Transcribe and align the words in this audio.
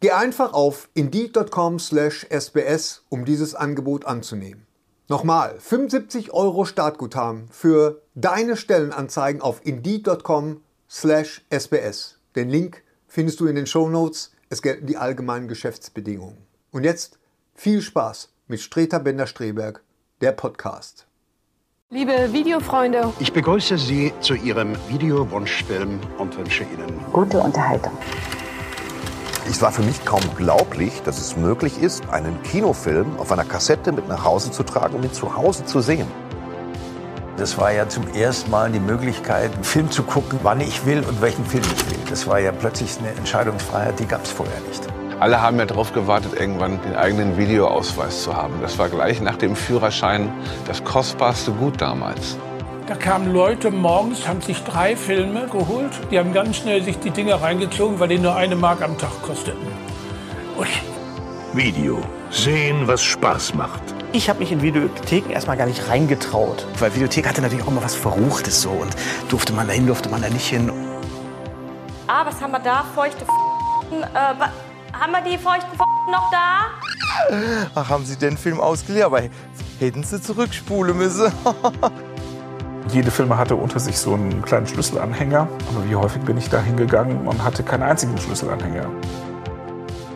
Geh 0.00 0.10
einfach 0.10 0.52
auf 0.52 0.88
indeed.com/sbs, 0.94 3.02
um 3.08 3.24
dieses 3.24 3.54
Angebot 3.54 4.04
anzunehmen. 4.04 4.66
Nochmal, 5.08 5.54
75 5.58 6.32
Euro 6.32 6.64
Startguthaben 6.64 7.48
für 7.50 8.02
deine 8.14 8.56
Stellenanzeigen 8.56 9.40
auf 9.40 9.64
indeed.com/sbs. 9.64 12.18
Den 12.34 12.50
Link 12.50 12.82
findest 13.06 13.40
du 13.40 13.46
in 13.46 13.56
den 13.56 13.66
Show 13.66 13.88
Notes. 13.88 14.32
Es 14.50 14.62
gelten 14.62 14.86
die 14.86 14.96
allgemeinen 14.96 15.48
Geschäftsbedingungen. 15.48 16.38
Und 16.72 16.84
jetzt 16.84 17.18
viel 17.54 17.80
Spaß 17.80 18.30
mit 18.48 18.60
Streter 18.60 19.00
Bender-Streberg, 19.00 19.82
der 20.20 20.32
Podcast. 20.32 21.06
Liebe 21.88 22.32
Videofreunde, 22.32 23.12
Ich 23.20 23.32
begrüße 23.32 23.78
Sie 23.78 24.12
zu 24.20 24.34
Ihrem 24.34 24.76
Videowunschfilm 24.88 26.00
und 26.18 26.36
wünsche 26.36 26.64
Ihnen 26.64 27.00
Gute 27.12 27.38
Unterhaltung. 27.38 27.96
Es 29.48 29.62
war 29.62 29.70
für 29.70 29.82
mich 29.82 30.04
kaum 30.04 30.20
glaublich, 30.36 31.02
dass 31.04 31.18
es 31.18 31.36
möglich 31.36 31.80
ist, 31.80 32.08
einen 32.10 32.42
Kinofilm 32.42 33.18
auf 33.18 33.30
einer 33.30 33.44
Kassette 33.44 33.92
mit 33.92 34.08
nach 34.08 34.24
Hause 34.24 34.50
zu 34.50 34.64
tragen 34.64 34.96
und 34.96 35.04
ihn 35.04 35.12
zu 35.12 35.36
Hause 35.36 35.64
zu 35.64 35.80
sehen. 35.80 36.08
Das 37.36 37.56
war 37.56 37.72
ja 37.72 37.88
zum 37.88 38.08
ersten 38.12 38.50
Mal 38.50 38.72
die 38.72 38.80
Möglichkeit, 38.80 39.54
einen 39.54 39.64
Film 39.64 39.90
zu 39.90 40.02
gucken, 40.02 40.40
wann 40.42 40.60
ich 40.60 40.84
will 40.84 41.04
und 41.08 41.22
welchen 41.22 41.44
Film 41.44 41.62
ich 41.64 41.90
will. 41.90 41.98
Das 42.10 42.26
war 42.26 42.40
ja 42.40 42.50
plötzlich 42.50 42.98
eine 42.98 43.10
Entscheidungsfreiheit, 43.10 43.98
die 44.00 44.06
gab 44.06 44.24
es 44.24 44.30
vorher 44.30 44.60
nicht. 44.68 44.82
Alle 45.20 45.40
haben 45.40 45.58
ja 45.58 45.64
darauf 45.64 45.92
gewartet, 45.92 46.38
irgendwann 46.38 46.82
den 46.82 46.96
eigenen 46.96 47.38
Videoausweis 47.38 48.22
zu 48.24 48.36
haben. 48.36 48.54
Das 48.60 48.78
war 48.78 48.88
gleich 48.88 49.20
nach 49.20 49.36
dem 49.36 49.54
Führerschein 49.54 50.30
das 50.66 50.82
kostbarste 50.82 51.52
Gut 51.52 51.80
damals. 51.80 52.36
Da 52.86 52.94
kamen 52.94 53.32
Leute 53.32 53.72
morgens, 53.72 54.28
haben 54.28 54.40
sich 54.40 54.62
drei 54.62 54.94
Filme 54.94 55.48
geholt. 55.48 55.90
Die 56.12 56.20
haben 56.20 56.32
ganz 56.32 56.58
schnell 56.58 56.84
sich 56.84 56.96
die 57.00 57.10
Dinger 57.10 57.42
reingezogen, 57.42 57.98
weil 57.98 58.06
die 58.06 58.18
nur 58.18 58.36
eine 58.36 58.54
Mark 58.54 58.80
am 58.80 58.96
Tag 58.96 59.10
kosteten. 59.22 59.66
Ui. 60.56 60.68
Video. 61.52 62.00
Sehen, 62.30 62.86
was 62.86 63.02
Spaß 63.02 63.54
macht. 63.54 63.82
Ich 64.12 64.28
habe 64.28 64.38
mich 64.38 64.52
in 64.52 64.62
Videotheken 64.62 65.32
erstmal 65.32 65.56
gar 65.56 65.66
nicht 65.66 65.88
reingetraut. 65.88 66.64
Weil 66.78 66.94
Videothek 66.94 67.28
hatte 67.28 67.42
natürlich 67.42 67.64
auch 67.64 67.70
immer 67.72 67.82
was 67.82 67.96
Verruchtes 67.96 68.62
so. 68.62 68.70
Und 68.70 68.94
durfte 69.30 69.52
man 69.52 69.66
da 69.66 69.72
hin, 69.72 69.88
durfte 69.88 70.08
man 70.08 70.22
da 70.22 70.28
nicht 70.28 70.46
hin. 70.46 70.70
Ah, 72.06 72.24
was 72.24 72.40
haben 72.40 72.52
wir 72.52 72.60
da? 72.60 72.84
Feuchte 72.94 73.24
F 73.24 73.30
äh, 73.90 74.96
Haben 74.96 75.12
wir 75.12 75.22
die 75.28 75.38
feuchten 75.38 75.72
F 75.72 75.80
noch 76.08 76.30
da? 76.30 77.66
Ach, 77.74 77.88
haben 77.88 78.04
Sie 78.04 78.16
den 78.16 78.36
Film 78.36 78.60
ausgeliehen? 78.60 79.06
Aber 79.06 79.22
hätten 79.80 80.04
Sie 80.04 80.22
zurückspulen 80.22 80.96
müssen. 80.96 81.32
Jede 82.92 83.10
Filme 83.10 83.36
hatte 83.36 83.56
unter 83.56 83.80
sich 83.80 83.98
so 83.98 84.14
einen 84.14 84.42
kleinen 84.42 84.66
Schlüsselanhänger. 84.66 85.40
Aber 85.40 85.88
wie 85.88 85.96
häufig 85.96 86.22
bin 86.22 86.38
ich 86.38 86.48
da 86.48 86.60
hingegangen 86.60 87.26
und 87.26 87.42
hatte 87.42 87.62
keinen 87.62 87.82
einzigen 87.82 88.16
Schlüsselanhänger. 88.16 88.86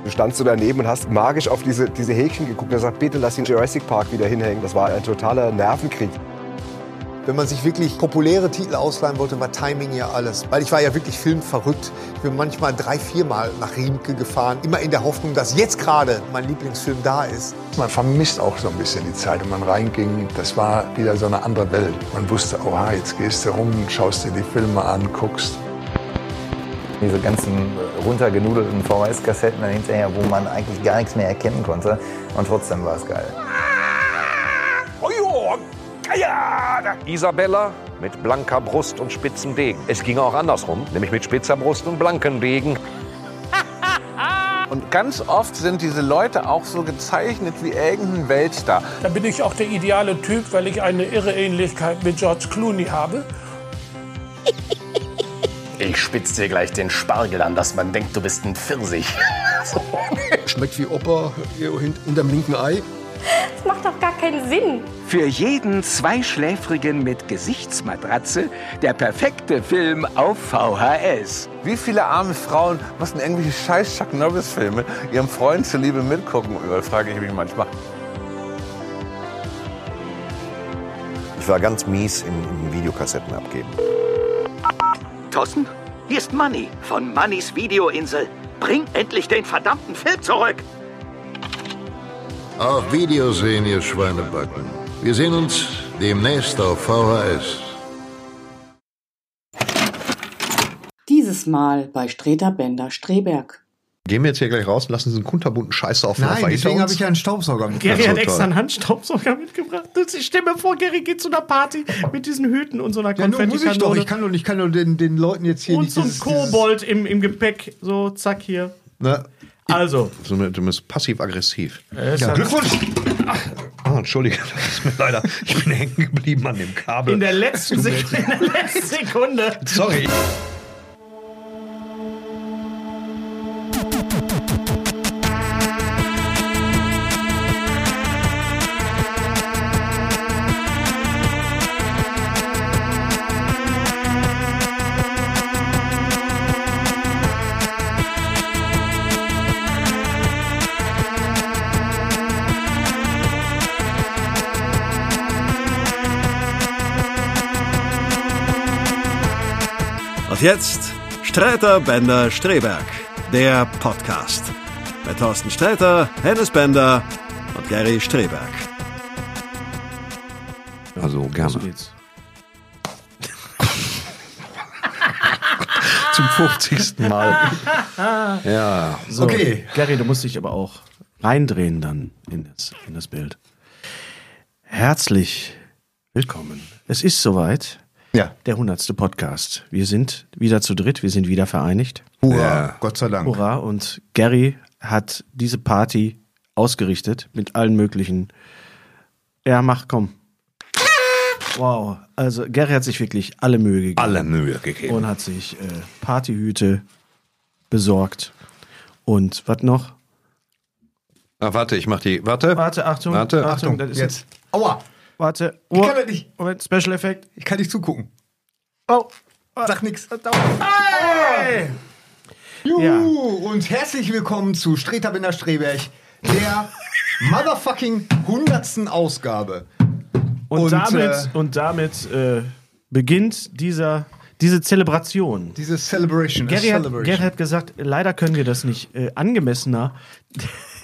Du 0.05 0.11
standst 0.11 0.39
so 0.39 0.45
daneben 0.45 0.81
und 0.81 0.87
hast 0.87 1.11
magisch 1.11 1.49
auf 1.49 1.63
diese, 1.63 1.91
diese 1.91 2.13
Häkchen 2.13 2.47
geguckt. 2.47 2.73
Er 2.73 2.79
sagt, 2.79 3.01
bitte 3.01 3.19
lass 3.19 3.37
den 3.37 3.45
Jurassic 3.45 3.87
Park 3.87 4.13
wieder 4.13 4.27
hinhängen. 4.27 4.63
Das 4.63 4.75
war 4.75 4.87
ein 4.87 5.03
totaler 5.03 5.51
Nervenkrieg. 5.51 6.11
Wenn 7.31 7.37
man 7.37 7.47
sich 7.47 7.63
wirklich 7.63 7.97
populäre 7.97 8.51
Titel 8.51 8.75
ausleihen 8.75 9.17
wollte, 9.17 9.39
war 9.39 9.53
Timing 9.53 9.93
ja 9.93 10.11
alles. 10.11 10.47
Weil 10.51 10.63
ich 10.63 10.73
war 10.73 10.83
ja 10.83 10.93
wirklich 10.95 11.17
filmverrückt. 11.17 11.93
Ich 12.17 12.23
bin 12.23 12.35
manchmal 12.35 12.75
drei, 12.75 12.99
viermal 12.99 13.53
nach 13.61 13.77
Riemke 13.77 14.15
gefahren. 14.15 14.59
Immer 14.65 14.81
in 14.81 14.91
der 14.91 15.05
Hoffnung, 15.05 15.33
dass 15.33 15.57
jetzt 15.57 15.79
gerade 15.79 16.21
mein 16.33 16.49
Lieblingsfilm 16.49 16.97
da 17.05 17.23
ist. 17.27 17.55
Man 17.77 17.89
vermisst 17.89 18.41
auch 18.41 18.59
so 18.59 18.67
ein 18.67 18.75
bisschen 18.75 19.05
die 19.07 19.15
Zeit, 19.15 19.43
wenn 19.43 19.49
man 19.49 19.63
reinging. 19.63 20.27
Das 20.37 20.57
war 20.57 20.85
wieder 20.97 21.17
so 21.17 21.27
eine 21.27 21.41
andere 21.45 21.71
Welt. 21.71 21.95
Man 22.13 22.29
wusste, 22.29 22.59
oha, 22.67 22.95
jetzt 22.95 23.17
gehst 23.17 23.47
du 23.47 23.51
rum, 23.51 23.71
schaust 23.89 24.25
dir 24.25 24.33
die 24.33 24.43
Filme 24.43 24.85
an, 24.85 25.09
guckst. 25.13 25.55
Diese 27.01 27.21
ganzen 27.21 27.79
runtergenudelten 28.05 28.83
VHS-Kassetten 28.83 29.61
dann 29.61 29.71
hinterher, 29.71 30.11
wo 30.13 30.29
man 30.29 30.49
eigentlich 30.49 30.83
gar 30.83 30.97
nichts 30.97 31.15
mehr 31.15 31.29
erkennen 31.29 31.63
konnte. 31.63 31.97
Und 32.37 32.49
trotzdem 32.49 32.85
war 32.85 32.97
es 32.97 33.07
geil. 33.07 33.33
Isabella 37.07 37.73
mit 38.01 38.23
blanker 38.23 38.61
Brust 38.61 39.01
und 39.01 39.13
spitzem 39.13 39.55
Degen. 39.55 39.79
Es 39.87 40.03
ging 40.03 40.19
auch 40.19 40.35
andersrum, 40.35 40.87
nämlich 40.93 41.11
mit 41.11 41.25
spitzer 41.25 41.57
Brust 41.57 41.87
und 41.87 41.99
blankem 41.99 42.41
Degen. 42.41 42.79
Und 44.71 44.93
ganz 44.93 45.21
oft 45.27 45.57
sind 45.57 45.83
diese 45.83 46.01
Leute 46.01 46.49
auch 46.49 46.65
so 46.65 46.85
gezeichnet 46.85 47.55
wie 47.61 47.71
irgendein 47.71 48.29
Weltstar. 48.29 48.85
Da 49.03 49.09
bin 49.09 49.25
ich 49.25 49.43
auch 49.43 49.53
der 49.53 49.67
ideale 49.67 50.23
Typ, 50.23 50.53
weil 50.53 50.69
ich 50.69 50.81
eine 50.81 51.07
irre 51.07 51.33
Ähnlichkeit 51.33 52.05
mit 52.05 52.19
George 52.19 52.47
Clooney 52.51 52.85
habe. 52.85 53.25
Ich 55.81 55.97
spitz 55.97 56.35
dir 56.35 56.47
gleich 56.47 56.73
den 56.73 56.91
Spargel 56.91 57.41
an, 57.41 57.55
dass 57.55 57.75
man 57.75 57.91
denkt, 57.91 58.15
du 58.15 58.21
bist 58.21 58.45
ein 58.45 58.55
Pfirsich. 58.55 59.07
Schmeckt 60.47 60.79
wie 60.79 60.85
Opa 60.85 61.33
hier 61.57 61.73
hinterm 61.81 62.29
linken 62.29 62.55
Ei. 62.55 62.83
Das 63.57 63.65
macht 63.65 63.87
doch 63.87 63.99
gar 63.99 64.13
keinen 64.19 64.47
Sinn. 64.47 64.83
Für 65.11 65.27
jeden 65.27 65.83
Zweischläfrigen 65.83 67.03
mit 67.03 67.27
Gesichtsmatratze 67.27 68.49
der 68.81 68.93
perfekte 68.93 69.61
Film 69.61 70.07
auf 70.15 70.39
VHS. 70.39 71.49
Wie 71.65 71.77
viele 71.77 72.05
arme 72.05 72.33
Frauen 72.33 72.79
mussten 73.01 73.19
irgendwelche 73.19 73.51
scheiß 73.51 73.99
Chuck 73.99 74.15
Norris-Filme 74.15 74.85
ihrem 75.11 75.27
Freund 75.27 75.67
zuliebe 75.67 76.01
mitgucken, 76.05 76.57
frage 76.83 77.11
ich 77.11 77.21
mich 77.21 77.33
manchmal. 77.33 77.67
Ich 81.41 81.49
war 81.49 81.59
ganz 81.59 81.89
mies 81.89 82.23
im, 82.23 82.45
im 82.45 82.73
Videokassetten 82.73 83.35
abgeben. 83.35 83.69
Thorsten, 85.33 85.67
hier 86.07 86.19
ist 86.19 86.33
Manny 86.33 86.69
von 86.83 87.13
Mannys 87.13 87.57
Videoinsel. 87.57 88.29
Bring 88.61 88.85
endlich 88.93 89.27
den 89.27 89.45
verdammten 89.45 89.97
Film 89.97 90.23
zurück. 90.23 90.63
Auf 92.61 92.93
Video 92.93 93.33
sehen, 93.33 93.67
ihr 93.67 93.83
Schweinebacken. 93.83 94.80
Wir 95.03 95.15
sehen 95.15 95.33
uns 95.33 95.67
demnächst 96.01 96.61
auf 96.61 96.79
VHS. 96.85 97.59
Dieses 101.09 101.47
Mal 101.47 101.89
bei 101.93 102.09
Streter 102.09 102.51
Bender 102.51 102.91
Streberg. 102.91 103.65
Gehen 104.07 104.23
wir 104.23 104.29
jetzt 104.31 104.39
hier 104.39 104.49
gleich 104.49 104.67
raus 104.67 104.87
und 104.87 104.93
lassen 104.93 105.11
diesen 105.11 105.25
kunterbunten 105.25 105.73
Scheiß 105.73 106.05
auf 106.05 106.19
Nein, 106.19 106.45
deswegen 106.51 106.81
habe 106.81 106.93
ich 106.93 106.99
ja 106.99 107.07
einen 107.07 107.17
Staubsauger 107.17 107.69
Gary 107.69 107.75
mitgebracht. 107.75 108.09
hat 108.09 108.19
extra 108.19 108.45
einen 108.45 108.55
Handstaubsauger 108.57 109.37
mitgebracht. 109.37 109.85
Ich 110.17 110.27
stell 110.27 110.43
mir 110.43 110.57
vor, 110.59 110.77
Gary 110.77 111.03
geht 111.03 111.21
zu 111.21 111.29
einer 111.29 111.43
Party 111.43 111.85
mit 112.13 112.27
diesen 112.27 112.47
Hüten 112.47 112.81
und 112.81 112.93
so 112.93 113.01
einer 113.01 113.17
Ja, 113.17 113.29
nur 113.29 113.47
muss 113.47 113.63
ich 113.65 113.79
doch. 113.79 113.95
Ich 113.95 114.07
kann 114.07 114.21
doch, 114.21 114.31
ich 114.31 114.43
kann 114.45 114.59
doch 114.59 114.69
den, 114.69 114.97
den 114.97 115.17
Leuten 115.17 115.45
jetzt 115.45 115.63
hier 115.63 115.77
und 115.77 115.85
nicht 115.85 115.95
so 115.95 116.01
ein 116.01 116.07
dieses- 116.09 116.21
Kobold 116.21 116.83
im, 116.83 117.07
im 117.07 117.21
Gepäck. 117.21 117.77
So, 117.81 118.11
zack, 118.11 118.43
hier. 118.43 118.75
Ne? 118.99 119.23
Also. 119.67 120.11
Du 120.29 120.37
bist 120.65 120.89
passiv-aggressiv. 120.89 121.81
Äh, 121.97 122.17
ja- 122.17 122.35
Glückwunsch! 122.35 122.71
Entschuldige, 124.01 124.39
das 124.55 124.69
ist 124.69 124.85
mir 124.85 124.93
leider. 124.99 125.23
Ich 125.45 125.65
bin 125.65 125.73
hängen 125.73 125.97
geblieben 125.97 126.47
an 126.47 126.57
dem 126.57 126.75
Kabel. 126.75 127.15
In 127.15 127.21
der 127.21 127.33
letzten 127.33 127.81
Sekunde. 127.81 128.17
In 128.41 128.53
der 128.53 128.63
letzten 128.63 128.87
Sekunde. 128.87 129.61
Sorry. 129.67 130.07
Und 160.41 160.47
jetzt 160.47 160.95
Streiter 161.23 161.81
Bender 161.81 162.31
Streberg, 162.31 162.87
der 163.31 163.67
Podcast. 163.79 164.43
Bei 165.05 165.13
Thorsten 165.13 165.51
Streiter, 165.51 166.09
Hennes 166.23 166.51
Bender 166.51 167.05
und 167.55 167.69
Gary 167.69 168.01
Streberg. 168.01 168.49
Also 170.95 171.25
gerne. 171.25 171.51
So 171.51 171.59
geht's. 171.59 171.93
Zum 176.15 176.25
50. 176.25 177.01
Mal. 177.01 177.51
Ja. 177.99 178.99
So, 179.11 179.25
okay. 179.25 179.67
Gary, 179.75 179.99
du 179.99 180.07
musst 180.07 180.25
dich 180.25 180.39
aber 180.39 180.53
auch 180.53 180.81
reindrehen 181.21 181.83
dann 181.83 182.13
in 182.31 182.45
das, 182.45 182.73
in 182.87 182.95
das 182.95 183.09
Bild. 183.09 183.37
Herzlich 184.63 185.55
willkommen. 186.15 186.67
Es 186.89 187.05
ist 187.05 187.21
soweit. 187.21 187.79
Ja. 188.13 188.35
Der 188.45 188.57
hundertste 188.57 188.93
Podcast. 188.93 189.65
Wir 189.71 189.87
sind 189.87 190.27
wieder 190.37 190.61
zu 190.61 190.75
dritt, 190.75 191.03
wir 191.03 191.11
sind 191.11 191.29
wieder 191.29 191.47
vereinigt. 191.47 192.03
Hurra, 192.21 192.37
ja. 192.37 192.77
Gott 192.81 192.97
sei 192.99 193.09
Dank. 193.09 193.27
Hurra. 193.27 193.55
Und 193.55 194.03
Gary 194.15 194.57
hat 194.81 195.25
diese 195.33 195.59
Party 195.59 196.19
ausgerichtet 196.57 197.29
mit 197.33 197.55
allen 197.55 197.77
möglichen. 197.77 198.29
Ja, 199.47 199.63
mach, 199.63 199.87
komm. 199.87 200.15
Wow. 201.57 201.99
Also 202.17 202.47
Gary 202.51 202.73
hat 202.73 202.85
sich 202.85 202.99
wirklich 202.99 203.33
alle 203.41 203.59
Mühe 203.59 203.81
gegeben. 203.81 203.99
Alle 204.01 204.25
Mühe 204.25 204.59
gegeben. 204.59 204.95
Und 204.95 205.07
hat 205.07 205.21
sich 205.21 205.55
äh, 205.55 205.67
Partyhüte 206.01 206.83
besorgt. 207.71 208.33
Und 209.05 209.45
was 209.47 209.63
noch? 209.63 209.93
Ah, 211.39 211.55
warte, 211.55 211.77
ich 211.77 211.87
mach 211.87 212.01
die. 212.01 212.25
Warte. 212.27 212.57
Warte, 212.57 212.87
Achtung. 212.87 213.15
Warte. 213.15 213.47
Achtung, 213.47 213.79
das 213.79 213.91
ist 213.91 213.99
Jetzt. 213.99 214.27
Aua. 214.53 214.83
Warte. 215.21 215.61
Ich 215.69 215.83
kann 215.83 215.97
das 215.97 216.07
nicht. 216.07 216.39
Moment, 216.39 216.65
Special 216.65 216.93
Effekt. 216.93 217.29
Ich 217.37 217.45
kann 217.45 217.59
nicht 217.59 217.71
zugucken. 217.71 218.09
Oh. 218.89 219.05
Sag 219.55 219.83
nix. 219.83 220.09
Hey! 220.59 221.69
Juhu. 222.65 222.81
Ja. 222.81 223.51
Und 223.51 223.69
herzlich 223.69 224.11
willkommen 224.11 224.55
zu 224.55 224.77
Streter 224.77 225.11
Binder 225.11 225.33
Streberg, 225.33 225.79
der 226.25 226.71
motherfucking 227.31 228.09
hundertsten 228.27 228.89
Ausgabe. 228.89 229.67
Und, 230.49 230.63
Und, 230.63 230.73
damit, 230.73 231.13
äh, 231.13 231.37
und 231.37 231.55
damit 231.55 232.11
äh, 232.11 232.41
beginnt 232.89 233.61
dieser, 233.61 234.07
diese 234.41 234.63
Zelebration. 234.63 235.53
Diese 235.53 235.77
Celebration. 235.77 236.47
Gary 236.47 236.69
hat, 236.69 236.83
celebration. 236.83 237.05
Gary 237.05 237.23
hat 237.23 237.37
gesagt, 237.37 237.75
leider 237.77 238.15
können 238.15 238.37
wir 238.37 238.45
das 238.45 238.65
nicht 238.65 238.95
äh, 238.95 239.13
angemessener. 239.15 239.95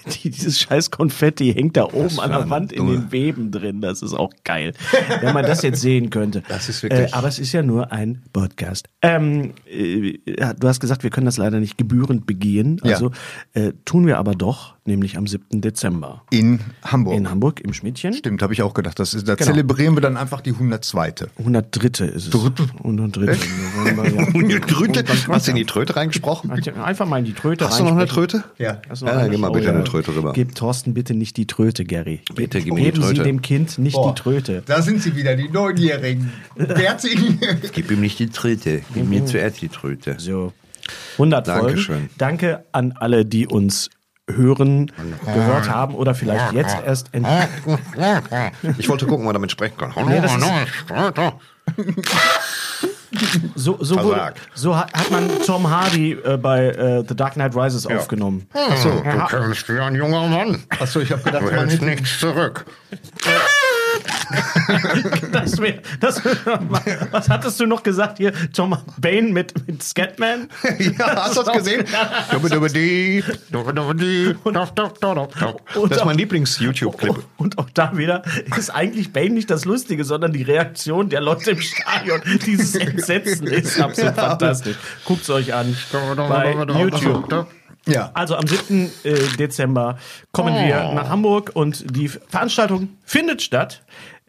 Die, 0.23 0.31
dieses 0.31 0.61
scheiß 0.61 0.91
Konfetti 0.93 1.53
hängt 1.53 1.77
da 1.77 1.85
oben 1.93 2.21
an 2.21 2.31
der 2.31 2.49
Wand 2.49 2.73
in 2.73 2.79
Dumme. 2.87 2.93
den 2.99 3.13
Weben 3.13 3.51
drin. 3.51 3.81
Das 3.81 4.03
ist 4.03 4.15
auch 4.15 4.33
geil. 4.45 4.73
Wenn 5.21 5.35
man 5.35 5.45
das 5.45 5.63
jetzt 5.63 5.81
sehen 5.81 6.11
könnte. 6.11 6.43
Das 6.49 6.69
ist 6.69 6.83
wirklich- 6.83 7.13
Äh, 7.13 7.17
aber 7.17 7.27
es 7.29 7.39
ist 7.41 7.53
ja 7.53 7.63
nur 7.63 7.91
ein 7.93 8.23
Podcast. 8.33 8.89
Ähm, 9.03 9.53
äh, 9.69 10.19
ja, 10.27 10.55
du 10.55 10.69
hast 10.69 10.79
gesagt, 10.81 11.03
wir 11.03 11.11
können 11.11 11.27
das 11.27 11.39
leider 11.39 11.59
nicht 11.59 11.77
gebührend 11.77 12.25
begehen. 12.27 12.81
Ja. 12.85 12.93
Also 12.93 13.11
äh, 13.55 13.73
tun 13.85 14.07
wir 14.07 14.19
aber 14.19 14.35
doch, 14.37 14.76
nämlich 14.87 15.17
am 15.17 15.27
7. 15.27 15.61
Dezember. 15.61 16.23
In 16.31 16.61
Hamburg. 16.85 17.17
In 17.17 17.31
Hamburg 17.31 17.61
im 17.61 17.73
Schmidtchen. 17.73 18.13
Stimmt, 18.13 18.43
habe 18.43 18.53
ich 18.53 18.63
auch 18.63 18.75
gedacht. 18.75 18.99
Das 18.99 19.15
ist, 19.15 19.29
da 19.29 19.35
Genau. 19.35 19.51
zelebrieren 19.51 19.95
wir 19.97 20.01
dann 20.01 20.17
einfach 20.17 20.41
die 20.41 20.53
102. 20.53 21.27
103. 21.39 22.05
ist 22.07 22.29
es. 22.29 22.35
103. 22.35 23.25
Ja. 23.27 24.03
Und 24.35 24.49
die 24.49 24.61
Tröte? 24.61 25.05
Hast 25.29 25.47
du 25.47 25.51
in 25.51 25.57
die 25.57 25.65
Tröte 25.65 25.97
reingesprochen? 25.97 26.51
Einfach 26.51 27.07
mal 27.07 27.19
in 27.19 27.25
die 27.25 27.33
Tröte 27.35 27.67
Hast 27.67 27.81
du 27.81 27.85
noch 27.85 27.93
eine. 27.93 28.07
Tröte? 28.07 28.45
Ja. 28.59 28.81
Ja, 29.01 29.07
eine? 29.19 29.31
gib 29.31 29.41
mal 29.41 29.51
bitte 29.51 29.71
eine 29.71 29.85
Tröte 29.85 30.15
rüber. 30.15 30.33
Gib 30.33 30.55
Thorsten 30.55 30.95
bitte 30.95 31.15
nicht 31.15 31.37
die 31.37 31.47
Tröte, 31.47 31.85
Gary. 31.85 32.21
Bitte, 32.35 32.61
gib 32.61 32.75
mir 32.75 32.81
die 32.81 32.85
Geben 32.93 33.03
Sie 33.03 33.09
Tröte. 33.15 33.23
dem 33.25 33.43
Kind 33.43 33.79
nicht 33.79 33.95
Boah. 33.95 34.15
die 34.15 34.21
Tröte. 34.23 34.63
Da 34.67 34.83
sind 34.83 35.03
sie 35.03 35.17
wieder, 35.17 35.37
die 35.37 35.49
Neunjährigen. 35.49 36.33
Bärtigen. 36.57 37.39
Gib 37.73 37.91
ihm 37.91 38.01
nicht 38.01 38.19
die 38.19 38.29
Tröte. 38.29 38.83
Gib 38.95 39.09
mir 39.09 39.25
zuerst 39.27 39.61
die 39.63 39.69
Tröte. 39.69 40.17
So. 40.19 40.53
100 41.15 41.49
Dankeschön. 41.49 41.95
Folgen. 41.97 42.11
Danke 42.19 42.65
an 42.73 42.93
alle, 42.93 43.25
die 43.25 43.47
uns 43.47 43.91
hören, 44.29 44.91
gehört 45.25 45.71
haben 45.71 45.95
oder 45.95 46.15
vielleicht 46.15 46.53
jetzt 46.53 46.77
erst 46.85 47.09
ent 47.15 47.27
Ich 48.79 48.89
wollte 48.89 49.07
gucken, 49.07 49.21
ob 49.21 49.27
man 49.27 49.35
damit 49.35 49.53
sprechen 49.53 49.77
kann. 49.79 49.93
Nee, 50.09 50.21
das 50.21 50.35
ist- 50.37 50.45
so, 53.55 53.79
so, 53.81 53.95
Versagt. 53.95 54.41
so 54.55 54.77
hat, 54.77 55.11
man 55.11 55.29
Tom 55.45 55.69
Hardy 55.69 56.13
äh, 56.13 56.37
bei 56.37 56.67
äh, 56.67 57.05
The 57.07 57.17
Dark 57.17 57.35
Knight 57.35 57.57
Rises 57.57 57.87
aufgenommen. 57.87 58.47
Achso, 58.53 58.91
du 58.91 59.03
kennst 59.03 59.69
wie 59.69 59.79
ein 59.79 59.95
junger 59.95 60.27
Mann. 60.29 60.63
Achso, 60.79 61.01
ich 61.01 61.11
habe 61.13 61.23
gedacht, 61.23 61.43
Du 61.43 61.47
man 61.51 61.55
hältst 61.69 61.83
nichts 61.83 62.19
zurück. 62.21 62.67
Das 65.33 65.61
wär, 65.61 65.81
das, 66.01 66.23
was 67.11 67.29
hattest 67.29 67.61
du 67.61 67.67
noch 67.67 67.83
gesagt 67.83 68.19
hier? 68.19 68.33
Tom 68.53 68.77
Bane 68.99 69.29
mit, 69.33 69.67
mit 69.67 69.83
Scatman? 69.83 70.49
Ja, 70.79 71.25
hast 71.25 71.37
du 71.37 71.43
das 71.43 71.53
gesehen? 71.53 71.85
Das 75.89 75.99
ist 75.99 76.05
mein 76.05 76.17
Lieblings-YouTube-Clip. 76.17 77.25
Und 77.37 77.59
auch 77.59 77.69
da 77.75 77.97
wieder 77.97 78.23
ist 78.57 78.71
eigentlich 78.71 79.13
Bane 79.13 79.31
nicht 79.31 79.51
das 79.51 79.65
Lustige, 79.65 80.05
sondern 80.05 80.33
die 80.33 80.43
Reaktion 80.43 81.09
der 81.09 81.21
Leute 81.21 81.53
im 81.53 81.61
Stadion. 81.61 82.21
Dieses 82.45 82.75
Entsetzen 82.75 83.47
ist 83.47 83.81
absolut 83.81 84.15
fantastisch. 84.15 84.77
Guckt 85.05 85.23
es 85.23 85.31
euch 85.31 85.55
an 85.55 85.77
bei 86.17 86.53
YouTube. 86.79 87.47
Ja. 87.89 88.11
Also 88.15 88.37
am 88.37 88.47
7. 88.47 88.91
äh, 89.05 89.15
Dezember 89.39 89.99
kommen 90.33 90.55
wir 90.55 90.93
nach 90.93 91.09
Hamburg 91.09 91.53
und 91.55 91.97
die 91.97 92.09
Veranstaltung 92.09 92.89
findet 93.05 93.43
statt. 93.43 93.83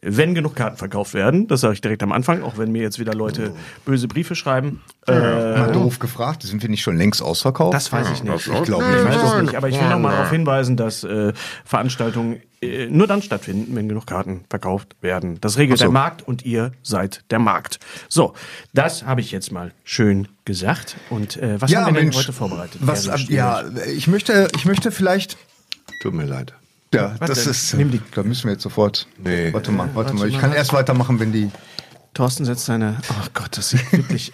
Wenn 0.09 0.33
genug 0.35 0.55
Karten 0.55 0.77
verkauft 0.77 1.13
werden, 1.13 1.47
das 1.47 1.61
sage 1.61 1.73
ich 1.73 1.81
direkt 1.81 2.01
am 2.01 2.11
Anfang, 2.11 2.41
auch 2.43 2.57
wenn 2.57 2.71
mir 2.71 2.81
jetzt 2.81 2.97
wieder 2.99 3.13
Leute 3.13 3.51
böse 3.85 4.07
Briefe 4.07 4.35
schreiben. 4.35 4.81
Mal 5.05 5.69
Äh, 5.69 5.73
doof 5.73 5.99
gefragt, 5.99 6.43
sind 6.43 6.61
wir 6.61 6.69
nicht 6.69 6.81
schon 6.81 6.97
längst 6.97 7.21
ausverkauft? 7.21 7.73
das 7.73 7.91
weiß 7.91 8.07
ich 8.11 8.23
nicht. 8.23 8.47
Ich 8.47 8.63
glaube 8.63 8.85
Ich 8.85 9.05
weiß 9.05 9.23
nicht. 9.23 9.33
es 9.35 9.41
nicht, 9.41 9.55
aber 9.55 9.69
ich 9.69 9.79
will 9.79 9.89
noch 9.89 9.99
mal 9.99 10.11
darauf 10.11 10.29
hinweisen, 10.31 10.77
dass 10.77 11.03
äh, 11.03 11.33
Veranstaltungen 11.65 12.41
äh, 12.61 12.87
nur 12.87 13.05
dann 13.07 13.21
stattfinden, 13.21 13.75
wenn 13.75 13.87
genug 13.87 14.07
Karten 14.07 14.45
verkauft 14.49 14.95
werden. 15.01 15.39
Das 15.41 15.57
regelt 15.57 15.77
so. 15.79 15.85
der 15.85 15.91
Markt 15.91 16.27
und 16.27 16.45
ihr 16.45 16.71
seid 16.83 17.23
der 17.29 17.39
Markt. 17.39 17.79
So, 18.09 18.33
das 18.73 19.03
habe 19.05 19.21
ich 19.21 19.31
jetzt 19.31 19.51
mal 19.51 19.71
schön 19.83 20.27
gesagt. 20.45 20.95
Und 21.09 21.37
äh, 21.37 21.61
was 21.61 21.73
haben 21.75 21.93
wir 21.95 22.01
denn 22.01 22.13
heute 22.13 22.33
vorbereitet? 22.33 22.81
Was, 22.83 23.27
ja, 23.29 23.63
ich 23.95 24.07
möchte, 24.07 24.47
ich 24.55 24.65
möchte 24.65 24.91
vielleicht. 24.91 25.37
Tut 26.01 26.13
mir 26.13 26.25
leid. 26.25 26.53
Ja, 26.93 27.15
Was 27.19 27.29
das 27.29 27.43
denn? 27.43 27.51
ist. 27.51 27.73
Nimm 27.73 27.91
die- 27.91 28.01
Da 28.15 28.23
müssen 28.23 28.45
wir 28.45 28.53
jetzt 28.53 28.63
sofort. 28.63 29.07
Nee. 29.23 29.51
Warte 29.53 29.71
mal, 29.71 29.89
warte 29.93 29.95
warte 29.95 30.13
mal. 30.13 30.27
Ich 30.29 30.39
kann 30.39 30.53
erst 30.53 30.73
weitermachen, 30.73 31.19
wenn 31.19 31.31
die. 31.31 31.49
Thorsten 32.13 32.45
setzt 32.45 32.65
seine. 32.65 32.95
Oh 33.11 33.27
Gott, 33.35 33.55
das 33.57 33.69
sieht 33.69 33.91
wirklich. 33.91 34.31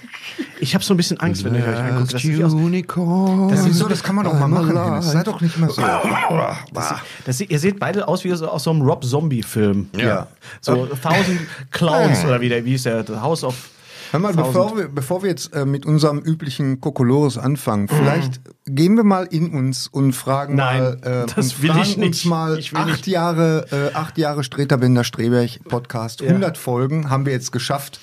Ich 0.61 0.73
habe 0.73 0.83
so 0.85 0.93
ein 0.93 0.97
bisschen 0.97 1.19
Angst, 1.19 1.43
wenn 1.43 1.53
ihr 1.55 1.67
euch 1.67 1.75
anguckt. 1.77 2.13
Das 2.13 2.21
sieht 2.21 2.41
Unicorn. 2.41 3.49
Das 3.49 3.65
wieso? 3.65 3.89
Das 3.89 4.01
kann 4.01 4.15
man 4.15 4.23
doch 4.23 4.39
mal 4.39 4.47
machen. 4.47 4.77
Hennes. 4.81 5.11
Sei 5.11 5.23
doch 5.23 5.41
nicht 5.41 5.57
immer 5.57 5.69
so. 5.69 5.81
das, 6.73 6.93
das, 7.25 7.37
sieht- 7.39 7.49
ihr 7.51 7.59
seht 7.59 7.79
beide 7.79 8.07
aus 8.07 8.23
wie 8.23 8.31
aus, 8.31 8.41
aus 8.41 8.63
so 8.63 8.69
einem 8.69 8.83
Rob 8.83 9.03
Zombie-Film. 9.03 9.89
Ja. 9.97 10.27
So 10.61 10.85
Thousand 10.85 11.39
Clowns 11.71 12.23
oder 12.23 12.39
wie, 12.39 12.47
der, 12.49 12.63
wie 12.63 12.69
hieß 12.71 12.83
der? 12.83 13.05
The 13.05 13.15
House 13.17 13.43
of. 13.43 13.55
Hör 14.13 14.19
mal, 14.19 14.33
bevor 14.33 14.77
wir, 14.77 14.89
bevor 14.89 15.23
wir 15.23 15.29
jetzt 15.31 15.55
äh, 15.55 15.65
mit 15.65 15.87
unserem 15.87 16.19
üblichen 16.19 16.79
Kokolores 16.79 17.39
anfangen, 17.39 17.87
vielleicht 17.87 18.41
gehen 18.67 18.95
wir 18.95 19.03
mal 19.03 19.23
in 19.23 19.49
uns 19.49 19.87
und 19.87 20.13
fragen 20.13 20.53
Nein, 20.53 20.83
mal, 20.83 21.23
äh, 21.23 21.25
das 21.35 21.53
und 21.53 21.63
will 21.63 21.69
fragen 21.71 21.81
ich 21.81 21.97
uns 21.97 22.05
nicht. 22.05 22.25
mal 22.27 22.59
Ich 22.59 22.73
will 22.73 22.81
acht 22.81 22.87
nicht. 22.89 23.07
Jahre, 23.07 23.65
äh, 23.71 23.95
acht 23.95 24.19
Jahre 24.19 24.43
Streterbender 24.43 25.03
Streberg 25.03 25.63
Podcast, 25.67 26.21
100 26.21 26.59
Folgen 26.59 27.09
haben 27.09 27.25
wir 27.25 27.33
jetzt 27.33 27.51
geschafft. 27.51 27.99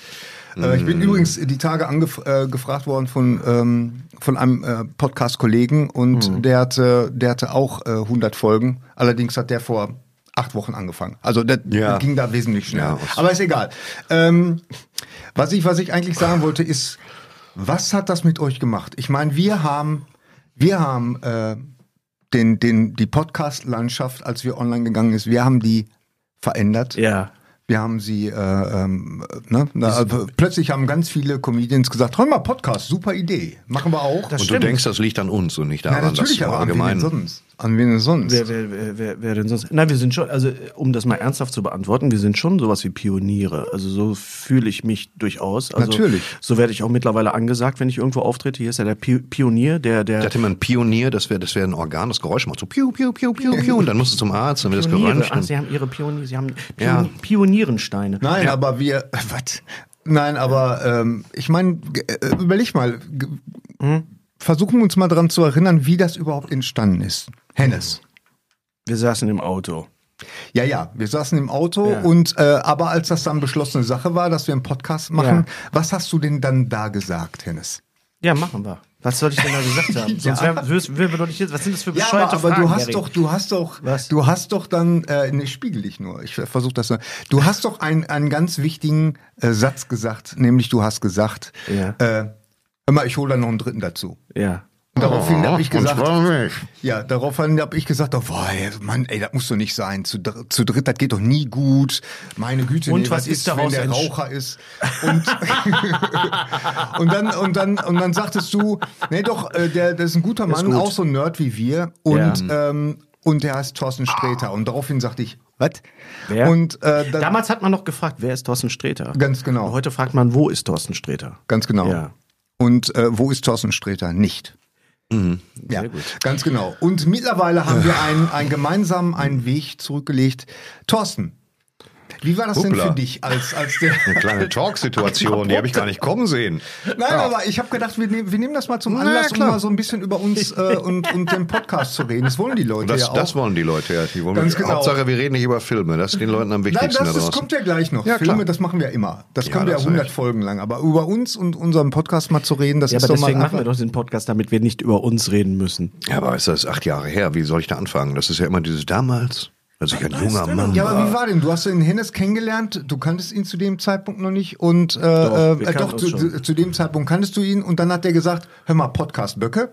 Äh, 0.57 0.75
ich 0.75 0.85
bin 0.85 1.01
übrigens 1.01 1.39
die 1.39 1.57
Tage 1.57 1.87
angef 1.87 2.19
äh, 2.25 2.45
gefragt 2.45 2.87
worden 2.87 3.07
von 3.07 3.39
ähm, 3.45 4.01
von 4.19 4.35
einem 4.35 4.65
äh, 4.65 4.83
Podcast-Kollegen 4.97 5.89
und 5.89 6.43
der 6.43 6.59
hatte 6.59 7.09
der 7.13 7.29
hatte 7.29 7.53
auch 7.53 7.85
äh, 7.85 7.89
100 7.89 8.35
Folgen. 8.35 8.81
Allerdings 8.97 9.37
hat 9.37 9.49
der 9.49 9.61
vor 9.61 9.95
acht 10.35 10.55
Wochen 10.55 10.73
angefangen. 10.73 11.17
Also 11.21 11.43
das 11.43 11.59
Ja. 11.69 11.97
ging 11.97 12.15
da 12.15 12.31
wesentlich 12.31 12.69
schneller. 12.69 12.99
Ja, 13.01 13.07
Aber 13.17 13.31
ist 13.31 13.39
egal. 13.39 13.69
Ähm, 14.09 14.61
was 15.35 15.51
ich, 15.51 15.65
was 15.65 15.79
ich 15.79 15.93
eigentlich 15.93 16.17
sagen 16.17 16.41
wollte, 16.41 16.63
ist, 16.63 16.97
was 17.55 17.93
hat 17.93 18.09
das 18.09 18.23
mit 18.23 18.39
euch 18.39 18.59
gemacht? 18.59 18.93
Ich 18.95 19.09
meine, 19.09 19.35
wir 19.35 19.63
haben, 19.63 20.05
wir 20.55 20.79
haben 20.79 21.21
äh, 21.21 21.57
den, 22.33 22.59
den, 22.59 22.95
die 22.95 23.07
Podcast-Landschaft, 23.07 24.25
als 24.25 24.43
wir 24.45 24.57
online 24.57 24.85
gegangen 24.85 25.13
ist, 25.13 25.27
wir 25.27 25.43
haben 25.43 25.59
die 25.59 25.87
verändert. 26.41 26.95
Ja. 26.95 27.31
Wir 27.67 27.79
haben 27.79 27.99
sie, 28.01 28.27
äh, 28.27 28.33
ähm, 28.33 29.25
ne? 29.47 29.67
Na, 29.73 29.89
also 29.93 30.27
plötzlich 30.35 30.71
haben 30.71 30.87
ganz 30.87 31.07
viele 31.09 31.39
Comedians 31.39 31.89
gesagt, 31.89 32.17
hör 32.17 32.25
mal, 32.25 32.39
Podcast, 32.39 32.87
super 32.87 33.13
Idee, 33.13 33.57
machen 33.67 33.93
wir 33.93 34.01
auch. 34.01 34.29
und 34.29 34.49
du 34.49 34.59
denkst, 34.59 34.83
das 34.83 34.97
liegt 34.97 35.19
an 35.19 35.29
uns 35.29 35.57
und 35.57 35.69
nicht 35.69 35.85
ja, 35.85 35.91
daran, 35.91 36.13
dass 36.13 36.19
an 36.19 36.27
wen 36.29 36.37
denn 36.39 36.49
allgemein. 36.53 36.99
sonst? 36.99 37.43
An 37.63 37.77
wen 37.77 37.89
denn 37.91 37.99
sonst? 37.99 38.31
Wer, 38.33 38.47
wer, 38.47 38.71
wer, 38.71 38.97
wer, 38.97 39.21
wer 39.21 39.35
denn 39.35 39.47
sonst? 39.47 39.71
Nein, 39.71 39.87
wir 39.87 39.95
sind 39.95 40.15
schon, 40.15 40.31
also 40.31 40.47
äh, 40.47 40.55
um 40.73 40.93
das 40.93 41.05
mal 41.05 41.15
ernsthaft 41.17 41.53
zu 41.53 41.61
beantworten, 41.61 42.09
wir 42.09 42.17
sind 42.17 42.35
schon 42.35 42.57
sowas 42.57 42.83
wie 42.83 42.89
Pioniere. 42.89 43.67
Also 43.71 43.87
so 43.87 44.15
fühle 44.15 44.67
ich 44.67 44.83
mich 44.83 45.11
durchaus. 45.15 45.71
Also, 45.71 45.91
Natürlich. 45.91 46.23
So 46.39 46.57
werde 46.57 46.73
ich 46.73 46.81
auch 46.81 46.89
mittlerweile 46.89 47.35
angesagt, 47.35 47.79
wenn 47.79 47.87
ich 47.87 47.99
irgendwo 47.99 48.21
auftrete. 48.21 48.57
Hier 48.57 48.71
ist 48.71 48.79
ja 48.79 48.83
der 48.85 48.95
Pi 48.95 49.19
Pionier, 49.19 49.77
der, 49.77 50.03
der. 50.03 50.17
Ich 50.19 50.23
dachte 50.25 50.39
immer, 50.39 50.47
ein 50.49 50.57
Pionier, 50.57 51.11
das 51.11 51.29
wäre 51.29 51.39
das 51.39 51.53
wär 51.53 51.63
ein 51.63 51.75
Organ, 51.75 52.09
das 52.09 52.19
Geräusch 52.19 52.47
macht 52.47 52.59
so 52.59 52.65
piu, 52.65 52.91
piu, 52.91 53.11
piu, 53.13 53.31
piu, 53.31 53.51
piu. 53.55 53.77
Und 53.77 53.85
dann 53.85 53.97
musst 53.97 54.13
du 54.13 54.17
zum 54.17 54.31
Arzt, 54.31 54.65
dann 54.65 54.71
wird 54.71 54.83
das 54.83 54.91
geröntgt. 54.91 55.29
Ach, 55.31 55.43
sie 55.43 55.55
haben 55.55 55.67
ihre 55.71 55.85
Pioniere, 55.85 56.25
sie 56.25 56.37
haben 56.37 56.47
Pion 56.47 56.89
Ja. 56.89 57.09
Pionierensteine. 57.21 58.17
Nein, 58.23 58.45
ja. 58.45 58.53
aber 58.53 58.79
wir, 58.79 59.05
was? 59.29 59.61
Nein, 60.03 60.35
aber 60.35 60.81
ähm, 60.83 61.25
ich 61.33 61.47
meine, 61.47 61.77
äh, 62.07 62.35
überleg 62.39 62.73
mal, 62.73 62.97
g- 63.11 63.27
versuchen 64.39 64.77
wir 64.77 64.83
uns 64.83 64.95
mal 64.97 65.07
daran 65.07 65.29
zu 65.29 65.43
erinnern, 65.43 65.85
wie 65.85 65.97
das 65.97 66.15
überhaupt 66.15 66.51
entstanden 66.51 67.01
ist. 67.01 67.27
Hennes. 67.53 68.01
Wir 68.87 68.97
saßen 68.97 69.27
im 69.29 69.39
Auto. 69.39 69.87
Ja, 70.53 70.63
ja, 70.63 70.91
wir 70.93 71.07
saßen 71.07 71.37
im 71.37 71.49
Auto 71.49 71.89
Ja. 71.91 72.01
und 72.01 72.35
äh, 72.37 72.41
aber 72.63 72.89
als 72.89 73.07
das 73.07 73.23
dann 73.23 73.39
beschlossene 73.39 73.83
Sache 73.83 74.13
war, 74.13 74.29
dass 74.29 74.47
wir 74.47 74.53
einen 74.53 74.61
Podcast 74.63 75.09
machen, 75.11 75.45
was 75.71 75.93
hast 75.93 76.11
du 76.13 76.19
denn 76.19 76.41
dann 76.41 76.69
da 76.69 76.89
gesagt, 76.89 77.45
Hennes? 77.45 77.81
Ja, 78.23 78.35
machen 78.35 78.63
wir. 78.63 78.79
Was 79.01 79.17
soll 79.17 79.31
ich 79.31 79.37
denn 79.41 79.51
da 79.51 79.61
gesagt 79.61 79.95
haben? 79.95 80.19
Sonst 80.19 80.41
Ja. 80.43 80.67
würden 80.67 80.97
wir 81.11 81.17
doch 81.17 81.25
nicht 81.25 81.39
jetzt. 81.39 81.51
Was 81.51 81.63
sind 81.63 81.73
das 81.73 81.81
für 81.81 81.89
Ja, 81.89 82.05
bescheuerte 82.05 82.35
aber, 82.35 82.49
aber 82.49 82.49
Fragen? 82.49 82.61
du 82.61 82.69
hast 82.69 82.79
Gary? 82.81 82.91
doch, 82.93 83.09
du 83.09 83.31
hast 83.31 83.51
doch, 83.51 83.79
du 84.09 84.25
hast 84.27 84.51
doch 84.51 84.67
dann, 84.67 85.03
äh, 85.05 85.31
ne, 85.31 85.47
spiegel 85.47 85.81
dich 85.81 85.99
nur. 85.99 86.21
Ich 86.21 86.35
versuche 86.35 86.73
das. 86.73 86.91
nur. 86.91 86.99
Du 87.29 87.43
hast 87.43 87.65
doch 87.65 87.79
einen, 87.79 88.03
einen 88.05 88.29
ganz 88.29 88.59
wichtigen 88.59 89.15
äh, 89.37 89.53
Satz 89.53 89.87
gesagt, 89.87 90.35
nämlich 90.37 90.69
du 90.69 90.83
hast 90.83 91.01
gesagt, 91.01 91.51
Ja. 91.67 91.95
äh, 91.97 92.29
mal, 92.91 93.07
ich 93.07 93.17
hole 93.17 93.31
da 93.31 93.37
noch 93.37 93.47
einen 93.47 93.57
dritten 93.57 93.79
dazu. 93.79 94.19
Ja. 94.35 94.65
Und 94.93 95.03
daraufhin 95.03 95.37
Oh, 95.45 95.47
habe 95.47 95.61
ich 95.61 95.71
und 95.73 95.79
gesagt, 95.85 96.51
ja, 96.81 97.01
daraufhin 97.01 97.61
habe 97.61 97.77
ich 97.77 97.85
gesagt, 97.85 98.13
oh, 98.13 98.19
boah, 98.27 98.49
ey, 98.51 98.69
Mann, 98.81 99.05
ey, 99.05 99.19
das 99.19 99.31
muss 99.31 99.47
doch 99.47 99.55
nicht 99.55 99.73
sein. 99.73 100.03
Zu, 100.03 100.17
zu 100.49 100.65
dritt, 100.65 100.85
das 100.85 100.95
geht 100.95 101.13
doch 101.13 101.19
nie 101.19 101.45
gut. 101.45 102.01
Meine 102.35 102.65
Güte, 102.65 102.91
Und 102.91 103.03
nee, 103.03 103.09
was 103.09 103.25
ist 103.25 103.47
wenn 103.47 103.55
daraus 103.55 103.71
der 103.71 103.85
entsch- 103.87 104.09
Raucher 104.09 104.29
ist? 104.31 104.59
Und, 105.03 105.23
und 106.99 107.13
dann 107.13 107.27
und 107.35 107.55
dann 107.55 107.79
und 107.79 107.95
dann 108.01 108.11
sagtest 108.13 108.53
du, 108.53 108.79
nee, 109.09 109.21
doch, 109.23 109.53
äh, 109.53 109.69
der, 109.69 109.93
der 109.93 110.05
ist 110.05 110.15
ein 110.15 110.21
guter 110.23 110.45
Der 110.45 110.55
Mann, 110.57 110.65
gut. 110.65 110.75
auch 110.75 110.91
so 110.91 111.03
ein 111.03 111.11
Nerd 111.13 111.39
wie 111.39 111.55
wir. 111.55 111.93
Und 112.03 112.43
ähm, 112.49 112.97
und 113.23 113.43
der 113.43 113.55
heißt 113.55 113.77
Thorsten 113.77 114.05
Sträter. 114.07 114.51
Und 114.51 114.67
daraufhin 114.67 114.99
sagte 114.99 115.21
ich, 115.23 115.37
was? 115.57 115.69
Wer? 116.27 116.49
Und 116.49 116.81
äh, 116.83 117.09
dann, 117.11 117.21
Damals 117.21 117.49
hat 117.49 117.61
man 117.61 117.71
noch 117.71 117.83
gefragt, 117.85 118.15
wer 118.19 118.33
ist 118.33 118.45
Thorsten 118.47 118.69
Sträter? 118.69 119.13
Ganz 119.17 119.43
genau. 119.43 119.71
Heute 119.71 119.89
fragt 119.91 120.13
man, 120.15 120.33
wo 120.33 120.49
ist 120.49 120.65
Thorsten 120.65 120.95
Sträter? 120.95 121.37
Ganz 121.47 121.67
genau. 121.67 121.87
Ja. 121.87 122.11
Und 122.57 122.93
äh, 122.95 123.17
wo 123.17 123.31
ist 123.31 123.45
Thorsten 123.45 123.71
Sträter? 123.71 124.11
Nicht. 124.11 124.57
Ja, 125.69 125.83
ganz 126.21 126.43
genau. 126.43 126.75
Und 126.79 127.05
mittlerweile 127.05 127.65
haben 127.65 127.83
wir 127.83 127.99
einen, 128.01 128.29
einen 128.29 128.49
gemeinsamen 128.49 129.13
einen 129.13 129.45
Weg 129.45 129.81
zurückgelegt. 129.81 130.47
Thorsten, 130.87 131.33
wie 132.21 132.37
war 132.37 132.47
das 132.47 132.61
denn 132.61 132.71
Hoppla. 132.71 132.87
für 132.87 132.93
dich 132.95 133.23
als, 133.23 133.53
als 133.53 133.79
der... 133.79 133.93
Eine 134.05 134.15
kleine 134.19 134.49
Talksituation, 134.49 135.47
die 135.49 135.57
habe 135.57 135.67
ich 135.67 135.73
gar 135.73 135.85
nicht 135.85 135.99
kommen 135.99 136.27
sehen. 136.27 136.61
Nein, 136.85 136.97
Ja. 136.99 137.25
aber 137.25 137.45
ich 137.47 137.59
habe 137.59 137.69
gedacht, 137.69 137.97
wir, 137.99 138.07
nehmen- 138.07 138.31
wir 138.31 138.39
nehmen 138.39 138.53
das 138.53 138.67
mal 138.67 138.79
zum 138.79 138.93
Na, 138.93 139.01
Anlass, 139.01 139.31
um 139.31 139.35
klar. 139.37 139.51
mal 139.51 139.59
so 139.59 139.67
ein 139.67 139.75
bisschen 139.75 140.01
über 140.01 140.19
uns 140.19 140.51
äh, 140.51 140.77
und, 140.77 141.13
und 141.13 141.31
den 141.31 141.47
Podcast 141.47 141.95
zu 141.95 142.03
reden. 142.03 142.23
Das 142.23 142.37
wollen 142.39 142.55
die 142.55 142.63
Leute 142.63 142.87
das, 142.87 143.01
ja 143.01 143.07
auch. 143.09 143.13
das 143.13 143.35
wollen 143.35 143.55
die 143.55 143.63
Leute 143.63 143.93
ja. 143.93 144.01
Die 144.13 144.23
wollen 144.23 144.35
Ganz 144.35 144.55
genau. 144.55 144.69
Hauptsache, 144.69 145.07
wir 145.07 145.17
reden 145.17 145.33
nicht 145.33 145.43
über 145.43 145.59
Filme. 145.61 145.97
Das 145.97 146.13
ist 146.13 146.19
den 146.19 146.29
Leuten 146.29 146.51
am 146.51 146.61
Nein, 146.61 146.73
wichtigsten 146.73 147.03
das, 147.03 147.13
da 147.13 147.13
das 147.13 147.23
draußen. 147.25 147.31
kommt 147.39 147.51
ja 147.51 147.59
gleich 147.61 147.91
noch. 147.91 148.05
Ja, 148.05 148.17
Filme, 148.17 148.33
klar. 148.33 148.45
das 148.45 148.59
machen 148.59 148.79
wir 148.79 148.89
immer. 148.91 149.25
Das 149.33 149.45
Ja, 149.47 149.51
können 149.53 149.67
wir 149.67 149.73
das 149.73 149.81
ja 149.83 149.85
hast 149.85 149.87
100 149.87 150.05
recht. 150.05 150.15
Folgen 150.15 150.41
lang. 150.41 150.59
Aber 150.59 150.79
über 150.79 151.07
uns 151.07 151.35
und 151.35 151.55
unseren 151.55 151.89
Podcast 151.89 152.31
mal 152.31 152.43
zu 152.43 152.53
reden, 152.53 152.79
das 152.79 152.91
Ja, 152.91 152.97
ist 152.97 153.03
aber 153.05 153.13
doch 153.15 153.21
mal 153.21 153.27
deswegen 153.27 153.39
machen 153.41 153.57
wir 153.57 153.63
doch 153.63 153.75
den 153.75 153.91
Podcast, 153.91 154.29
damit 154.29 154.51
wir 154.51 154.59
nicht 154.59 154.81
über 154.81 155.03
uns 155.03 155.31
reden 155.31 155.57
müssen. 155.57 155.91
Ja, 156.07 156.17
aber 156.17 156.35
ist 156.35 156.47
das 156.47 156.65
acht 156.65 156.85
Jahre 156.85 157.07
her? 157.07 157.33
Wie 157.33 157.41
soll 157.43 157.59
ich 157.61 157.67
da 157.67 157.75
anfangen? 157.75 158.15
Das 158.15 158.29
ist 158.29 158.39
ja 158.39 158.45
immer 158.45 158.61
dieses 158.61 158.85
damals, 158.85 159.51
als 159.81 159.93
ich 159.93 160.05
ein 160.05 160.11
junger 160.11 160.47
Mann 160.47 160.73
Ja, 160.73 160.85
aber 160.85 161.09
wie 161.09 161.13
war. 161.13 161.25
denn? 161.27 161.41
Du 161.41 161.51
hast 161.51 161.65
den 161.65 161.81
Hennes 161.81 162.13
kennengelernt, 162.13 162.83
du 162.87 162.97
kanntest 162.97 163.31
ihn 163.33 163.43
zu 163.43 163.57
dem 163.57 163.79
Zeitpunkt 163.79 164.21
noch 164.21 164.31
nicht 164.31 164.59
und 164.59 164.95
äh, 164.95 164.99
Doch, 165.01 165.59
äh, 165.61 165.73
doch 165.73 165.93
zu, 165.97 166.39
zu 166.41 166.53
dem 166.53 166.71
Zeitpunkt 166.73 167.09
kanntest 167.09 167.35
du 167.35 167.41
ihn 167.41 167.61
und 167.63 167.79
dann 167.79 167.91
hat 167.91 168.05
er 168.05 168.13
gesagt, 168.13 168.47
hör 168.65 168.75
mal, 168.75 168.87
Podcast 168.89 169.39
Böcke. 169.39 169.71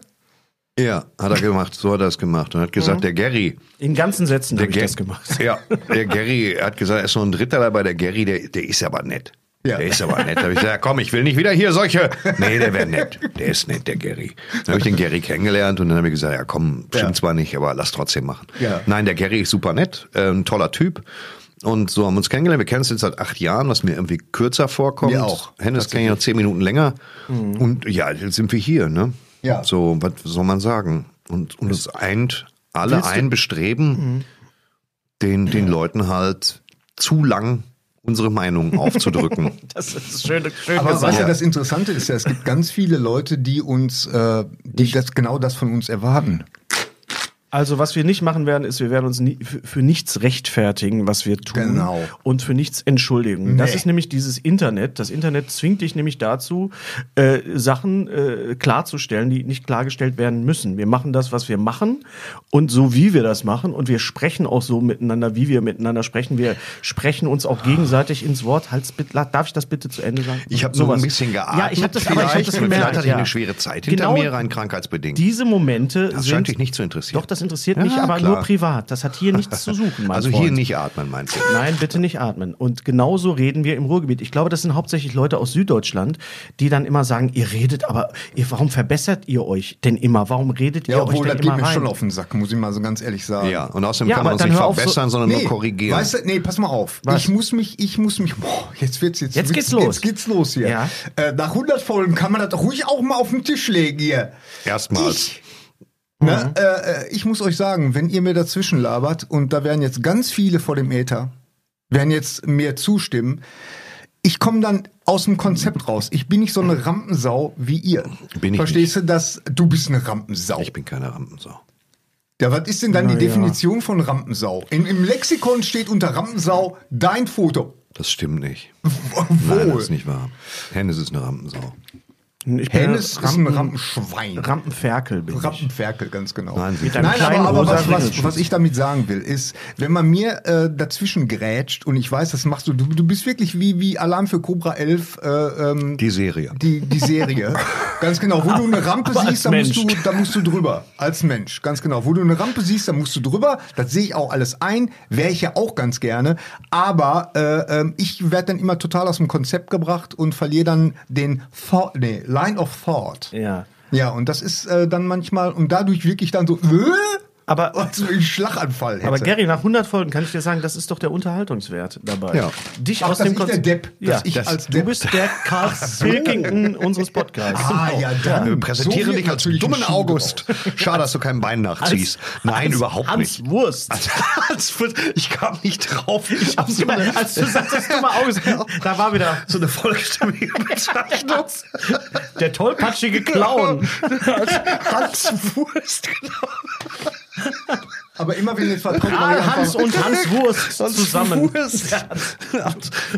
Ja, 0.78 1.04
hat 1.20 1.32
er 1.32 1.40
gemacht. 1.40 1.74
So 1.74 1.92
hat 1.92 2.00
er 2.00 2.06
es 2.06 2.18
gemacht. 2.18 2.54
Und 2.54 2.60
hat 2.60 2.72
gesagt, 2.72 2.98
Mhm. 2.98 3.02
der 3.02 3.12
Gary. 3.12 3.58
In 3.78 3.94
ganzen 3.94 4.26
Sätzen 4.28 4.56
Der 4.56 4.66
habe 4.66 4.70
ich 4.70 4.76
Ga- 4.76 4.82
das 4.82 4.96
gemacht. 4.96 5.22
Ja, 5.42 5.58
der 5.92 6.06
Gary 6.06 6.52
er 6.52 6.66
hat 6.66 6.76
gesagt, 6.76 7.00
er 7.00 7.04
ist 7.06 7.16
noch 7.16 7.24
ein 7.24 7.32
Dritter 7.32 7.58
dabei. 7.58 7.82
Der 7.82 7.94
Gary, 7.96 8.24
der, 8.24 8.48
der 8.48 8.64
ist 8.68 8.82
aber 8.84 9.02
nett. 9.02 9.32
Ja. 9.68 9.76
Der 9.78 9.86
ist 9.88 10.00
aber 10.02 10.22
nett. 10.24 10.38
Da 10.38 10.42
habe 10.42 10.52
ich 10.52 10.58
gesagt, 10.60 10.74
ja, 10.74 10.78
komm, 10.78 10.98
ich 10.98 11.12
will 11.12 11.22
nicht 11.22 11.36
wieder 11.36 11.50
hier 11.52 11.72
solche. 11.72 12.10
Nee, 12.38 12.58
der 12.58 12.72
wäre 12.72 12.86
nett. 12.86 13.18
Der 13.38 13.46
ist 13.48 13.68
nett, 13.68 13.86
der 13.86 13.96
Gary. 13.96 14.32
Dann 14.64 14.74
habe 14.74 14.78
ich 14.78 14.84
den 14.84 14.96
Gary 14.96 15.20
kennengelernt 15.20 15.80
und 15.80 15.88
dann 15.88 15.98
habe 15.98 16.08
ich 16.08 16.14
gesagt, 16.14 16.34
ja 16.34 16.44
komm, 16.44 16.84
stimmt 16.88 17.02
Ja. 17.02 17.12
zwar 17.12 17.34
nicht, 17.34 17.56
aber 17.56 17.74
lass 17.74 17.90
trotzdem 17.92 18.26
machen. 18.26 18.46
Ja. 18.60 18.80
Nein, 18.86 19.04
der 19.04 19.14
Gary 19.14 19.40
ist 19.40 19.50
super 19.50 19.72
nett, 19.72 20.08
äh, 20.14 20.30
ein 20.30 20.44
toller 20.44 20.70
Typ. 20.70 21.02
Und 21.64 21.90
so 21.90 22.06
haben 22.06 22.14
wir 22.14 22.18
uns 22.18 22.30
kennengelernt. 22.30 22.60
Wir 22.60 22.66
kennen 22.66 22.80
uns 22.80 22.90
jetzt 22.90 23.00
seit 23.00 23.18
acht 23.18 23.40
Jahren, 23.40 23.68
was 23.68 23.82
mir 23.82 23.92
irgendwie 23.94 24.18
kürzer 24.18 24.68
vorkommt. 24.68 25.12
Mir 25.12 25.24
auch, 25.24 25.52
Hennes 25.58 25.90
kenne 25.90 26.04
ich 26.04 26.10
noch 26.10 26.18
zehn 26.18 26.36
Minuten 26.36 26.60
länger. 26.60 26.94
Mhm. 27.28 27.56
Und 27.56 27.88
ja, 27.88 28.10
jetzt 28.12 28.36
sind 28.36 28.52
wir 28.52 28.58
hier, 28.60 28.88
ne? 28.88 29.12
Ja. 29.42 29.64
So, 29.64 29.96
was 30.00 30.12
soll 30.24 30.44
man 30.44 30.60
sagen? 30.60 31.06
Und, 31.28 31.58
und 31.58 31.70
es 31.70 31.88
eint 31.88 32.46
alle 32.72 33.04
ein 33.04 33.28
Bestreben, 33.28 34.24
den, 35.20 35.46
den 35.46 35.66
Leuten 35.66 36.06
halt 36.06 36.62
zu 36.96 37.24
lang 37.24 37.64
unsere 38.08 38.30
Meinung 38.30 38.78
aufzudrücken. 38.78 39.52
Das 39.74 39.94
ist 39.94 40.26
schön, 40.26 40.42
schön 40.64 40.78
Aber 40.78 40.92
gesagt. 40.92 41.12
weißt 41.12 41.20
du, 41.20 41.26
das 41.26 41.42
Interessante 41.42 41.92
ist 41.92 42.08
ja, 42.08 42.14
es 42.16 42.24
gibt 42.24 42.44
ganz 42.44 42.70
viele 42.70 42.96
Leute, 42.96 43.38
die 43.38 43.60
uns, 43.60 44.06
äh, 44.06 44.44
die 44.64 44.90
das 44.90 45.12
genau 45.12 45.38
das 45.38 45.54
von 45.54 45.72
uns 45.72 45.88
erwarten. 45.88 46.44
Also 47.50 47.78
was 47.78 47.96
wir 47.96 48.04
nicht 48.04 48.20
machen 48.20 48.44
werden, 48.44 48.64
ist, 48.64 48.78
wir 48.80 48.90
werden 48.90 49.06
uns 49.06 49.20
nie, 49.20 49.38
für, 49.42 49.60
für 49.64 49.82
nichts 49.82 50.20
rechtfertigen, 50.20 51.06
was 51.06 51.24
wir 51.24 51.38
tun 51.38 51.62
Genau. 51.68 51.98
und 52.22 52.42
für 52.42 52.52
nichts 52.52 52.82
entschuldigen. 52.82 53.56
Das 53.56 53.70
Nee. 53.70 53.76
ist 53.76 53.86
nämlich 53.86 54.10
dieses 54.10 54.36
Internet. 54.36 54.98
Das 54.98 55.08
Internet 55.08 55.50
zwingt 55.50 55.80
dich 55.80 55.94
nämlich 55.94 56.18
dazu, 56.18 56.70
äh, 57.14 57.38
Sachen 57.54 58.06
äh, 58.08 58.54
klarzustellen, 58.58 59.30
die 59.30 59.44
nicht 59.44 59.66
klargestellt 59.66 60.18
werden 60.18 60.44
müssen. 60.44 60.76
Wir 60.76 60.86
machen 60.86 61.14
das, 61.14 61.32
was 61.32 61.48
wir 61.48 61.56
machen 61.56 62.04
und 62.50 62.70
so 62.70 62.92
wie 62.92 63.14
wir 63.14 63.22
das 63.22 63.44
machen 63.44 63.72
und 63.72 63.88
wir 63.88 63.98
sprechen 63.98 64.46
auch 64.46 64.60
so 64.60 64.82
miteinander, 64.82 65.34
wie 65.34 65.48
wir 65.48 65.62
miteinander 65.62 66.02
sprechen. 66.02 66.36
Wir 66.36 66.54
sprechen 66.82 67.28
uns 67.28 67.46
auch 67.46 67.62
gegenseitig 67.62 68.26
ins 68.26 68.44
Wort. 68.44 68.72
Halt's 68.72 68.92
bitte, 68.92 69.14
darf 69.32 69.46
ich 69.46 69.54
das 69.54 69.64
bitte 69.64 69.88
zu 69.88 70.02
Ende 70.02 70.22
sagen? 70.22 70.42
Ich 70.50 70.64
habe 70.64 70.76
so 70.76 70.92
ein 70.92 71.00
bisschen 71.00 71.32
geatmet. 71.32 71.58
Ja, 71.64 71.70
ich 71.72 71.82
habe 71.82 71.94
das, 71.94 72.06
aber 72.08 72.16
ich 72.16 72.22
hab 72.24 72.30
vielleicht. 72.32 72.48
das 72.48 72.54
gemerkt. 72.56 72.74
Vielleicht 72.74 72.96
hatte 72.98 73.08
ich 73.08 73.14
eine 73.14 73.24
schwere 73.26 73.56
Zeit 73.56 73.86
hinter 73.86 74.04
Genau 74.08 74.12
mir, 74.20 74.32
rein 74.34 74.50
krankheitsbedingt. 74.50 75.16
Diese 75.16 75.46
Momente 75.46 76.10
das 76.10 76.24
sind 76.24 76.30
scheint 76.34 76.48
dich 76.48 76.58
nicht 76.58 76.74
zu 76.74 76.82
interessieren. 76.82 77.18
doch, 77.20 77.26
das 77.26 77.37
interessiert 77.42 77.76
Ja, 77.78 77.84
mich, 77.84 77.92
aber 77.94 78.16
klar. 78.16 78.30
nur 78.34 78.40
privat. 78.40 78.90
Das 78.90 79.04
hat 79.04 79.16
hier 79.16 79.32
nichts 79.32 79.62
zu 79.64 79.74
suchen, 79.74 80.06
mein 80.06 80.10
Also 80.16 80.30
Freund. 80.30 80.42
hier 80.42 80.52
nicht 80.52 80.76
atmen, 80.76 81.10
meinst 81.10 81.36
du? 81.36 81.40
Nein, 81.52 81.76
bitte 81.78 81.98
nicht 81.98 82.20
atmen. 82.20 82.54
Und 82.54 82.84
genauso 82.84 83.32
reden 83.32 83.64
wir 83.64 83.76
im 83.76 83.84
Ruhrgebiet. 83.86 84.20
Ich 84.20 84.30
glaube, 84.30 84.50
das 84.50 84.62
sind 84.62 84.74
hauptsächlich 84.74 85.14
Leute 85.14 85.38
aus 85.38 85.52
Süddeutschland, 85.52 86.18
die 86.60 86.68
dann 86.68 86.84
immer 86.84 87.04
sagen, 87.04 87.30
ihr 87.34 87.52
redet, 87.52 87.88
aber 87.88 88.10
ihr, 88.34 88.50
warum 88.50 88.68
verbessert 88.68 89.24
ihr 89.26 89.44
euch 89.46 89.78
denn 89.84 89.96
immer? 89.96 90.28
Warum 90.28 90.50
redet 90.50 90.88
Ja, 90.88 90.96
ihr 90.96 91.02
euch 91.02 91.08
obwohl, 91.10 91.26
denn 91.28 91.36
das 91.36 91.40
geht 91.42 91.46
immer 91.48 91.56
mir 91.56 91.62
rein? 91.64 91.74
schon 91.74 91.86
auf 91.86 91.98
den 92.00 92.10
Sack, 92.10 92.34
muss 92.34 92.50
ich 92.52 92.58
mal 92.58 92.72
so 92.72 92.80
ganz 92.80 93.00
ehrlich 93.02 93.24
sagen. 93.24 93.48
Ja, 93.48 93.66
und 93.66 93.84
außerdem 93.84 94.08
Ja, 94.10 94.16
kann 94.16 94.24
man 94.24 94.32
uns 94.34 94.44
nicht 94.44 94.56
auf 94.58 94.74
so- 94.76 94.80
verbessern, 94.80 95.10
sondern 95.10 95.30
nur 95.30 95.44
korrigieren. 95.44 95.98
Weißt 95.98 96.14
du, 96.14 96.18
nee, 96.24 96.40
pass 96.40 96.58
mal 96.58 96.68
auf. 96.68 97.00
Was? 97.04 97.22
Ich 97.22 97.28
muss 97.28 97.52
mich, 97.52 97.78
ich 97.78 97.98
muss 97.98 98.18
mich, 98.18 98.34
boah, 98.36 98.68
jetzt 98.80 99.00
wird's 99.02 99.20
jetzt. 99.20 99.36
Jetzt 99.36 99.52
geht's 99.52 99.72
los. 99.72 99.84
Jetzt 99.84 100.02
geht's 100.02 100.26
los 100.26 100.54
hier. 100.54 100.68
Ja. 100.68 100.88
Äh, 101.16 101.32
nach 101.32 101.50
100 101.50 101.80
Folgen 101.80 102.14
kann 102.14 102.32
man 102.32 102.40
das 102.40 102.50
doch 102.50 102.62
ruhig 102.62 102.86
auch 102.86 103.00
mal 103.02 103.16
auf 103.16 103.30
den 103.30 103.44
Tisch 103.44 103.68
legen 103.68 103.98
hier. 103.98 104.32
Erstmals. 104.64 105.28
Ne, 105.28 105.32
äh, 106.26 106.52
äh, 106.54 107.08
ich 107.10 107.24
muss 107.24 107.40
euch 107.40 107.56
sagen, 107.56 107.94
wenn 107.94 108.08
ihr 108.08 108.22
mir 108.22 108.34
dazwischen 108.34 108.78
labert, 108.78 109.26
und 109.28 109.52
da 109.52 109.64
werden 109.64 109.82
jetzt 109.82 110.02
ganz 110.02 110.30
viele 110.30 110.60
vor 110.60 110.76
dem 110.76 110.90
Äther, 110.90 111.30
werden 111.90 112.10
jetzt 112.10 112.46
mir 112.46 112.76
zustimmen, 112.76 113.42
ich 114.22 114.38
komme 114.38 114.60
dann 114.60 114.88
aus 115.04 115.24
dem 115.24 115.36
Konzept 115.36 115.88
raus. 115.88 116.08
Ich 116.10 116.28
bin 116.28 116.40
nicht 116.40 116.52
so 116.52 116.60
eine 116.60 116.84
Rampensau 116.84 117.54
wie 117.56 117.78
ihr. 117.78 118.04
Bin 118.40 118.54
ich 118.54 118.58
Verstehst 118.58 118.96
du 118.96 119.02
das? 119.02 119.40
Du 119.50 119.66
bist 119.66 119.88
eine 119.88 120.06
Rampensau. 120.06 120.60
Ich 120.60 120.72
bin 120.72 120.84
keine 120.84 121.14
Rampensau. 121.14 121.60
Ja, 122.40 122.52
was 122.52 122.68
ist 122.68 122.82
denn 122.82 122.92
dann 122.92 123.06
Na 123.06 123.14
die 123.14 123.24
ja. 123.24 123.28
Definition 123.30 123.80
von 123.80 124.00
Rampensau? 124.00 124.64
In, 124.70 124.86
Im 124.86 125.04
Lexikon 125.04 125.62
steht 125.62 125.88
unter 125.88 126.08
Rampensau 126.08 126.76
dein 126.90 127.26
Foto. 127.26 127.74
Das 127.94 128.10
stimmt 128.10 128.40
nicht. 128.40 128.70
Wo? 128.82 129.54
Nein, 129.54 129.70
das 129.70 129.84
ist 129.84 129.90
nicht 129.90 130.06
wahr. 130.06 130.30
Hennes 130.72 130.98
ist 130.98 131.12
eine 131.12 131.22
Rampensau. 131.22 131.74
Ich 132.56 132.70
bin 132.70 132.80
Hennes 132.80 133.12
ist 133.12 133.18
ein 133.18 133.24
Rampen- 133.24 133.54
Rampenschwein. 133.54 134.38
Rampenferkel 134.38 135.22
bin 135.22 135.36
ich. 135.36 135.44
Rampenferkel, 135.44 136.08
ganz 136.08 136.32
genau. 136.34 136.56
Nein, 136.56 136.78
Nein, 136.94 137.06
aber, 137.20 137.48
aber 137.48 137.66
was, 137.66 137.90
was, 137.90 138.24
was 138.24 138.36
ich 138.38 138.48
damit 138.48 138.74
sagen 138.74 139.08
will, 139.08 139.18
ist, 139.18 139.54
wenn 139.76 139.92
man 139.92 140.06
mir 140.06 140.46
äh, 140.46 140.70
dazwischen 140.74 141.28
grätscht 141.28 141.86
und 141.86 141.96
ich 141.96 142.10
weiß, 142.10 142.30
das 142.30 142.44
machst 142.46 142.66
du, 142.66 142.72
du, 142.72 142.86
du 142.86 143.04
bist 143.04 143.26
wirklich 143.26 143.58
wie, 143.58 143.78
wie 143.78 143.98
Alarm 143.98 144.26
für 144.26 144.40
Cobra 144.40 144.74
11, 144.74 145.18
äh, 145.22 145.28
ähm, 145.28 145.96
Die 145.98 146.10
Serie. 146.10 146.52
die, 146.60 146.80
die 146.80 146.98
Serie. 146.98 147.54
ganz 148.00 148.20
genau. 148.20 148.44
Wo 148.44 148.52
du 148.52 148.64
eine 148.64 148.84
Rampe 148.84 149.12
siehst, 149.12 149.44
da 149.44 149.50
musst, 149.50 149.76
du, 149.76 149.84
Mensch. 149.84 150.02
da 150.02 150.12
musst 150.12 150.34
du 150.34 150.40
drüber. 150.40 150.84
Als 150.96 151.22
Mensch, 151.22 151.60
ganz 151.62 151.82
genau. 151.82 152.04
Wo 152.04 152.14
du 152.14 152.22
eine 152.22 152.38
Rampe 152.38 152.62
siehst, 152.62 152.88
da 152.88 152.92
musst 152.92 153.14
du 153.16 153.20
drüber. 153.20 153.58
Das 153.76 153.90
sehe 153.90 154.04
ich 154.04 154.14
auch 154.14 154.32
alles 154.32 154.60
ein. 154.62 154.90
Wäre 155.10 155.30
ich 155.30 155.42
ja 155.42 155.52
auch 155.54 155.74
ganz 155.74 156.00
gerne. 156.00 156.36
Aber 156.70 157.32
äh, 157.34 157.80
ähm, 157.80 157.94
ich 157.96 158.30
werde 158.30 158.46
dann 158.46 158.58
immer 158.58 158.78
total 158.78 159.08
aus 159.08 159.18
dem 159.18 159.28
Konzept 159.28 159.70
gebracht 159.70 160.14
und 160.14 160.34
verliere 160.34 160.64
dann 160.64 160.94
den 161.08 161.42
nee, 161.96 162.22
Line 162.42 162.58
of 162.58 162.84
Thought. 162.84 163.32
Ja. 163.32 163.66
Ja, 163.90 164.10
und 164.10 164.28
das 164.28 164.42
ist 164.42 164.66
äh, 164.66 164.86
dann 164.86 165.06
manchmal, 165.06 165.52
und 165.52 165.72
dadurch 165.72 166.04
wirklich 166.04 166.30
dann 166.30 166.46
so, 166.46 166.58
äh, 166.58 167.18
Aber, 167.48 167.74
also 167.76 168.06
einen 168.06 168.22
Schlaganfall 168.22 168.96
hätte. 168.98 169.08
aber 169.08 169.18
Gary, 169.18 169.46
nach 169.46 169.58
100 169.58 169.86
Folgen 169.86 170.10
kann 170.10 170.22
ich 170.24 170.30
dir 170.32 170.40
sagen, 170.40 170.60
das 170.62 170.76
ist 170.76 170.90
doch 170.90 170.98
der 170.98 171.10
Unterhaltungswert 171.10 171.98
dabei. 172.02 172.34
Ja. 172.36 172.50
Dich 172.78 173.04
Ach, 173.04 173.10
aus 173.10 173.18
dem 173.18 173.34
Konzept- 173.34 173.66
Depp, 173.66 173.90
ja, 174.00 174.20
ich 174.24 174.34
das, 174.34 174.46
als 174.46 174.66
du 174.66 174.78
Depp- 174.78 174.84
bist 174.84 175.12
der 175.12 175.28
Carl 175.44 175.72
Pilkington 176.00 176.76
unseres 176.76 177.10
Podcasts. 177.10 177.64
Ah, 177.68 177.90
ja, 177.98 178.10
dann. 178.22 178.46
Wir 178.46 178.56
präsentieren 178.60 179.10
So 179.12 179.16
dich 179.16 179.28
als 179.28 179.42
dummen 179.58 179.82
August. 179.84 180.44
Schade, 180.76 180.98
dass 180.98 181.12
du 181.12 181.18
kein 181.18 181.40
Bein 181.40 181.62
nachziehst. 181.62 182.18
Nein, 182.44 182.66
als- 182.68 182.74
überhaupt 182.76 183.08
Hans 183.08 183.18
nicht. 183.38 183.50
Wurst. 183.50 183.90
Als, 183.90 184.08
als, 184.48 184.80
Wurst. 184.80 184.96
ich 185.14 185.30
kam 185.30 185.58
nicht 185.62 185.86
drauf. 185.92 186.30
Ich 186.30 186.58
Als 186.58 186.76
du, 186.76 186.86
als 186.88 187.34
du 187.34 187.46
sagtest, 187.46 187.90
dummer 187.92 188.10
August, 188.22 188.40
da 188.82 188.98
war 188.98 189.12
wieder 189.14 189.36
so 189.46 189.58
eine 189.58 189.68
vollstimmige 189.68 190.52
Bezeichnung. 190.64 191.44
der 192.38 192.52
tollpatschige 192.52 193.22
Clown. 193.22 193.88
Hans 194.92 195.32
Wurst, 195.54 196.08
genau. 196.20 197.14
Aber 198.16 198.34
immer 198.36 198.56
wenn 198.56 198.68
jetzt 198.70 198.82
verkommt, 198.82 199.14
Karl, 199.14 199.46
Hans 199.56 199.74
und 199.76 200.04
Hans 200.04 200.28
Wurst 200.30 200.80
Hans 200.80 200.96
zusammen. 200.96 201.54
Wurst. 201.54 201.94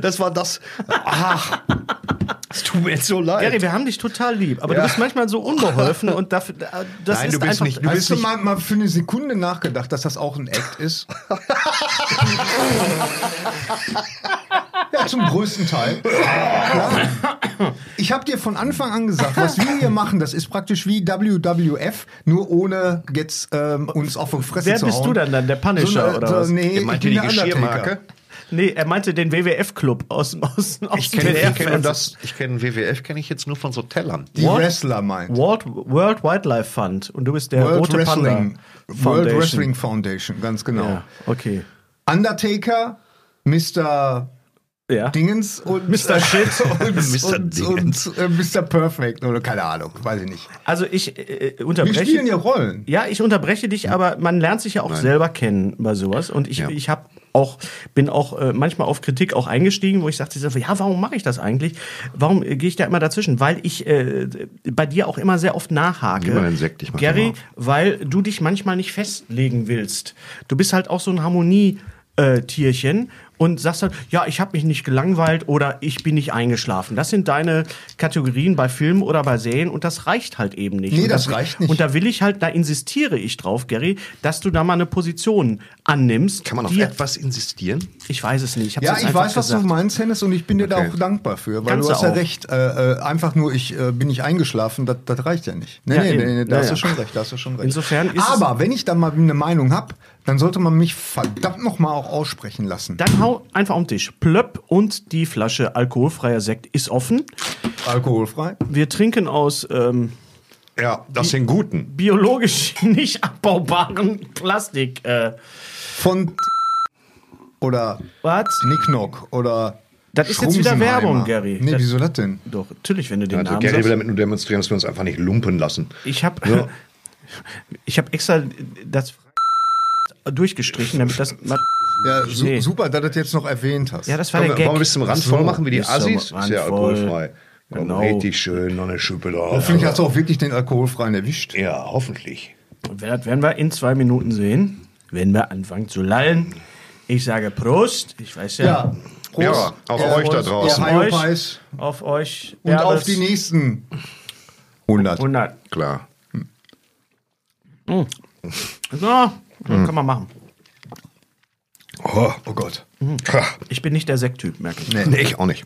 Das 0.00 0.18
war 0.20 0.30
das. 0.30 0.60
Ach, 0.88 1.58
es 2.50 2.62
tut 2.64 2.82
mir 2.84 2.90
jetzt 2.90 3.06
so 3.06 3.20
leid. 3.20 3.40
Gary, 3.42 3.62
wir 3.62 3.72
haben 3.72 3.86
dich 3.86 3.96
total 3.98 4.34
lieb, 4.36 4.62
aber 4.62 4.74
Ja. 4.74 4.80
du 4.80 4.86
bist 4.86 4.98
manchmal 4.98 5.28
so 5.28 5.40
unbeholfen 5.40 6.10
und 6.10 6.32
dafür, 6.34 6.54
das 6.58 7.18
Nein, 7.18 7.28
ist 7.28 7.34
du 7.34 7.38
bist 7.40 7.50
einfach, 7.52 7.64
nicht- 7.64 7.78
du 7.78 7.88
bist 7.88 8.10
Hast 8.10 8.18
du 8.18 8.22
mal, 8.22 8.36
mal 8.36 8.56
für 8.58 8.74
eine 8.74 8.88
Sekunde 8.88 9.36
nachgedacht, 9.36 9.90
dass 9.92 10.02
das 10.02 10.16
auch 10.18 10.36
ein 10.36 10.48
Act 10.48 10.78
ist? 10.80 11.06
ja, 14.92 15.06
zum 15.06 15.20
größten 15.26 15.66
Teil. 15.66 16.00
Klar. 16.00 17.00
Ich 17.96 18.12
habe 18.12 18.24
dir 18.24 18.38
von 18.38 18.56
Anfang 18.56 18.90
an 18.90 19.06
gesagt, 19.06 19.36
was 19.36 19.58
wir 19.58 19.78
hier 19.78 19.90
machen, 19.90 20.18
das 20.18 20.32
ist 20.34 20.48
praktisch 20.48 20.86
wie 20.86 21.06
WWF, 21.06 22.06
nur 22.24 22.50
ohne 22.50 23.02
jetzt 23.14 23.48
ähm, 23.52 23.88
uns 23.88 24.16
auf 24.16 24.30
die 24.30 24.42
Fresse 24.42 24.66
Wer 24.70 24.76
zu 24.76 24.86
bist 24.86 24.98
hauen. 24.98 25.06
du 25.08 25.12
dann 25.12 25.32
dann, 25.32 25.46
der 25.46 25.56
Punisher 25.56 25.86
So 25.86 25.98
eine- 26.00 26.16
oder 26.16 26.28
so, 26.28 26.34
was? 26.36 26.48
Nee, 26.50 26.68
Ihr 26.74 26.80
ich 26.80 26.86
bin 26.86 27.00
die. 27.00 27.14
Geschirrmarke? 27.20 27.98
Nee, 28.52 28.70
er 28.70 28.84
meinte 28.84 29.14
den 29.14 29.30
WWF-Club 29.30 30.06
aus, 30.08 30.36
aus, 30.40 30.80
aus 30.82 30.98
Ich 30.98 31.12
kenne 31.12 31.34
dem 31.34 31.50
ich 31.50 31.54
kenn 31.54 31.82
das. 31.82 32.14
Ich 32.22 32.36
kenne 32.36 32.60
WWF 32.60 33.02
kenne 33.04 33.20
ich 33.20 33.28
jetzt 33.28 33.46
nur 33.46 33.54
von 33.56 33.70
so 33.72 33.82
Tellern. 33.82 34.24
Die 34.36 34.42
What? 34.42 34.58
Wrestler 34.58 35.02
meint. 35.02 35.36
World, 35.36 35.62
World 35.66 36.24
Wildlife 36.24 36.64
Fund 36.64 37.10
und 37.10 37.26
du 37.26 37.32
bist 37.32 37.52
der 37.52 37.62
World 37.64 37.80
rote 37.80 37.98
Wrestling, 37.98 38.24
Panda 38.24 38.60
World 38.88 38.98
Foundation. 39.02 39.38
Wrestling 39.40 39.74
Foundation, 39.74 40.40
ganz 40.40 40.64
genau. 40.64 40.84
Ja, 40.84 41.04
okay. 41.26 41.62
Undertaker, 42.10 42.98
Mr. 43.44 44.28
Ja. 44.90 45.08
Dingens 45.10 45.60
und 45.60 45.88
Mr. 45.88 46.20
Shit. 46.20 46.48
und, 46.80 46.96
Mr. 46.96 47.36
und, 47.36 47.60
und 47.60 48.18
äh, 48.18 48.28
Mr. 48.28 48.62
Perfect 48.62 49.24
oder 49.24 49.40
keine 49.40 49.62
Ahnung, 49.62 49.92
weiß 50.02 50.22
ich 50.22 50.28
nicht. 50.30 50.48
Also 50.64 50.84
ich 50.90 51.16
äh, 51.18 51.54
Wir 51.58 51.66
unterbreche. 51.66 52.04
spielen 52.06 52.26
ja 52.26 52.34
Rollen. 52.36 52.82
Ja, 52.86 53.06
ich 53.08 53.22
unterbreche 53.22 53.68
dich, 53.68 53.90
aber 53.90 54.16
man 54.18 54.40
lernt 54.40 54.60
sich 54.60 54.74
ja 54.74 54.82
auch 54.82 54.90
Nein. 54.90 55.02
selber 55.02 55.28
kennen 55.28 55.74
bei 55.78 55.94
sowas. 55.94 56.30
Und 56.30 56.48
ich, 56.48 56.58
Ja. 56.58 56.68
ich 56.68 56.88
habe 56.88 57.04
auch, 57.32 57.58
bin 57.94 58.08
auch 58.08 58.38
äh, 58.40 58.52
manchmal 58.52 58.88
auf 58.88 59.00
Kritik 59.02 59.34
auch 59.34 59.46
eingestiegen, 59.46 60.02
wo 60.02 60.08
ich 60.08 60.16
sagte, 60.16 60.38
so, 60.40 60.48
ja, 60.58 60.78
warum 60.78 61.00
mache 61.00 61.14
ich 61.14 61.22
das 61.22 61.38
eigentlich? 61.38 61.74
Warum 62.14 62.42
äh, 62.42 62.56
gehe 62.56 62.68
ich 62.68 62.74
da 62.76 62.84
immer 62.84 62.98
dazwischen? 62.98 63.38
Weil 63.38 63.60
ich 63.62 63.86
äh, 63.86 64.26
bei 64.64 64.86
dir 64.86 65.06
auch 65.06 65.16
immer 65.18 65.38
sehr 65.38 65.54
oft 65.54 65.70
nachhake. 65.70 66.32
Mal 66.32 66.44
einen 66.46 66.56
Sekt, 66.56 66.82
ich 66.82 66.92
mach 66.92 66.98
Gary, 67.00 67.32
weil 67.54 67.98
du 68.04 68.20
dich 68.22 68.40
manchmal 68.40 68.74
nicht 68.76 68.90
festlegen 68.92 69.68
willst. 69.68 70.14
Du 70.48 70.56
bist 70.56 70.72
halt 70.72 70.90
auch 70.90 71.00
so 71.00 71.10
ein 71.12 71.22
Harmonie. 71.22 71.78
Äh, 72.16 72.42
Tierchen 72.42 73.10
und 73.40 73.58
sagst 73.58 73.80
halt, 73.82 73.92
ja, 74.10 74.26
ich 74.26 74.38
habe 74.38 74.50
mich 74.52 74.64
nicht 74.64 74.84
gelangweilt 74.84 75.48
oder 75.48 75.78
ich 75.80 76.02
bin 76.02 76.14
nicht 76.14 76.34
eingeschlafen. 76.34 76.94
Das 76.94 77.08
sind 77.08 77.26
deine 77.26 77.64
Kategorien 77.96 78.54
bei 78.54 78.68
Filmen 78.68 79.00
oder 79.00 79.22
bei 79.22 79.38
Serien 79.38 79.70
und 79.70 79.82
das 79.82 80.06
reicht 80.06 80.36
halt 80.36 80.52
eben 80.54 80.76
nicht. 80.76 80.92
Nee, 80.92 81.08
das 81.08 81.24
da- 81.24 81.32
reicht 81.36 81.58
nicht. 81.58 81.70
Und 81.70 81.80
da 81.80 81.94
will 81.94 82.06
ich 82.06 82.20
halt, 82.20 82.42
da 82.42 82.48
insistiere 82.48 83.16
ich 83.18 83.38
drauf, 83.38 83.66
Gary, 83.66 83.96
dass 84.20 84.40
du 84.40 84.50
da 84.50 84.62
mal 84.62 84.74
eine 84.74 84.84
Position 84.84 85.60
annimmst. 85.84 86.44
Kann 86.44 86.56
man 86.56 86.66
auf 86.66 86.76
etwas 86.76 87.16
insistieren? 87.16 87.82
Ich 88.08 88.22
weiß 88.22 88.42
es 88.42 88.56
nicht. 88.56 88.76
Ich 88.76 88.82
Ja, 88.82 88.98
ich 88.98 89.04
weiß, 89.14 89.36
was 89.36 89.46
gesagt. 89.46 89.64
du 89.64 89.68
meinst, 89.68 89.98
Hennes, 89.98 90.22
und 90.22 90.32
ich 90.32 90.44
bin 90.44 90.58
dir 90.58 90.68
da 90.68 90.76
auch 90.76 90.96
dankbar 90.96 91.38
für, 91.38 91.64
weil 91.64 91.72
Kannst 91.72 91.88
du 91.88 91.94
hast 91.94 92.02
ja 92.02 92.10
auch. 92.10 92.16
recht. 92.16 92.50
Äh, 92.50 92.92
äh, 92.92 92.98
einfach 93.00 93.34
nur, 93.34 93.54
ich 93.54 93.72
äh, 93.78 93.90
bin 93.92 94.08
nicht 94.08 94.22
eingeschlafen, 94.22 94.84
das, 94.84 94.98
das 95.06 95.24
reicht 95.24 95.46
ja 95.46 95.54
nicht. 95.54 95.80
Nee, 95.86 95.94
Ja, 95.96 96.02
nee, 96.02 96.12
nee, 96.16 96.24
nee, 96.26 96.44
da 96.44 96.56
Ja, 96.56 96.58
hast 96.58 96.66
ja. 96.66 96.70
du 96.72 96.76
schon 96.76 96.92
recht, 96.94 97.16
da 97.16 97.20
hast 97.20 97.32
du 97.32 97.38
schon 97.38 97.54
recht. 97.56 97.64
Insofern 97.64 98.10
ist 98.10 98.22
Aber 98.30 98.58
wenn 98.58 98.70
ich 98.70 98.84
da 98.84 98.94
mal 98.94 99.12
eine 99.12 99.32
Meinung 99.32 99.72
habe, 99.72 99.94
dann 100.26 100.38
sollte 100.38 100.58
man 100.58 100.74
mich 100.74 100.94
verdammt 100.94 101.64
noch 101.64 101.78
mal 101.78 101.90
auch 101.92 102.10
aussprechen 102.12 102.66
lassen. 102.66 102.98
Dann 102.98 103.18
hau 103.20 103.29
einfach 103.52 103.76
um 103.76 103.82
den 103.84 103.88
Tisch. 103.88 104.12
Plöpp 104.20 104.62
und 104.68 105.12
die 105.12 105.26
Flasche 105.26 105.74
alkoholfreier 105.76 106.40
Sekt 106.40 106.66
ist 106.72 106.88
offen. 106.90 107.24
Alkoholfrei. 107.86 108.56
Wir 108.68 108.88
trinken 108.88 109.26
aus 109.28 109.66
ähm, 109.70 110.12
Ja, 110.78 111.04
das 111.12 111.30
sind 111.30 111.46
guten. 111.46 111.96
biologisch 111.96 112.74
nicht 112.82 113.22
abbaubaren 113.24 114.20
Plastik. 114.34 115.04
Äh, 115.04 115.32
Von 115.96 116.32
oder 117.60 117.98
was? 118.22 118.46
Nicknock 118.66 119.28
oder 119.32 119.78
Das 120.14 120.30
ist 120.30 120.40
jetzt 120.42 120.58
wieder. 120.58 120.78
Werbung, 120.80 121.24
Gary. 121.24 121.58
Nee, 121.60 121.72
Das- 121.72 121.80
wieso 121.82 121.98
das 121.98 122.12
denn? 122.14 122.40
Doch, 122.46 122.66
natürlich, 122.70 123.10
wenn 123.10 123.20
du 123.20 123.28
den 123.28 123.38
Also 123.40 123.52
Namen 123.52 123.60
Gary 123.60 123.74
will 123.76 123.82
sagst. 123.82 123.92
damit 123.92 124.06
nur 124.06 124.16
demonstrieren, 124.16 124.60
dass 124.60 124.70
wir 124.70 124.74
uns 124.74 124.84
einfach 124.84 125.02
nicht 125.04 125.18
lumpen 125.18 125.58
lassen. 125.58 125.88
Ich 126.04 126.24
habe 126.24 126.48
Ja. 126.48 126.68
ich 127.84 127.98
hab 127.98 128.12
extra 128.14 128.42
das 128.86 129.14
durchgestrichen, 130.24 130.98
damit 130.98 131.18
das. 131.18 131.34
Ja, 132.06 132.24
su 132.26 132.44
Nee. 132.44 132.60
super, 132.60 132.88
dass 132.88 133.00
du 133.00 133.08
das 133.08 133.16
jetzt 133.16 133.34
noch 133.34 133.46
erwähnt 133.46 133.92
hast. 133.92 134.06
Ja, 134.06 134.16
das 134.16 134.32
war 134.32 134.40
Wollen 134.40 134.48
der 134.50 134.56
wir, 134.56 134.58
Gag. 134.58 134.66
wollen 134.68 134.76
wir 134.76 134.80
bis 134.80 134.92
zum 134.92 135.02
Rand 135.02 135.22
So, 135.22 135.30
voll 135.30 135.44
machen 135.44 135.64
wie 135.66 135.70
die 135.70 135.82
Assis? 135.82 136.24
Ist 136.30 136.48
ja 136.48 136.64
alkoholfrei. 136.64 137.30
Komm, 137.72 137.82
Genau. 137.82 138.00
richtig 138.00 138.38
schön, 138.38 138.74
noch 138.76 138.88
eine 138.88 138.98
Schippe 138.98 139.30
drauf. 139.30 139.52
Hoffentlich 139.52 139.84
hast 139.84 139.98
du 139.98 140.04
auch 140.04 140.14
wirklich 140.14 140.38
den 140.38 140.50
alkoholfreien 140.52 141.14
erwischt. 141.14 141.54
Ja, 141.54 141.84
hoffentlich. 141.86 142.54
Das 142.96 143.26
werden 143.26 143.42
wir 143.42 143.56
in 143.56 143.70
zwei 143.70 143.94
Minuten 143.94 144.32
sehen, 144.32 144.88
wenn 145.10 145.32
wir 145.32 145.50
anfangen 145.52 145.88
zu 145.88 146.02
lallen. 146.02 146.54
Ich 147.06 147.24
sage 147.24 147.50
Prost. 147.50 148.16
Ich 148.18 148.36
weiß 148.36 148.58
ja. 148.58 148.64
Ja. 148.64 148.96
Prost. 149.32 149.44
Ja, 149.44 149.74
auf 149.94 150.00
Ja, 150.00 150.14
euch 150.16 150.28
da 150.28 150.42
draußen. 150.42 150.84
Ja, 150.84 150.98
Auf 151.00 151.12
euch. 151.24 151.60
Auf 151.76 152.02
euch. 152.02 152.56
Und 152.62 152.70
Erbes. 152.72 152.86
auf 152.86 153.04
die 153.04 153.16
nächsten 153.18 153.86
100. 154.88 155.18
100. 155.20 155.70
Klar. 155.70 156.08
So, 157.86 158.06
kann 159.64 159.94
man 159.94 160.06
machen. 160.06 160.26
Oh, 162.14 162.32
Oh 162.46 162.52
Gott. 162.52 162.86
Ich 163.68 163.82
bin 163.82 163.92
nicht 163.92 164.08
der 164.08 164.18
Sekttyp, 164.18 164.60
merke 164.60 164.82
ich. 164.82 165.06
nee, 165.06 165.20
ich 165.20 165.38
auch 165.38 165.46
nicht. 165.46 165.64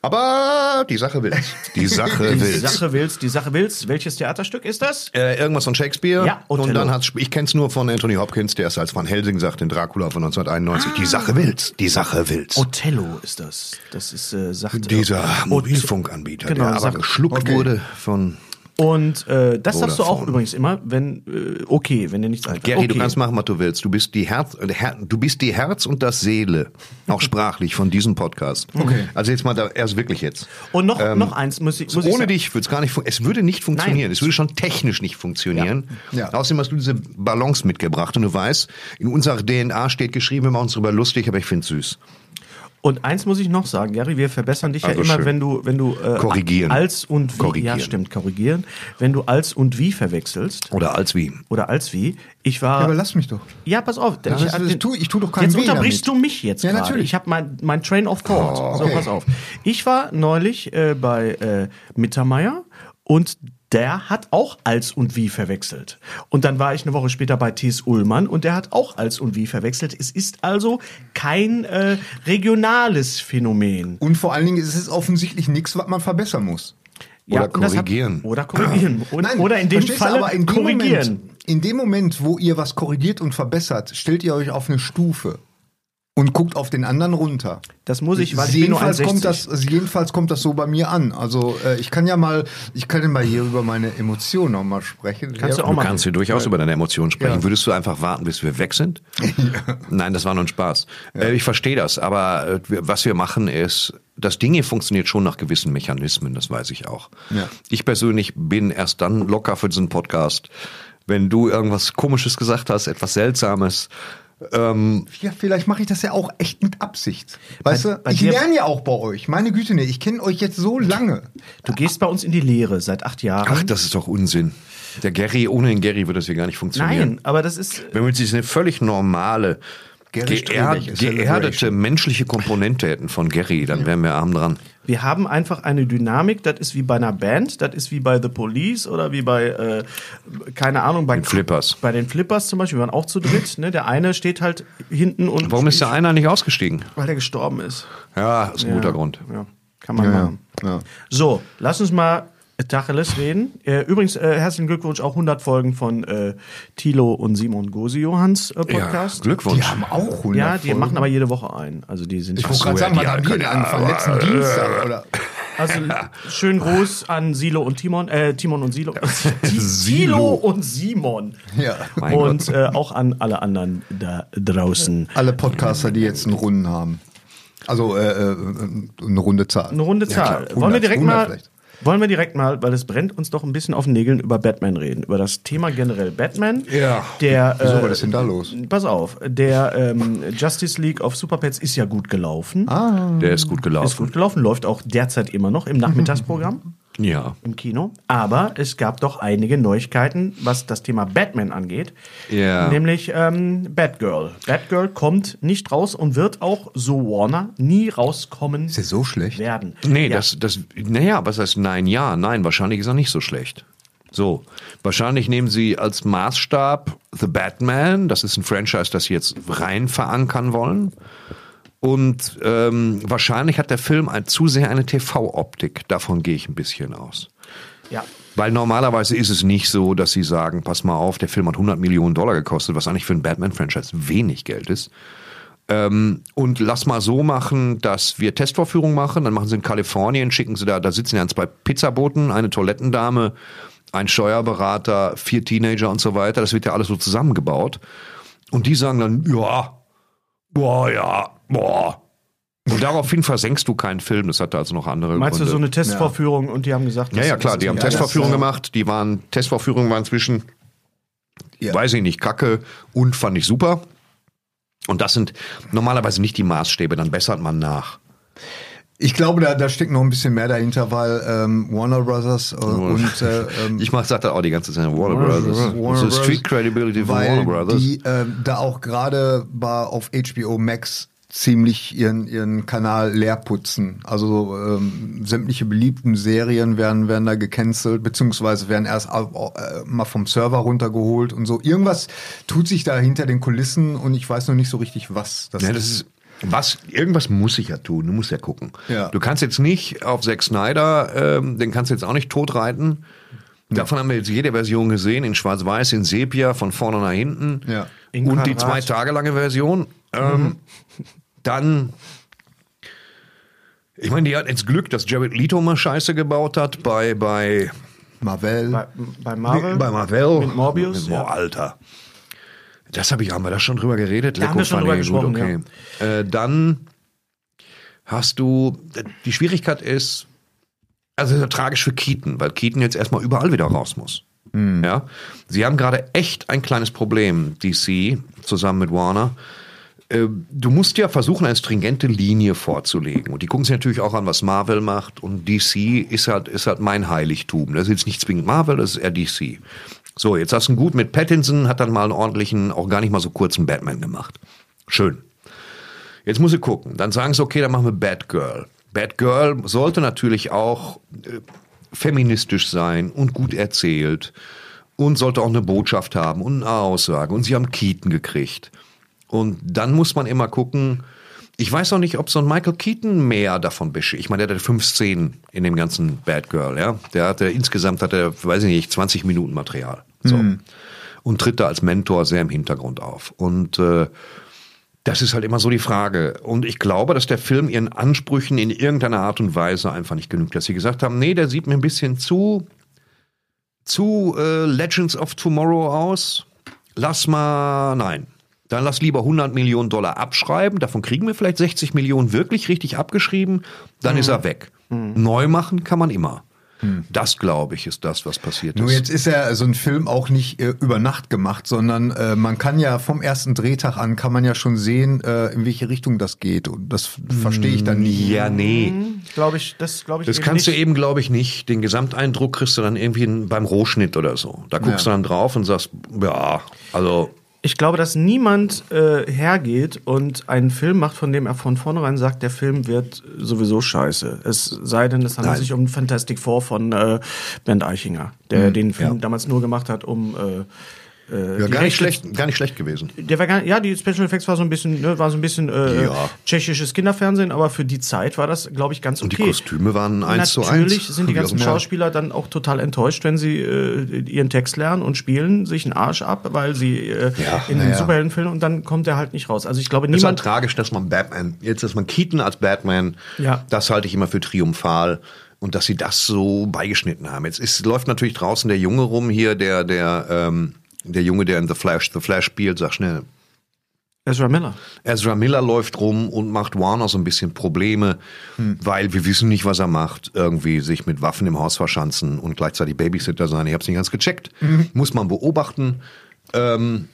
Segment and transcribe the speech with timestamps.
[0.00, 1.54] Aber die Sache will's.
[1.74, 2.60] Die Sache Die will's.
[2.60, 3.88] Sache willst, die Sache willst.
[3.88, 5.08] Welches Theaterstück ist das?
[5.12, 6.24] Äh, irgendwas von Shakespeare.
[6.24, 6.68] Ja, Othello.
[6.68, 9.60] Und dann hat's, ich kenn's nur von Anthony Hopkins, der es als Van Helsing sagt
[9.60, 10.92] in Dracula von 1991.
[10.92, 11.74] Die Sache will's.
[11.80, 12.56] Die Sache will's.
[12.56, 13.72] Othello ist das.
[13.90, 17.54] Das ist, äh, sagt Dieser Mobilfunkanbieter, Genau, der aber sagt- geschluckt Okay.
[17.56, 18.36] wurde von
[18.80, 22.62] Und äh, das sagst du auch übrigens immer, wenn, äh, okay, wenn dir nichts einfällt.
[22.62, 22.86] Gary, okay.
[22.86, 23.84] du kannst machen, was du willst.
[23.84, 26.70] Du bist die Herz, äh, Her, du bist die Herz und das Seele,
[27.08, 28.68] auch sprachlich von diesem Podcast.
[28.74, 29.08] Okay.
[29.14, 30.46] Also jetzt mal da, erst wirklich jetzt.
[30.70, 32.28] Und noch, Ähm, noch eins muss ich, muss ich Ohne sagen.
[32.28, 34.02] dich würde es gar nicht, es würde nicht funktionieren.
[34.02, 34.12] Nein.
[34.12, 35.88] Es würde schon technisch nicht funktionieren.
[36.12, 36.18] Ja.
[36.18, 36.34] Ja.
[36.34, 38.68] Außerdem hast du diese Balance mitgebracht und du weißt,
[39.00, 41.98] in unserer DNA steht geschrieben, wir machen uns darüber lustig, aber ich finde es süß.
[42.80, 45.24] Und eins muss ich noch sagen, Gary, wir verbessern dich Also ja immer, schön.
[45.24, 46.70] wenn du, wenn du äh, Korrigieren.
[46.70, 47.78] als und wie, Korrigieren.
[47.78, 48.64] ja stimmt, korrigieren,
[49.00, 51.32] wenn du als und wie verwechselst Oder als wie.
[51.48, 52.16] oder als wie.
[52.44, 53.40] Ich war, Ja, aber lass mich doch.
[53.64, 54.18] Ja, pass auf.
[54.24, 56.18] Ja, ich, das- das tu- ich tu doch keinen Jetzt unterbrichst damit.
[56.18, 56.84] du mich jetzt Ja, gerade.
[56.84, 57.06] natürlich.
[57.06, 58.58] Ich habe mein, mein Train of Thought.
[58.60, 58.94] Oh, So, okay.
[58.94, 59.26] pass auf.
[59.64, 62.64] Ich war neulich äh, bei äh, Mittermeier
[63.02, 63.38] und
[63.72, 65.98] der hat auch als und wie verwechselt.
[66.28, 69.20] Und dann war ich eine Woche später bei Thies Ullmann und der hat auch als
[69.20, 69.94] und wie verwechselt.
[69.98, 70.80] Es ist also
[71.14, 73.96] kein äh, regionales Phänomen.
[73.98, 76.76] Und vor allen Dingen ist es offensichtlich nichts, was man verbessern muss.
[77.26, 77.90] Ja, Oder das hat-.
[78.22, 79.02] Oder korrigieren.
[79.10, 81.06] Und, Nein, oder in dem Fall aber in dem korrigieren.
[81.06, 84.78] Moment, in dem Moment, wo ihr was korrigiert und verbessert, stellt ihr euch auf eine
[84.78, 85.38] Stufe.
[86.18, 87.60] Und guckt auf den anderen runter.
[87.84, 89.04] Das muss ich, weil ich bin nur jedenfalls 1,60.
[89.06, 91.12] kommt das, jedenfalls kommt das so bei mir an.
[91.12, 92.42] Also äh, ich kann ja mal,
[92.74, 95.32] ich kann ja mal hier über meine Emotionen noch mal sprechen.
[95.32, 95.38] du
[95.76, 97.36] kannst hier durchaus über deine Emotionen sprechen.
[97.36, 97.42] Ja.
[97.44, 99.00] Würdest du einfach warten, bis wir weg sind?
[99.90, 100.88] Nein, das war nur ein Spaß.
[101.14, 105.06] Äh, ich verstehe das, aber äh, wir- was wir machen ist, das Ding hier funktioniert
[105.06, 107.10] schon nach gewissen Mechanismen, das weiß ich auch.
[107.30, 107.48] Ja.
[107.70, 110.48] Ich persönlich bin erst dann locker für diesen Podcast,
[111.06, 113.88] wenn du irgendwas Komisches gesagt hast, etwas Seltsames.
[114.52, 117.38] Ähm, Ja, vielleicht mache ich das ja auch echt mit Absicht.
[117.64, 119.28] Weißt Bei- du, bei ich lerne ja auch bei euch.
[119.28, 121.22] Meine Güte, nee, ich kenne euch jetzt so lange.
[121.64, 123.48] Du gehst bei uns in die Lehre seit acht Jahren.
[123.50, 124.52] ach, das ist doch Unsinn.
[125.02, 127.08] Der Gary, ohne den Gary würde das hier gar nicht funktionieren.
[127.10, 127.84] Nein, aber das ist.
[127.92, 129.58] Wenn wir jetzt eine völlig normale,
[130.12, 134.58] Gary geer Strebech, geerdete menschliche Komponente hätten von Gary, dann wären wir arm dran.
[134.88, 138.22] Wir haben einfach eine Dynamik, das ist wie bei einer Band, das ist wie bei
[138.22, 139.84] The Police oder wie bei, äh,
[140.54, 141.76] keine Ahnung, bei Den Flippers.
[141.82, 143.58] Bei den Flippers zum Beispiel, wir waren auch zu dritt.
[143.58, 143.70] Ne?
[143.70, 145.52] Der eine steht halt hinten und.
[145.52, 146.86] Warum ist der einer nicht ausgestiegen?
[146.96, 147.86] Weil der gestorben ist.
[148.16, 148.74] Ja, ist ein Ja.
[148.76, 149.20] guter Grund.
[149.30, 149.44] Ja,
[149.80, 150.18] kann man Ja, ja.
[150.24, 150.38] machen.
[150.62, 150.78] Ja.
[151.10, 152.22] So, lass uns mal
[152.68, 153.52] Tacheles reden.
[153.64, 156.34] Äh, übrigens, äh, herzlichen Glückwunsch, auch 100 Folgen von äh,
[156.74, 159.18] Thilo und Simon Gosi-Johans äh, Podcast.
[159.18, 159.58] Ja, Glückwunsch.
[159.58, 160.80] Die haben auch 100 Ja, die Folgen.
[160.80, 161.84] machen aber jede Woche ein.
[161.86, 163.86] Also die sind Ich wollte gerade sagen, wann haben die denn angefangen?
[163.86, 165.04] Letzten Dienstag, oder?
[165.56, 165.74] Also
[166.28, 168.92] schönen Gruß an Silo und Timon, äh, Timon und Silo.
[169.44, 171.34] Silo und Simon.
[171.56, 171.76] Ja.
[171.96, 175.08] Mein und äh, auch an alle anderen da draußen.
[175.14, 177.00] Alle Podcaster, die jetzt einen Runden haben.
[177.68, 178.36] Also äh, äh,
[179.04, 179.70] eine runde Zahl.
[179.70, 180.44] Eine runde Ja, Zahl.
[180.46, 181.50] klar, wollen wir 100, direkt 100 mal, vielleicht.
[181.80, 184.38] Wollen wir direkt mal, weil es brennt uns doch ein bisschen auf den Nägeln über
[184.38, 186.64] Batman reden, über das Thema generell Batman.
[186.70, 187.04] Ja.
[187.20, 188.54] Der, Wieso äh, war das denn da los?
[188.68, 192.68] Pass auf, der ähm, Justice League of Super Pets ist ja gut gelaufen.
[192.68, 193.18] Ah.
[193.20, 193.86] Der ist gut gelaufen.
[193.86, 196.74] Ist gut gelaufen, läuft auch derzeit immer noch im Nachmittagsprogramm.
[196.98, 197.36] Ja.
[197.44, 197.92] im Kino.
[198.08, 201.92] Aber es gab doch einige Neuigkeiten, was das Thema Batman angeht.
[202.28, 202.68] Ja.
[202.68, 204.32] Nämlich ähm, Batgirl.
[204.46, 209.38] Batgirl kommt nicht raus und wird auch, so Warner, nie rauskommen Ist ja so schlecht.
[209.38, 209.76] werden.
[209.86, 210.16] Nee, ja.
[210.16, 213.64] das, das, naja, was heißt nein, ja, nein, wahrscheinlich ist er nicht so schlecht.
[214.10, 214.44] So,
[214.82, 219.88] wahrscheinlich nehmen sie als Maßstab The Batman, das ist ein Franchise, das sie jetzt rein
[219.88, 220.92] verankern wollen.
[221.80, 225.86] Und ähm, wahrscheinlich hat der Film ein, zu sehr eine TV-Optik.
[225.88, 227.28] Davon gehe ich ein bisschen aus.
[227.90, 228.04] ja.
[228.34, 231.56] Weil normalerweise ist es nicht so, dass sie sagen, pass mal auf, der Film hat
[231.56, 234.90] 100 Millionen Dollar gekostet, was eigentlich für ein Batman-Franchise wenig Geld ist.
[235.66, 240.30] Ähm, und lass mal so machen, dass wir Testvorführungen machen, dann machen sie in Kalifornien,
[240.30, 243.34] schicken sie da, da sitzen ja zwei Pizzaboten, eine Toilettendame,
[243.90, 246.40] ein Steuerberater, vier Teenager und so weiter.
[246.40, 247.80] Das wird ja alles so zusammengebaut.
[248.50, 249.78] Und die sagen dann, ja,
[250.52, 252.02] boah, ja, boah.
[252.70, 254.26] Und daraufhin versenkst du keinen Film.
[254.26, 255.50] Das hatte also noch andere Meinst du Gründe.
[255.52, 258.28] so eine Testvorführung und die haben gesagt, Ja, das- ja, klar, das die ist haben
[258.28, 258.74] äh, gemacht.
[258.74, 260.42] Die waren, Testvorführungen waren zwischen,
[261.60, 261.72] Ja.
[261.72, 262.60] weiß ich nicht, Kacke
[262.92, 263.80] und fand ich super.
[264.86, 265.32] Und das sind
[265.72, 267.98] normalerweise nicht die Maßstäbe, dann bessert man nach.
[269.00, 272.56] Ich glaube, da, da steckt noch ein bisschen mehr dahinter, weil ähm, Warner Brothers äh,
[272.56, 275.56] und äh, ähm, Ich mach, sag das auch die ganze Zeit, Warner, Warner Brothers.
[275.58, 277.80] Warner Brothers, Street Credibility von Warner Brothers.
[277.80, 284.00] die ähm, da auch gerade bei- auf HBO Max ziemlich ihren ihren Kanal leer putzen.
[284.04, 289.24] Also ähm, sämtliche beliebten Serien werden werden da gecancelt beziehungsweise werden erst äh,
[289.84, 291.60] mal vom Server runtergeholt und so.
[291.62, 292.08] Irgendwas
[292.46, 295.50] tut sich da hinter den Kulissen und ich weiß noch nicht so richtig was.
[295.52, 296.06] ja, das ist,
[296.42, 298.72] was, irgendwas muss ich ja tun, du musst ja gucken.
[298.88, 299.08] Ja.
[299.08, 303.04] Du kannst jetzt nicht auf Zack Snyder, ähm, den kannst du jetzt auch nicht totreiten.
[303.70, 307.60] Davon haben wir jetzt jede Version gesehen, in Schwarz-Weiß, in Sepia, von vorne nach hinten.
[307.66, 307.86] Ja.
[308.14, 309.86] Und die zwei Tage lange Version.
[310.12, 310.56] Ähm,
[311.42, 311.92] Dann,
[313.96, 317.70] ich meine, die hat jetzt Glück, dass Jared Leto mal Scheiße gebaut hat bei, bei,
[318.20, 318.70] Marvel.
[318.70, 318.86] Bei,
[319.22, 319.76] bei Marvel?
[319.76, 320.40] bei Marvel.
[320.40, 321.22] Mit Morbius, Mit, ja.
[321.22, 321.78] Boah, Alter.
[322.90, 324.38] Das habe ich, haben wir da schon drüber geredet?
[324.38, 325.64] Da haben wir schon drüber fand ich gut, gesprochen,
[326.00, 326.86] Äh, dann
[328.06, 328.78] hast du,
[329.24, 330.26] die Schwierigkeit ist,
[331.16, 334.24] also es ist ja tragisch für Keaton, weil Keaton jetzt erstmal überall wieder raus muss.
[334.54, 335.06] Ja,
[335.46, 339.32] sie haben gerade echt ein kleines Problem, DC, zusammen mit Warner.
[340.08, 343.32] Äh, Du musst ja versuchen, eine stringente Linie vorzulegen.
[343.32, 345.22] Und die gucken sich natürlich auch an, was Marvel macht.
[345.22, 347.74] Und DC ist halt, ist halt mein Heiligtum.
[347.74, 349.60] Das ist jetzt nicht zwingend Marvel, das ist eher DC.
[350.16, 353.10] So, jetzt hast du gut mit Pattinson, hat dann mal einen ordentlichen, auch gar nicht
[353.10, 354.40] mal so kurzen Batman gemacht.
[354.88, 355.18] Schön.
[356.24, 356.96] Jetzt muss ich gucken.
[356.96, 358.66] Dann sagen sie, okay, dann machen wir Batgirl.
[358.92, 361.40] Batgirl sollte natürlich auch äh,
[361.92, 364.32] feministisch sein und gut erzählt
[364.96, 367.32] und sollte auch eine Botschaft haben und eine Aussage.
[367.32, 368.72] Und sie haben Keaton gekriegt.
[369.28, 371.04] Und dann muss man immer gucken,
[371.56, 374.26] ich weiß auch nicht, ob so ein Michael Keaton mehr davon beschädigt.
[374.26, 376.98] Ich meine, der hatte fünf Szenen in dem ganzen Batgirl, ja.
[377.14, 380.02] Der hatte, insgesamt hat er, weiß ich nicht, 20 Minuten Material.
[380.22, 380.36] So.
[381.24, 383.34] Und tritt da als Mentor sehr im Hintergrund auf.
[383.36, 384.06] Und äh,
[385.04, 386.34] Das ist halt immer so die Frage.
[386.42, 390.28] Und ich glaube, dass der Film ihren Ansprüchen in irgendeiner Art und Weise einfach nicht
[390.30, 390.54] genügt.
[390.54, 392.66] Dass sie gesagt haben, nee, der sieht mir ein bisschen zu,
[393.84, 396.46] zu äh, Legends of Tomorrow aus.
[396.94, 398.26] Lass mal, nein.
[398.68, 400.78] Dann lass lieber 100 Millionen Dollar abschreiben.
[400.78, 403.62] Davon kriegen wir vielleicht 60 Millionen wirklich richtig abgeschrieben.
[404.02, 404.20] Dann Mhm.
[404.20, 404.70] ist er weg.
[404.90, 406.44] Neu machen kann man immer.
[407.10, 408.80] Das, glaube ich, ist das, was passiert ist.
[408.80, 412.36] Nur jetzt ist ja so ein Film auch nicht äh, über Nacht gemacht, sondern äh,
[412.36, 415.88] man kann ja vom ersten Drehtag an kann man ja schon sehen, äh, in welche
[415.88, 416.68] Richtung das geht.
[416.68, 418.28] Und das verstehe ich dann nie.
[418.30, 418.92] Ja, nee.
[419.34, 420.76] Glaube ich, das glaube ich Das eben kannst nicht.
[420.78, 421.68] du eben, glaube ich, nicht.
[421.68, 424.62] Den Gesamteindruck kriegst du dann irgendwie in- beim Rohschnitt oder so.
[424.70, 425.10] Da guckst Ja.
[425.10, 425.90] du dann drauf und sagst,
[426.22, 426.60] ja,
[426.92, 431.76] also Ich glaube, dass niemand äh, hergeht und einen Film macht, von dem er von
[431.76, 434.40] vornherein sagt, der Film wird sowieso scheiße.
[434.44, 435.60] Es sei denn, es handelt Nein.
[435.60, 437.18] sich um Fantastic Four von äh,
[437.64, 439.18] Bernd Eichinger, der Mhm, den Film ja.
[439.20, 440.64] damals nur gemacht hat, um äh,
[441.30, 443.10] äh, ja, gar, nicht schlecht, gar nicht schlecht gewesen.
[443.16, 445.40] Der war gar, ja, die Special Effects war so ein bisschen, ne, war so ein
[445.40, 446.30] bisschen äh, Ja.
[446.46, 449.24] tschechisches Kinderfernsehen, aber für die Zeit war das, glaube ich, ganz okay.
[449.24, 450.70] Und die Kostüme waren eins zu eins.
[450.82, 451.58] Natürlich sind die ganzen.
[451.58, 455.92] Schauspieler dann auch total enttäuscht, wenn sie äh, ihren Text lernen und spielen sich einen
[455.92, 457.26] Arsch ab, weil sie äh,
[457.68, 457.98] in na einem ja.
[457.98, 459.66] Superheldenfilm und dann kommt er halt nicht raus.
[459.66, 460.38] Also ich glaube, Es ist halt niemand.
[460.38, 463.64] tragisch, dass man Batman, jetzt dass man Keaton als Batman, Ja.
[463.70, 465.20] das halte ich immer für triumphal.
[465.60, 467.44] Und dass sie das so beigeschnitten haben.
[467.44, 470.74] Jetzt ist, läuft natürlich draußen der Junge rum hier, der, der, ähm,
[471.12, 473.22] der Junge, der in The Flash, The Flash spielt, sag schnell.
[474.28, 474.74] Ezra Miller.
[475.04, 478.18] Ezra Miller läuft rum und macht Warner so ein bisschen Probleme,
[478.58, 480.32] weil wir wissen nicht, was er macht.
[480.34, 483.66] Irgendwie sich mit Waffen im Haus verschanzen und gleichzeitig Babysitter sein.
[483.66, 484.50] Ich habe es nicht ganz gecheckt.
[484.92, 486.02] Muss man beobachten.
[486.52, 487.08] Ähm,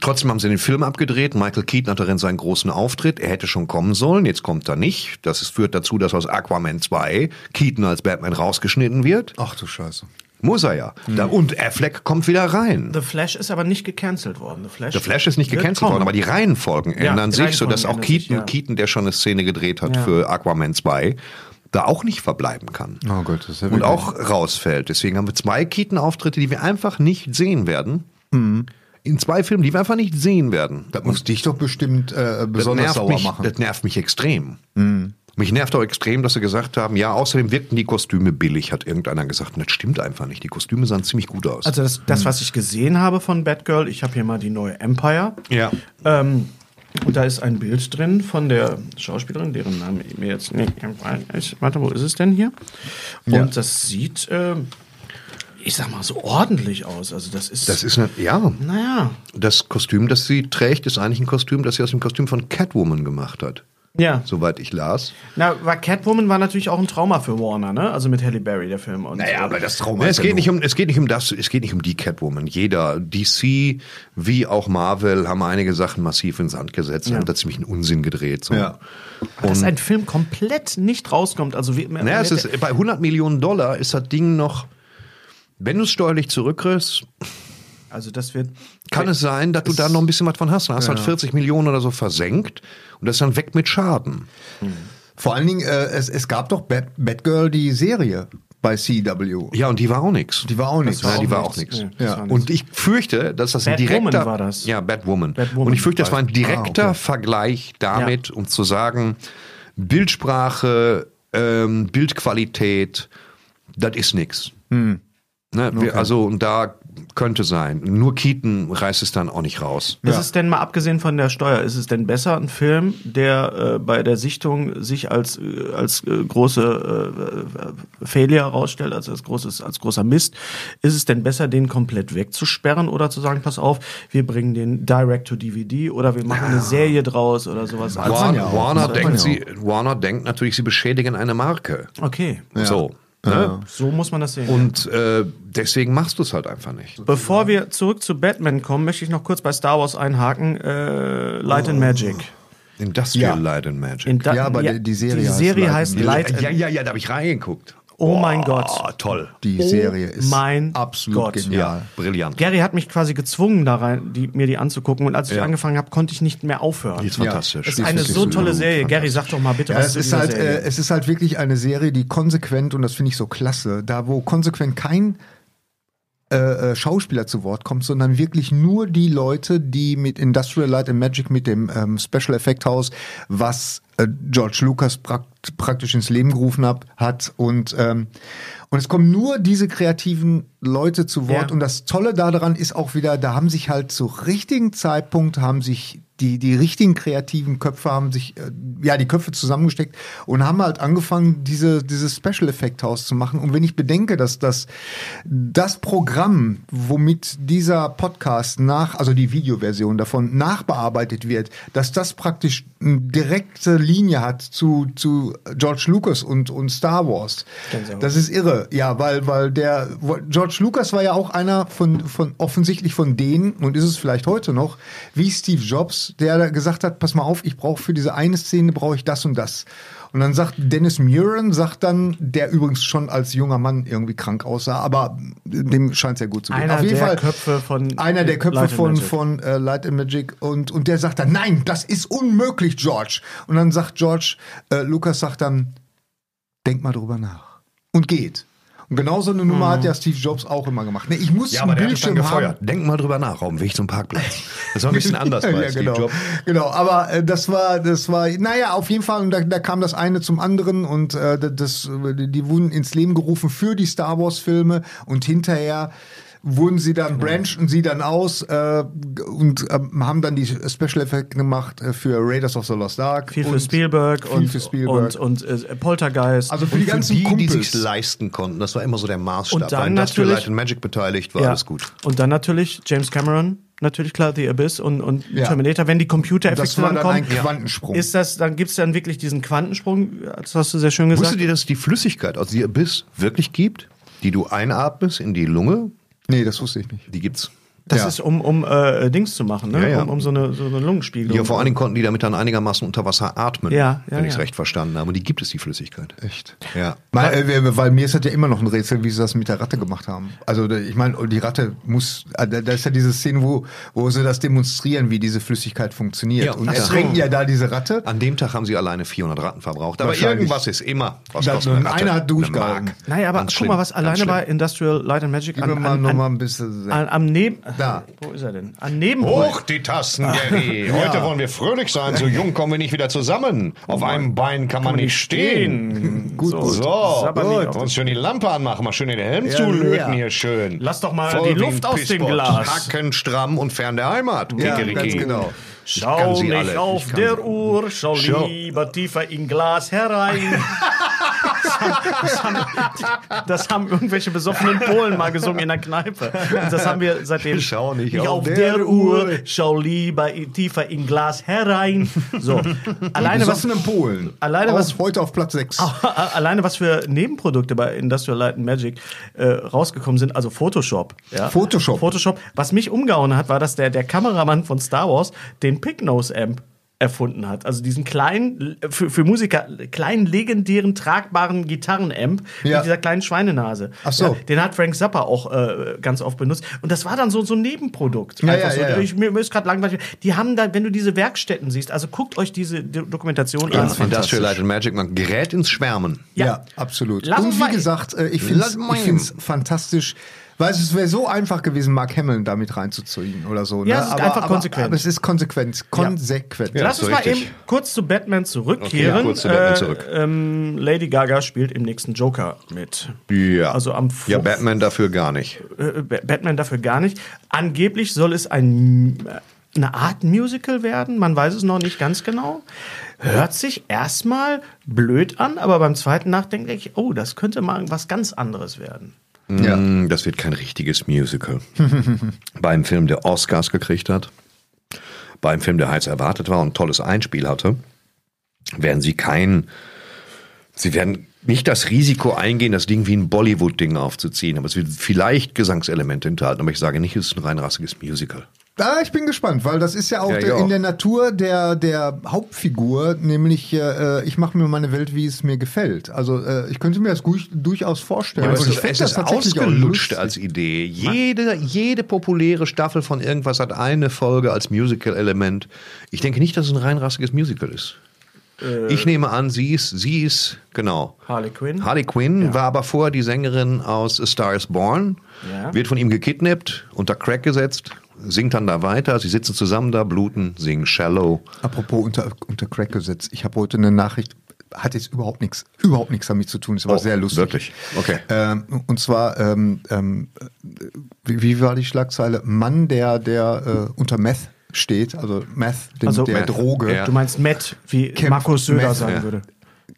[0.00, 1.34] trotzdem haben sie den Film abgedreht.
[1.34, 3.20] Michael Keaton hat darin seinen großen Auftritt.
[3.20, 4.26] Er hätte schon kommen sollen.
[4.26, 5.20] Jetzt kommt er nicht.
[5.22, 9.32] Das führt dazu, dass aus Aquaman 2 Keaton als Batman rausgeschnitten wird.
[9.38, 10.06] Ach du Scheiße.
[10.42, 10.94] Muss er ja.
[11.06, 12.90] Da, und Affleck kommt wieder rein.
[12.94, 14.62] The Flash ist aber nicht gecancelt worden.
[14.64, 15.92] The Flash, Der Flash ist nicht gecancelt kommen.
[15.92, 18.42] worden, aber die Reihenfolgen Ja, ändern die sich, sodass auch ändern sich, Keaton, ja.
[18.44, 20.02] Keaton, der schon eine Szene gedreht hat Ja.
[20.02, 21.16] für Aquaman 2,
[21.72, 22.98] da auch nicht verbleiben kann.
[23.08, 24.88] Oh Gott, das ist ja Und auch rausfällt.
[24.88, 28.04] Deswegen haben wir zwei Keaton-Auftritte, die wir einfach nicht sehen werden.
[29.02, 30.86] In zwei Filmen, die wir einfach nicht sehen werden.
[30.92, 33.44] Das muss dich doch bestimmt äh, besonders sauer mich, machen.
[33.44, 34.58] Das nervt mich extrem.
[35.40, 38.86] Mich nervt auch extrem, dass sie gesagt haben, ja, außerdem wirkten die Kostüme billig, hat
[38.86, 39.56] irgendeiner gesagt.
[39.56, 40.42] Und das stimmt einfach nicht.
[40.44, 41.64] Die Kostüme sahen ziemlich gut aus.
[41.64, 44.78] Also das, das, was ich gesehen habe von Batgirl, ich habe hier mal die neue
[44.80, 45.34] Empire.
[45.48, 45.70] ja.
[46.04, 46.50] Ähm,
[47.06, 50.72] und da ist ein Bild drin von der Schauspielerin, deren Name mir jetzt nicht
[51.32, 51.56] ist.
[51.60, 52.52] Warte, wo ist es denn hier?
[53.26, 53.44] Und Ja.
[53.46, 54.66] das sieht, ähm,
[55.64, 57.12] ich sag mal, so ordentlich aus.
[57.14, 57.68] Also das ist.
[57.68, 58.52] Das ist eine, ja.
[58.60, 59.10] Naja.
[59.34, 62.48] Das Kostüm, das sie trägt, ist eigentlich ein Kostüm, das sie aus dem Kostüm von
[62.50, 63.64] Catwoman gemacht hat.
[63.98, 64.22] Ja.
[64.24, 65.12] Soweit ich las.
[65.34, 67.90] Na, war Catwoman war natürlich auch ein Trauma für Warner, ne?
[67.90, 69.04] Also mit Halle Berry, der Film.
[69.04, 71.32] Und, Naja, äh, aber das Trauma es geht nicht um, es geht nicht um das,
[71.32, 72.46] es geht nicht um die Catwoman.
[72.46, 73.80] Jeder, DC
[74.14, 77.18] wie auch Marvel, haben einige Sachen massiv ins Sand gesetzt und Ja.
[77.18, 78.44] haben da ziemlich einen Unsinn gedreht.
[78.44, 78.54] So.
[78.54, 78.78] Ja.
[79.42, 81.56] Dass ein Film komplett nicht rauskommt.
[81.56, 84.66] Also wie, Naja, es ist, bei 100 Millionen Dollar ist das Ding noch,
[85.58, 87.02] wenn du es steuerlich zurückkriegst,
[87.90, 88.50] also das wird.
[88.90, 90.68] Kann es sein, dass du da noch ein bisschen was von hast.
[90.68, 90.96] Dann hast du Ja.
[90.96, 92.60] halt 40 Millionen oder so versenkt
[93.00, 94.26] und das ist dann weg mit Schaden.
[95.16, 98.26] Vor allen Dingen, äh, es, es gab doch Bat Batgirl, die Serie
[98.62, 99.48] bei CW.
[99.52, 100.44] Ja, und die war auch nix.
[100.48, 101.02] Die war auch nichts.
[101.02, 101.78] Nein, die war auch nichts.
[101.78, 102.16] Nee, das Ja.
[102.16, 102.32] nichts.
[102.32, 104.66] Und ich fürchte, dass das ein Batwoman direkter war das.
[104.66, 105.32] Ja, Batwoman.
[105.34, 105.66] Batwoman.
[105.68, 106.98] Und ich fürchte, das war ein direkter Ah, okay.
[106.98, 109.16] Vergleich damit, um zu sagen,
[109.76, 113.08] Bildsprache, ähm, Bildqualität,
[113.76, 114.52] das ist nix.
[114.70, 115.00] Hm.
[115.52, 116.76] Ne, wir, also und da
[117.14, 117.80] könnte sein.
[117.84, 119.98] Nur Keaton reißt es dann auch nicht raus.
[120.02, 123.74] Ist es denn mal abgesehen von der Steuer, ist es denn besser ein Film, der
[123.74, 127.14] äh, bei der Sichtung sich als äh, als äh, große
[128.02, 130.34] äh, Failure herausstellt, also als großes als großer Mist,
[130.82, 134.86] ist es denn besser, den komplett wegzusperren oder zu sagen, pass auf, wir bringen den
[134.86, 137.96] direct to DVD oder wir machen eine Serie draus oder sowas?
[137.96, 138.54] Warner, ja auch.
[138.54, 141.88] Warner, denkt ja sie, Warner denkt natürlich, sie beschädigen eine Marke.
[142.00, 142.90] Okay, So.
[143.24, 143.60] Ne?
[143.66, 144.48] so muss man das sehen.
[144.48, 147.04] Und äh, deswegen machst du es halt einfach nicht.
[147.04, 150.56] Bevor wir zurück zu Batman kommen, möchte ich noch kurz bei Star Wars einhaken.
[150.58, 152.16] Äh, Light and Magic.
[152.78, 153.42] Industrial Ja.
[153.42, 154.06] Light and Magic.
[154.06, 156.50] In Ja, aber die- die Serie die heißt Serie Light heißt and Light and ja,
[156.50, 157.74] ja, ja, da habe ich reingeguckt.
[158.00, 158.66] Oh mein Gott.
[158.70, 159.28] Oh, toll.
[159.44, 161.34] Die Oh Serie ist mein absolut Gott.
[161.34, 161.82] genial.
[161.96, 162.36] Brillant.
[162.38, 165.06] Gary hat mich quasi gezwungen, da rein, die, mir die anzugucken.
[165.06, 165.42] Und als ich Ja.
[165.42, 167.00] angefangen habe, konnte ich nicht mehr aufhören.
[167.02, 167.24] Die ist Ja.
[167.26, 167.68] fantastisch.
[167.68, 168.86] Es Die ist eine so tolle Serie.
[168.86, 170.48] Gary, sag doch mal bitte Ja, was es ist dieser halt, Serie.
[170.60, 173.82] äh, es ist halt wirklich eine Serie, die konsequent, und das finde ich so klasse,
[173.84, 175.16] da wo konsequent kein
[176.32, 180.88] äh, äh, Schauspieler zu Wort kommt, sondern wirklich nur die Leute, die mit Industrial Light
[180.88, 182.90] and Magic, mit dem ähm, Special Effect Haus,
[183.28, 188.06] was äh, George Lucas prakt praktisch ins Leben gerufen hab, hat und ähm,
[188.68, 191.52] und es kommen nur diese kreativen Leute zu Wort Ja.
[191.52, 195.62] und das Tolle daran ist auch wieder, da haben sich halt zu richtigen Zeitpunkt haben
[195.62, 198.50] sich die, die richtigen kreativen Köpfe haben sich, äh,
[198.82, 203.40] ja, die Köpfe zusammengesteckt und haben halt angefangen, diese, dieses Special Effect Haus zu machen.
[203.40, 204.66] Und wenn ich bedenke, dass das,
[205.24, 212.64] das Programm, womit dieser Podcast nach, also die Videoversion davon nachbearbeitet wird, dass das praktisch
[212.80, 217.44] eine direkte Linie hat zu, zu George Lucas und, und Star Wars.
[218.00, 218.68] Das ist irre.
[218.72, 219.88] Ja, weil, weil der,
[220.28, 224.26] George Lucas war ja auch einer von, von, offensichtlich von denen, und ist es vielleicht
[224.26, 224.78] heute noch,
[225.14, 228.72] wie Steve Jobs, der gesagt hat, pass mal auf, ich brauche für diese eine Szene
[228.72, 229.64] brauche ich das und das.
[230.12, 234.44] Und dann sagt Dennis Muren, sagt dann, der übrigens schon als junger Mann irgendwie krank
[234.44, 236.62] aussah, aber dem scheint es ja gut zu gehen.
[236.62, 239.06] Einer Auf jeden der Fall Köpfe von einer der Köpfe Light von Magic.
[239.06, 243.20] von äh, Light and Magic und und der sagt dann, nein, das ist unmöglich, George.
[243.46, 244.36] Und dann sagt George,
[244.70, 245.74] äh, Lukas sagt dann,
[246.66, 247.60] denk mal drüber nach
[247.92, 248.46] und geht.
[248.90, 251.08] Und genau so eine Nummer hat ja Steve Jobs auch immer gemacht.
[251.08, 252.22] Ne, ich muss Ja, einen aber der hat Bildschirm haben.
[252.24, 252.58] gefeuert.
[252.60, 254.42] Denk mal drüber nach, auf dem Weg zum Parkplatz.
[254.74, 255.96] Das war ein bisschen anders bei ja, Steve genau.
[255.96, 256.14] Jobs.
[256.44, 259.80] Genau, aber äh, das war, das war, naja, auf jeden Fall, und da, da kam
[259.80, 264.18] das eine zum anderen und äh, das, die wurden ins Leben gerufen für die Star
[264.18, 265.92] Wars Filme und hinterher
[266.42, 267.24] wurden sie dann Genau.
[267.26, 268.84] branchten sie dann aus äh,
[269.26, 273.32] und ähm, haben dann die Special Effekte gemacht äh, für Raiders of the Lost Ark.
[273.34, 275.16] Viel für und Spielberg viel und, für Spielberg.
[275.20, 276.50] und, und äh, Poltergeist.
[276.50, 277.52] Also für die Und ganzen die, die Kumpels.
[277.52, 279.60] sich leisten konnten, das war immer so der Maßstab.
[279.62, 281.48] Und dann Industrial natürlich- Light and Magic beteiligt, war Ja.
[281.48, 281.92] alles gut.
[282.04, 285.46] Und dann natürlich James Cameron, natürlich klar, The Abyss und, und Ja.
[285.46, 287.94] Terminator, wenn die Computereffekte Das war dann dann kommen, ein Quantensprung.
[287.94, 291.26] ist das, dann gibt's dann wirklich diesen Quantensprung, das hast du sehr schön gesagt.
[291.26, 293.88] Wusstet ihr, dass es die Flüssigkeit aus The Abyss wirklich gibt,
[294.22, 295.90] die du einatmest in die Lunge?
[296.30, 297.12] Nee, das wusste ich nicht.
[297.12, 297.50] Die gibt's.
[297.96, 299.82] Das ist um, um äh, Dings zu machen, ne?
[299.82, 300.02] Ja, ja.
[300.02, 301.36] Um, um so eine, so eine Lungenspiegelung.
[301.36, 304.24] Ja, vor allen Dingen konnten die damit dann einigermaßen unter Wasser atmen, Ja, ja, wenn
[304.24, 304.40] ich es ja.
[304.40, 305.08] recht verstanden habe.
[305.08, 306.14] Und die gibt es, die Flüssigkeit.
[306.22, 306.56] Echt?
[306.74, 306.96] Ja.
[307.12, 309.48] Weil, äh, weil mir ist das ja immer noch ein Rätsel, wie sie das mit
[309.48, 310.30] der Ratte gemacht haben.
[310.46, 314.10] Also ich meine, die Ratte muss, äh, da da ist ja diese Szene, wo, wo
[314.10, 316.46] sie das demonstrieren, wie diese Flüssigkeit funktioniert.
[316.46, 316.82] Ja, und ach so.
[316.82, 318.06] ertränken ja da diese Ratte.
[318.06, 320.00] An dem Tag haben sie alleine 400 Ratten verbraucht.
[320.00, 321.20] Aber irgendwas ist immer.
[321.32, 322.30] Was eine einer hat.
[322.30, 322.94] Mark.
[323.06, 326.38] Naja, aber Ganz guck schlimm, mal, was alleine bei Industrial Light and Magic mal ein
[326.38, 326.90] bisschen.
[326.90, 327.58] an, am Neben...
[327.80, 328.04] Da.
[328.20, 328.74] Wo ist er denn?
[328.78, 329.24] An Neben...
[329.24, 330.88] Hoch die Tasten, Gary.
[330.92, 331.24] Heute Ja.
[331.24, 332.14] wollen wir fröhlich sein.
[332.16, 333.72] So jung kommen wir nicht wieder zusammen.
[333.86, 336.36] Auf einem Bein kann man nicht stehen.
[336.36, 336.58] Gut, So,
[337.34, 337.48] gut.
[337.48, 340.10] Nicht auf uns schön die Lampe anmachen, mal schön den Helm Ja, zulöten ja.
[340.12, 340.76] hier schön.
[340.80, 342.26] Lass doch mal Voll die Luft aus dem.
[342.26, 342.86] Glas.
[342.88, 344.52] Hacken stramm und fern der Heimat.
[344.58, 344.94] Ja, Kikeriki.
[344.94, 345.40] ganz genau.
[345.40, 346.78] Kann Schau nicht alle.
[346.80, 347.44] auf kann der.
[347.44, 348.46] Uhr, schau Schau.
[348.46, 350.38] lieber tiefer in Glas herein.
[351.80, 356.32] Das haben, das, haben, das haben irgendwelche besoffenen Polen mal gesungen in der Kneipe.
[356.62, 357.60] Und das haben wir seitdem.
[357.60, 359.38] Schau nicht auf, auf der, der Uhr, Uhr.
[359.44, 362.10] schau lieber in, tiefer in Glas herein.
[362.38, 362.60] So,
[363.12, 364.32] alleine was, Besoffenen Polen.
[364.40, 365.78] Alleine Auch was- heute auf Platz 6.
[366.34, 369.00] alleine was für Nebenprodukte bei Industrial Light and Magic
[369.34, 371.14] äh, rausgekommen sind, also Photoshop.
[371.30, 371.48] Ja?
[371.50, 372.00] Photoshop.
[372.00, 372.38] Photoshop.
[372.54, 376.62] Was mich umgehauen hat, war, dass der, der Kameramann von Star Wars den Picknose Amp
[377.00, 377.66] erfunden hat.
[377.66, 382.76] Also diesen kleinen, für, für Musiker, kleinen, legendären, tragbaren Gitarrenamp Ja.
[382.76, 383.90] mit dieser kleinen Schweinenase.
[384.04, 384.24] Ach so.
[384.26, 386.62] Ja, den hat Frank Zappa auch äh, ganz oft benutzt.
[386.82, 388.42] Und das war dann so, so ein Nebenprodukt.
[388.42, 388.98] Ja, Einfach ja, so, ja, ja.
[388.98, 389.98] Ich, mir, mir ist gerade langweilig.
[390.22, 393.80] Die haben da, wenn du diese Werkstätten siehst, also guckt euch diese Do- Dokumentation Ja,
[393.82, 393.90] an.
[393.98, 396.20] Industrial Light and Magic, man gerät ins Schwärmen.
[396.34, 396.64] Ja, Ja.
[396.76, 397.24] absolut.
[397.24, 398.64] Lass und uns wie gesagt, äh, ich finde
[399.16, 400.14] es fantastisch.
[400.60, 403.84] Weil es wäre so einfach gewesen, Mark Hamill damit reinzuziehen oder so.
[403.86, 404.00] Ja, ne?
[404.02, 404.86] es ist aber, einfach aber, konsequent.
[404.86, 405.90] Aber es ist konsequent.
[405.90, 406.74] Konsequent.
[406.74, 409.14] Ja, Lass uns mal eben kurz zu Batman zurückkehren.
[409.16, 410.06] Okay, kurz zu Batman Äh, zurück.
[410.12, 413.08] ähm, Lady Gaga spielt im nächsten Joker mit.
[413.30, 413.72] Ja.
[413.72, 415.62] Also am ja, Fu- Batman dafür gar nicht.
[415.78, 417.18] Äh, Ba- Batman dafür gar nicht.
[417.48, 419.40] Angeblich soll es ein, äh,
[419.76, 421.16] eine Art Musical werden.
[421.18, 422.60] Man weiß es noch nicht ganz genau.
[423.18, 427.82] Hört sich erstmal blöd an, aber beim zweiten Nachdenken denke ich, oh, das könnte mal
[427.88, 429.14] was ganz anderes werden.
[429.58, 429.76] Ja.
[429.76, 431.60] Mm, Das wird kein richtiges Musical.
[432.60, 434.30] Beim Film, der Oscars gekriegt hat,
[435.40, 437.76] beim Film, der heiß erwartet war und ein tolles Einspiel hatte,
[438.76, 439.68] werden sie kein,
[440.74, 444.88] sie werden nicht das Risiko eingehen, das Ding wie ein Bollywood-Ding aufzuziehen, aber es wird
[444.88, 448.46] vielleicht Gesangselemente enthalten, aber ich sage nicht, es ist ein rein rassiges Musical.
[448.80, 450.60] Ah, ich bin gespannt, weil das ist ja auch Ja, der, auch.
[450.62, 455.42] in der Natur der, der Hauptfigur, nämlich äh, ich mache mir meine Welt, wie es
[455.42, 456.10] mir gefällt.
[456.10, 458.44] Also äh, ich könnte mir das gu- durchaus vorstellen.
[458.46, 460.84] Ja, aber es ich es das ist ausgelutscht als Idee.
[460.86, 465.68] Jede, jede populäre Staffel von irgendwas hat eine Folge als Musical-Element.
[466.10, 467.96] Ich denke nicht, dass es ein rein rassiges Musical ist.
[468.90, 471.16] ich nehme an, sie ist, sie ist, genau.
[471.26, 471.82] Harley Quinn.
[471.84, 475.16] Harley Quinn war aber vorher die Sängerin aus A Star is Born,
[475.50, 475.72] Ja.
[475.72, 477.90] wird von ihm gekidnappt, unter Crack gesetzt,
[478.26, 481.42] singt dann da weiter, sie sitzen zusammen da, bluten, singen Shallow.
[481.62, 483.30] Apropos unter, unter Crack gesetzt.
[483.32, 484.34] Ich habe heute eine Nachricht,
[484.74, 486.76] hat jetzt überhaupt nichts, überhaupt nichts damit zu tun.
[486.76, 487.38] Es war Oh, sehr lustig.
[487.38, 487.72] wirklich?
[487.96, 488.18] Okay.
[488.28, 490.28] Ähm, und zwar, ähm, ähm,
[491.24, 492.42] wie, wie war die Schlagzeile?
[492.44, 496.94] Mann, der, der äh, unter Meth steht, also Meth, dem, Also der Meth, Droge.
[496.94, 497.04] ja.
[497.04, 499.42] Du meinst Matt, wie Markus Söder sagen würde.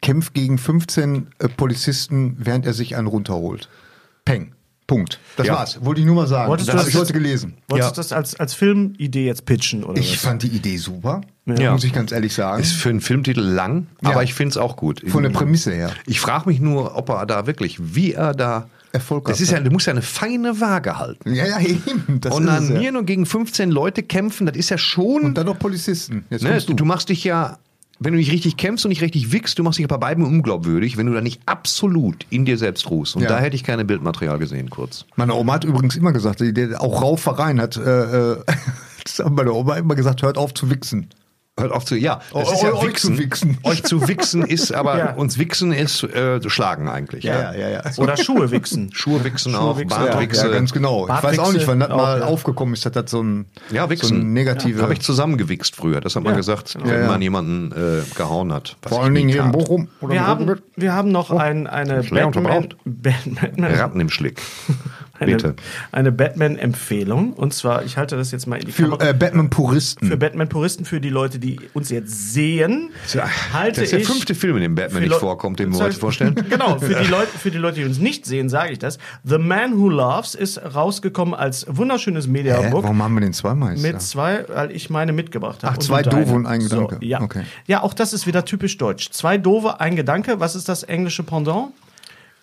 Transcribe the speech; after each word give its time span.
Kämpft 0.01 0.33
gegen 0.33 0.57
15 0.57 1.27
äh, 1.39 1.47
Polizisten, 1.49 2.35
während 2.39 2.65
er 2.65 2.73
sich 2.73 2.95
einen 2.95 3.07
runterholt. 3.07 3.69
Peng. 4.25 4.53
Punkt. 4.87 5.19
Das 5.37 5.47
Ja. 5.47 5.53
war's. 5.55 5.77
Wollte 5.83 6.01
ich 6.01 6.05
nur 6.07 6.15
mal 6.15 6.27
sagen. 6.27 6.49
Wolltest 6.49 6.67
das 6.69 6.73
du 6.73 6.79
habe 6.79 6.85
das 6.91 6.93
ich 6.93 6.99
heute 6.99 7.13
gelesen. 7.13 7.53
Wolltest 7.69 7.91
du 7.91 7.95
das 7.95 8.11
als, 8.11 8.39
als 8.39 8.53
Filmidee 8.53 9.25
jetzt 9.25 9.45
pitchen? 9.45 9.83
Oder 9.83 9.99
Ich 9.99 10.13
was? 10.13 10.21
fand 10.21 10.43
die 10.43 10.47
Idee 10.47 10.77
super, 10.77 11.21
Ja. 11.45 11.71
muss 11.71 11.83
ich 11.83 11.93
ganz 11.93 12.11
ehrlich 12.11 12.33
sagen. 12.33 12.61
Ist 12.61 12.73
für 12.73 12.89
einen 12.89 13.01
Filmtitel 13.01 13.39
lang, 13.41 13.87
Ja. 14.01 14.09
aber 14.11 14.23
ich 14.23 14.33
finde 14.33 14.49
es 14.51 14.57
auch 14.57 14.75
gut. 14.75 15.01
Von 15.07 15.23
der 15.23 15.29
Prämisse 15.29 15.71
her. 15.73 15.91
Ich 16.05 16.19
frage 16.19 16.49
mich 16.49 16.59
nur, 16.59 16.95
ob 16.97 17.09
er 17.09 17.25
da 17.25 17.47
wirklich, 17.47 17.77
wie 17.95 18.13
er 18.13 18.33
da. 18.33 18.67
Erfolg 18.91 19.25
Das 19.25 19.41
ist 19.41 19.49
ja, 19.49 19.57
hat. 19.57 19.65
du 19.65 19.71
musst 19.71 19.87
ja 19.87 19.91
eine 19.93 20.03
feine 20.03 20.59
Waage 20.61 20.99
halten. 20.99 21.33
Ja, 21.33 21.47
ja, 21.47 21.59
eben. 21.59 22.19
Das 22.21 22.35
und 22.35 22.43
ist 22.43 22.47
dann 22.49 22.63
es 22.65 22.69
ja. 22.69 22.77
hier 22.79 22.91
nur 22.91 23.03
gegen 23.05 23.25
15 23.25 23.71
Leute 23.71 24.03
kämpfen, 24.03 24.45
das 24.45 24.55
ist 24.55 24.69
ja 24.69 24.77
schon. 24.77 25.23
Und 25.23 25.33
dann 25.35 25.47
noch 25.47 25.57
Polizisten. 25.57 26.25
Jetzt 26.29 26.43
ne, 26.43 26.61
du. 26.61 26.73
du. 26.75 26.85
machst 26.85 27.09
dich 27.09 27.23
ja, 27.23 27.57
wenn 28.03 28.13
du 28.13 28.19
nicht 28.19 28.31
richtig 28.31 28.57
kämpfst 28.57 28.85
und 28.85 28.89
nicht 28.89 29.01
richtig 29.01 29.31
wickst, 29.31 29.57
du 29.57 29.63
machst 29.63 29.79
dich 29.79 29.87
bei 29.87 29.97
beiden 29.97 30.23
unglaubwürdig, 30.25 30.97
wenn 30.97 31.05
du 31.07 31.13
da 31.13 31.21
nicht 31.21 31.41
absolut 31.45 32.25
in 32.29 32.45
dir 32.45 32.57
selbst 32.57 32.89
ruhst. 32.89 33.15
Und 33.15 33.23
Ja. 33.23 33.29
da 33.29 33.39
hätte 33.39 33.55
ich 33.55 33.63
keine 33.63 33.85
Bildmaterial 33.85 34.39
gesehen, 34.39 34.69
kurz. 34.69 35.05
Meine 35.15 35.33
Oma 35.35 35.53
hat 35.53 35.63
übrigens 35.63 35.95
immer 35.95 36.11
gesagt, 36.11 36.41
auch 36.79 37.01
Raufereien 37.01 37.61
hat, 37.61 37.77
äh, 37.77 38.31
äh, 38.33 38.37
das 39.03 39.19
hat 39.19 39.31
meine 39.31 39.53
Oma 39.53 39.75
immer 39.77 39.95
gesagt, 39.95 40.21
hört 40.21 40.37
auf 40.37 40.53
zu 40.53 40.69
wichsen. 40.69 41.07
Hört 41.59 41.71
auf 41.71 41.85
zu, 41.85 41.95
ja, 41.95 42.19
das 42.33 42.49
Oh, 42.49 42.51
ist 42.51 42.63
ja 42.63 42.73
euch 42.73 42.87
wichsen. 42.87 43.15
zu 43.15 43.21
wichsen. 43.21 43.57
Euch 43.63 43.83
zu 43.83 44.07
wichsen 44.07 44.41
ist, 44.43 44.73
aber 44.73 44.97
Ja. 44.97 45.13
uns 45.13 45.37
wichsen 45.37 45.71
ist 45.71 46.03
äh, 46.03 46.41
schlagen 46.49 46.89
eigentlich. 46.89 47.23
Ja, 47.23 47.53
ja, 47.53 47.69
ja. 47.69 47.81
Oder 47.97 48.17
Schuhe 48.17 48.49
wichsen. 48.49 48.89
Schuhe 48.93 49.23
wichsen 49.23 49.51
Schuhe 49.53 49.61
auch, 49.61 49.77
wichsen, 49.77 49.89
Bartwichse. 49.89 50.47
Ja, 50.47 50.51
ganz 50.53 50.73
genau. 50.73 51.07
Ich 51.07 51.23
weiß 51.23 51.37
auch 51.37 51.53
nicht, 51.53 51.67
wann 51.67 51.79
das 51.81 51.91
auch, 51.91 51.97
mal 51.97 52.19
ja. 52.21 52.25
aufgekommen 52.25 52.73
ist, 52.73 52.87
dass 52.87 52.93
das 52.93 53.11
so 53.11 53.21
ein, 53.21 53.45
Ja, 53.69 53.83
so 53.83 53.89
wichsen. 53.91 54.21
ein 54.21 54.33
negative. 54.33 54.81
Habe 54.81 54.93
ich 54.93 55.01
zusammengewichst 55.01 55.75
früher. 55.75 56.01
Das 56.01 56.15
hat 56.15 56.23
man 56.23 56.33
Ja. 56.33 56.37
gesagt, 56.37 56.73
Ja, 56.73 56.85
wenn 56.89 57.01
ja. 57.01 57.07
man 57.07 57.21
jemanden 57.21 57.71
äh, 57.71 58.01
gehauen 58.15 58.51
hat. 58.51 58.75
was 58.81 58.91
Vor 58.91 59.03
allen 59.03 59.13
Dingen 59.13 59.29
hier 59.29 59.43
in. 59.43 59.51
Bochum. 59.51 59.89
Oder 60.01 60.13
Wir 60.13 60.25
haben, 60.25 60.55
wir 60.75 60.93
haben 60.93 61.11
noch 61.11 61.29
ein, 61.29 61.67
eine 61.67 62.01
Batman. 62.01 62.69
Batman, 62.83 63.71
Ratten 63.75 63.99
im 63.99 64.09
Schlick. 64.09 64.41
eine, 65.23 65.55
eine 65.91 66.11
Batman-Empfehlung. 66.11 67.33
Und 67.33 67.53
zwar, 67.53 67.83
ich 67.83 67.97
halte 67.97 68.15
das 68.15 68.31
jetzt 68.31 68.47
mal 68.47 68.57
in 68.57 68.65
die 68.65 68.71
Für 68.71 68.99
äh, 68.99 69.13
Batman-Puristen. 69.13 70.07
Für 70.07 70.17
Batman-Puristen, 70.17 70.85
für 70.85 70.99
die 70.99 71.09
Leute, 71.09 71.39
die 71.39 71.59
uns 71.73 71.89
jetzt 71.89 72.33
sehen, 72.33 72.89
halte 73.53 73.81
Das 73.81 73.83
ist 73.85 73.91
der 73.93 73.99
ich. 73.99 74.07
fünfte 74.07 74.35
Film, 74.35 74.57
in 74.57 74.63
dem 74.63 74.75
Batman 74.75 75.03
nicht 75.03 75.15
vorkommt, 75.15 75.59
den 75.59 75.71
wir 75.71 75.79
heute 75.79 75.97
vorstellen. 75.99 76.35
Genau, 76.49 76.77
für 76.77 76.93
die, 76.95 77.07
Leute, 77.09 77.37
für 77.37 77.51
die 77.51 77.57
Leute, 77.57 77.79
die 77.79 77.85
uns 77.85 77.99
nicht 77.99 78.25
sehen, 78.25 78.49
sage 78.49 78.73
ich 78.73 78.79
das. 78.79 78.97
The 79.23 79.37
Man 79.37 79.79
Who 79.79 79.89
Loves 79.89 80.35
ist 80.35 80.59
rausgekommen 80.75 81.33
als 81.33 81.65
wunderschönes? 81.69 82.27
Mediabook. 82.27 82.83
Warum 82.83 83.01
haben 83.01 83.13
wir 83.13 83.21
den 83.21 83.33
zweimal? 83.33 83.77
Mit 83.77 84.01
zwei, 84.01 84.45
weil 84.47 84.71
ich 84.71 84.89
meine 84.89 85.13
mitgebracht 85.13 85.63
habe. 85.63 85.75
Ach, 85.75 85.77
zwei 85.77 86.01
doofe 86.01 86.33
und 86.33 86.45
ein 86.45 86.59
Gedanke. 86.61 86.95
So, 86.95 87.05
ja. 87.05 87.21
Okay. 87.21 87.43
ja, 87.67 87.81
auch 87.81 87.93
das 87.93 88.13
ist 88.13 88.27
wieder 88.27 88.45
typisch 88.45 88.77
deutsch. 88.77 89.11
Zwei 89.11 89.37
doofe, 89.37 89.79
ein 89.79 89.95
Gedanke. 89.95 90.39
Was 90.39 90.55
ist 90.55 90.69
das 90.69 90.83
englische 90.83 91.23
Pendant? 91.23 91.69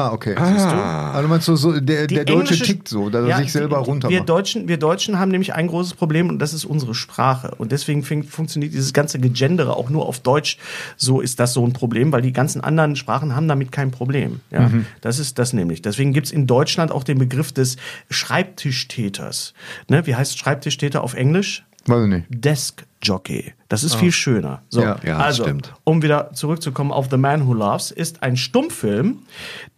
Ah, 0.00 0.12
okay. 0.12 0.34
Ah. 0.36 0.46
Siehst 0.46 0.64
du? 0.66 0.74
Also 0.74 1.28
meinst 1.28 1.48
du, 1.48 1.56
so, 1.56 1.78
der, 1.80 2.06
der 2.06 2.24
Deutsche 2.24 2.54
tickt 2.58 2.88
so, 2.88 3.10
dass 3.10 3.24
er 3.24 3.28
Ja, 3.28 3.36
sich 3.38 3.52
selber 3.52 3.78
runter 3.78 4.08
wir. 4.08 4.22
Deutschen, 4.22 4.66
wir 4.68 4.76
Deutschen 4.78 5.18
haben 5.18 5.30
nämlich 5.30 5.54
ein 5.54 5.66
großes 5.66 5.94
Problem 5.94 6.28
und 6.28 6.38
das 6.38 6.54
ist 6.54 6.64
unsere 6.64 6.94
Sprache. 6.94 7.54
Und 7.58 7.72
deswegen 7.72 8.02
fing, 8.02 8.22
funktioniert 8.22 8.72
dieses 8.72 8.92
ganze 8.92 9.18
Gegendere 9.18 9.76
auch 9.76 9.90
nur 9.90 10.06
auf 10.06 10.20
Deutsch. 10.20 10.56
So 10.96 11.20
ist 11.20 11.38
das 11.40 11.52
so 11.52 11.66
ein 11.66 11.72
Problem, 11.72 12.12
weil 12.12 12.22
die 12.22 12.32
ganzen 12.32 12.60
anderen 12.62 12.96
Sprachen 12.96 13.34
haben 13.36 13.48
damit 13.48 13.72
kein 13.72 13.90
Problem. 13.90 14.40
Ja, 14.50 14.60
Mhm. 14.68 14.86
Das 15.00 15.18
ist 15.18 15.38
das 15.38 15.52
nämlich. 15.52 15.82
Deswegen 15.82 16.12
gibt's 16.12 16.30
in 16.30 16.46
Deutschland 16.46 16.92
auch 16.92 17.02
den 17.04 17.18
Begriff 17.18 17.52
des 17.52 17.76
Schreibtischtäters. 18.10 19.54
Ne? 19.88 20.06
Wie 20.06 20.14
heißt 20.14 20.38
Schreibtischtäter 20.38 21.02
auf 21.02 21.14
Englisch? 21.14 21.64
Weiß 21.86 22.02
ich 22.04 22.08
nicht. 22.08 22.26
Desk 22.28 22.84
Jockey. 23.02 23.54
Das 23.68 23.84
ist 23.84 23.94
Ah. 23.94 23.98
viel 23.98 24.12
schöner. 24.12 24.62
So, 24.68 24.82
Ja. 24.82 24.96
Ja, 25.04 25.18
also, 25.18 25.44
stimmt. 25.44 25.72
um 25.84 26.02
wieder 26.02 26.32
zurückzukommen 26.34 26.90
auf 26.92 27.06
The 27.10 27.16
Man 27.16 27.46
Who 27.46 27.54
Loves, 27.54 27.90
ist 27.92 28.22
ein 28.22 28.36
Stummfilm, 28.36 29.20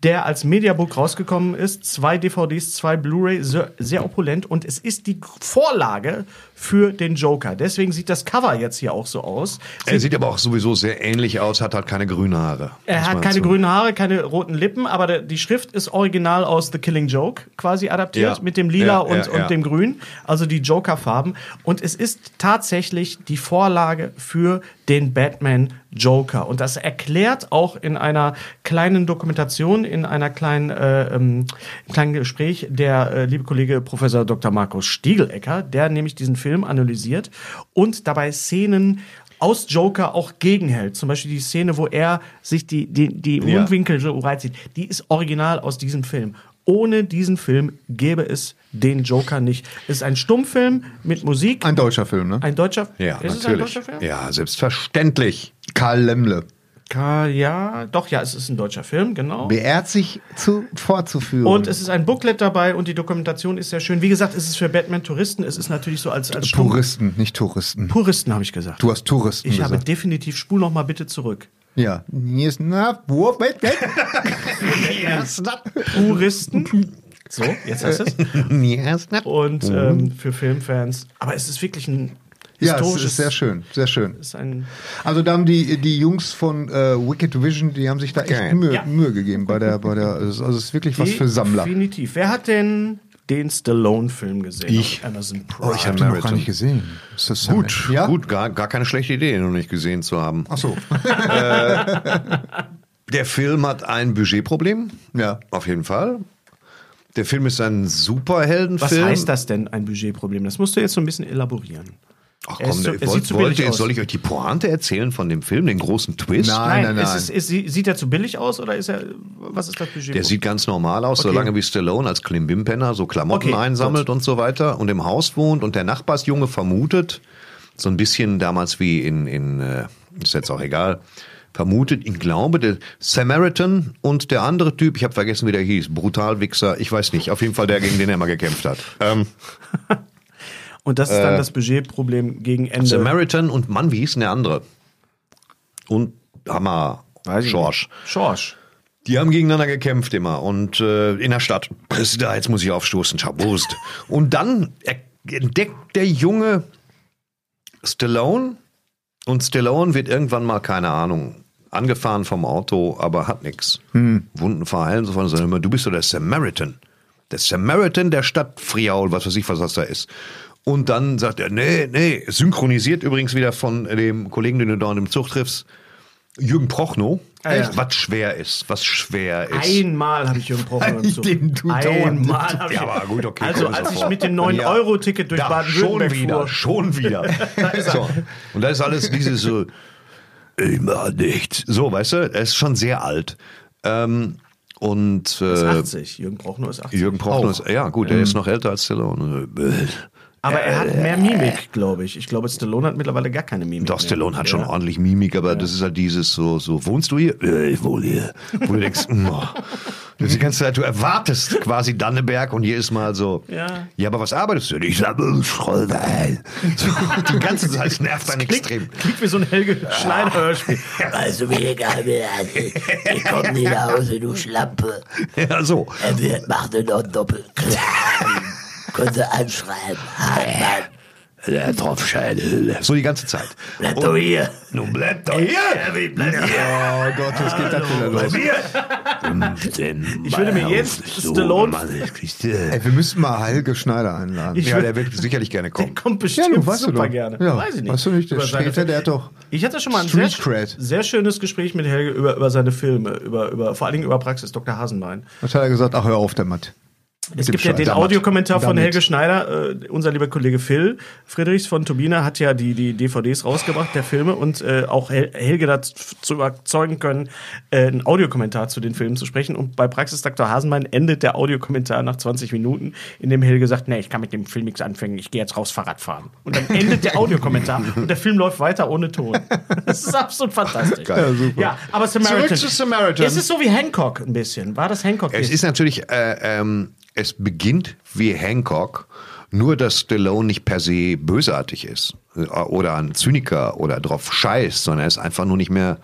der 0.03 0.25
als 0.27 0.45
Mediabook 0.45 0.97
rausgekommen 0.97 1.55
ist. 1.55 1.85
Zwei 1.85 2.17
DVDs, 2.19 2.75
zwei 2.75 2.97
Blu-ray, 2.97 3.43
sehr, 3.45 3.71
sehr 3.79 4.05
opulent. 4.05 4.51
Und 4.51 4.65
es 4.65 4.79
ist 4.79 5.07
die 5.07 5.21
Vorlage 5.41 6.25
für 6.55 6.93
den 6.93 7.17
Joker. 7.17 7.55
Deswegen 7.55 7.93
sieht 7.93 8.09
das 8.09 8.25
Cover 8.25 8.55
jetzt 8.55 8.79
hier 8.79 8.93
auch 8.95 9.07
so 9.07 9.23
aus. 9.23 9.59
Er 9.87 10.01
sieht 10.01 10.15
aber 10.15 10.29
auch 10.29 10.39
sowieso 10.39 10.75
sehr 10.75 11.05
ähnlich 11.05 11.39
aus, 11.41 11.61
hat 11.61 11.75
halt 11.75 11.87
keine 11.87 12.07
grünen 12.07 12.37
Haare. 12.37 12.71
Er 12.87 13.07
hat 13.07 13.21
keine 13.21 13.37
zu- 13.37 13.43
grünen 13.43 13.67
Haare, 13.67 13.93
keine 13.93 14.23
roten 14.25 14.55
Lippen, 14.55 14.87
aber 14.87 15.07
der, 15.07 15.23
die 15.23 15.39
Schrift 15.39 15.73
ist 15.73 15.93
original 15.93 16.45
aus 16.45 16.71
The 16.73 16.79
Killing 16.79 17.09
Joke 17.09 17.43
quasi 17.57 17.91
adaptiert 17.91 18.39
Ja. 18.39 18.43
mit 18.43 18.57
dem 18.57 18.71
Lila 18.71 18.99
und, 18.99 19.29
und 19.29 19.51
dem 19.51 19.63
Grün, 19.63 20.01
also 20.25 20.47
die 20.47 20.59
Joker-Farben. 20.59 21.35
Und 21.63 21.83
es 21.83 21.95
ist 21.95 22.33
tatsächlich 22.39 23.12
die 23.29 23.37
Vorlage 23.37 24.13
für 24.17 24.61
den 24.89 25.13
Batman 25.13 25.73
Joker. 25.91 26.49
Und 26.49 26.61
das 26.61 26.77
erklärt 26.77 27.53
auch 27.53 27.77
in 27.77 27.97
einer 27.97 28.35
kleinen 28.63 29.07
Dokumentation, 29.07 29.85
in 29.85 30.05
einer 30.05 30.31
kleinen, 30.31 30.71
äh, 30.71 31.15
ähm, 31.15 31.47
kleinen 31.93 32.13
Gespräch 32.13 32.67
der 32.71 33.11
äh, 33.11 33.25
liebe 33.27 33.45
Kollege 33.45 33.81
Professor 33.81 34.25
Dr. 34.25 34.51
Markus 34.51 34.87
Stiegelecker, 34.87 35.63
der 35.63 35.89
nämlich 35.89 36.15
diesen 36.15 36.37
Film 36.37 36.65
analysiert 36.65 37.31
und 37.75 38.07
dabei 38.07 38.33
Szenen 38.33 39.01
aus 39.43 39.67
Joker 39.69 40.15
auch 40.15 40.35
gegenhält. 40.39 40.95
Zum 40.95 41.09
Beispiel 41.09 41.33
die 41.33 41.41
Szene, 41.41 41.77
wo 41.77 41.89
er 41.89 42.21
sich 42.43 42.65
die, 42.67 42.87
die, 42.87 43.09
die 43.09 43.39
Ja. 43.39 43.59
Mundwinkel 43.59 43.99
so 43.99 44.17
reinzieht, 44.19 44.53
die 44.77 44.87
ist 44.87 45.05
original 45.09 45.59
aus 45.59 45.79
diesem 45.79 46.05
Film. 46.05 46.37
Ohne 46.65 47.05
diesen 47.05 47.37
Film 47.37 47.79
gäbe 47.89 48.23
es 48.29 48.55
den 48.73 49.03
Joker 49.03 49.41
nicht. 49.41 49.67
Es 49.89 49.97
ist 49.97 50.03
ein 50.03 50.17
Stummfilm 50.17 50.85
mit 51.03 51.25
Musik. 51.25 51.65
Ein 51.67 51.75
deutscher 51.77 52.07
Film, 52.07 52.29
ne? 52.29 52.39
Ein 52.43 52.55
deutscher 52.55 52.89
Ja, 52.99 53.17
ist 53.19 53.25
es 53.39 53.45
ein 53.47 53.53
natürlich. 53.53 53.61
deutscher 53.75 53.83
Film? 53.83 53.99
Ja, 54.01 54.33
selbstverständlich. 54.33 55.53
Karl 55.75 56.01
Lemmle. 56.03 56.45
Ka- 56.89 57.27
Ja, 57.27 57.87
doch, 57.87 58.09
ja, 58.09 58.21
es 58.21 58.35
ist 58.35 58.49
ein 58.51 58.57
deutscher 58.57 58.85
Film, 58.85 59.15
genau. 59.15 59.47
Beehrt 59.49 59.89
sich 59.89 60.21
zu, 60.37 60.65
vorzuführen. 60.75 61.47
Und 61.47 61.67
es 61.67 61.81
ist 61.81 61.89
ein 61.89 62.05
Booklet 62.05 62.41
dabei 62.41 62.75
und 62.75 62.87
die 62.87 62.95
Dokumentation 62.95 63.57
ist 63.59 63.71
sehr 63.71 63.81
schön. 63.81 64.03
Wie 64.03 64.09
gesagt, 64.11 64.35
es 64.37 64.47
ist 64.47 64.57
für 64.59 64.69
Batman-Touristen. 64.69 65.43
Es 65.43 65.57
ist 65.57 65.71
natürlich 65.71 66.01
so 66.01 66.11
als, 66.11 66.31
als 66.33 66.51
Puristen, 66.53 67.15
nicht 67.17 67.35
Touristen. 67.35 67.89
Puristen, 67.89 68.33
habe 68.35 68.43
ich 68.43 68.53
gesagt. 68.53 68.83
Du 68.83 68.91
hast 68.91 69.05
Touristen 69.07 69.49
Ich 69.49 69.61
habe 69.61 69.71
gesagt. 69.71 69.89
definitiv, 69.89 70.37
spul 70.37 70.61
noch 70.61 70.71
mal 70.73 70.83
bitte 70.83 71.07
zurück. 71.07 71.49
Ja. 71.75 72.05
Hier 72.13 72.49
ist 72.49 72.61
na, 72.61 73.03
Wurf, 73.07 73.41
wait, 73.41 73.57
wait. 73.63 73.79
Puristen. 75.95 76.93
So, 77.29 77.45
jetzt 77.67 77.85
hast 77.85 78.01
du 78.01 78.05
es. 78.05 78.15
Und 79.25 79.69
Mhm. 79.71 79.77
ähm, 79.77 80.11
für 80.13 80.33
Filmfans. 80.33 81.07
Aber 81.19 81.35
es 81.35 81.49
ist 81.49 81.63
wirklich 81.63 81.89
ein. 81.89 82.13
Ja, 82.61 82.75
es 82.75 82.81
historisches. 82.81 83.11
ist 83.13 83.17
sehr 83.17 83.31
schön, 83.33 83.65
sehr 83.73 83.87
schön. 83.89 84.15
Ist 84.21 84.37
ein 84.37 84.67
Also 85.03 85.23
da 85.23 85.33
haben 85.33 85.47
die, 85.47 85.79
die 85.79 85.99
Jungs 85.99 86.33
von 86.33 86.69
äh, 86.69 86.95
Wicked 86.97 87.43
Vision, 87.43 87.73
die 87.75 87.89
haben 87.91 87.99
sich 87.99 88.13
da 88.13 88.21
echt. 88.23 88.55
Mühe, 88.55 88.73
Ja. 88.75 88.85
Mühe 88.85 89.13
gegeben 89.13 89.47
bei 89.47 89.59
der, 89.59 89.79
bei 89.81 89.97
der, 89.97 90.09
also 90.15 90.45
es 90.47 90.57
ist 90.67 90.75
wirklich 90.75 90.97
was 90.99 91.11
für 91.11 91.27
Sammler. 91.27 91.65
Definitiv. 91.65 92.15
Wer 92.15 92.29
hat 92.29 92.47
denn 92.47 93.01
den 93.37 93.51
Stallone-Film 93.51 94.43
gesehen? 94.43 94.69
Ich. 94.69 95.05
Amazon 95.05 95.45
Prime. 95.47 95.71
Oh, 95.71 95.75
ich 95.75 95.87
habe 95.87 95.97
den 95.97 96.09
noch 96.09 96.21
gar 96.21 96.33
nicht 96.33 96.47
gesehen. 96.47 96.83
Ist 97.17 97.31
das 97.31 97.49
Gut, 97.49 97.89
ja? 97.91 98.07
gut, 98.07 98.29
gar, 98.29 98.51
gar 98.51 98.69
keine 98.69 98.85
schlechte 98.85 99.15
Idee, 99.15 99.33
den 99.33 99.43
noch 99.43 99.51
nicht 99.51 99.69
gesehen 99.69 100.03
zu 100.03 100.21
haben. 100.21 100.45
Ach 100.49 100.59
so. 100.59 100.77
Der 103.13 103.27
Film 103.27 103.67
hat 103.67 103.85
ein 103.85 104.15
Budgetproblem. 104.15 104.91
Ja. 105.15 105.41
Auf 105.51 105.67
jeden 105.67 105.85
Fall. 105.85 106.21
Der 107.17 107.27
Film 107.27 107.45
ist 107.47 107.61
ein 107.61 107.87
Superheldenfilm. 107.87 109.03
Was 109.03 109.09
heißt 109.09 109.29
das 109.29 109.45
denn, 109.45 109.69
ein 109.69 109.85
Budgetproblem? 109.85 110.45
Das 110.45 110.59
musst 110.59 110.77
du 110.77 110.81
jetzt 110.81 110.93
so 110.93 111.01
ein 111.01 111.05
bisschen 111.05 111.27
elaborieren. 111.27 111.85
Ach 112.49 112.59
ist 112.59 112.69
komm, 112.69 112.85
er 112.85 113.01
wollt, 113.07 113.11
sieht 113.11 113.27
zu 113.27 113.35
wollt 113.35 113.57
billig 113.57 113.69
aus. 113.71 113.77
soll 113.77 113.93
ich 113.93 114.01
euch 114.01 114.09
die 114.09 114.19
Pointe 114.19 114.69
erzählen 114.69 115.13
von 115.13 115.29
dem 115.29 115.43
Film, 115.43 115.67
den 115.67 115.79
großen 115.79 116.17
Twist? 116.17 116.51
Es 116.97 117.29
ist, 117.29 117.51
ist, 117.53 117.73
sieht 117.73 117.87
er 117.87 117.95
zu 117.95 118.11
billig 118.11 118.37
aus 118.37 118.59
oder 118.59 118.75
ist 118.75 118.89
er, 118.89 119.05
was 119.39 119.69
ist 119.69 119.79
das 119.81 119.89
Budget? 119.89 120.15
Der 120.15 120.25
sieht 120.25 120.43
ganz 120.43 120.67
normal 120.67 121.05
aus, 121.05 121.21
Okay. 121.21 121.29
solange 121.29 121.55
wie 121.55 121.63
Stallone 121.63 122.09
als 122.09 122.23
Klimbim-Penner 122.23 122.95
so 122.95 123.07
Klamotten 123.07 123.51
Okay, 123.51 123.57
einsammelt 123.57 124.11
und 124.11 124.25
so 124.25 124.39
weiter 124.39 124.81
und 124.81 124.91
im 124.91 125.05
Haus 125.05 125.37
wohnt 125.37 125.63
und 125.63 125.77
der 125.77 125.85
Nachbarsjunge 125.85 126.49
vermutet, 126.49 127.21
so 127.77 127.89
ein 127.89 127.97
bisschen 127.97 128.41
damals 128.41 128.81
wie 128.81 129.03
in, 129.03 129.29
in 129.29 129.61
äh, 129.61 129.85
ist 130.21 130.35
jetzt 130.35 130.51
auch 130.51 130.61
egal, 130.61 131.01
vermutet, 131.55 132.03
ich 132.05 132.19
glaube, 132.19 132.59
der 132.59 132.79
Samaritan 132.99 133.95
und 134.01 134.31
der 134.33 134.43
andere 134.43 134.77
Typ, 134.77 134.97
ich 134.97 135.05
habe 135.05 135.15
vergessen, 135.15 135.47
wie 135.47 135.53
der 135.53 135.61
hieß, 135.63 135.95
Brutalwichser, 135.95 136.81
ich 136.81 136.91
weiß 136.91 137.13
nicht, 137.13 137.31
auf 137.31 137.41
jeden 137.41 137.55
Fall 137.55 137.67
der, 137.69 137.81
gegen 137.81 137.99
den 137.99 138.09
er 138.09 138.17
mal 138.17 138.27
gekämpft 138.27 138.65
hat. 138.65 138.79
Ähm, 139.01 139.27
Und 140.85 140.99
das 140.99 141.11
ist 141.11 141.19
dann 141.19 141.35
Äh, 141.35 141.39
das 141.39 141.51
Budgetproblem 141.51 142.43
gegen 142.43 142.67
Ende. 142.67 142.87
Samaritan 142.87 143.51
und 143.51 143.69
Mann, 143.69 143.93
wie 143.93 143.99
hieß 143.99 144.15
denn 144.15 144.21
der 144.21 144.31
andere? 144.31 144.63
Und 145.89 146.15
Hammer, 146.49 147.05
Schorsch. 147.41 147.89
Schorsch. 148.05 148.57
Die 149.07 149.19
haben 149.19 149.31
gegeneinander 149.31 149.67
gekämpft 149.67 150.15
immer 150.15 150.43
und 150.43 150.81
äh, 150.81 151.15
in 151.15 151.31
der 151.31 151.41
Stadt. 151.41 151.69
Da, 152.19 152.35
jetzt 152.35 152.49
muss 152.49 152.63
ich 152.63 152.71
aufstoßen, 152.71 153.19
Schabust. 153.19 153.77
Und 154.09 154.35
dann 154.35 154.73
entdeckt 155.27 155.75
der 155.95 156.07
Junge 156.07 156.65
Stallone 157.85 158.57
und 159.27 159.43
Stallone 159.43 159.95
wird 159.95 160.09
irgendwann 160.09 160.45
mal, 160.45 160.61
keine 160.61 160.91
Ahnung, 160.91 161.45
angefahren 161.71 162.25
vom 162.25 162.45
Auto, 162.45 162.97
aber 162.99 163.27
hat 163.27 163.43
nichts. 163.43 163.81
Hm. 163.93 164.29
Wunden 164.35 164.67
verheilen, 164.67 165.05
so 165.05 165.13
von 165.13 165.29
sagen 165.29 165.45
immer, 165.45 165.61
du 165.61 165.71
bist 165.71 165.87
doch 165.87 165.91
der 165.91 166.03
Samaritan. 166.03 166.79
Der 167.31 167.39
Samaritan 167.39 168.11
der 168.11 168.23
Stadt 168.23 168.61
Friaul, 168.61 169.11
was 169.11 169.27
weiß 169.27 169.37
ich, 169.37 169.49
was 169.49 169.59
das 169.59 169.75
da 169.75 169.83
ist. 169.83 170.09
Und 170.65 170.89
dann 170.89 171.19
sagt 171.19 171.41
er, 171.41 171.51
nee, 171.51 171.89
nee, 171.91 172.23
synchronisiert 172.29 173.03
übrigens 173.03 173.35
wieder 173.35 173.53
von 173.53 173.85
dem 173.85 174.31
Kollegen, 174.31 174.59
den 174.61 174.69
du 174.69 174.77
da 174.79 174.93
im 174.93 175.11
Zug 175.11 175.29
triffst, 175.29 175.67
Jürgen 176.39 176.69
Prochnow. 176.69 177.21
Ah, 177.45 177.55
ja. 177.57 177.71
Was 177.75 177.95
schwer 177.95 178.37
ist, 178.37 178.65
was 178.69 178.85
schwer 178.85 179.51
ist. 179.51 179.69
Einmal 179.69 180.29
habe 180.29 180.39
ich 180.39 180.49
Jürgen 180.49 180.65
Prochnow 180.65 181.03
im 181.03 181.13
Zug. 181.13 181.25
Den 181.25 181.53
du 181.55 181.71
Einmal 181.71 182.59
habe 182.59 182.73
ich. 182.73 182.81
Ja, 182.81 182.87
aber 182.89 183.07
gut, 183.07 183.27
okay, 183.27 183.45
Also 183.45 183.67
als 183.67 183.91
ich 183.93 184.09
mit 184.09 184.23
dem 184.23 184.39
Ja. 184.39 184.45
9-Euro-Ticket 184.45 185.31
durch 185.33 185.41
Baden-Württemberg 185.43 186.11
schon 186.11 186.13
wieder, 186.23 186.39
fuhr. 186.39 186.49
schon 186.49 186.97
wieder. 186.97 187.25
Er. 187.57 187.83
so. 187.83 188.09
Und 188.55 188.61
da 188.63 188.69
ist 188.69 188.81
alles 188.81 189.11
dieses 189.11 189.43
so, 189.43 189.67
ich 190.57 190.81
mach 190.81 191.11
nichts. 191.13 191.65
So, 191.67 191.91
weißt 191.91 192.13
du, 192.13 192.17
er 192.33 192.41
ist 192.43 192.55
schon 192.55 192.77
sehr 192.77 193.03
alt. 193.05 193.37
Ähm, 193.83 194.37
und 194.79 195.39
äh, 195.43 195.53
Ist 195.55 195.65
80. 195.65 196.19
Jürgen 196.19 196.39
Prochnow 196.39 196.71
ist 196.71 196.85
80. 196.85 197.01
Jürgen 197.01 197.19
Prochnow 197.19 197.45
Auch. 197.59 197.61
ist, 197.67 197.69
ja 197.71 197.89
gut, 197.89 198.09
er 198.11 198.17
Mhm. 198.17 198.23
ist 198.23 198.35
noch 198.35 198.47
älter 198.47 198.71
als 198.71 198.85
Stallone. 198.85 199.49
Aber 200.45 200.61
er 200.61 200.81
hat 200.81 200.89
Äh, 200.89 201.01
mehr 201.01 201.17
Mimik, 201.17 201.71
glaube 201.71 202.05
ich. 202.05 202.17
Ich 202.17 202.27
glaube, 202.27 202.49
Stallone 202.49 202.89
hat 202.89 202.97
mittlerweile 202.97 203.31
gar 203.31 203.45
keine 203.45 203.65
Mimik. 203.65 203.87
Doch, 203.87 203.99
mehr. 204.01 204.07
Stallone 204.07 204.37
hat 204.37 204.49
schon 204.49 204.61
Ja. 204.63 204.69
ordentlich 204.71 204.99
Mimik, 204.99 205.37
aber 205.37 205.55
das 205.55 205.73
ist 205.73 205.83
halt 205.83 205.97
dieses 205.97 206.33
so, 206.33 206.59
so, 206.59 206.85
wohnst 206.85 207.13
du 207.13 207.19
hier? 207.19 207.37
Ja, 207.41 207.61
ich 207.61 207.81
wohne 207.85 208.07
hier. 208.07 208.33
Wo 208.67 208.73
du 208.73 208.81
denkst, 208.81 209.07
oh, 209.09 209.43
das 210.19 210.29
ist 210.29 210.35
die 210.35 210.39
ganze 210.41 210.59
Zeit, 210.65 210.77
du 210.77 210.83
erwartest 210.83 211.61
quasi 211.61 211.97
Danneberg 211.97 212.53
und 212.53 212.65
jedes 212.65 212.91
Mal 212.91 213.15
so, 213.15 213.45
Ja. 213.47 213.87
ja, 213.97 214.09
aber 214.09 214.19
was 214.19 214.33
arbeitest 214.33 214.73
du? 214.73 214.77
Ich 214.79 214.99
sage, 214.99 215.23
Schrollwein. 215.45 216.41
So, 216.77 216.89
die 217.33 217.39
ganze 217.39 217.71
Zeit 217.71 217.87
das 217.93 218.01
nervt 218.01 218.29
einen 218.31 218.41
extrem. 218.41 218.91
Klingt 218.91 219.23
wie 219.23 219.27
so 219.29 219.37
ein 219.37 219.47
Helge 219.49 219.77
Schneider-Hörspiel. 220.03 220.79
Also 221.13 221.47
mir 221.47 221.71
egal, 221.71 222.01
wer 222.05 222.27
Ich 223.15 223.25
komm 223.25 223.53
nicht 223.55 223.71
nach 223.71 223.93
Hause, 223.93 224.19
du 224.19 224.35
Schlampe. 224.35 225.03
Ja, 225.37 225.63
so. 225.63 225.87
Er 226.05 226.19
wird, 226.19 226.49
macht 226.49 226.73
nur 226.73 226.83
noch 226.83 227.03
doppelt. 227.05 227.45
Können 228.93 229.15
Sie 229.15 229.23
anschreiben. 229.23 229.99
Hartmann. 230.19 230.89
Der 231.45 231.75
Tropfscheinhülle. 231.75 232.79
So 232.83 232.95
die 232.95 233.03
ganze 233.03 233.27
Zeit. 233.27 233.49
Bleib 233.81 233.97
doch 233.97 234.15
hier. 234.17 234.49
Nun 234.71 234.93
bleib 234.93 235.25
doch 235.25 235.41
hier. 235.41 235.59
Erwin, 235.75 236.15
bleib 236.15 236.31
hier. 236.33 236.41
Oh 236.45 237.11
Gott, 237.17 237.35
was 237.37 237.57
geht 237.57 237.73
das 237.73 237.83
wieder 237.97 238.11
los? 238.11 238.33
Ich 240.25 240.39
würde 240.39 240.53
mir 240.53 240.69
jetzt 240.69 241.03
Stallone. 241.09 241.77
Ey, 242.45 242.85
wir 242.85 242.93
müssten 242.93 243.21
mal 243.21 243.45
Helge 243.45 243.75
Schneider 243.75 244.17
einladen. 244.17 244.57
Ich 244.57 244.69
Ja, 244.69 244.81
der 244.81 244.95
wird 244.95 245.13
sicherlich 245.17 245.51
gerne 245.51 245.73
kommen. 245.73 245.97
Kommt 245.97 246.21
bestimmt 246.21 246.49
Ja, 246.51 246.55
du 246.55 246.65
weißt 246.67 246.81
super 246.83 246.93
du 246.93 246.99
doch. 247.03 247.11
gerne. 247.11 247.39
Ja, 247.41 247.57
Weiß 247.57 247.75
ich 247.75 247.83
nicht. 247.83 247.93
weißt 247.93 248.07
du 248.07 248.11
nicht, 248.11 248.31
der 248.31 248.39
Sträter, 248.41 248.85
der 248.85 248.99
hat 248.99 249.09
doch 249.09 249.31
Ich 249.51 249.65
hatte 249.65 249.81
schon 249.81 249.93
mal 249.93 250.03
ein 250.03 250.09
sehr, 250.09 250.29
sehr 250.79 251.03
schönes 251.03 251.41
Gespräch 251.41 251.75
mit 251.75 251.87
Helge 251.87 252.11
über, 252.11 252.37
über 252.37 252.51
seine 252.51 252.71
Filme, 252.71 253.15
über, 253.17 253.51
über, 253.51 253.75
vor 253.75 253.89
allen 253.89 253.95
Dingen 253.95 254.05
über 254.05 254.21
Praxis 254.21 254.53
Dr. 254.53 254.77
Hasenbein. 254.77 255.27
Was 255.41 255.57
hat 255.57 255.63
er 255.63 255.69
gesagt? 255.71 255.97
Ach, 255.97 256.05
hör 256.05 256.17
auf 256.19 256.35
damit. 256.35 256.73
Es 257.37 257.51
gibt 257.51 257.65
ja 257.65 257.73
den 257.73 257.89
Audiokommentar 257.91 258.61
von 258.61 258.77
Helge 258.77 259.01
Schneider. 259.01 259.71
Äh, 259.71 259.89
unser 259.89 260.13
lieber 260.13 260.29
Kollege 260.29 260.59
Phil 260.59 260.99
Friedrichs 261.25 261.67
von 261.67 261.85
Turbina 261.85 262.25
hat 262.25 262.39
ja 262.39 262.55
die, 262.55 262.75
die 262.75 262.95
DVDs 262.95 263.45
rausgebracht, 263.45 263.95
der 263.95 264.03
Filme, 264.03 264.35
und 264.35 264.61
äh, 264.61 264.85
auch 264.87 265.11
Hel 265.11 265.31
Helge 265.35 265.67
dazu 265.67 266.35
überzeugen 266.35 266.99
können, 266.99 267.29
äh, 267.71 267.87
einen 267.87 268.07
Audiokommentar 268.07 268.69
zu 268.69 268.81
den 268.81 268.95
Filmen 268.95 269.17
zu 269.17 269.27
sprechen. 269.27 269.57
Und 269.57 269.77
bei 269.77 269.89
Praxis 269.89 270.23
Dr. 270.23 270.49
Hasenbein 270.49 270.87
endet 270.91 271.23
der 271.23 271.37
Audiokommentar 271.37 272.03
nach 272.03 272.17
20 272.17 272.53
Minuten, 272.53 272.95
in 273.19 273.31
dem 273.31 273.43
Helge 273.43 273.67
sagt, 273.67 273.89
nee, 273.89 273.99
ich 273.99 274.11
kann 274.11 274.21
mit 274.21 274.33
dem 274.33 274.47
Film 274.47 274.65
nichts 274.65 274.81
anfangen, 274.81 275.19
ich 275.19 275.31
gehe 275.31 275.41
jetzt 275.41 275.57
raus 275.57 275.71
Fahrrad 275.71 276.01
fahren. 276.01 276.31
Und 276.45 276.57
dann 276.57 276.69
endet 276.69 277.05
der 277.05 277.17
Audiokommentar 277.17 277.83
und 277.97 278.09
der 278.09 278.17
Film 278.17 278.39
läuft 278.39 278.61
weiter 278.61 278.91
ohne 278.91 279.11
Ton. 279.11 279.39
Das 279.87 280.05
ist 280.05 280.15
absolut 280.15 280.53
fantastisch. 280.53 281.05
Geil. 281.05 281.23
Ja, 281.23 281.33
super. 281.33 281.61
Ja, 281.61 281.79
aber 281.91 282.07
Samaritan. 282.07 282.49
Zurück 282.49 282.59
zu 282.59 282.69
Samaritan. 282.69 283.27
Es 283.27 283.37
ist 283.37 283.47
so 283.47 283.59
wie 283.61 283.69
Hancock 283.69 284.21
ein 284.21 284.33
bisschen. 284.33 284.77
War 284.77 284.89
das 284.89 285.05
Hancock? 285.05 285.33
Es 285.35 285.51
ist 285.51 285.63
natürlich, 285.63 286.11
äh, 286.11 286.37
ähm, 286.41 286.95
es 287.15 287.35
beginnt 287.35 287.97
wie 288.15 288.33
Hancock, 288.33 289.09
nur 289.51 289.77
dass 289.77 290.01
Stallone 290.01 290.47
nicht 290.47 290.65
per 290.65 290.81
se 290.81 291.17
bösartig 291.17 291.87
ist 291.87 292.15
äh, 292.37 292.41
oder 292.47 292.97
ein 292.97 293.15
Zyniker 293.15 293.79
oder 293.79 294.01
drauf 294.01 294.33
scheißt, 294.33 294.83
sondern 294.83 295.01
er 295.01 295.09
ist 295.09 295.19
einfach 295.19 295.45
nur 295.45 295.57
nicht 295.57 295.71
mehr, 295.71 295.99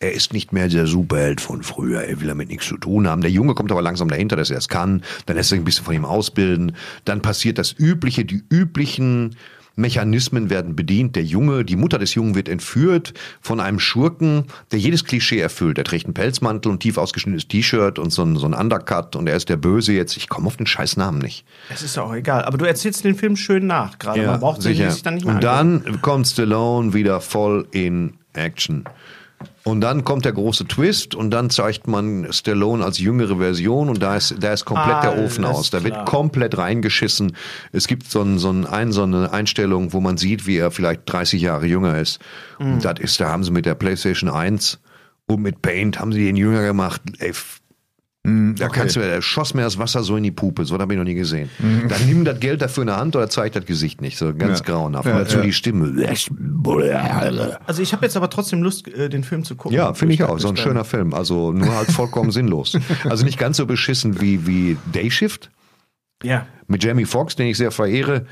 er 0.00 0.12
ist 0.12 0.32
nicht 0.32 0.52
mehr 0.52 0.68
der 0.68 0.86
Superheld 0.86 1.40
von 1.40 1.62
früher, 1.62 2.02
er 2.02 2.20
will 2.20 2.28
damit 2.28 2.48
nichts 2.48 2.66
zu 2.66 2.76
tun 2.76 3.08
haben. 3.08 3.22
Der 3.22 3.30
Junge 3.30 3.54
kommt 3.54 3.70
aber 3.70 3.82
langsam 3.82 4.08
dahinter, 4.08 4.36
dass 4.36 4.50
er 4.50 4.58
es 4.58 4.68
kann, 4.68 5.02
dann 5.26 5.36
lässt 5.36 5.50
er 5.50 5.56
sich 5.56 5.60
ein 5.60 5.64
bisschen 5.64 5.84
von 5.84 5.94
ihm 5.94 6.04
ausbilden, 6.04 6.76
dann 7.04 7.22
passiert 7.22 7.58
das 7.58 7.72
Übliche, 7.72 8.24
die 8.24 8.42
üblichen 8.50 9.36
Mechanismen 9.78 10.50
werden 10.50 10.76
bedient. 10.76 11.16
Der 11.16 11.24
Junge, 11.24 11.64
die 11.64 11.76
Mutter 11.76 11.98
des 11.98 12.14
Jungen 12.14 12.34
wird 12.34 12.48
entführt 12.48 13.14
von 13.40 13.60
einem 13.60 13.78
Schurken, 13.80 14.44
der 14.72 14.78
jedes 14.78 15.04
Klischee 15.04 15.38
erfüllt. 15.38 15.78
Er 15.78 15.84
trägt 15.84 16.04
einen 16.06 16.14
Pelzmantel 16.14 16.70
und 16.70 16.80
tief 16.80 16.98
ausgeschnittenes 16.98 17.48
T-Shirt 17.48 17.98
und 17.98 18.10
so 18.10 18.22
ein, 18.22 18.36
so 18.36 18.46
ein 18.46 18.54
Undercut 18.54 19.16
und 19.16 19.26
er 19.28 19.36
ist 19.36 19.48
der 19.48 19.56
Böse 19.56 19.92
jetzt. 19.92 20.16
Ich 20.16 20.28
komme 20.28 20.46
auf 20.46 20.56
den 20.56 20.66
scheiß 20.66 20.96
Namen 20.96 21.18
nicht. 21.18 21.44
Es 21.70 21.82
ist 21.82 21.96
ja 21.96 22.02
auch 22.02 22.14
egal. 22.14 22.44
Aber 22.44 22.58
du 22.58 22.64
erzählst 22.64 23.04
den 23.04 23.14
Film 23.14 23.36
schön 23.36 23.66
nach 23.66 23.98
gerade. 23.98 24.26
Man 24.26 24.40
braucht 24.40 24.58
den 24.64 24.74
sicher. 24.74 24.90
sich 24.90 25.02
dann 25.02 25.14
nicht 25.14 25.26
mehr 25.26 25.36
Und 25.36 25.44
angucken. 25.44 25.84
dann 25.84 26.02
kommt 26.02 26.26
Stallone 26.28 26.92
wieder 26.92 27.20
voll 27.20 27.66
in 27.70 28.14
Action. 28.34 28.84
Und 29.64 29.82
dann 29.82 30.04
kommt 30.04 30.24
der 30.24 30.32
große 30.32 30.66
Twist 30.66 31.14
und 31.14 31.30
dann 31.30 31.50
zeigt 31.50 31.86
man 31.86 32.32
Stallone 32.32 32.84
als 32.84 32.98
jüngere 32.98 33.36
Version 33.36 33.88
und 33.88 34.02
da 34.02 34.16
ist, 34.16 34.34
da 34.40 34.52
ist 34.52 34.64
komplett 34.64 35.02
der 35.02 35.18
Ofen 35.18 35.44
aus. 35.44 35.70
Da 35.70 35.84
wird 35.84 35.94
klar. 35.94 36.04
komplett 36.06 36.56
reingeschissen. 36.56 37.36
Es 37.72 37.86
gibt 37.86 38.10
so, 38.10 38.22
ein, 38.22 38.38
so, 38.38 38.50
ein, 38.50 38.92
so 38.92 39.02
eine 39.02 39.32
Einstellung, 39.32 39.92
wo 39.92 40.00
man 40.00 40.16
sieht, 40.16 40.46
wie 40.46 40.56
er 40.56 40.70
vielleicht 40.70 41.02
30 41.06 41.42
Jahre 41.42 41.66
jünger 41.66 41.98
ist. 41.98 42.18
Mhm. 42.58 42.74
Und 42.74 42.84
das 42.84 42.98
ist, 42.98 43.20
da 43.20 43.28
haben 43.28 43.44
sie 43.44 43.50
mit 43.50 43.66
der 43.66 43.74
PlayStation 43.74 44.30
1 44.30 44.80
und 45.26 45.42
mit 45.42 45.60
Paint 45.60 46.00
haben 46.00 46.12
sie 46.12 46.24
den 46.24 46.36
jünger 46.36 46.62
gemacht. 46.62 47.02
Ey, 47.18 47.32
da 48.24 48.66
okay. 48.66 48.68
kannst 48.80 48.96
du, 48.96 49.00
er 49.00 49.22
schoss 49.22 49.54
mir 49.54 49.62
das 49.62 49.78
Wasser 49.78 50.02
so 50.02 50.16
in 50.16 50.22
die 50.22 50.30
Puppe, 50.30 50.64
so 50.66 50.76
habe 50.78 50.92
ich 50.92 50.98
noch 50.98 51.04
nie 51.04 51.14
gesehen. 51.14 51.48
Mhm. 51.60 51.88
Dann 51.88 52.06
nimm 52.06 52.24
das 52.24 52.40
Geld 52.40 52.60
dafür 52.60 52.82
in 52.82 52.88
der 52.88 52.96
Hand 52.98 53.16
oder 53.16 53.30
zeig 53.30 53.52
das 53.52 53.64
Gesicht 53.64 54.02
nicht, 54.02 54.18
so 54.18 54.34
ganz 54.34 54.58
Ja. 54.58 54.64
grauenhaft. 54.66 55.06
Ja, 55.06 55.14
Mal 55.14 55.26
zu 55.26 55.38
ja. 55.38 55.42
die 55.44 55.52
Stimme. 55.52 55.94
Also 57.66 57.82
ich 57.82 57.92
habe 57.92 58.04
jetzt 58.04 58.16
aber 58.16 58.28
trotzdem 58.28 58.62
Lust, 58.62 58.86
äh, 58.88 59.08
den 59.08 59.24
Film 59.24 59.44
zu 59.44 59.56
gucken. 59.56 59.76
Ja, 59.76 59.94
finde 59.94 60.14
ich 60.14 60.24
auch. 60.24 60.38
So 60.38 60.48
ein 60.48 60.56
schöner 60.56 60.84
Film. 60.84 61.14
Also 61.14 61.52
nur 61.52 61.74
halt 61.74 61.90
vollkommen 61.90 62.30
sinnlos. 62.38 62.76
Also 63.08 63.24
nicht 63.24 63.38
ganz 63.38 63.56
so 63.56 63.66
beschissen 63.66 64.20
wie, 64.20 64.46
wie 64.46 64.76
Day 64.94 65.10
Shift 65.10 65.50
Ja. 66.22 66.46
mit 66.66 66.82
Jamie 66.84 67.04
Foxx, 67.06 67.36
den 67.36 67.46
ich 67.46 67.56
sehr 67.56 67.70
verehre, 67.70 68.26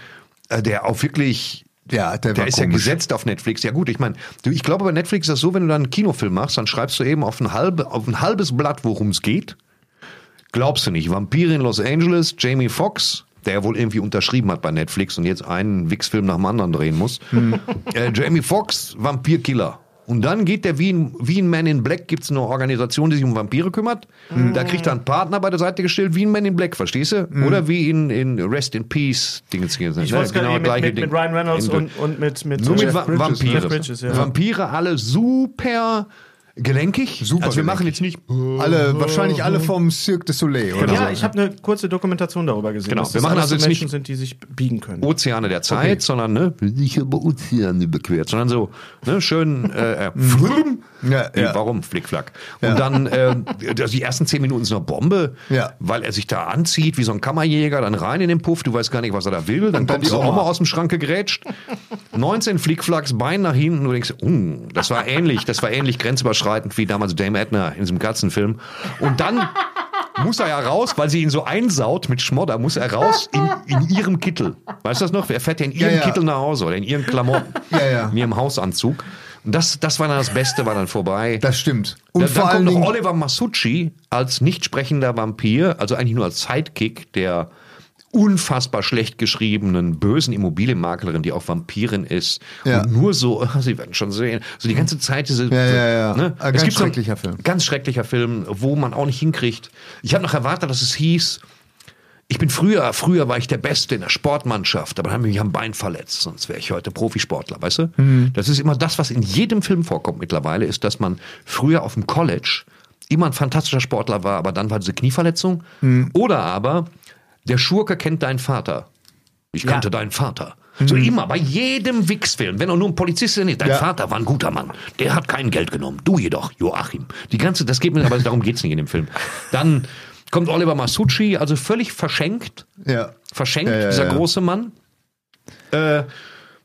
äh, 0.49 0.63
der 0.63 0.85
auch 0.87 1.03
wirklich. 1.03 1.65
Ja, 1.91 2.19
der, 2.19 2.35
Der 2.35 2.49
ist 2.49 2.59
ja 2.59 2.65
komisch. 2.65 2.79
gesetzt 2.85 3.13
auf 3.13 3.27
Netflix. 3.27 3.63
Ja 3.63 3.71
gut, 3.71 3.89
ich 3.89 4.01
meine, 4.01 4.17
ich 4.45 4.65
glaube 4.65 4.85
bei 4.85 4.91
Netflix 4.91 5.29
ist 5.29 5.35
das 5.35 5.41
so, 5.41 5.55
wenn 5.55 5.63
du 5.63 5.69
dann 5.69 5.83
einen 5.85 5.91
Kinofilm 5.91 6.35
machst, 6.35 6.59
dann 6.59 6.67
schreibst 6.67 6.99
du 6.99 7.05
eben 7.05 7.23
auf 7.23 7.41
ein, 7.41 7.53
halbe, 7.53 7.87
auf 7.93 8.09
ein 8.09 8.21
halbes 8.21 8.57
Blatt, 8.57 8.85
worum 8.85 9.11
es 9.11 9.23
geht. 9.23 9.57
Glaubst 10.57 10.87
du 10.87 10.91
nicht. 10.91 11.11
Vampir 11.11 11.51
in 11.51 11.61
Los 11.61 11.79
Angeles, 11.79 12.35
Jamie 12.39 12.71
Foxx, 12.71 13.27
der 13.45 13.63
wohl 13.63 13.77
irgendwie 13.77 13.99
unterschrieben 13.99 14.51
hat 14.51 14.63
bei 14.63 14.71
Netflix 14.71 15.19
und 15.19 15.27
jetzt 15.27 15.45
einen 15.45 15.91
Wix-Film 15.91 16.25
nach 16.25 16.37
dem 16.37 16.47
anderen 16.47 16.73
drehen 16.73 16.97
muss. 16.97 17.21
Äh, 17.93 18.11
Jamie 18.15 18.41
Foxx, 18.41 18.97
Vampirkiller. 18.99 19.79
Und 20.07 20.23
dann 20.23 20.47
geht 20.47 20.65
der 20.65 20.79
wie 20.79 20.95
ein, 20.95 21.15
wie 21.21 21.43
ein 21.43 21.51
Man 21.51 21.67
in 21.67 21.83
Black, 21.83 22.09
gibt 22.09 22.23
es 22.23 22.31
eine 22.31 22.41
Organisation, 22.41 23.11
die 23.11 23.17
sich 23.17 23.25
um 23.25 23.35
Vampire 23.35 23.71
kümmert. 23.71 24.09
Da 24.55 24.65
kriegt 24.65 24.87
er 24.87 24.93
einen 24.93 25.05
Partner 25.05 25.41
bei 25.41 25.51
der 25.51 25.59
Seite 25.59 25.83
gestellt, 25.83 26.15
wie 26.15 26.25
ein 26.25 26.31
Man 26.31 26.47
in 26.47 26.57
Black, 26.57 26.75
verstehst 26.75 27.13
du? 27.13 27.29
Oder 27.47 27.69
wie 27.69 27.91
in, 27.91 28.09
in 28.09 28.41
Rest 28.41 28.75
in 28.75 28.89
Peace. 28.89 29.43
Dingens, 29.53 29.79
Ich 29.79 29.91
wollte 29.91 30.07
es 30.17 30.33
gerade 30.33 30.55
eben 30.55 30.63
mit, 30.63 30.83
mit, 30.83 30.95
mit 30.95 31.13
Ryan 31.13 31.35
Reynolds 31.35 31.69
und, 31.69 31.91
und 31.99 32.19
mit, 32.19 32.45
mit 32.47 32.65
Nur 32.65 32.77
mit 32.77 32.83
Jeff 32.85 33.05
Bridges, 33.05 33.19
Vampire. 33.19 33.53
Jeff 33.53 33.69
Bridges, 33.69 34.01
ja. 34.01 34.17
Vampire 34.17 34.71
alle 34.71 34.97
super 34.97 36.07
gelenkig. 36.57 37.23
Super 37.25 37.47
also 37.47 37.57
wir 37.57 37.63
gelenkig. 37.63 37.67
machen 37.67 37.87
jetzt 37.87 38.01
nicht. 38.01 38.19
Alle, 38.61 38.99
wahrscheinlich 38.99 39.45
alle 39.45 39.61
vom 39.61 39.91
Cirque 39.91 40.25
du 40.25 40.33
Soleil, 40.33 40.73
oder? 40.75 40.93
Ja, 40.93 41.07
so. 41.07 41.13
ich 41.13 41.23
habe 41.23 41.39
eine 41.39 41.55
kurze 41.63 41.89
Dokumentation 41.89 42.47
darüber 42.47 42.73
gesehen. 42.73 42.91
Genau, 42.91 43.03
dass 43.03 43.15
wir 43.15 43.21
das 43.21 43.23
machen 43.29 43.39
also 43.39 43.49
so 43.51 43.55
jetzt 43.57 43.67
Menschen 43.67 43.85
nicht- 43.85 43.91
sind, 43.91 44.09
die 44.09 44.15
sich 44.15 44.39
biegen 44.41 44.81
können. 44.81 45.03
Ozeane 45.05 45.49
der 45.49 45.63
Zeit, 45.63 45.91
Okay. 45.93 46.01
sondern 46.01 46.33
ne, 46.33 46.55
nicht 46.61 46.97
über 46.97 47.19
Ozeane 47.19 47.85
überquert, 47.85 48.29
sondern 48.31 48.49
so 48.49 48.71
ne, 49.05 49.21
schön 49.21 49.71
äh, 49.71 50.07
äh, 50.07 50.11
Ja, 51.03 51.31
Nee, 51.35 51.43
ja. 51.43 51.55
Warum? 51.55 51.83
Flickflack. 51.83 52.33
Und 52.63 52.79
dann 52.81 53.07
äh, 53.07 53.37
also 53.79 53.87
die 53.93 54.01
ersten 54.03 54.27
zehn 54.27 54.41
Minuten 54.41 54.63
ist 54.63 54.73
eine 54.73 54.81
Bombe, 54.81 55.37
Ja. 55.51 55.75
weil 55.79 56.03
er 56.03 56.11
sich 56.13 56.27
da 56.27 56.45
anzieht 56.45 56.97
wie 56.97 57.05
so 57.05 57.13
ein 57.13 57.21
Kammerjäger, 57.21 57.83
dann 57.83 57.95
rein 57.95 58.23
in 58.23 58.29
den 58.29 58.41
Puff, 58.41 58.63
du 58.63 58.73
weißt 58.73 58.91
gar 58.91 59.03
nicht, 59.03 59.13
was 59.13 59.27
er 59.27 59.33
da 59.33 59.47
will, 59.47 59.61
dann 59.71 59.87
dann 59.87 59.87
kommt 59.87 60.07
die. 60.11 60.11
Oma 60.13 60.41
aus 60.41 60.57
dem 60.57 60.65
Schrank 60.67 60.91
gegrätscht, 60.91 61.45
19 62.17 62.59
Flickflacks, 62.59 63.13
Bein 63.17 63.43
nach 63.43 63.55
hinten, 63.55 63.85
du 63.85 63.93
denkst, 63.93 64.15
uh, 64.23 64.67
das 64.73 64.91
war 64.91 65.07
ähnlich, 65.07 65.45
das 65.45 65.63
war 65.63 65.71
ähnlich 65.71 65.99
grenzüberschreitend 65.99 66.46
wie 66.77 66.87
damals 66.87 67.15
Dame 67.15 67.39
Edna 67.41 67.69
in 67.71 67.81
diesem 67.81 67.99
Katzenfilm. 67.99 68.61
Und 69.01 69.21
dann 69.21 69.49
muss 70.25 70.39
er 70.41 70.49
ja 70.49 70.59
raus, 70.61 70.95
weil 70.97 71.11
sie 71.11 71.23
ihn 71.23 71.31
so 71.31 71.45
einsaut 71.45 72.09
mit 72.09 72.23
Schmodder, 72.23 72.59
muss 72.59 72.77
er 72.77 72.93
raus 72.93 73.29
in, 73.33 73.49
in 73.67 73.89
ihrem 73.91 74.19
Kittel. 74.21 74.57
Weißt 74.83 75.01
du 75.01 75.05
das 75.05 75.13
noch? 75.13 75.29
Er 75.29 75.41
fährt 75.41 75.61
ja 75.61 75.67
in 75.67 75.73
ihrem 75.73 75.91
Ja, 75.91 75.97
ja. 75.97 76.03
Kittel 76.03 76.25
nach 76.25 76.37
Hause 76.37 76.65
oder 76.65 76.77
in 76.77 76.85
ihren 76.85 77.05
Klamotten, 77.05 77.53
Ja, 77.71 77.87
ja. 77.91 78.09
in 78.09 78.17
ihrem 78.17 78.37
Hausanzug. 78.37 79.05
Und 79.45 79.55
das, 79.55 79.79
das 79.79 80.01
war 80.01 80.09
dann 80.09 80.19
das 80.19 80.31
Beste, 80.31 80.67
war 80.67 80.75
dann 80.75 80.89
vorbei. 80.89 81.39
Das 81.41 81.59
stimmt. 81.59 81.97
Und 82.13 82.23
Und 82.23 82.31
vor 82.31 82.45
dann 82.51 82.65
kommt 82.65 82.81
noch 82.81 82.89
Oliver 82.89 83.13
Masucci 83.13 83.93
als 84.11 84.41
nicht 84.41 84.65
sprechender 84.65 85.17
Vampir, 85.17 85.77
also 85.79 85.95
eigentlich 85.95 86.15
nur 86.15 86.25
als 86.25 86.43
Sidekick 86.43 87.13
der 87.13 87.49
unfassbar 88.17 88.83
schlecht 88.83 89.19
geschriebenen 89.19 89.99
bösen 89.99 90.33
Immobilienmaklerin, 90.33 91.23
die 91.23 91.33
auch 91.33 91.47
Vampirin 91.47 92.05
ist 92.05 92.41
Ja. 92.65 92.83
und 92.83 92.93
nur 92.93 93.15
so, 93.15 93.47
Sie 93.61 93.77
werden 93.79 93.95
schon 93.95 94.11
sehen, 94.13 94.41
so 94.59 94.69
die 94.69 94.75
ganze 94.75 94.99
Zeit 94.99 95.29
diese, 95.29 95.45
Ja, 95.49 95.65
ja, 95.67 95.89
ja. 95.89 96.17
Ne? 96.17 96.35
Ein 96.39 96.55
Es 96.55 96.63
ganz 96.63 96.75
schrecklicher 96.75 97.17
Film. 97.17 97.37
ganz 97.43 97.65
schrecklicher 97.65 98.05
Film, 98.05 98.47
wo 98.49 98.75
man 98.77 98.95
auch 98.95 99.07
nicht 99.07 99.19
hinkriegt. 99.21 99.71
Ich 100.03 100.15
habe 100.15 100.23
noch 100.25 100.35
erwartet, 100.35 100.71
dass 100.71 100.83
es 100.83 100.95
hieß, 100.95 101.41
ich 102.29 102.39
bin 102.39 102.49
früher, 102.51 102.93
früher 102.93 103.29
war 103.29 103.39
ich 103.39 103.47
der 103.47 103.59
Beste 103.59 103.95
in 103.95 104.01
der 104.01 104.09
Sportmannschaft, 104.09 104.99
aber 104.99 105.11
dann 105.11 105.19
habe 105.19 105.29
ich 105.29 105.35
mich 105.35 105.41
am 105.41 105.53
Bein 105.53 105.75
verletzt, 105.75 106.23
sonst 106.23 106.49
wäre 106.49 106.59
ich 106.59 106.73
heute 106.73 106.91
Profisportler, 106.91 107.59
weißt 107.61 107.79
du? 107.79 107.93
Mhm. 107.99 108.31
Das 108.35 108.49
ist 108.49 108.59
immer 108.59 108.75
das, 108.75 108.99
was 108.99 109.13
in 109.13 109.23
jedem 109.23 109.63
Film 109.63 109.85
vorkommt 109.85 110.19
mittlerweile, 110.19 110.65
ist, 110.65 110.83
dass 110.83 110.99
man 110.99 111.21
früher 111.45 111.83
auf 111.85 111.95
dem 111.95 112.07
College 112.09 112.63
immer 113.09 113.27
ein 113.27 113.33
fantastischer 113.33 113.81
Sportler 113.81 114.25
war, 114.25 114.39
aber 114.39 114.51
dann 114.51 114.71
war 114.71 114.81
diese 114.81 114.93
Knieverletzung. 114.93 115.63
Mhm. 115.83 116.11
Oder 116.15 116.41
aber, 116.41 116.87
der 117.49 117.59
Schurke 117.59 117.97
kennt 117.97 118.23
deinen 118.23 118.39
Vater. 118.39 118.89
Ich 119.53 119.67
kannte 119.67 119.91
deinen 119.91 120.11
Vater. 120.11 120.57
So 120.85 120.95
immer, 120.95 121.27
bei 121.27 121.39
jedem 121.39 122.07
Wix-Film, 122.07 122.59
wenn 122.61 122.69
auch 122.69 122.77
nur 122.77 122.89
ein 122.89 122.95
Polizist 122.95 123.39
ist, 123.39 123.47
dein 123.61 123.69
Mhm. 123.69 123.73
Ja. 123.73 123.79
Vater 123.79 124.11
war 124.11 124.19
ein 124.19 124.27
guter 124.27 124.51
Mann. 124.51 124.71
Der 124.99 125.15
hat 125.15 125.27
kein 125.27 125.51
Geld 125.51 125.71
genommen. 125.71 126.03
Du 126.05 126.19
jedoch, 126.19 126.53
Joachim. 126.59 127.07
Die 127.33 127.39
ganze, 127.39 127.65
das 127.65 127.81
geht 127.81 127.95
mir, 127.95 128.05
aber 128.05 128.19
darum 128.19 128.43
geht's 128.43 128.63
nicht 128.63 128.73
in 128.73 128.77
dem 128.77 128.87
Film. 128.87 129.09
Dann 129.53 129.89
kommt 130.31 130.51
Oliver 130.51 130.75
Masucci, 130.75 131.39
also 131.39 131.57
völlig 131.57 131.93
verschenkt. 131.93 132.67
ja. 132.85 133.13
Verschenkt, 133.33 133.71
Ja, 133.71 133.79
ja, 133.79 133.89
dieser 133.91 134.07
ja. 134.07 134.13
große 134.13 134.41
Mann. 134.43 134.73
Äh, 135.71 136.03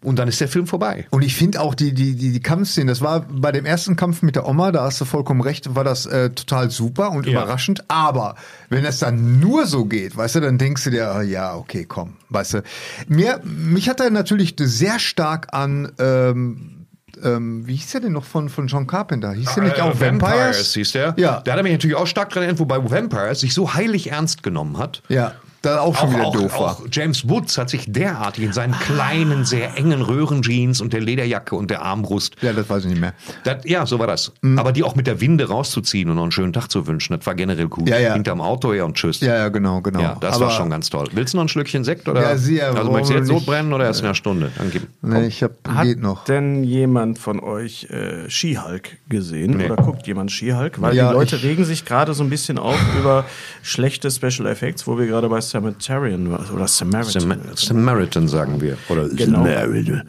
und 0.04 0.18
dann 0.18 0.28
ist 0.28 0.42
der 0.42 0.48
Film 0.48 0.66
vorbei. 0.68 1.06
Und 1.12 1.22
ich 1.24 1.36
finde 1.36 1.62
auch 1.62 1.76
die, 1.76 1.94
die, 1.94 2.16
die, 2.16 2.32
die 2.32 2.40
Kampfszenen, 2.40 2.88
das 2.88 3.02
war 3.02 3.22
bei 3.30 3.52
dem 3.52 3.66
ersten 3.66 3.96
Kampf 3.96 4.22
mit 4.24 4.36
der 4.36 4.48
Oma, 4.48 4.72
da 4.72 4.84
hast 4.84 5.00
du 5.00 5.06
vollkommen 5.06 5.42
recht, 5.42 5.76
war 5.76 5.84
das 5.84 6.06
äh, 6.08 6.32
total 6.32 6.72
super 6.72 7.12
und 7.12 7.26
Ja. 7.28 7.34
überraschend. 7.44 7.84
Aber 7.88 8.36
wenn 8.70 8.84
es 8.86 9.00
dann 9.00 9.40
nur 9.40 9.66
so 9.68 9.86
geht, 9.86 10.18
weißt 10.18 10.36
du, 10.36 10.40
dann 10.42 10.58
denkst 10.58 10.84
du 10.86 10.90
dir, 10.90 11.12
ah, 11.12 11.22
ja, 11.22 11.56
okay, 11.56 11.86
komm, 11.88 12.14
weißt 12.30 12.56
du. 12.56 12.64
Mir, 13.08 13.40
mich 13.44 13.90
hat 13.90 14.00
er 14.00 14.10
natürlich 14.10 14.56
sehr 14.60 14.98
stark 15.00 15.54
an, 15.54 15.92
ähm, 16.00 16.78
ähm, 17.24 17.68
wie 17.68 17.76
hieß 17.76 17.92
der 17.92 18.02
denn 18.02 18.14
noch 18.14 18.24
von, 18.24 18.50
von 18.50 18.66
John 18.68 18.88
Carpenter? 18.88 19.34
Hieß 19.34 19.54
der 19.54 19.64
nicht 19.64 19.78
Äh, 19.78 19.82
auch 19.82 20.00
Vampires? 20.00 20.74
hieß 20.74 20.94
der. 20.94 21.14
Ja. 21.18 21.42
Da 21.46 21.52
hat 21.52 21.60
er 21.60 21.64
mich 21.64 21.74
natürlich 21.74 21.96
auch 21.96 22.08
stark 22.08 22.30
dran 22.32 22.42
erinnert, 22.44 22.60
wobei 22.60 22.78
Vampires 22.90 23.42
sich 23.42 23.54
so 23.54 23.74
heilig 23.76 24.10
ernst 24.12 24.42
genommen 24.42 24.78
hat. 24.80 25.04
Ja, 25.10 25.34
da 25.62 25.80
auch 25.82 25.96
schon 25.96 26.12
wieder 26.12 26.26
auch, 26.26 26.34
doof 26.36 26.54
war. 26.54 26.60
auch 26.72 26.82
James 26.92 27.30
Woods 27.30 27.58
hat 27.58 27.70
sich 27.70 27.86
derartig 27.92 28.44
in 28.46 28.54
seinen 28.54 28.74
kleinen, 28.74 29.46
sehr 29.46 29.78
engen 29.78 30.02
Röhrenjeans 30.02 30.82
und 30.82 30.94
der 30.94 31.02
Lederjacke 31.02 31.56
und 31.56 31.70
der 31.70 31.82
Armbrust. 31.84 32.36
Ja, 32.42 32.54
das 32.54 32.70
weiß 32.70 32.84
ich 32.86 32.90
nicht 32.90 33.02
mehr. 33.02 33.14
Das, 33.44 33.58
ja, 33.66 33.86
so 33.86 34.00
war 34.00 34.08
das. 34.08 34.32
Mhm. 34.42 34.58
Aber 34.58 34.72
die 34.72 34.84
auch 34.84 34.96
mit 34.96 35.08
der 35.08 35.22
Winde 35.22 35.48
rauszuziehen 35.48 36.10
und 36.10 36.16
noch 36.16 36.24
einen 36.24 36.32
schönen 36.32 36.54
Tag 36.54 36.68
zu 36.70 36.88
wünschen, 36.88 37.16
das 37.18 37.26
war 37.26 37.36
generell 37.36 37.68
gut. 37.68 37.88
Ja, 37.90 38.00
ja. 38.00 38.14
Hinterm 38.14 38.42
Auto 38.42 38.74
her 38.74 38.86
und 38.86 38.96
tschüss. 38.96 39.20
Ja, 39.22 39.36
ja, 39.36 39.50
genau, 39.50 39.82
genau. 39.82 40.00
Ja, 40.02 40.18
das 40.20 40.36
Aber- 40.36 40.46
war 40.46 40.52
schon 40.52 40.70
ganz 40.70 40.90
toll. 40.90 41.08
Willst 41.14 41.34
du 41.34 41.38
noch 41.38 41.46
ein 41.46 41.50
Schlückchen 41.50 41.84
Sekt 41.84 42.08
oder? 42.10 42.22
Ja, 42.22 42.38
sehr, 42.38 42.68
also 42.70 42.78
wollen 42.84 42.92
möchtest 42.94 43.12
du 43.12 43.18
jetzt 43.18 43.28
so 43.28 43.34
nicht- 43.36 43.46
brennen 43.46 43.74
oder 43.74 43.86
erst 43.86 44.00
in 44.02 44.06
einer 44.08 44.16
Stunde? 44.16 44.52
Dann 44.58 44.72
gib. 44.72 44.88
Nee, 45.02 45.28
ich 45.28 45.44
hab, 45.44 45.52
Hat 45.68 45.84
geht 45.84 46.00
noch. 46.02 46.24
denn 46.26 46.64
jemand 46.64 47.20
von 47.20 47.40
euch 47.40 47.88
äh, 47.92 48.30
She-Hulk 48.30 48.98
gesehen? 49.10 49.58
Nee. 49.58 49.66
Oder 49.66 49.76
guckt 49.76 50.08
jemand 50.08 50.32
She-Hulk? 50.32 50.82
Weil 50.82 50.96
Ja, 50.96 51.10
die 51.10 51.14
Leute 51.14 51.36
ich- 51.36 51.44
regen 51.44 51.66
sich 51.66 51.86
gerade 51.86 52.14
so 52.14 52.24
ein 52.24 52.30
bisschen 52.30 52.58
auf 52.58 52.80
über 53.00 53.26
schlechte 53.62 54.10
Special 54.10 54.48
Effects, 54.48 54.88
wo 54.88 54.98
wir 54.98 55.06
gerade 55.08 55.30
bei 55.30 55.42
Samaritan. 55.52 56.28
Oder 56.28 56.68
Samaritan. 56.68 57.22
Sam 57.22 57.42
Samaritan 57.56 58.28
sagen 58.28 58.62
wir. 58.62 58.78
Oder 58.90 59.10
Genau. 59.10 59.40
Samaritan. 59.40 60.04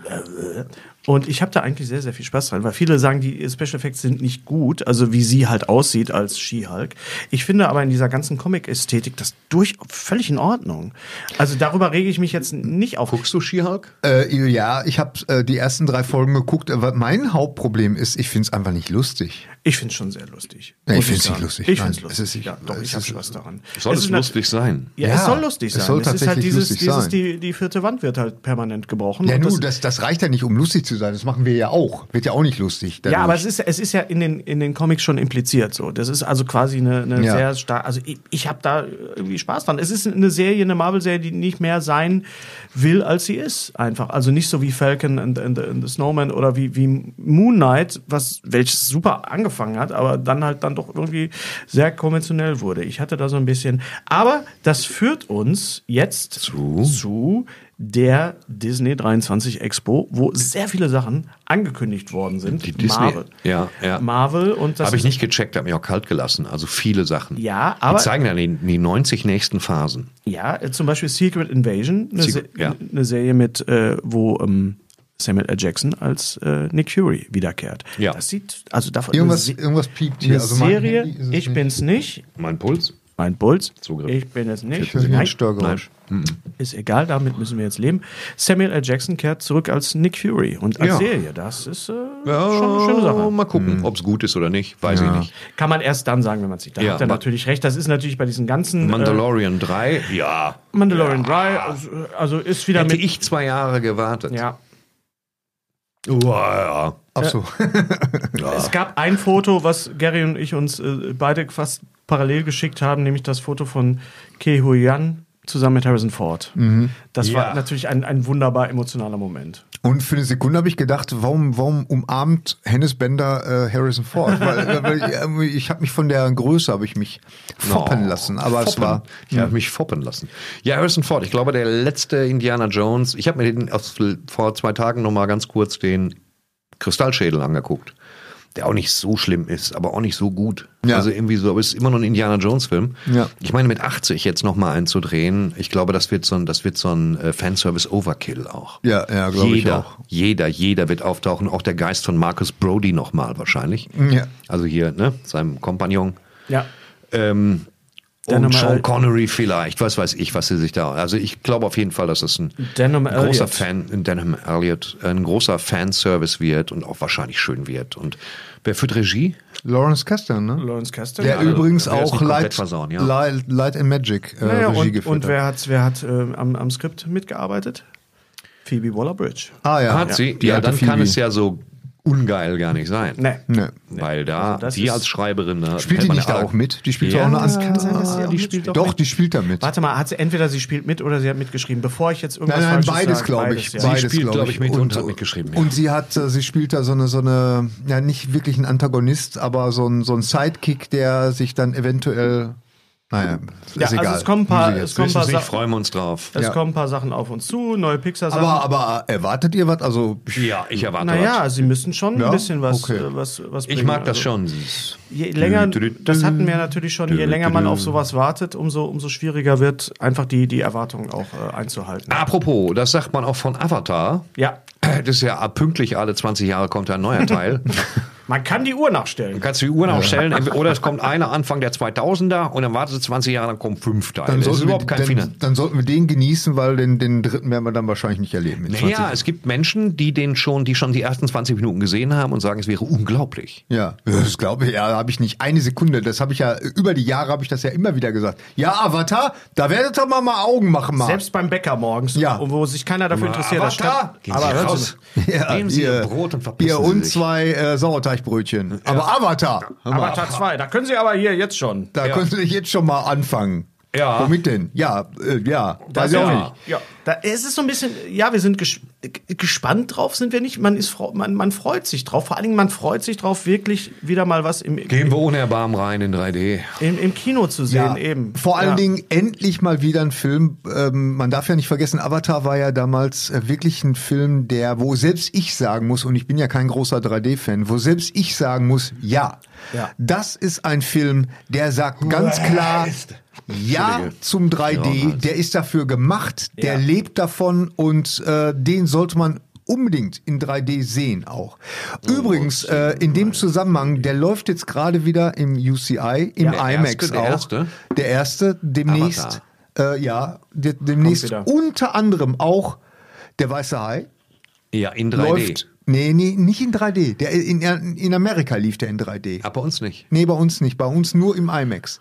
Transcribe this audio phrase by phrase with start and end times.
[1.06, 3.74] Und ich habe da eigentlich sehr, sehr viel Spaß dran, weil viele sagen, die Special
[3.74, 6.94] Effects sind nicht gut, also wie sie halt aussieht als She-Hulk.
[7.30, 10.94] Ich finde aber in dieser ganzen Comic-Ästhetik das durch völlig in Ordnung.
[11.38, 13.10] Also darüber rege ich mich jetzt nicht auf.
[13.10, 13.88] Guckst du She-Hulk?
[14.04, 18.28] Äh, ja, ich habe äh, die ersten drei Folgen geguckt, aber mein Hauptproblem ist, ich
[18.28, 19.48] finde es einfach nicht lustig.
[19.64, 20.74] Ich finde es schon sehr lustig.
[20.88, 21.68] Nee, ich finde es nicht lustig.
[21.68, 22.40] Ich finde es es lustig.
[22.40, 23.60] ist- ja, doch, es ich habe Spaß daran.
[23.78, 24.90] Soll es nat- lustig sein?
[24.96, 25.86] Ja, Ja, es soll lustig es sein.
[25.86, 27.10] soll es ist halt dieses, lustig dieses sein.
[27.10, 29.28] die, die vierte Wand wird halt permanent gebrochen.
[29.28, 31.12] Ja, Und nu, das- das, das reicht ja nicht, um lustig zu sein.
[31.12, 32.08] Das machen wir ja auch.
[32.12, 32.96] Wird ja auch nicht lustig.
[33.04, 33.18] Ja, dadurch.
[33.22, 35.92] aber es ist, es ist ja in den, in den Comics schon impliziert so.
[35.92, 37.32] Das ist also quasi eine, eine Ja.
[37.36, 37.84] sehr stark.
[37.86, 38.84] Also ich, ich habe da
[39.14, 39.78] irgendwie Spaß dran.
[39.78, 42.26] Es ist eine Serie, eine Marvel-Serie, die nicht mehr sein
[42.74, 43.78] will, als sie ist.
[43.78, 44.08] Einfach.
[44.10, 48.00] Also nicht so wie Falcon and, and, and the Snowman oder wie, wie Moon Knight,
[48.08, 51.30] was, welches super angefangen hat, aber dann halt dann doch irgendwie
[51.66, 52.84] sehr konventionell wurde.
[52.84, 53.82] Ich hatte da so ein bisschen.
[54.06, 57.46] Aber das führt uns jetzt zu, zu
[57.84, 62.64] der Disney 23 Expo, wo sehr viele Sachen angekündigt worden sind.
[62.64, 63.02] Die Disney.
[63.06, 63.24] Marvel.
[63.42, 63.98] Ja, ja.
[64.00, 66.46] Marvel und das Habe ich nicht gecheckt, habe mich auch kalt gelassen.
[66.46, 67.38] Also viele Sachen.
[67.38, 70.10] Ja, aber- Die zeigen dann die, die 90 nächsten Phasen.
[70.24, 72.74] Ja, zum Beispiel Secret Invasion, eine, Secret, Se ja.
[72.92, 74.76] eine Serie mit, äh, wo ähm,
[75.22, 75.56] Samuel L.
[75.58, 77.84] Jackson als äh, Nick Fury wiederkehrt.
[77.98, 78.12] Ja.
[78.12, 80.40] Das sieht, also davon Irgendwas, eine, Se- irgendwas piept eine hier.
[80.40, 81.54] Also mein Serie, Handy ist es ich nicht.
[81.54, 82.94] bin's nicht, Mein Puls?
[83.18, 84.10] mein Puls, Zugriff.
[84.10, 84.80] ich bin es nicht.
[84.82, 85.90] Ich Nein, ein Störgeräusch.
[86.58, 88.00] ist egal, damit müssen wir jetzt leben.
[88.36, 88.80] Samuel L.
[88.82, 90.96] Jackson kehrt zurück als Nick Fury und als Ja.
[90.96, 91.92] Serie, das ist äh,
[92.26, 93.30] Ja, schon eine schöne Sache.
[93.30, 94.82] Mal gucken, ob es gut ist oder nicht.
[94.82, 95.32] Weiß ich nicht.
[95.56, 96.76] Kann man erst dann sagen, wenn man sieht.
[96.76, 97.62] Da Ja, hat er ma- natürlich recht.
[97.62, 100.56] Das ist natürlich bei diesen ganzen Mandalorian 3, ja.
[100.72, 103.04] Äh, Mandalorian 3, also, also ist wieder Hätte mit.
[103.04, 104.32] ich zwei Jahre gewartet.
[104.32, 104.58] Ja.
[106.08, 107.44] Uah, Ach so.
[108.38, 108.54] ja.
[108.54, 113.02] Es gab ein Foto, was Gary und ich uns äh, beide fast parallel geschickt haben,
[113.02, 114.00] nämlich das Foto von
[114.40, 116.52] Ke Huy Yan, zusammen mit Harrison Ford.
[116.54, 116.90] Mhm.
[117.12, 117.34] Das Ja.
[117.38, 119.64] war natürlich ein, ein wunderbar emotionaler Moment.
[119.82, 124.38] Und für eine Sekunde habe ich gedacht, warum, warum umarmt Hennes Bender äh, Harrison Ford?
[124.38, 127.20] weil, äh, weil irgendwie, ich habe mich von der Größe habe ich mich
[127.58, 128.82] foppen No, lassen, aber es foppen.
[128.84, 130.28] war Ich habe mich foppen lassen.
[130.62, 133.96] Ja, Harrison Ford, ich glaube, der letzte Indiana Jones, ich habe mir den aus,
[134.30, 136.14] vor zwei Tagen noch mal ganz kurz den
[136.78, 137.94] Kristallschädel angeguckt.
[138.56, 140.68] Der auch nicht so schlimm ist, aber auch nicht so gut.
[140.84, 140.96] Ja.
[140.96, 142.96] Also irgendwie so, aber es ist immer noch ein Indiana Jones Film.
[143.12, 143.30] Ja.
[143.40, 146.64] Ich meine, mit 80 jetzt noch mal einzudrehen, ich glaube, das wird so ein, das
[146.64, 148.80] wird so ein äh, Fanservice Overkill auch.
[148.82, 149.98] Ja, ja, glaube ich jeder, auch.
[150.08, 153.88] Jeder, jeder wird auftauchen, auch der Geist von Marcus Brody noch mal wahrscheinlich.
[154.10, 154.26] Ja.
[154.48, 156.14] Also hier, ne, seinem Kompagnon.
[156.48, 156.66] Ja.
[157.12, 157.66] Ähm,
[158.34, 158.82] Denham und Sean.
[158.82, 160.92] Connery vielleicht, was weiß ich, was sie sich da.
[160.92, 163.48] Also ich glaube auf jeden Fall, dass es ein Denham großer.
[163.48, 167.96] Fan, Denham Elliott, ein großer Fanservice wird und auch wahrscheinlich schön wird.
[167.96, 168.18] Und
[168.64, 169.36] wer führt Regie?
[169.64, 170.54] Lawrence Kasdan, ne?
[170.56, 171.24] Lawrence Kasdan.
[171.24, 173.02] Der Ja, übrigens der auch Light, versauen, ja.
[173.02, 175.28] Light, Light and Magic äh, Naja, Regie und, geführt und hat.
[175.28, 176.06] wer hat, wer hat äh,
[176.36, 177.84] am, am Skript mitgearbeitet?
[178.64, 179.48] Phoebe Waller-Bridge.
[179.64, 179.98] Ah ja.
[179.98, 180.34] Hat sie?
[180.38, 181.02] Die Ja, alte dann kann Phoebe.
[181.02, 181.58] es ja so
[182.04, 183.14] ungeil gar nicht sein.
[183.16, 183.34] Nee.
[183.46, 183.66] Nee.
[183.90, 186.84] Weil da, Also die als Schreiberin, da Spielt hält die man nicht da auch mit?
[186.84, 187.22] Die spielt Ja.
[187.22, 187.60] auch eine andere.
[187.64, 188.98] kann sein, dass sie auch die spielt Doch, mit.
[188.98, 189.62] die spielt da mit.
[189.62, 191.80] Warte mal, hat sie entweder sie spielt mit oder sie hat mitgeschrieben.
[191.80, 193.70] Bevor ich jetzt irgendwas Nein, nein, Falsches beides glaube ich.
[193.70, 193.88] beides, ja.
[193.90, 195.60] Beides, spielt, glaub glaub ich, mit und hat mitgeschrieben, ja.
[195.60, 198.64] Und sie hat, äh, sie spielt da so eine, so eine, ja nicht wirklich ein
[198.64, 202.54] Antagonist, aber so ein, so ein Sidekick, der sich dann eventuell,
[203.12, 204.16] naja, ist Ja, also egal.
[204.16, 205.14] es kommen ein paar- ich es kommen nicht.
[205.14, 206.30] paar Ich Sachen- freuen wir uns drauf.
[206.34, 206.50] Es Ja.
[206.50, 208.44] kommen ein paar Sachen auf uns zu, neue Pixar-Sachen.
[208.44, 209.80] Aber, aber erwartet ihr was?
[209.82, 211.54] Also, Ja, ich erwarte naja, was.
[211.54, 212.26] sie müssen schon Ja?
[212.26, 212.96] ein bisschen was, Okay.
[212.96, 213.86] äh, was, was Ich bringen.
[213.86, 214.52] mag das Also, schon.
[215.10, 217.80] Je länger, Dü- dü- dü- das hatten wir natürlich schon, je dü- länger man auf
[217.80, 222.10] sowas wartet, umso, umso schwieriger wird, einfach die, die Erwartungen auch äh, einzuhalten.
[222.12, 224.24] Apropos, das sagt man auch von Avatar.
[224.36, 224.58] Ja.
[224.80, 227.60] Das ist ja pünktlich alle 20 Jahre kommt ein neuer Teil.
[228.32, 229.34] Man kann die Uhr nachstellen.
[229.34, 232.96] Du kannst die Uhr nachstellen, oder es kommt einer Anfang der 2000er und dann wartest
[232.96, 234.28] du 20 Jahre, dann kommen fünf Teile.
[234.28, 236.98] dann das ist sollten, wir, überhaupt kein dann, dann sollten wir den genießen, weil den,
[236.98, 238.62] den dritten werden wir dann wahrscheinlich nicht erleben.
[238.70, 239.12] Naja, 20.
[239.12, 242.40] es gibt Menschen, die den schon, die schon die ersten 20 Minuten gesehen haben und
[242.40, 243.66] sagen, es wäre unglaublich.
[243.68, 246.00] Ja, das glaube ich, ja, habe ich nicht eine Sekunde.
[246.00, 248.40] Das habe ich ja, über die Jahre habe ich das ja immer wieder gesagt.
[248.56, 251.04] Ja, Avatar, da werdet ihr mal, mal Augen machen mal.
[251.06, 252.40] Selbst beim Bäcker morgens, Ja.
[252.42, 253.60] wo sich keiner dafür interessiert.
[253.60, 254.96] da Avatar, aber raus.
[255.26, 257.12] Ja, Nehmen Sie Ihr ihr- Brot und verpissen Ihr Sie und sich.
[257.12, 257.76] zwei äh,
[258.24, 258.80] Sauerteigbrötchen.
[258.84, 261.90] Aber Avatar, Avatar 2, da können Sie aber hier jetzt schon.
[261.92, 262.14] da Ja.
[262.14, 263.68] könnt ihr jetzt schon mal anfangen.
[263.94, 264.20] Ja.
[264.20, 264.70] Womit denn?
[264.72, 266.34] Ja, äh, ja, weiß ich auch ja.
[266.44, 266.52] nicht.
[266.66, 268.56] Ja, da, es ist so ein bisschen, ja, wir sind
[269.26, 270.58] gespannt drauf, sind wir nicht.
[270.58, 272.26] Man, ist, man, man freut sich drauf.
[272.26, 275.38] Vor allen Dingen, man freut sich drauf, wirklich wieder mal was im, Gehen wir ohne
[275.38, 276.60] Erbarmen rein in 3D.
[276.80, 277.96] im, im Kino zu sehen.
[277.96, 278.34] eben.
[278.36, 278.74] Vor allen ja.
[278.76, 280.58] Dingen endlich mal wieder ein Film.
[280.72, 284.78] Ähm, man darf ja nicht vergessen, Avatar war ja damals äh, wirklich ein Film, der,
[284.78, 288.36] wo selbst ich sagen muss, und ich bin ja kein großer 3D-Fan, wo selbst ich
[288.36, 289.40] sagen muss, ja,
[289.72, 289.90] Ja.
[289.98, 292.86] das ist ein Film, der sagt ganz klar,
[293.48, 296.78] ja zum 3D, Ja, der ist dafür gemacht, der Ja.
[296.78, 301.58] lebt davon und äh, den sollte man unbedingt in 3D sehen auch.
[302.08, 306.94] Übrigens, äh, in dem Zusammenhang, der läuft jetzt gerade wieder im UCI, im Der IMAX
[306.94, 307.26] erste, der auch.
[307.26, 307.66] erste?
[307.96, 309.42] Der erste, demnächst,
[309.78, 312.78] äh, ja, de demnächst unter anderem auch
[313.38, 314.06] der Weiße Hai.
[314.74, 315.16] Ja, in 3D.
[315.16, 317.16] Läuft, nee, nee, nicht in 3D.
[317.16, 319.40] Der, in, in Amerika lief der in 3D.
[319.44, 320.06] Aber bei uns nicht.
[320.10, 320.76] Nee, bei uns nicht.
[320.78, 322.00] Bei uns nur im IMAX.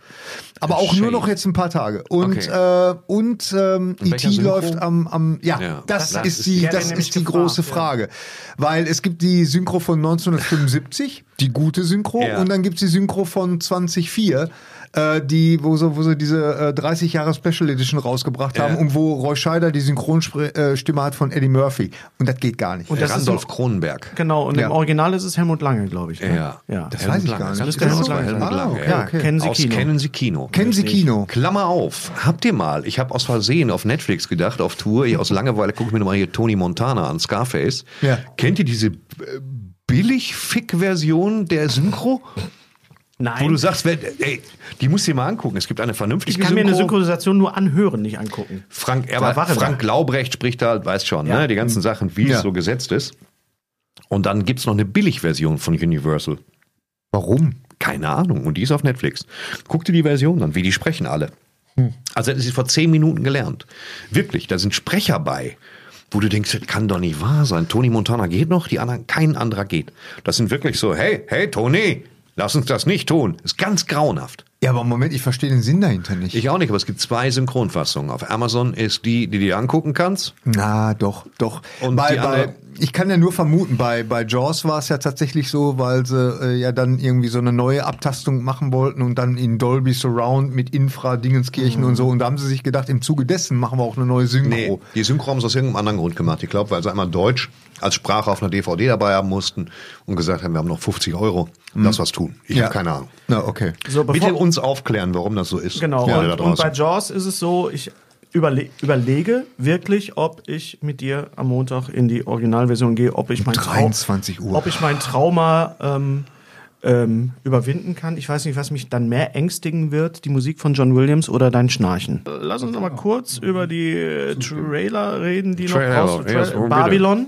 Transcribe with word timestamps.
Aber 0.60 0.78
auch 0.78 0.94
nur 0.96 1.06
Shame. 1.06 1.12
noch 1.14 1.28
jetzt 1.28 1.46
ein 1.46 1.54
paar 1.54 1.70
Tage. 1.70 2.04
Und, 2.10 2.38
Okay. 2.38 2.92
äh, 2.92 2.96
und 3.08 3.54
ähm, 3.58 3.96
E.T. 4.04 4.18
Synchro? 4.30 4.42
läuft 4.44 4.82
am, 4.82 5.08
am 5.08 5.40
ja, 5.42 5.60
Ja, 5.60 5.84
das, 5.88 6.12
das 6.12 6.26
ist 6.28 6.46
die, 6.46 6.68
das 6.72 6.92
ist 6.92 7.16
die 7.16 7.24
große. 7.24 7.64
Frage. 7.64 8.10
Weil 8.58 8.88
es 8.88 9.02
gibt 9.02 9.22
die 9.22 9.46
Synchro 9.46 9.80
von 9.80 10.00
1975, 10.00 11.24
die 11.40 11.50
gute 11.50 11.84
Synchro, 11.84 12.22
Ja. 12.22 12.40
und 12.40 12.50
dann 12.50 12.62
gibt 12.64 12.76
es 12.76 12.80
die 12.82 12.88
Synchro 12.88 13.26
von 13.26 13.60
2004, 13.60 14.50
äh, 14.94 15.22
die, 15.24 15.64
wo 15.64 15.78
sie, 15.78 15.96
wo 15.96 16.04
sie 16.04 16.16
diese 16.18 16.56
äh, 16.70 16.74
30 16.74 17.14
Jahre 17.14 17.34
Special 17.34 17.70
Edition 17.70 18.00
rausgebracht 18.00 18.60
haben 18.60 18.76
und 18.76 18.94
wo 18.94 19.14
Roy 19.14 19.36
Scheider 19.36 19.72
die 19.72 19.80
Synchronstimme 19.80 21.02
hat 21.02 21.16
von 21.16 21.32
Eddie 21.32 21.48
Murphy. 21.48 21.92
Und 22.20 22.28
das 22.28 22.36
geht 22.38 22.58
gar 22.58 22.76
nicht. 22.78 22.90
Und 22.90 23.00
das 23.02 23.12
ist 23.12 23.18
Randolph 23.18 23.44
im- 23.44 23.48
Kronenberg. 23.48 24.16
Genau, 24.16 24.48
und 24.48 24.58
Ja. 24.60 24.66
im 24.68 24.72
Original 24.72 25.14
ist 25.14 25.24
es 25.24 25.38
Helmut 25.38 25.62
Lange, 25.62 25.88
glaube 25.88 26.12
ich. 26.14 26.22
ne? 26.22 26.36
Ja. 26.36 26.62
ja. 26.68 26.88
Das 26.90 27.08
weiß 27.08 27.24
ich 27.24 27.30
gar 27.38 27.50
nicht. 27.52 27.62
Das 27.62 27.68
Ist 27.68 27.76
ist 27.76 27.82
das 27.82 27.88
Helmut 27.90 28.06
so? 28.06 28.12
Lange. 28.12 28.26
Helmut 28.26 28.44
Ah, 28.44 28.50
Lange. 28.56 28.72
okay, 28.74 28.90
ja. 28.90 29.04
okay. 29.04 29.20
Kennen 29.20 29.40
Sie 29.40 29.48
Aus 29.50 29.58
Kino. 29.58 29.76
Kennen 29.76 30.00
Sie 30.00 30.10
Kino. 30.10 30.48
Kennen 30.52 30.74
Sie 30.74 30.84
Kino? 30.84 31.26
Klammer 31.28 31.66
auf, 31.68 32.12
habt 32.26 32.44
ihr 32.46 32.54
mal, 32.54 32.86
ich 32.86 33.00
habe 33.00 33.14
aus 33.16 33.24
Versehen 33.24 33.72
auf 33.72 33.86
Netflix 33.86 34.28
gedacht, 34.28 34.60
auf 34.62 34.76
Tour, 34.76 35.06
ich 35.06 35.18
aus 35.18 35.30
Langeweile 35.30 35.74
gucke 35.74 35.88
ich 35.90 35.94
mir 35.94 36.00
nochmal 36.00 36.16
hier 36.18 36.32
Tony 36.32 36.56
Montana 36.56 37.10
an, 37.10 37.20
Scarface. 37.20 37.86
Ja. 38.02 38.18
Kennt 38.38 38.60
ihr 38.60 38.66
diese 38.66 38.88
äh, 38.88 38.92
Billig-Fick-Version 39.88 41.46
der 41.46 41.70
Synchro? 41.70 42.22
Nein. 43.22 43.44
Wo 43.46 43.50
du 43.50 43.58
sagst, 43.58 43.86
ey, 43.86 44.42
die 44.82 44.90
musst 44.90 45.06
du 45.08 45.12
dir 45.12 45.16
mal 45.16 45.28
angucken. 45.28 45.58
Es 45.58 45.68
gibt 45.68 45.80
eine 45.80 45.94
vernünftige 45.94 46.32
ich 46.40 46.44
kann 46.44 46.54
mir 46.54 46.62
eine 46.62 46.70
Synchro. 46.72 46.96
Synchronisation 46.98 47.38
nur 47.38 47.56
anhören, 47.56 48.02
nicht 48.02 48.18
angucken. 48.20 48.64
Frank, 48.70 49.14
aber 49.16 49.36
war 49.36 49.48
er 49.50 49.56
Frank. 49.56 49.84
Laubrecht 49.84 50.34
spricht 50.34 50.62
da, 50.62 50.70
halt, 50.72 50.86
weißt 50.86 51.08
schon, 51.08 51.28
Ja. 51.28 51.40
ne, 51.40 51.48
die 51.48 51.56
ganzen 51.56 51.82
Sachen, 51.82 52.18
wie 52.18 52.28
Ja. 52.28 52.38
es 52.38 52.42
so 52.42 52.52
gesetzt 52.52 52.92
ist. 52.92 53.14
Und 54.10 54.26
dann 54.26 54.44
gibt's 54.46 54.66
noch 54.66 54.74
eine 54.74 54.86
Billig-Version 54.86 55.58
von 55.58 55.76
Universal. 55.76 56.38
Warum? 57.12 57.56
Keine 57.80 58.10
Ahnung. 58.10 58.46
Und 58.46 58.58
die 58.58 58.62
ist 58.64 58.72
auf 58.72 58.84
Netflix. 58.84 59.26
Guck 59.68 59.86
dir 59.86 59.92
die 59.94 60.04
Version 60.04 60.42
an, 60.44 60.56
wie 60.56 60.62
die 60.62 60.72
sprechen 60.72 61.06
alle. 61.06 61.32
Also 62.14 62.32
das 62.34 62.46
ist 62.46 62.54
vor 62.54 62.66
zehn 62.66 62.92
Minuten 62.92 63.24
gelernt. 63.24 63.66
Wirklich, 64.10 64.48
da 64.48 64.58
sind 64.60 64.74
Sprecher 64.76 65.20
bei, 65.20 65.58
wo 66.12 66.20
du 66.20 66.28
denkst, 66.30 66.52
das 66.52 66.62
kann 66.68 66.88
doch 66.88 67.00
nicht 67.00 67.22
wahr 67.22 67.46
sein. 67.46 67.68
Tony 67.70 67.90
Montana 67.90 68.28
geht 68.28 68.50
noch, 68.50 68.68
die 68.68 68.80
anderen, 68.80 69.08
kein 69.08 69.36
anderer 69.38 69.66
geht. 69.66 69.92
Das 70.24 70.36
sind 70.38 70.52
wirklich 70.52 70.78
so, 70.78 70.94
hey, 70.94 71.24
hey 71.28 71.50
Tony, 71.50 72.04
lass 72.36 72.56
uns 72.56 72.66
das 72.66 72.86
nicht 72.86 73.08
tun. 73.10 73.38
Ist 73.44 73.58
ganz 73.58 73.86
grauenhaft. 73.88 74.46
Ja, 74.64 74.70
aber 74.70 74.84
Moment, 74.84 75.12
ich 75.12 75.24
verstehe 75.24 75.50
den 75.50 75.64
Sinn 75.64 75.82
dahinter 75.82 76.14
nicht. 76.16 76.36
Ich 76.36 76.48
auch 76.50 76.60
nicht, 76.60 76.70
aber 76.70 76.78
es 76.78 76.86
gibt 76.86 77.02
zwei 77.02 77.32
Synchronfassungen. 77.32 78.12
Auf 78.12 78.30
Amazon 78.30 78.76
ist 78.76 79.06
die, 79.06 79.26
die 79.28 79.40
du 79.40 79.46
dir 79.46 79.58
angucken 79.58 79.94
kannst. 79.94 80.36
Na, 80.44 80.94
doch, 80.94 81.26
doch. 81.40 81.64
Und 81.80 81.96
bei, 81.96 82.16
bei, 82.18 82.54
ich 82.78 82.94
kann 82.94 83.10
ja 83.10 83.18
nur 83.18 83.32
vermuten, 83.32 83.78
bei, 83.78 84.04
bei 84.04 84.24
Jaws 84.24 84.64
war 84.66 84.78
es 84.78 84.88
ja 84.90 85.00
tatsächlich 85.00 85.50
so, 85.50 85.80
weil 85.80 86.06
sie 86.06 86.16
äh, 86.44 86.56
ja 86.60 86.72
dann 86.72 87.00
irgendwie 87.00 87.30
so 87.30 87.40
eine 87.40 87.52
neue 87.52 87.86
Abtastung 87.88 88.44
machen 88.44 88.72
wollten 88.72 89.02
und 89.02 89.16
dann 89.16 89.36
in 89.36 89.58
Dolby 89.58 89.94
Surround 89.94 90.54
mit 90.54 90.70
Infra-Dingenskirchen 90.76 91.82
Mhm. 91.82 91.88
und 91.88 91.96
so. 91.96 92.08
Und 92.08 92.20
da 92.20 92.26
haben 92.26 92.38
sie 92.38 92.48
sich 92.48 92.62
gedacht, 92.62 92.88
im 92.90 93.02
Zuge 93.02 93.26
dessen 93.26 93.58
machen 93.58 93.80
wir 93.80 93.84
auch 93.84 93.98
eine 93.98 94.06
neue 94.06 94.28
Synchro. 94.28 94.50
Nee, 94.50 94.78
die 94.94 95.04
Synchro 95.04 95.32
haben 95.32 95.40
sie 95.40 95.48
aus 95.48 95.56
irgendeinem 95.56 95.78
anderen 95.78 95.98
Grund 95.98 96.16
gemacht. 96.16 96.44
Ich 96.44 96.50
glaube, 96.52 96.70
weil 96.70 96.84
sie 96.84 96.90
einmal 96.92 97.10
Deutsch 97.10 97.50
als 97.80 97.96
Sprache 97.96 98.30
auf 98.30 98.44
einer 98.44 98.52
DVD 98.52 98.86
dabei 98.88 99.16
haben 99.16 99.28
mussten 99.30 99.72
und 100.06 100.16
gesagt 100.18 100.44
haben, 100.44 100.54
wir 100.54 100.60
haben 100.60 100.68
noch 100.68 100.80
50 100.80 101.16
Euro. 101.16 101.50
Lass 101.74 102.00
was 102.00 102.12
tun. 102.12 102.36
Ich 102.48 102.58
Ja. 102.58 102.64
habe 102.66 102.74
keine 102.74 102.92
Ahnung. 102.92 103.08
Na, 103.28 103.46
okay. 103.48 103.74
So, 103.88 104.04
bevor- 104.04 104.14
Bitte 104.14 104.34
uns 104.34 104.58
aufklären, 104.58 105.14
warum 105.14 105.36
das 105.36 105.50
so 105.50 105.58
ist. 105.58 105.80
Genau, 105.80 106.08
Ja, 106.08 106.20
und, 106.34 106.42
und 106.42 106.58
bei 106.58 106.72
Jaws 106.72 107.10
ist 107.12 107.26
es 107.26 107.40
so, 107.40 107.70
ich 107.70 107.92
überle 108.34 108.70
überlege 108.82 109.46
wirklich, 109.58 110.18
ob 110.18 110.44
ich 110.48 110.80
mit 110.82 111.02
dir 111.02 111.28
am 111.36 111.48
Montag 111.48 111.90
in 111.90 112.08
die 112.08 112.26
Originalversion 112.28 112.96
gehe, 112.96 113.14
ob 113.16 113.30
ich 113.30 113.46
mein, 113.46 113.56
Trau 113.56 113.72
23 113.72 114.42
Uhr. 114.42 114.58
ob 114.58 114.68
ich 114.68 114.80
mein 114.82 115.00
Trauma 115.00 115.76
ähm, 115.82 116.26
ähm, 116.84 117.32
überwinden 117.44 117.94
kann. 117.96 118.18
Ich 118.18 118.28
weiß 118.28 118.46
nicht, 118.46 118.56
was 118.56 118.72
mich 118.72 118.90
dann 118.90 119.08
mehr 119.08 119.36
ängstigen 119.36 119.92
wird, 119.92 120.26
die 120.26 120.30
Musik 120.30 120.60
von 120.60 120.74
John 120.74 120.96
Williams 120.96 121.30
oder 121.30 121.52
dein 121.52 121.70
Schnarchen. 121.70 122.22
Lass 122.26 122.64
uns 122.64 122.72
noch 122.74 122.82
mal 122.82 122.90
kurz 122.90 123.38
über 123.38 123.68
die 123.68 123.92
äh, 123.96 124.36
Trailer 124.36 125.22
reden, 125.22 125.56
die 125.56 125.66
Trailer, 125.68 126.06
noch 126.06 126.20
raus... 126.20 126.26
yes, 126.28 126.52
bitte. 126.52 126.68
Babylon. 126.70 127.28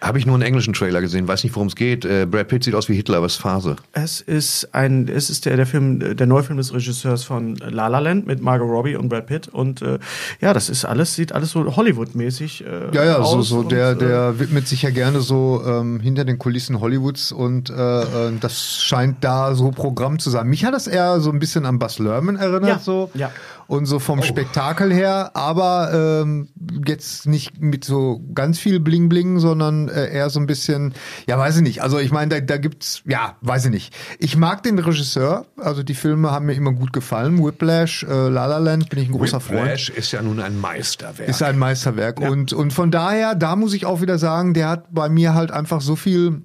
Habe 0.00 0.18
ich 0.18 0.26
nur 0.26 0.34
einen 0.34 0.42
englischen 0.42 0.72
Trailer 0.72 1.00
gesehen, 1.00 1.28
weiß 1.28 1.44
nicht, 1.44 1.54
worum 1.54 1.68
es 1.68 1.76
geht. 1.76 2.04
Äh, 2.04 2.26
Brad 2.26 2.48
Pitt 2.48 2.64
sieht 2.64 2.74
aus 2.74 2.88
wie 2.88 2.94
Hitler, 2.94 3.20
was 3.22 3.34
ist 3.34 3.40
Phase? 3.40 3.76
Es 3.92 4.20
ist 4.20 4.74
ein, 4.74 5.08
es 5.08 5.28
ist 5.28 5.44
der, 5.46 5.56
der 5.56 5.66
Film, 5.66 6.16
der 6.16 6.26
Neufilm 6.26 6.56
des 6.56 6.72
Regisseurs 6.72 7.24
von 7.24 7.56
La 7.56 7.88
La 7.88 7.98
Land 7.98 8.26
mit 8.26 8.40
Margot 8.40 8.68
Robbie 8.68 8.96
und 8.96 9.08
Brad 9.08 9.26
Pitt 9.26 9.48
und 9.48 9.82
äh, 9.82 9.98
ja, 10.40 10.54
das 10.54 10.70
ist 10.70 10.84
alles, 10.84 11.14
sieht 11.14 11.32
alles 11.32 11.50
so 11.50 11.76
Hollywood-mäßig 11.76 12.64
äh, 12.64 12.94
Ja, 12.94 13.04
ja, 13.04 13.14
so, 13.16 13.20
aus 13.38 13.48
so 13.48 13.58
und, 13.58 13.72
der, 13.72 13.90
äh, 13.90 13.96
der 13.96 14.38
widmet 14.40 14.66
sich 14.68 14.82
ja 14.82 14.90
gerne 14.90 15.20
so 15.20 15.62
ähm, 15.66 16.00
hinter 16.00 16.24
den 16.24 16.38
Kulissen 16.38 16.80
Hollywoods 16.80 17.32
und 17.32 17.68
äh, 17.70 17.72
äh, 18.02 18.32
das 18.40 18.78
scheint 18.80 19.22
da 19.22 19.54
so 19.54 19.70
Programm 19.70 20.18
zu 20.18 20.30
sein. 20.30 20.46
Mich 20.46 20.64
hat 20.64 20.72
das 20.74 20.86
eher 20.86 21.20
so 21.20 21.30
ein 21.30 21.38
bisschen 21.38 21.66
an 21.66 21.78
Buzz 21.78 21.98
Lerman 21.98 22.36
erinnert, 22.36 22.68
Ja, 22.68 22.78
so. 22.78 23.10
ja. 23.14 23.30
Und 23.70 23.86
so 23.86 24.00
vom 24.00 24.20
Spektakel 24.20 24.92
her, 24.92 25.30
aber 25.34 25.92
ähm, 26.24 26.48
jetzt 26.84 27.28
nicht 27.28 27.60
mit 27.60 27.84
so 27.84 28.20
ganz 28.34 28.58
viel 28.58 28.80
Bling 28.80 29.08
Bling, 29.08 29.38
sondern 29.38 29.88
äh, 29.88 30.12
eher 30.12 30.28
so 30.28 30.40
ein 30.40 30.46
bisschen, 30.46 30.92
ja, 31.28 31.38
weiß 31.38 31.58
ich 31.58 31.62
nicht. 31.62 31.80
Also 31.80 32.00
ich 32.00 32.10
meine, 32.10 32.30
da, 32.30 32.40
da 32.40 32.56
gibt's, 32.56 33.02
ja, 33.06 33.36
weiß 33.42 33.66
ich 33.66 33.70
nicht. 33.70 33.96
Ich 34.18 34.36
mag 34.36 34.64
den 34.64 34.76
Regisseur, 34.76 35.46
also 35.56 35.84
die 35.84 35.94
Filme 35.94 36.32
haben 36.32 36.46
mir 36.46 36.54
immer 36.54 36.72
gut 36.72 36.92
gefallen. 36.92 37.38
Whiplash, 37.38 38.02
äh, 38.02 38.28
La 38.28 38.46
La 38.46 38.58
Land, 38.58 38.90
bin 38.90 38.98
ich 38.98 39.08
ein 39.08 39.12
großer 39.12 39.38
Freund. 39.38 39.60
Whiplash 39.60 39.90
ist 39.90 40.10
ja 40.10 40.20
nun 40.20 40.40
ein 40.40 40.58
Meisterwerk. 40.58 41.28
Ist 41.28 41.40
ein 41.40 41.56
Meisterwerk. 41.56 42.18
Und, 42.18 42.52
und 42.52 42.72
von 42.72 42.90
daher, 42.90 43.36
da 43.36 43.54
muss 43.54 43.72
ich 43.72 43.86
auch 43.86 44.00
wieder 44.00 44.18
sagen, 44.18 44.52
der 44.52 44.68
hat 44.68 44.92
bei 44.92 45.08
mir 45.08 45.34
halt 45.34 45.52
einfach 45.52 45.80
so 45.80 45.94
viel 45.94 46.42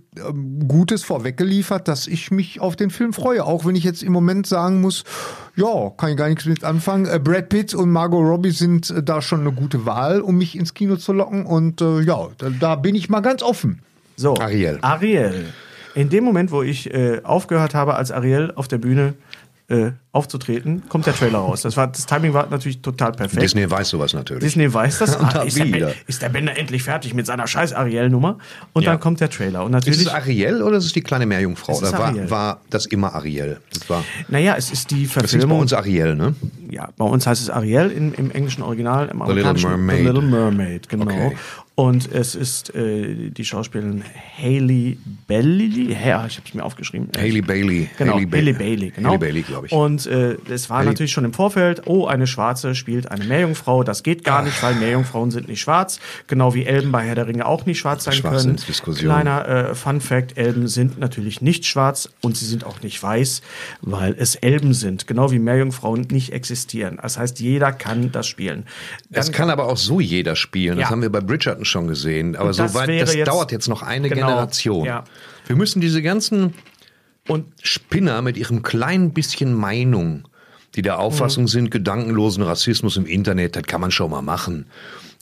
Gutes 0.68 1.04
vorweggeliefert, 1.04 1.88
dass 1.88 2.08
ich 2.08 2.32
mich 2.32 2.60
auf 2.60 2.76
den 2.76 2.90
Film 2.90 3.14
freue. 3.14 3.44
Auch 3.44 3.66
wenn 3.66 3.76
ich 3.76 3.84
jetzt 3.84 4.04
im 4.04 4.14
Moment 4.14 4.48
sagen 4.48 4.82
muss, 4.82 5.04
ja, 5.56 5.92
kann 5.98 6.12
ich 6.12 6.18
gar 6.18 6.30
nichts 6.30 6.46
mit 6.46 6.64
anfangen. 6.64 7.06
Äh, 7.06 7.20
Brad 7.20 7.50
Pitt 7.50 7.74
und 7.74 7.92
Margot 7.92 8.26
Robbie 8.26 8.52
sind 8.52 8.90
äh, 8.90 9.04
da 9.04 9.22
schon 9.22 9.42
eine 9.42 9.52
gute 9.52 9.86
Wahl, 9.86 10.22
um 10.22 10.38
mich 10.38 10.58
ins 10.58 10.74
Kino 10.74 10.96
zu 10.96 11.14
locken. 11.14 11.46
Und 11.46 11.82
äh, 11.82 12.02
ja, 12.02 12.30
da, 12.38 12.50
da 12.50 12.76
bin 12.76 12.96
ich 12.96 13.10
mal 13.10 13.22
ganz 13.22 13.44
offen. 13.44 13.82
So, 14.16 14.36
Ariel. 14.36 14.80
Ariel. 14.82 15.54
In 15.96 16.10
dem 16.10 16.24
Moment, 16.24 16.52
wo 16.52 16.62
ich 16.62 16.94
äh, 16.94 17.22
aufgehört 17.24 17.74
habe, 17.74 17.96
als 17.96 18.12
Ariel 18.12 18.52
auf 18.56 18.68
der 18.68 18.78
Bühne 18.78 19.14
äh, 19.68 19.92
aufzutreten, 20.12 20.84
kommt 20.90 21.06
der 21.08 21.16
Trailer 21.16 21.40
raus. 21.40 21.64
Das, 21.64 21.76
war, 21.76 21.88
das 21.88 22.06
Timing 22.06 22.34
war 22.34 22.48
natürlich 22.50 22.82
total 22.82 23.12
perfekt. 23.14 23.42
Disney 23.42 23.70
weiß 23.70 23.90
sowas 23.90 24.14
natürlich. 24.14 24.44
Disney 24.44 24.72
weiß 24.72 25.00
das. 25.00 25.16
Und 25.18 25.36
Ah, 25.36 25.42
ist, 25.42 25.58
der, 25.58 25.94
ist 26.08 26.22
der 26.22 26.30
Bender 26.30 26.58
endlich 26.58 26.84
fertig 26.84 27.14
mit 27.14 27.26
seiner 27.26 27.48
scheiß 27.48 27.74
Ariel-Nummer? 27.74 28.38
Und 28.74 28.84
Ja. 28.84 28.92
dann 28.92 29.00
kommt 29.00 29.20
der 29.22 29.30
Trailer. 29.30 29.64
Und 29.64 29.74
Ist 29.74 29.86
natürlich. 29.88 30.02
es 30.02 30.08
Ariel 30.08 30.62
oder 30.62 30.78
ist 30.78 30.86
es 30.86 30.94
die 30.94 31.02
kleine 31.02 31.26
Meerjungfrau? 31.26 31.74
Ist 31.74 31.80
Oder 31.82 31.94
war, 31.94 32.30
war 32.30 32.62
das 32.70 32.86
immer 32.86 33.14
Ariel? 33.16 33.60
Das 33.74 33.90
war, 33.90 34.04
naja, 34.30 34.56
es 34.58 34.72
ist 34.72 34.92
die 34.92 35.04
das 35.08 35.14
hieß 35.14 35.14
bei 35.16 35.28
Verfilmung. 35.28 35.60
uns 35.60 35.74
Ariel, 35.74 36.16
ne? 36.16 36.36
ja, 36.70 36.90
bei 36.98 37.06
uns 37.06 37.26
heißt 37.26 37.42
es 37.42 37.50
Ariel 37.50 37.90
im, 37.92 38.14
im 38.14 38.32
englischen 38.32 38.62
Original, 38.62 39.08
im 39.10 39.24
The 39.26 39.32
Little 39.34 39.54
Mermaid. 39.54 39.98
The 39.98 40.04
Little 40.04 40.22
Mermaid, 40.22 40.90
genau. 40.90 41.06
Okay. 41.06 41.36
Und 41.78 42.10
es 42.10 42.36
ist 42.36 42.74
äh, 42.74 43.30
die 43.32 43.44
Schauspielerin 43.44 44.02
Haley 44.42 44.98
Bailey. 45.28 45.92
Ja, 45.92 46.26
ich 46.26 46.38
habe 46.38 46.48
es 46.48 46.54
mir 46.54 46.64
aufgeschrieben. 46.64 47.10
Haley 47.18 47.42
Bailey. 47.42 47.90
Genau, 47.98 48.14
Haley 48.14 48.28
Haley, 48.32 48.54
Ba- 48.54 48.60
Bailey, 48.60 48.90
genau. 48.92 49.10
Haley 49.10 49.18
Bailey, 49.20 49.42
glaube 49.42 49.68
ich. 49.68 49.74
Und 49.74 50.06
äh, 50.06 50.38
es 50.50 50.70
war 50.70 50.78
Haley- 50.80 50.86
natürlich 50.88 51.12
schon 51.12 51.26
im 51.26 51.34
Vorfeld, 51.34 51.82
oh, 51.86 52.06
eine 52.08 52.28
Schwarze 52.28 52.76
spielt 52.76 53.12
eine 53.12 53.26
Meerjungfrau. 53.26 53.84
Das 53.84 54.04
geht 54.04 54.24
gar 54.24 54.42
nicht, 54.44 54.64
weil 54.64 54.76
Meerjungfrauen 54.76 55.32
sind 55.32 55.50
nicht 55.50 55.60
schwarz. 55.60 56.00
Genau 56.28 56.54
wie 56.54 56.64
Elben 56.66 56.94
bei 56.94 57.04
Herr 57.06 57.16
der 57.16 57.28
Ringe 57.28 57.46
auch 57.46 57.66
nicht 57.66 57.80
schwarz 57.80 58.06
sein 58.06 58.22
können. 58.22 58.56
Kleiner 58.96 59.46
äh, 59.72 59.76
Fun 59.76 60.00
Fact, 60.00 60.38
Elben 60.38 60.70
sind 60.70 60.98
natürlich 60.98 61.42
nicht 61.42 61.66
schwarz 61.66 62.08
und 62.22 62.38
sie 62.38 62.46
sind 62.46 62.64
auch 62.66 62.82
nicht 62.84 63.04
weiß, 63.04 63.42
weil 63.82 64.16
es 64.18 64.36
Elben 64.36 64.74
sind. 64.74 65.08
Genau 65.08 65.30
wie 65.32 65.40
Meerjungfrauen 65.40 66.08
nicht 66.10 66.32
existieren. 66.32 67.00
Das 67.02 67.18
heißt, 67.18 67.42
jeder 67.42 67.74
kann 67.74 68.14
das 68.14 68.28
spielen. 68.28 68.66
Das 69.10 69.34
kann 69.34 69.50
aber 69.50 69.68
auch 69.68 69.76
so 69.78 70.00
jeder 70.00 70.38
spielen. 70.38 70.78
Das 70.78 70.84
Ja. 70.86 70.90
haben 70.92 71.02
wir 71.02 71.12
bei 71.12 71.20
Bridgerton 71.20 71.65
schon 71.66 71.88
gesehen. 71.88 72.36
Aber 72.36 72.52
das 72.52 72.58
so 72.58 72.74
weit, 72.80 72.90
das 73.02 73.14
jetzt- 73.14 73.28
dauert 73.28 73.52
jetzt 73.52 73.68
noch 73.68 73.82
eine 73.82 74.10
Genau, 74.10 74.28
Generation. 74.28 74.86
ja. 74.86 75.04
Wir 75.48 75.56
müssen 75.56 75.82
diese 75.82 76.02
ganzen 76.02 76.54
und 77.28 77.46
Spinner 77.62 78.22
mit 78.22 78.38
ihrem 78.38 78.62
kleinen 78.64 79.12
bisschen 79.12 79.54
Meinung, 79.54 80.28
die 80.76 80.82
der 80.82 81.00
Auffassung 81.00 81.44
Mhm. 81.44 81.48
sind, 81.50 81.72
gedankenlosen 81.72 82.44
Rassismus 82.44 82.98
im 82.98 83.06
Internet, 83.06 83.56
das 83.56 83.64
kann 83.64 83.82
man 83.82 83.92
schon 83.92 84.12
mal 84.12 84.22
machen. 84.22 84.66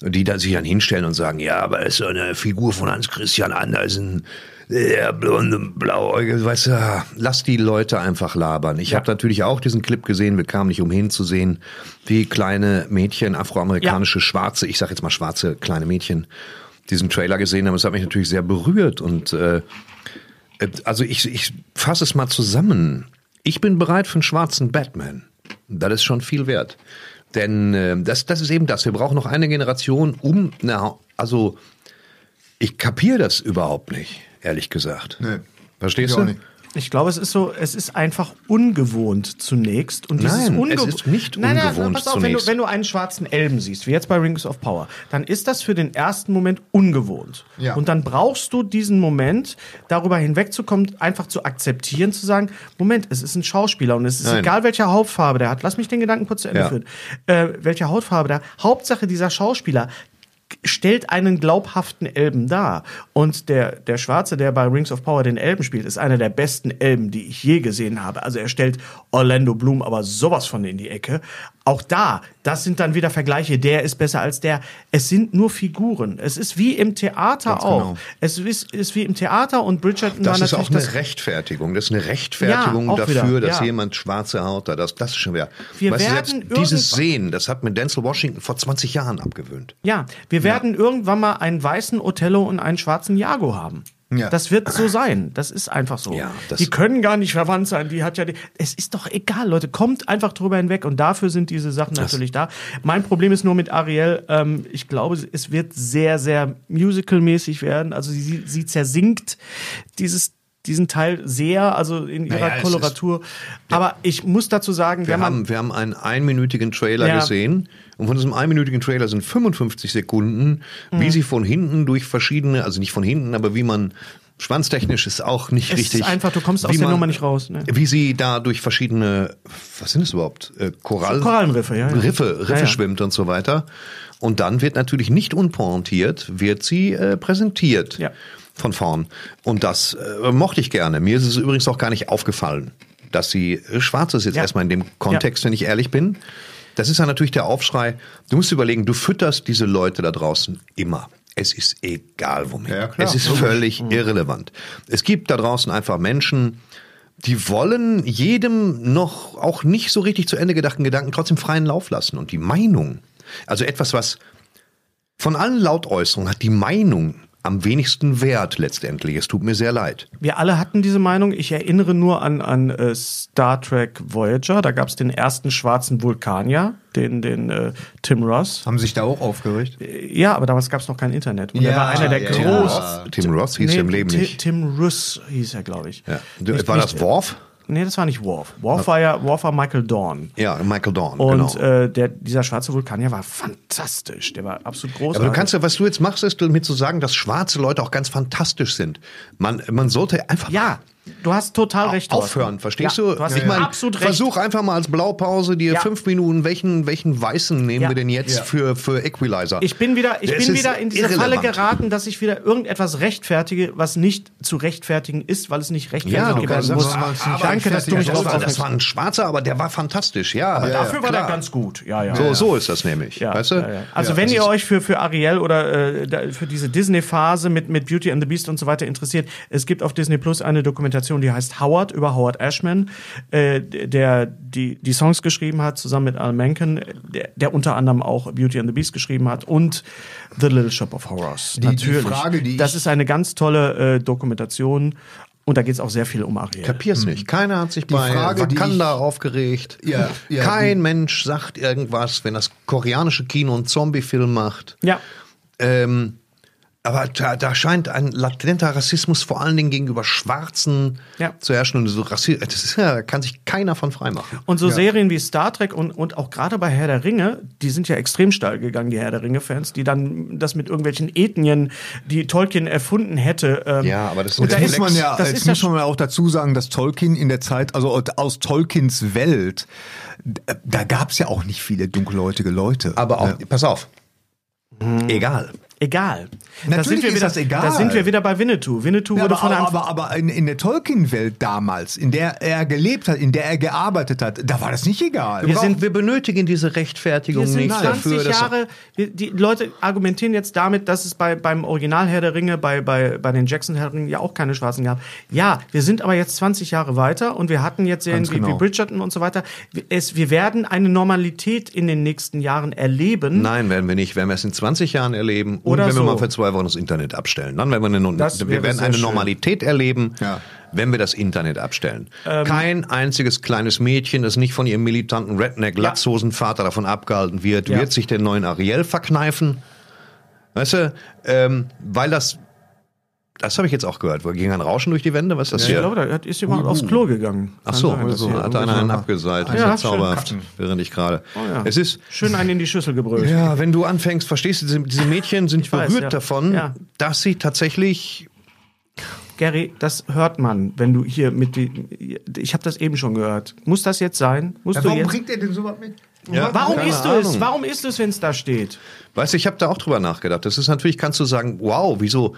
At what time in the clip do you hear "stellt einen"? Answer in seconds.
60.63-61.39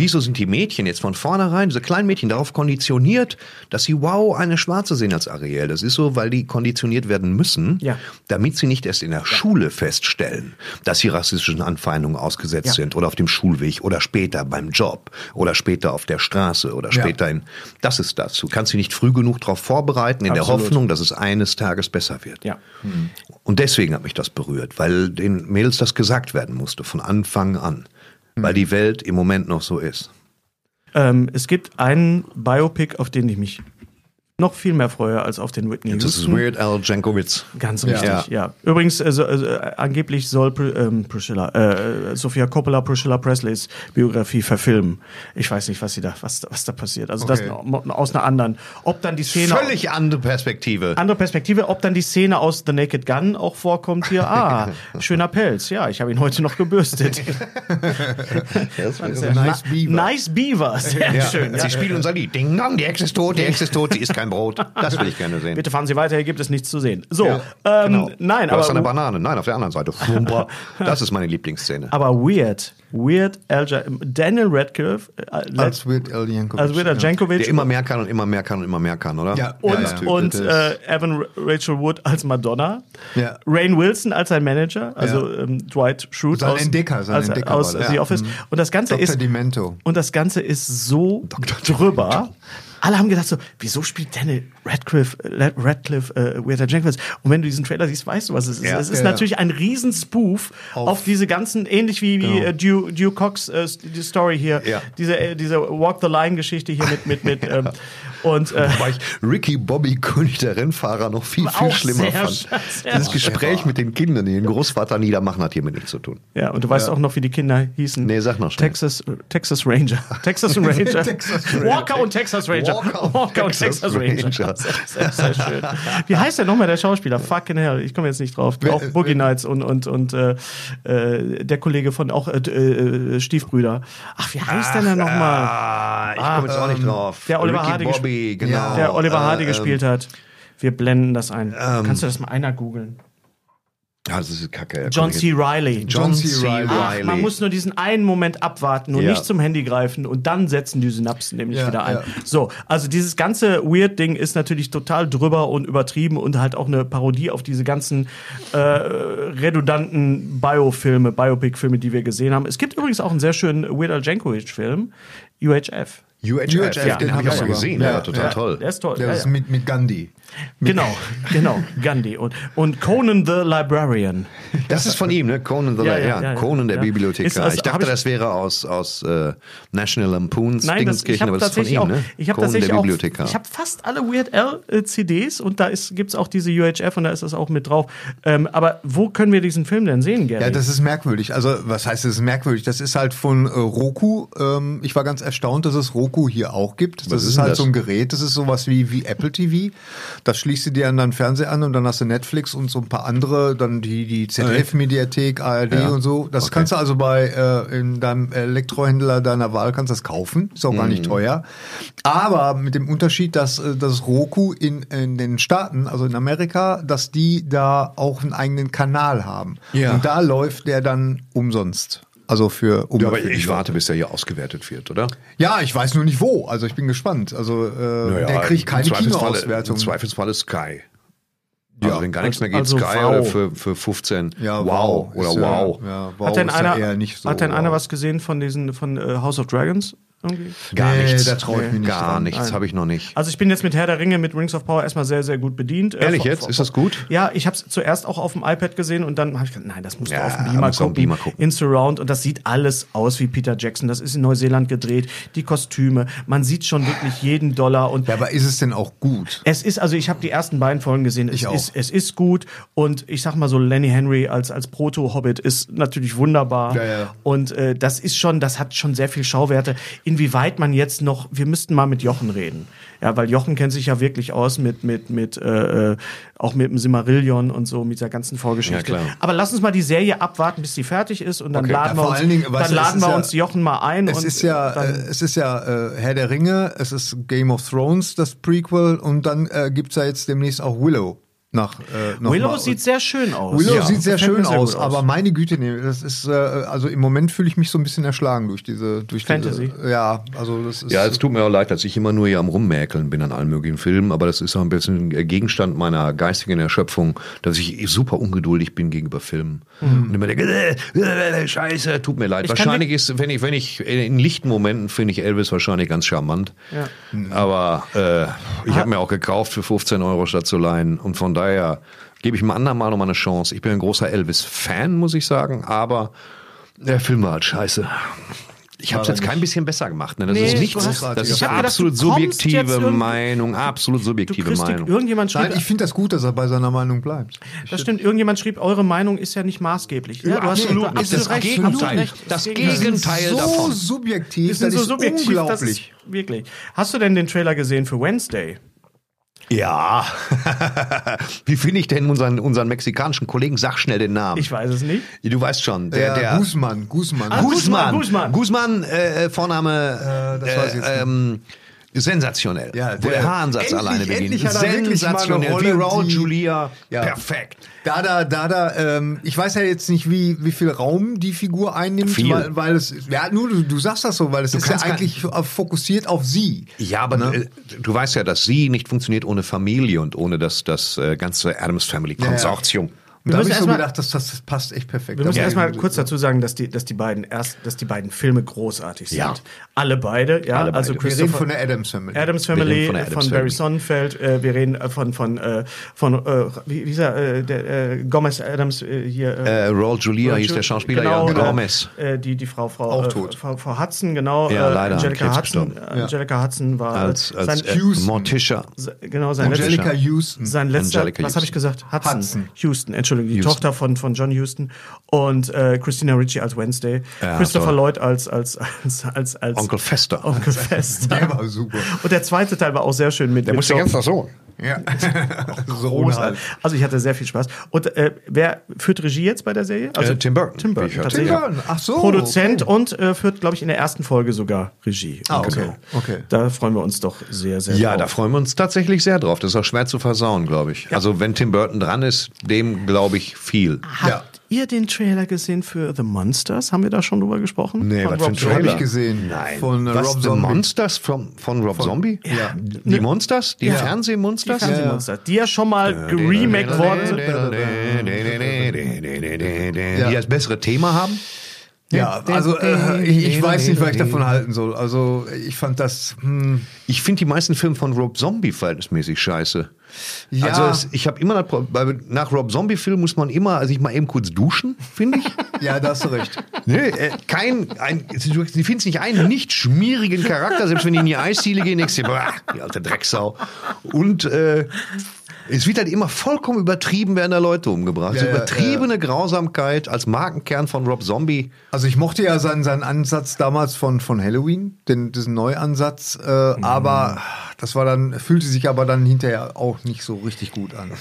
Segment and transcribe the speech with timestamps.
[0.00, 3.36] wieso sind die Mädchen jetzt von vornherein, diese kleinen Mädchen, darauf konditioniert,
[3.70, 5.68] dass sie wow eine Schwarze sehen als Ariel?
[5.68, 7.96] Das ist so, weil die konditioniert werden müssen, Ja.
[8.28, 12.72] damit sie nicht erst in der Schule feststellen, dass sie rassistischen Anfeindungen ausgesetzt Ja.
[12.72, 16.90] sind oder auf dem Schulweg oder später beim Job oder später auf der Straße oder
[16.90, 17.02] Ja.
[17.02, 17.42] später in.
[17.80, 18.34] Das ist das.
[18.38, 20.62] Du kannst sie nicht früh genug darauf vorbereiten, in der Absolut.
[20.62, 22.44] Hoffnung, dass es eines Tages besser wird.
[22.44, 22.58] Ja.
[23.44, 27.56] Und deswegen hat mich das berührt, weil den Mädels das gesagt werden musste, von Anfang
[27.56, 27.86] an.
[28.42, 30.10] Weil die Welt im Moment noch so ist.
[30.94, 33.62] Ähm, es gibt einen Biopic, auf den ich mich
[34.40, 36.28] noch viel mehr freue als auf den Whitney Das ist.
[36.30, 37.42] Weird Al Jankovic.
[37.58, 38.52] Ganz richtig, ja.
[38.64, 44.42] Übrigens, also, also, äh, angeblich soll Pr ähm, Priscilla, äh, Sophia Coppola Priscilla Presleys Biografie
[44.42, 45.00] verfilmen.
[45.34, 47.10] Ich weiß nicht, was sie da, was, was da passiert.
[47.10, 47.52] Also das Okay.
[47.64, 48.58] no- aus einer anderen.
[48.84, 49.48] Ob dann die Szene.
[49.54, 50.94] Völlig andere Perspektive.
[50.96, 54.28] Andere Perspektive, ob dann die Szene aus The Naked Gun auch vorkommt hier.
[54.28, 54.68] Ah,
[54.98, 55.70] schöner Pelz.
[55.70, 57.20] Ja, ich habe ihn heute noch gebürstet.
[58.76, 59.90] Das wäre Na- nice Beaver.
[59.92, 61.22] Nice Beaver, sehr ja.
[61.26, 61.58] schön.
[61.58, 62.34] Sie spielen unser Lied.
[62.34, 64.64] Ding dong, die Hexe ist tot, die Hexe ist tot, sie isst kein Brot.
[64.74, 65.54] Das will ich gerne sehen.
[65.56, 67.04] Bitte fahren Sie weiter, hier gibt es nichts zu sehen.
[67.10, 68.10] So, Ja, ähm, genau.
[68.18, 69.18] nein, Du aber hast eine Banane.
[69.20, 69.92] Nein, auf der anderen Seite.
[70.78, 71.88] Das ist meine Lieblingsszene.
[71.92, 73.66] Aber weird, weird Al
[74.04, 76.60] Daniel Radcliffe äh, Als Weird Al Yankovic.
[76.60, 77.38] Als Weird Al Jankovic.
[77.38, 79.34] Der immer mehr kann und immer mehr kann und immer mehr kann, oder?
[79.36, 79.54] Ja.
[79.60, 80.08] und, Ja, ja.
[80.08, 82.82] und äh, Evan Ra- Rachel Wood als Madonna.
[83.14, 83.38] Ja.
[83.46, 85.42] Rain Wilson als sein Manager, also Ja.
[85.42, 87.88] ähm, Dwight Schrute Sein aus, Entdecker, sein aus, Entdecker aus das.
[87.88, 88.00] The Ja.
[88.02, 88.22] Office.
[88.50, 89.02] Und das Ganze Dr.
[89.04, 89.76] ist Demento.
[89.84, 91.24] und das Ganze ist so
[91.64, 92.30] drüber.
[92.80, 96.96] Alle haben gedacht so, wieso spielt Daniel Radcliffe, äh, Radcliffe äh, Weird Al Jankovic?
[97.22, 98.64] Und wenn du diesen Trailer siehst, weißt du, was es ist.
[98.64, 98.78] Ja.
[98.78, 102.46] es ist Ja, natürlich ein riesen Spoof auf, Auf- diese ganzen, ähnlich wie, wie Genau.
[102.46, 104.82] äh, Duke, Duke Cox, äh, die Story hier, Ja.
[104.98, 107.68] diese, äh, diese Walk the Line Geschichte hier mit, mit, mit, ähm,
[108.22, 112.48] und, äh, Wobei ich Ricky Bobby, König der Rennfahrer, noch viel, viel schlimmer sehr fand.
[112.70, 116.20] sehr Dieses Gespräch mit den Kindern, die den Großvater niedermachen, hat hiermit nichts zu tun.
[116.34, 116.92] Ja, und du weißt Ja.
[116.94, 118.04] auch noch, wie die Kinder hießen.
[118.04, 118.68] Nee, sag noch schnell.
[118.68, 119.98] Texas, Texas Ranger.
[120.22, 121.02] Texas Ranger.
[121.02, 121.66] Texas Ranger.
[121.66, 122.74] Walker und Texas Ranger.
[122.74, 124.24] Walker und und Texas, Texas Ranger.
[124.24, 124.54] Ranger.
[124.86, 125.62] Sehr, sehr schön.
[126.06, 127.18] Wie heißt der nochmal, der Schauspieler?
[127.18, 128.58] Fucking hell, ich komme jetzt nicht drauf.
[128.70, 130.34] Auch Boogie Nights und, und, und äh,
[130.84, 133.82] äh, der Kollege von auch äh, äh, Stiefbrüder.
[134.16, 135.46] Ach, wie heißt der denn nochmal?
[135.46, 137.22] Ah, ich komme jetzt auch nicht drauf.
[137.28, 138.74] Der Oliver Ricky Hardy, Bobby, gesp- genau.
[138.76, 140.08] der Oliver Hardy Äh, gespielt hat.
[140.58, 141.48] Wir blenden das ein.
[141.58, 142.98] Ähm, Kannst du das mal einer googeln?
[144.08, 144.88] Ja, das ist kacke.
[144.90, 145.32] John C.
[145.32, 145.84] Riley.
[145.86, 146.26] John C.
[146.46, 146.66] Riley.
[146.68, 149.10] Ach, man muss nur diesen einen Moment abwarten und Ja.
[149.10, 151.96] nicht zum Handy greifen und dann setzen die Synapsen nämlich Ja, wieder ein.
[151.96, 152.02] ja.
[152.24, 156.84] So, also dieses ganze Weird-Ding ist natürlich total drüber und übertrieben und halt auch eine
[156.86, 158.08] Parodie auf diese ganzen
[158.52, 162.46] äh, redundanten Biofilme, Biopic-Filme, die wir gesehen haben.
[162.46, 164.92] Es gibt übrigens auch einen sehr schönen Weird Al Jankovic-Film,
[165.42, 166.02] UHF.
[166.22, 167.80] UHF, UHF, den habe ich auch mal gesehen.
[167.80, 168.58] Ja, total Ja, toll.
[168.58, 168.96] Der ist toll.
[168.96, 169.30] Der ja, ist ja.
[169.30, 170.10] mit, mit Gandhi.
[170.60, 170.86] Genau,
[171.32, 174.26] genau, Gandhi und, und Conan the Librarian.
[174.68, 175.40] Das ist von ihm, ne?
[175.40, 176.34] Conan the Ja, ja, ja, ja.
[176.34, 176.82] Conan der Ja.
[176.82, 177.26] Bibliothekar.
[177.26, 179.32] Ist das- ich dachte, ich- das wäre aus, aus äh,
[179.72, 182.04] National Lampoons Nein, Dingenskirchen, aber das ist von ihm, auch, ne?
[182.16, 183.26] ich habe Conan tatsächlich der auch, Bibliothekar.
[183.26, 186.96] ich habe fast alle Weird Al äh, CDs und da ist, gibt's auch diese UHF
[186.96, 187.86] und da ist das auch mit drauf.
[188.24, 190.42] Ähm, aber wo können wir diesen Film denn sehen, Gary?
[190.42, 191.34] Ja, das ist merkwürdig.
[191.34, 192.62] Also, was heißt das ist merkwürdig?
[192.62, 194.28] Das ist halt von äh, Roku.
[194.38, 197.02] Ähm, ich war ganz erstaunt, dass es Roku hier auch gibt.
[197.02, 197.58] Das Was ist, ist halt das?
[197.58, 198.12] so ein Gerät.
[198.12, 199.72] Das ist sowas wie, wie Apple TV.
[200.24, 202.80] Das schließt du dir an deinen Fernseher an und dann hast du Netflix und so
[202.80, 205.88] ein paar andere, dann die, die ZDF-Mediathek, ARD Ja.
[205.88, 206.28] und so.
[206.30, 206.54] Das Okay.
[206.54, 210.50] kannst du also bei äh, in deinem Elektrohändler deiner Wahl kannst das kaufen.
[210.54, 210.90] Ist auch gar Mhm.
[210.90, 211.42] nicht teuer.
[212.02, 216.82] Aber mit dem Unterschied, dass äh, das Roku in, in den Staaten, also in Amerika,
[216.82, 219.56] dass die da auch einen eigenen Kanal haben.
[219.72, 219.94] Ja.
[219.94, 222.02] Und da läuft der dann umsonst.
[222.30, 225.08] Also für um ja, aber ich warte, bis er hier ausgewertet wird, oder?
[225.36, 226.46] Ja, ich weiß nur nicht wo.
[226.46, 227.34] Also ich bin gespannt.
[227.34, 229.74] Also äh, Naja, der kriegt keine Kinoauswertung.
[229.74, 230.82] Im Zweifelsfalle Sky.
[231.80, 232.00] Also Ja.
[232.00, 233.10] wenn gar nichts mehr geht, Also Sky wow.
[233.10, 234.36] oder für, für 15.
[234.40, 235.08] Ja, wow.
[235.12, 235.16] wow.
[235.16, 235.80] Oder wow.
[235.84, 237.74] ja, wow hat denn einer, eher nicht so hat denn einer wow.
[237.74, 239.96] was gesehen von diesen von äh, House of Dragons?
[240.22, 240.52] Irgendwie?
[240.74, 241.24] Gar Nee, nichts.
[241.24, 242.22] da trau ich mich nicht Gar dran.
[242.24, 243.16] nichts habe ich noch nicht.
[243.16, 245.38] Also ich bin jetzt mit Herr der Ringe, mit Rings of Power erstmal sehr, sehr
[245.38, 245.94] gut bedient.
[245.94, 246.40] Äh, Ehrlich vor- jetzt?
[246.40, 247.06] vor- Ist das gut?
[247.08, 249.66] Ja, ich habe es zuerst auch auf dem iPad gesehen und dann habe ich gedacht,
[249.74, 251.42] nein, das musst du Ja, auf dem Beamer musst du auf gucken, dem Beamer gucken.
[251.42, 253.88] in Surround und das sieht alles aus wie Peter Jackson.
[253.88, 258.14] Das ist in Neuseeland gedreht, die Kostüme, man sieht schon wirklich jeden Dollar und Ja,
[258.14, 259.40] aber ist es denn auch gut?
[259.44, 261.30] es ist, also ich habe die ersten beiden Folgen gesehen.
[261.30, 261.54] Es Ich auch.
[261.54, 262.44] ist, es ist gut
[262.74, 266.76] und ich sag mal so, Lenny Henry als als Proto-Hobbit ist natürlich wunderbar.
[266.76, 267.14] Ja, ja.
[267.22, 269.76] Und äh, das ist schon, das hat schon sehr viel Schauwerte.
[270.10, 272.66] Inwieweit man jetzt noch, wir müssten mal mit Jochen reden,
[273.00, 275.96] ja, weil Jochen kennt sich ja wirklich aus mit mit mit äh, äh,
[276.36, 278.92] auch mit dem Simmerillion und so mit der ganzen Vorgeschichte.
[278.92, 279.16] Ja, klar.
[279.20, 281.72] Aber lass uns mal die Serie abwarten, bis sie fertig ist und dann Okay.
[281.74, 283.32] laden Ja, wir vor uns, allen Dingen, weißt dann du, es laden wir ja- uns
[283.32, 284.08] Jochen mal ein.
[284.08, 285.58] Es und ist ja, dann, äh, es ist ja
[285.92, 289.94] äh, Herr der Ringe, es ist Game of Thrones, das Prequel, und dann äh, gibt's
[289.94, 291.18] ja jetzt demnächst auch Willow.
[291.52, 292.60] Nach, äh, noch Willow mal.
[292.60, 293.58] sieht sehr schön aus.
[293.58, 293.82] Willow Ja.
[293.84, 297.00] sieht sehr schön sehr aus, gut aber meine Güte, nee, das ist äh, also im
[297.00, 299.72] Moment fühle ich mich so ein bisschen erschlagen durch diese durch Fantasy.
[299.76, 302.28] Diese, ja, also das ist Ja, es tut mir auch leid, dass ich immer nur
[302.28, 305.76] hier am Rummäkeln bin an allen möglichen Filmen, aber das ist auch ein bisschen Gegenstand
[305.76, 309.62] meiner geistigen Erschöpfung, dass ich super ungeduldig bin gegenüber Filmen.
[309.80, 310.02] Mhm.
[310.04, 312.44] Und immer denke, äh, äh, scheiße, tut mir leid.
[312.44, 316.06] Ich wahrscheinlich ist, wenn ich, wenn ich, in lichten Momenten finde ich Elvis wahrscheinlich ganz
[316.06, 316.52] charmant.
[316.70, 316.86] Ja.
[317.34, 321.34] Aber äh, ich habe mir auch gekauft für 15 Euro statt zu leihen und von
[321.40, 321.80] daher
[322.22, 323.54] gebe ich einem anderen Mal nochmal eine Chance.
[323.54, 326.12] Ich bin ein großer Elvis-Fan, muss ich sagen, aber
[326.76, 327.88] der Film war halt scheiße.
[328.82, 330.18] Ich habe es jetzt er kein bisschen besser gemacht.
[330.18, 330.24] Ne?
[330.26, 330.86] Das Nee, ist nichts.
[330.86, 333.54] hast- Das ich ist gedacht, absolut subjektive Meinung.
[333.54, 334.88] Absolut subjektive Meinung.
[334.88, 337.38] Irgendjemand schrieb, Nein, ich finde das gut, dass er bei seiner Meinung bleibt.
[337.70, 340.22] das stimmt, irgendjemand schrieb, eure Meinung ist ja nicht maßgeblich.
[340.22, 341.12] Ja, du hast absolut du nicht.
[341.12, 341.66] Das recht, Gegenteil.
[341.74, 342.14] absolut recht.
[342.28, 342.78] Das Gegenteil.
[342.78, 343.72] Gegenteil so davon.
[343.72, 345.60] subjektiv, das so ist subjektiv, unglaublich.
[345.60, 346.44] Das ist wirklich.
[346.72, 348.56] Hast du denn den Trailer gesehen für Wednesday?
[349.52, 350.04] Ja.
[351.44, 353.56] Wie finde ich denn unseren, unseren mexikanischen Kollegen?
[353.56, 354.38] Sag schnell den Namen.
[354.38, 355.02] Ich weiß es nicht.
[355.24, 355.90] Du weißt schon.
[355.90, 357.32] Der, Der, der Guzman, Guzman.
[357.32, 357.94] Ah, Guzman.
[357.96, 358.32] Guzman.
[358.32, 360.38] Guzman, äh, Vorname.
[360.40, 361.02] das weiß ich jetzt nicht.
[361.02, 361.40] ähm,
[361.92, 362.70] Sensationell.
[362.74, 364.38] Ja, Wo der der- Haaransatz alleine beginnt.
[364.40, 365.50] Sensationell.
[365.52, 366.70] Rolle, Wie Raul die- Julia.
[366.88, 367.02] Ja.
[367.02, 367.56] Perfekt.
[367.82, 372.10] Dada, Dada, ähm, ich weiß ja jetzt nicht, wie, wie viel Raum die Figur einnimmt,
[372.10, 372.30] Viel.
[372.30, 375.22] weil, weil es, ja, nur du, du sagst das so, weil es ist ja eigentlich
[375.44, 376.66] fokussiert auf sie.
[376.78, 377.34] Ja, aber Ne?
[377.36, 377.46] äh,
[377.80, 381.60] du weißt ja, dass sie nicht funktioniert ohne Familie und ohne das, das äh, ganze
[381.60, 382.90] Adams Family Konsortium.
[383.22, 385.18] Und da habe müssen ich so erst mal- gedacht, das, das passt echt perfekt.
[385.18, 387.84] Wir müssen Da- erstmal kurz dazu sagen, dass die, dass die beiden erst, dass die
[387.84, 389.18] beiden Filme großartig sind.
[389.18, 389.34] Ja.
[389.74, 390.60] Alle beide, ja.
[390.62, 391.04] Alle also beide.
[391.04, 392.16] Wir reden von der Adams Family.
[392.18, 393.50] Adams Wir Family, von von, der Addams Barry Family.
[393.50, 395.64] Sonnenfeld, äh, wir reden äh, von von äh,
[395.94, 399.36] von äh, wie, wie ist er, äh, der äh, Gomez Adams äh, hier.
[399.36, 401.34] Äh, Raul Julia hieß der Schauspieler, genau, ja.
[401.34, 401.90] Gomez.
[401.98, 403.34] Äh, die die Frau Frau Auch äh, tot.
[403.34, 404.50] Frau, Frau Hudson, genau.
[404.50, 405.76] Ja, leider, an Angelica Hudson.
[405.78, 408.06] Angelica Hudson war Als, als sein, äh, Houston.
[408.06, 408.64] Morticia.
[409.02, 410.46] Genau, sein Angelica letzter, Houston.
[410.46, 411.84] sein letzter, Angelica was habe ich gesagt?
[411.92, 412.16] Hudson.
[412.16, 412.48] Hudson.
[412.54, 413.42] Houston, Entschuldigung, die Houston.
[413.52, 414.70] Tochter von, von John Houston
[415.10, 417.76] und äh, Christina Ricci als Wednesday, Ja, Christopher toll.
[417.76, 420.24] Lloyd als als als als, als Onkel Fester.
[420.24, 421.16] Onkel Fester.
[421.16, 421.78] Der war super.
[422.02, 423.46] Und der zweite Teil war auch sehr schön mit.
[423.46, 424.28] Der mit musste ganz nach so.
[424.62, 424.78] Ja.
[425.66, 426.38] so Großartig.
[426.62, 427.46] Also ich hatte sehr viel Spaß.
[427.70, 429.90] Und äh, wer führt Regie jetzt bei der Serie?
[429.96, 430.58] Also Äh, Tim Burton.
[430.58, 431.28] Tim Burton, tatsächlich.
[431.30, 434.72] Tim Burton, ach so, Produzent und äh, führt, glaube ich, in der ersten Folge sogar
[434.84, 435.22] Regie.
[435.28, 436.18] Ah, okay, okay.
[436.28, 438.10] Da freuen wir uns doch sehr, sehr Ja, da drauf.
[438.12, 439.38] freuen wir uns tatsächlich sehr drauf.
[439.38, 440.94] Das ist auch schwer zu versauen, glaube ich.
[440.94, 443.80] Also wenn Tim Burton dran ist, dem glaube ich viel.
[444.00, 446.72] Habt ihr den Trailer gesehen für The Monsters?
[446.72, 447.88] Haben wir da schon drüber gesprochen?
[447.88, 448.54] Nee, Von was für ein Rob Trailer?
[448.56, 449.28] Habe ich gesehen.
[449.28, 449.58] Nein.
[449.58, 450.40] Von äh, Was, Rob The Zombie.
[450.48, 452.20] Monsters von, von Rob Zombie?
[452.24, 452.54] Ja.
[452.58, 453.56] Die Monsters?
[453.60, 453.74] Die Ja.
[453.76, 454.58] Fernsehmonsters?
[454.58, 457.20] Die Fernsehmonster, die ja schon mal geremaked worden sind.
[460.08, 461.18] Die das bessere Thema haben?
[461.92, 464.74] Ja, also äh, ich, ich weiß nicht, was ich davon halten soll.
[464.76, 466.14] Also ich fand das.
[466.20, 469.68] Hm, Ich finde die meisten Filme von Rob Zombie verhältnismäßig scheiße.
[470.30, 470.46] Ja.
[470.46, 473.80] Also es, ich habe immer das nach Rob Zombie Film muss man immer also ich
[473.80, 475.24] mal eben kurz duschen, finde ich.
[475.62, 476.42] ja, da hast du recht.
[476.66, 481.00] Nee, äh, kein, ein, du sie findest nicht einen nicht schmierigen Charakter, selbst wenn die
[481.00, 482.02] in die Eisdiele gehen, denkst du,
[482.54, 483.36] die alte Drecksau.
[483.82, 484.68] Und äh,
[485.50, 488.14] es wird halt immer vollkommen übertrieben, werden da Leute umgebracht.
[488.14, 491.50] Ja, so ja, übertriebene Grausamkeit als Markenkern von Rob Zombie.
[491.70, 496.30] Also ich mochte ja seinen, seinen Ansatz damals von, von Halloween, den, diesen Neuansatz, äh,
[496.30, 497.18] aber
[497.58, 500.92] das war dann, fühlte sich aber dann hinterher auch nicht so richtig gut an.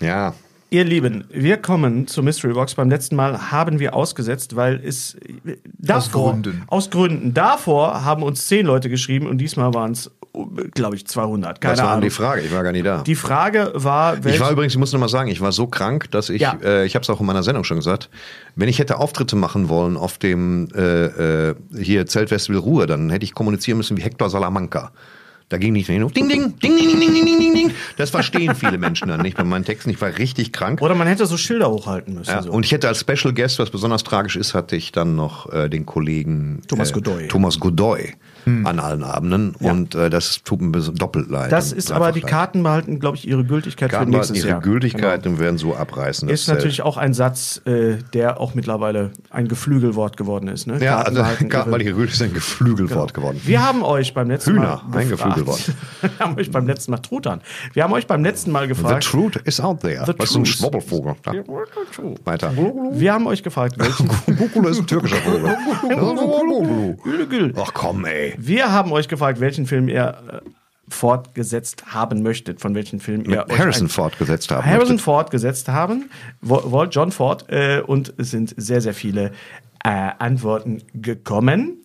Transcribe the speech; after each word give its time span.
Ja. 0.00 0.34
Ihr 0.68 0.84
Lieben, 0.84 1.24
wir 1.30 1.58
kommen 1.58 2.08
zur 2.08 2.24
Mystery 2.24 2.52
Box. 2.52 2.74
Beim 2.74 2.90
letzten 2.90 3.14
Mal 3.14 3.52
haben 3.52 3.78
wir 3.78 3.94
ausgesetzt, 3.94 4.56
weil 4.56 4.80
es 4.84 5.16
davor, 5.78 6.32
Gründen. 6.32 6.64
Aus 6.66 6.90
Gründen. 6.90 7.34
Davor 7.34 8.04
haben 8.04 8.24
uns 8.24 8.48
zehn 8.48 8.66
Leute 8.66 8.90
geschrieben 8.90 9.28
und 9.28 9.38
diesmal 9.38 9.72
waren 9.74 9.92
es, 9.92 10.10
glaube 10.74 10.96
ich, 10.96 11.06
200. 11.06 11.60
Keine 11.60 11.72
Was 11.72 11.80
war 11.82 11.88
Ahnung. 11.90 12.02
die 12.02 12.10
Frage? 12.10 12.42
Ich 12.42 12.52
war 12.52 12.62
gar 12.62 12.72
nicht 12.72 12.84
da. 12.86 13.02
Die 13.02 13.14
Frage 13.14 13.72
war, 13.74 14.18
Ich 14.18 14.24
welch- 14.24 14.40
war 14.40 14.50
übrigens, 14.50 14.72
ich 14.74 14.78
muss 14.78 14.92
noch 14.92 15.00
mal 15.00 15.08
sagen, 15.08 15.28
ich 15.30 15.40
war 15.40 15.52
so 15.52 15.66
krank, 15.66 16.10
dass 16.10 16.28
ich, 16.30 16.42
Ja. 16.42 16.56
äh, 16.62 16.84
ich 16.86 16.94
habe 16.94 17.02
es 17.02 17.10
auch 17.10 17.20
in 17.20 17.26
meiner 17.26 17.42
Sendung 17.42 17.64
schon 17.64 17.76
gesagt, 17.78 18.10
wenn 18.54 18.68
ich 18.68 18.78
hätte 18.78 18.98
Auftritte 18.98 19.36
machen 19.36 19.68
wollen 19.68 19.96
auf 19.96 20.18
dem 20.18 20.68
äh, 20.74 21.50
äh, 21.50 21.54
hier 21.78 22.06
Zeltfestival 22.06 22.60
Ruhe, 22.60 22.86
dann 22.86 23.10
hätte 23.10 23.24
ich 23.24 23.34
kommunizieren 23.34 23.78
müssen 23.78 23.96
wie 23.96 24.02
Hector 24.02 24.28
Salamanca. 24.30 24.92
Da 25.48 25.58
ging 25.58 25.74
nicht 25.74 25.86
mehr 25.88 25.96
hin. 26.00 26.08
Ding, 26.08 26.28
ding, 26.28 26.58
ding, 26.58 26.76
ding, 26.76 26.88
ding, 26.88 26.98
ding, 27.00 27.24
ding, 27.24 27.38
ding, 27.38 27.54
ding. 27.54 27.70
Das 27.96 28.10
verstehen 28.10 28.56
viele 28.56 28.78
Menschen 28.78 29.06
dann 29.06 29.20
nicht 29.20 29.36
bei 29.36 29.44
meinen 29.44 29.64
Texten. 29.64 29.90
Ich 29.90 30.00
war 30.00 30.08
richtig 30.18 30.52
krank. 30.52 30.82
Oder 30.82 30.96
man 30.96 31.06
hätte 31.06 31.24
so 31.24 31.36
Schilder 31.36 31.70
hochhalten 31.70 32.14
müssen. 32.14 32.30
Ja, 32.30 32.42
so. 32.42 32.50
Und 32.50 32.66
ich 32.66 32.72
hätte 32.72 32.88
als 32.88 32.98
Special 32.98 33.32
Guest, 33.32 33.60
was 33.60 33.70
besonders 33.70 34.02
tragisch 34.02 34.34
ist, 34.34 34.54
hatte 34.54 34.74
ich 34.74 34.90
dann 34.90 35.14
noch 35.14 35.52
äh, 35.52 35.68
den 35.68 35.86
Kollegen 35.86 36.62
Thomas 36.66 36.90
äh, 36.90 36.94
Godoy. 36.94 37.28
Thomas 37.28 37.60
Godoy 37.60 38.14
an 38.46 38.78
allen 38.78 39.02
Abenden. 39.02 39.54
Und 39.56 39.94
äh, 39.96 40.08
das 40.08 40.42
tut 40.44 40.60
mir 40.60 40.70
doppelt 40.70 41.28
leid. 41.30 41.50
das 41.50 41.72
ist 41.72 41.90
aber, 41.90 42.12
die 42.12 42.20
leid. 42.20 42.30
Karten 42.30 42.62
behalten, 42.62 43.00
glaube 43.00 43.16
ich, 43.16 43.26
ihre 43.26 43.44
Gültigkeit 43.44 43.90
Karten 43.90 44.12
für 44.12 44.18
nächstes 44.18 44.38
ihre 44.38 44.48
Jahr. 44.48 44.60
Gültigkeit 44.60 45.22
Genau. 45.24 45.34
und 45.34 45.40
werden 45.40 45.58
so 45.58 45.74
abreißen. 45.74 46.28
das 46.28 46.40
Ist 46.42 46.48
natürlich 46.48 46.82
auch 46.82 46.96
ein 46.96 47.12
Satz, 47.12 47.60
äh, 47.66 47.96
der 48.14 48.40
auch 48.40 48.54
mittlerweile 48.54 49.10
ein 49.30 49.48
Geflügelwort 49.48 50.16
geworden 50.16 50.48
ist. 50.48 50.66
Ne? 50.66 50.74
Ja, 50.82 51.02
Karten 51.02 51.16
also 51.18 51.46
Karten 51.48 51.72
ihre- 51.72 51.84
Gültigkeit 51.94 52.06
ist 52.14 52.22
ein 52.22 52.34
Geflügelwort 52.34 53.14
Genau. 53.14 53.26
geworden. 53.28 53.40
Wir 53.44 53.66
haben 53.66 53.82
euch 53.82 54.14
beim 54.14 54.28
letzten 54.30 54.52
Hühner, 54.52 54.82
Mal 54.88 54.98
ein 55.00 55.08
gefragt- 55.08 55.34
Geflügelwort. 55.36 55.72
Wir 56.02 56.10
haben 56.20 56.36
euch 56.38 56.50
beim 56.50 56.66
letzten 56.66 56.90
Mal 56.92 56.98
Truthahn. 56.98 57.40
Wir 57.72 57.82
haben 57.82 57.92
euch 57.92 58.06
beim 58.06 58.22
letzten 58.22 58.52
Mal 58.52 58.62
The 58.62 58.68
gefragt. 58.68 59.04
truth 59.04 59.36
is 59.44 59.60
out 59.60 59.80
there. 59.80 60.04
The 60.06 60.12
Was 60.18 60.30
ist 60.30 60.36
ein. 60.36 60.46
Schwobbelvogel? 60.46 61.14
Ja. 61.26 61.32
Weiter. 62.24 62.52
Wir 62.92 63.12
haben 63.12 63.26
euch 63.26 63.42
gefragt, 63.42 63.74
welchen. 63.78 64.08
Bukulu 64.36 64.68
ist 64.68 64.78
ein 64.80 64.86
türkischer 64.86 65.16
Vogel. 65.16 65.56
Ach 67.56 67.70
komm, 67.74 68.04
ey. 68.04 68.35
Wir 68.38 68.72
haben 68.72 68.92
euch 68.92 69.08
gefragt, 69.08 69.40
welchen 69.40 69.66
Film 69.66 69.88
ihr 69.88 70.42
äh, 70.44 70.48
fortgesetzt 70.88 71.84
haben 71.88 72.22
möchtet, 72.22 72.60
von 72.60 72.74
welchem 72.74 73.00
Film 73.00 73.22
ihr 73.24 73.40
Mit 73.40 73.50
euch 73.50 73.58
Harrison 73.58 73.88
fortgesetzt 73.88 74.50
haben. 74.50 74.64
Harrison 74.64 74.88
möchtet. 74.96 75.00
Ford 75.00 75.30
gesetzt 75.30 75.68
haben, 75.68 76.10
Wo- 76.40 76.70
Walt 76.72 76.94
John 76.94 77.10
Ford, 77.12 77.44
äh, 77.48 77.80
und 77.80 78.14
es 78.18 78.30
sind 78.30 78.54
sehr, 78.56 78.80
sehr 78.80 78.94
viele 78.94 79.32
äh, 79.84 80.10
Antworten 80.18 80.82
gekommen. 80.94 81.82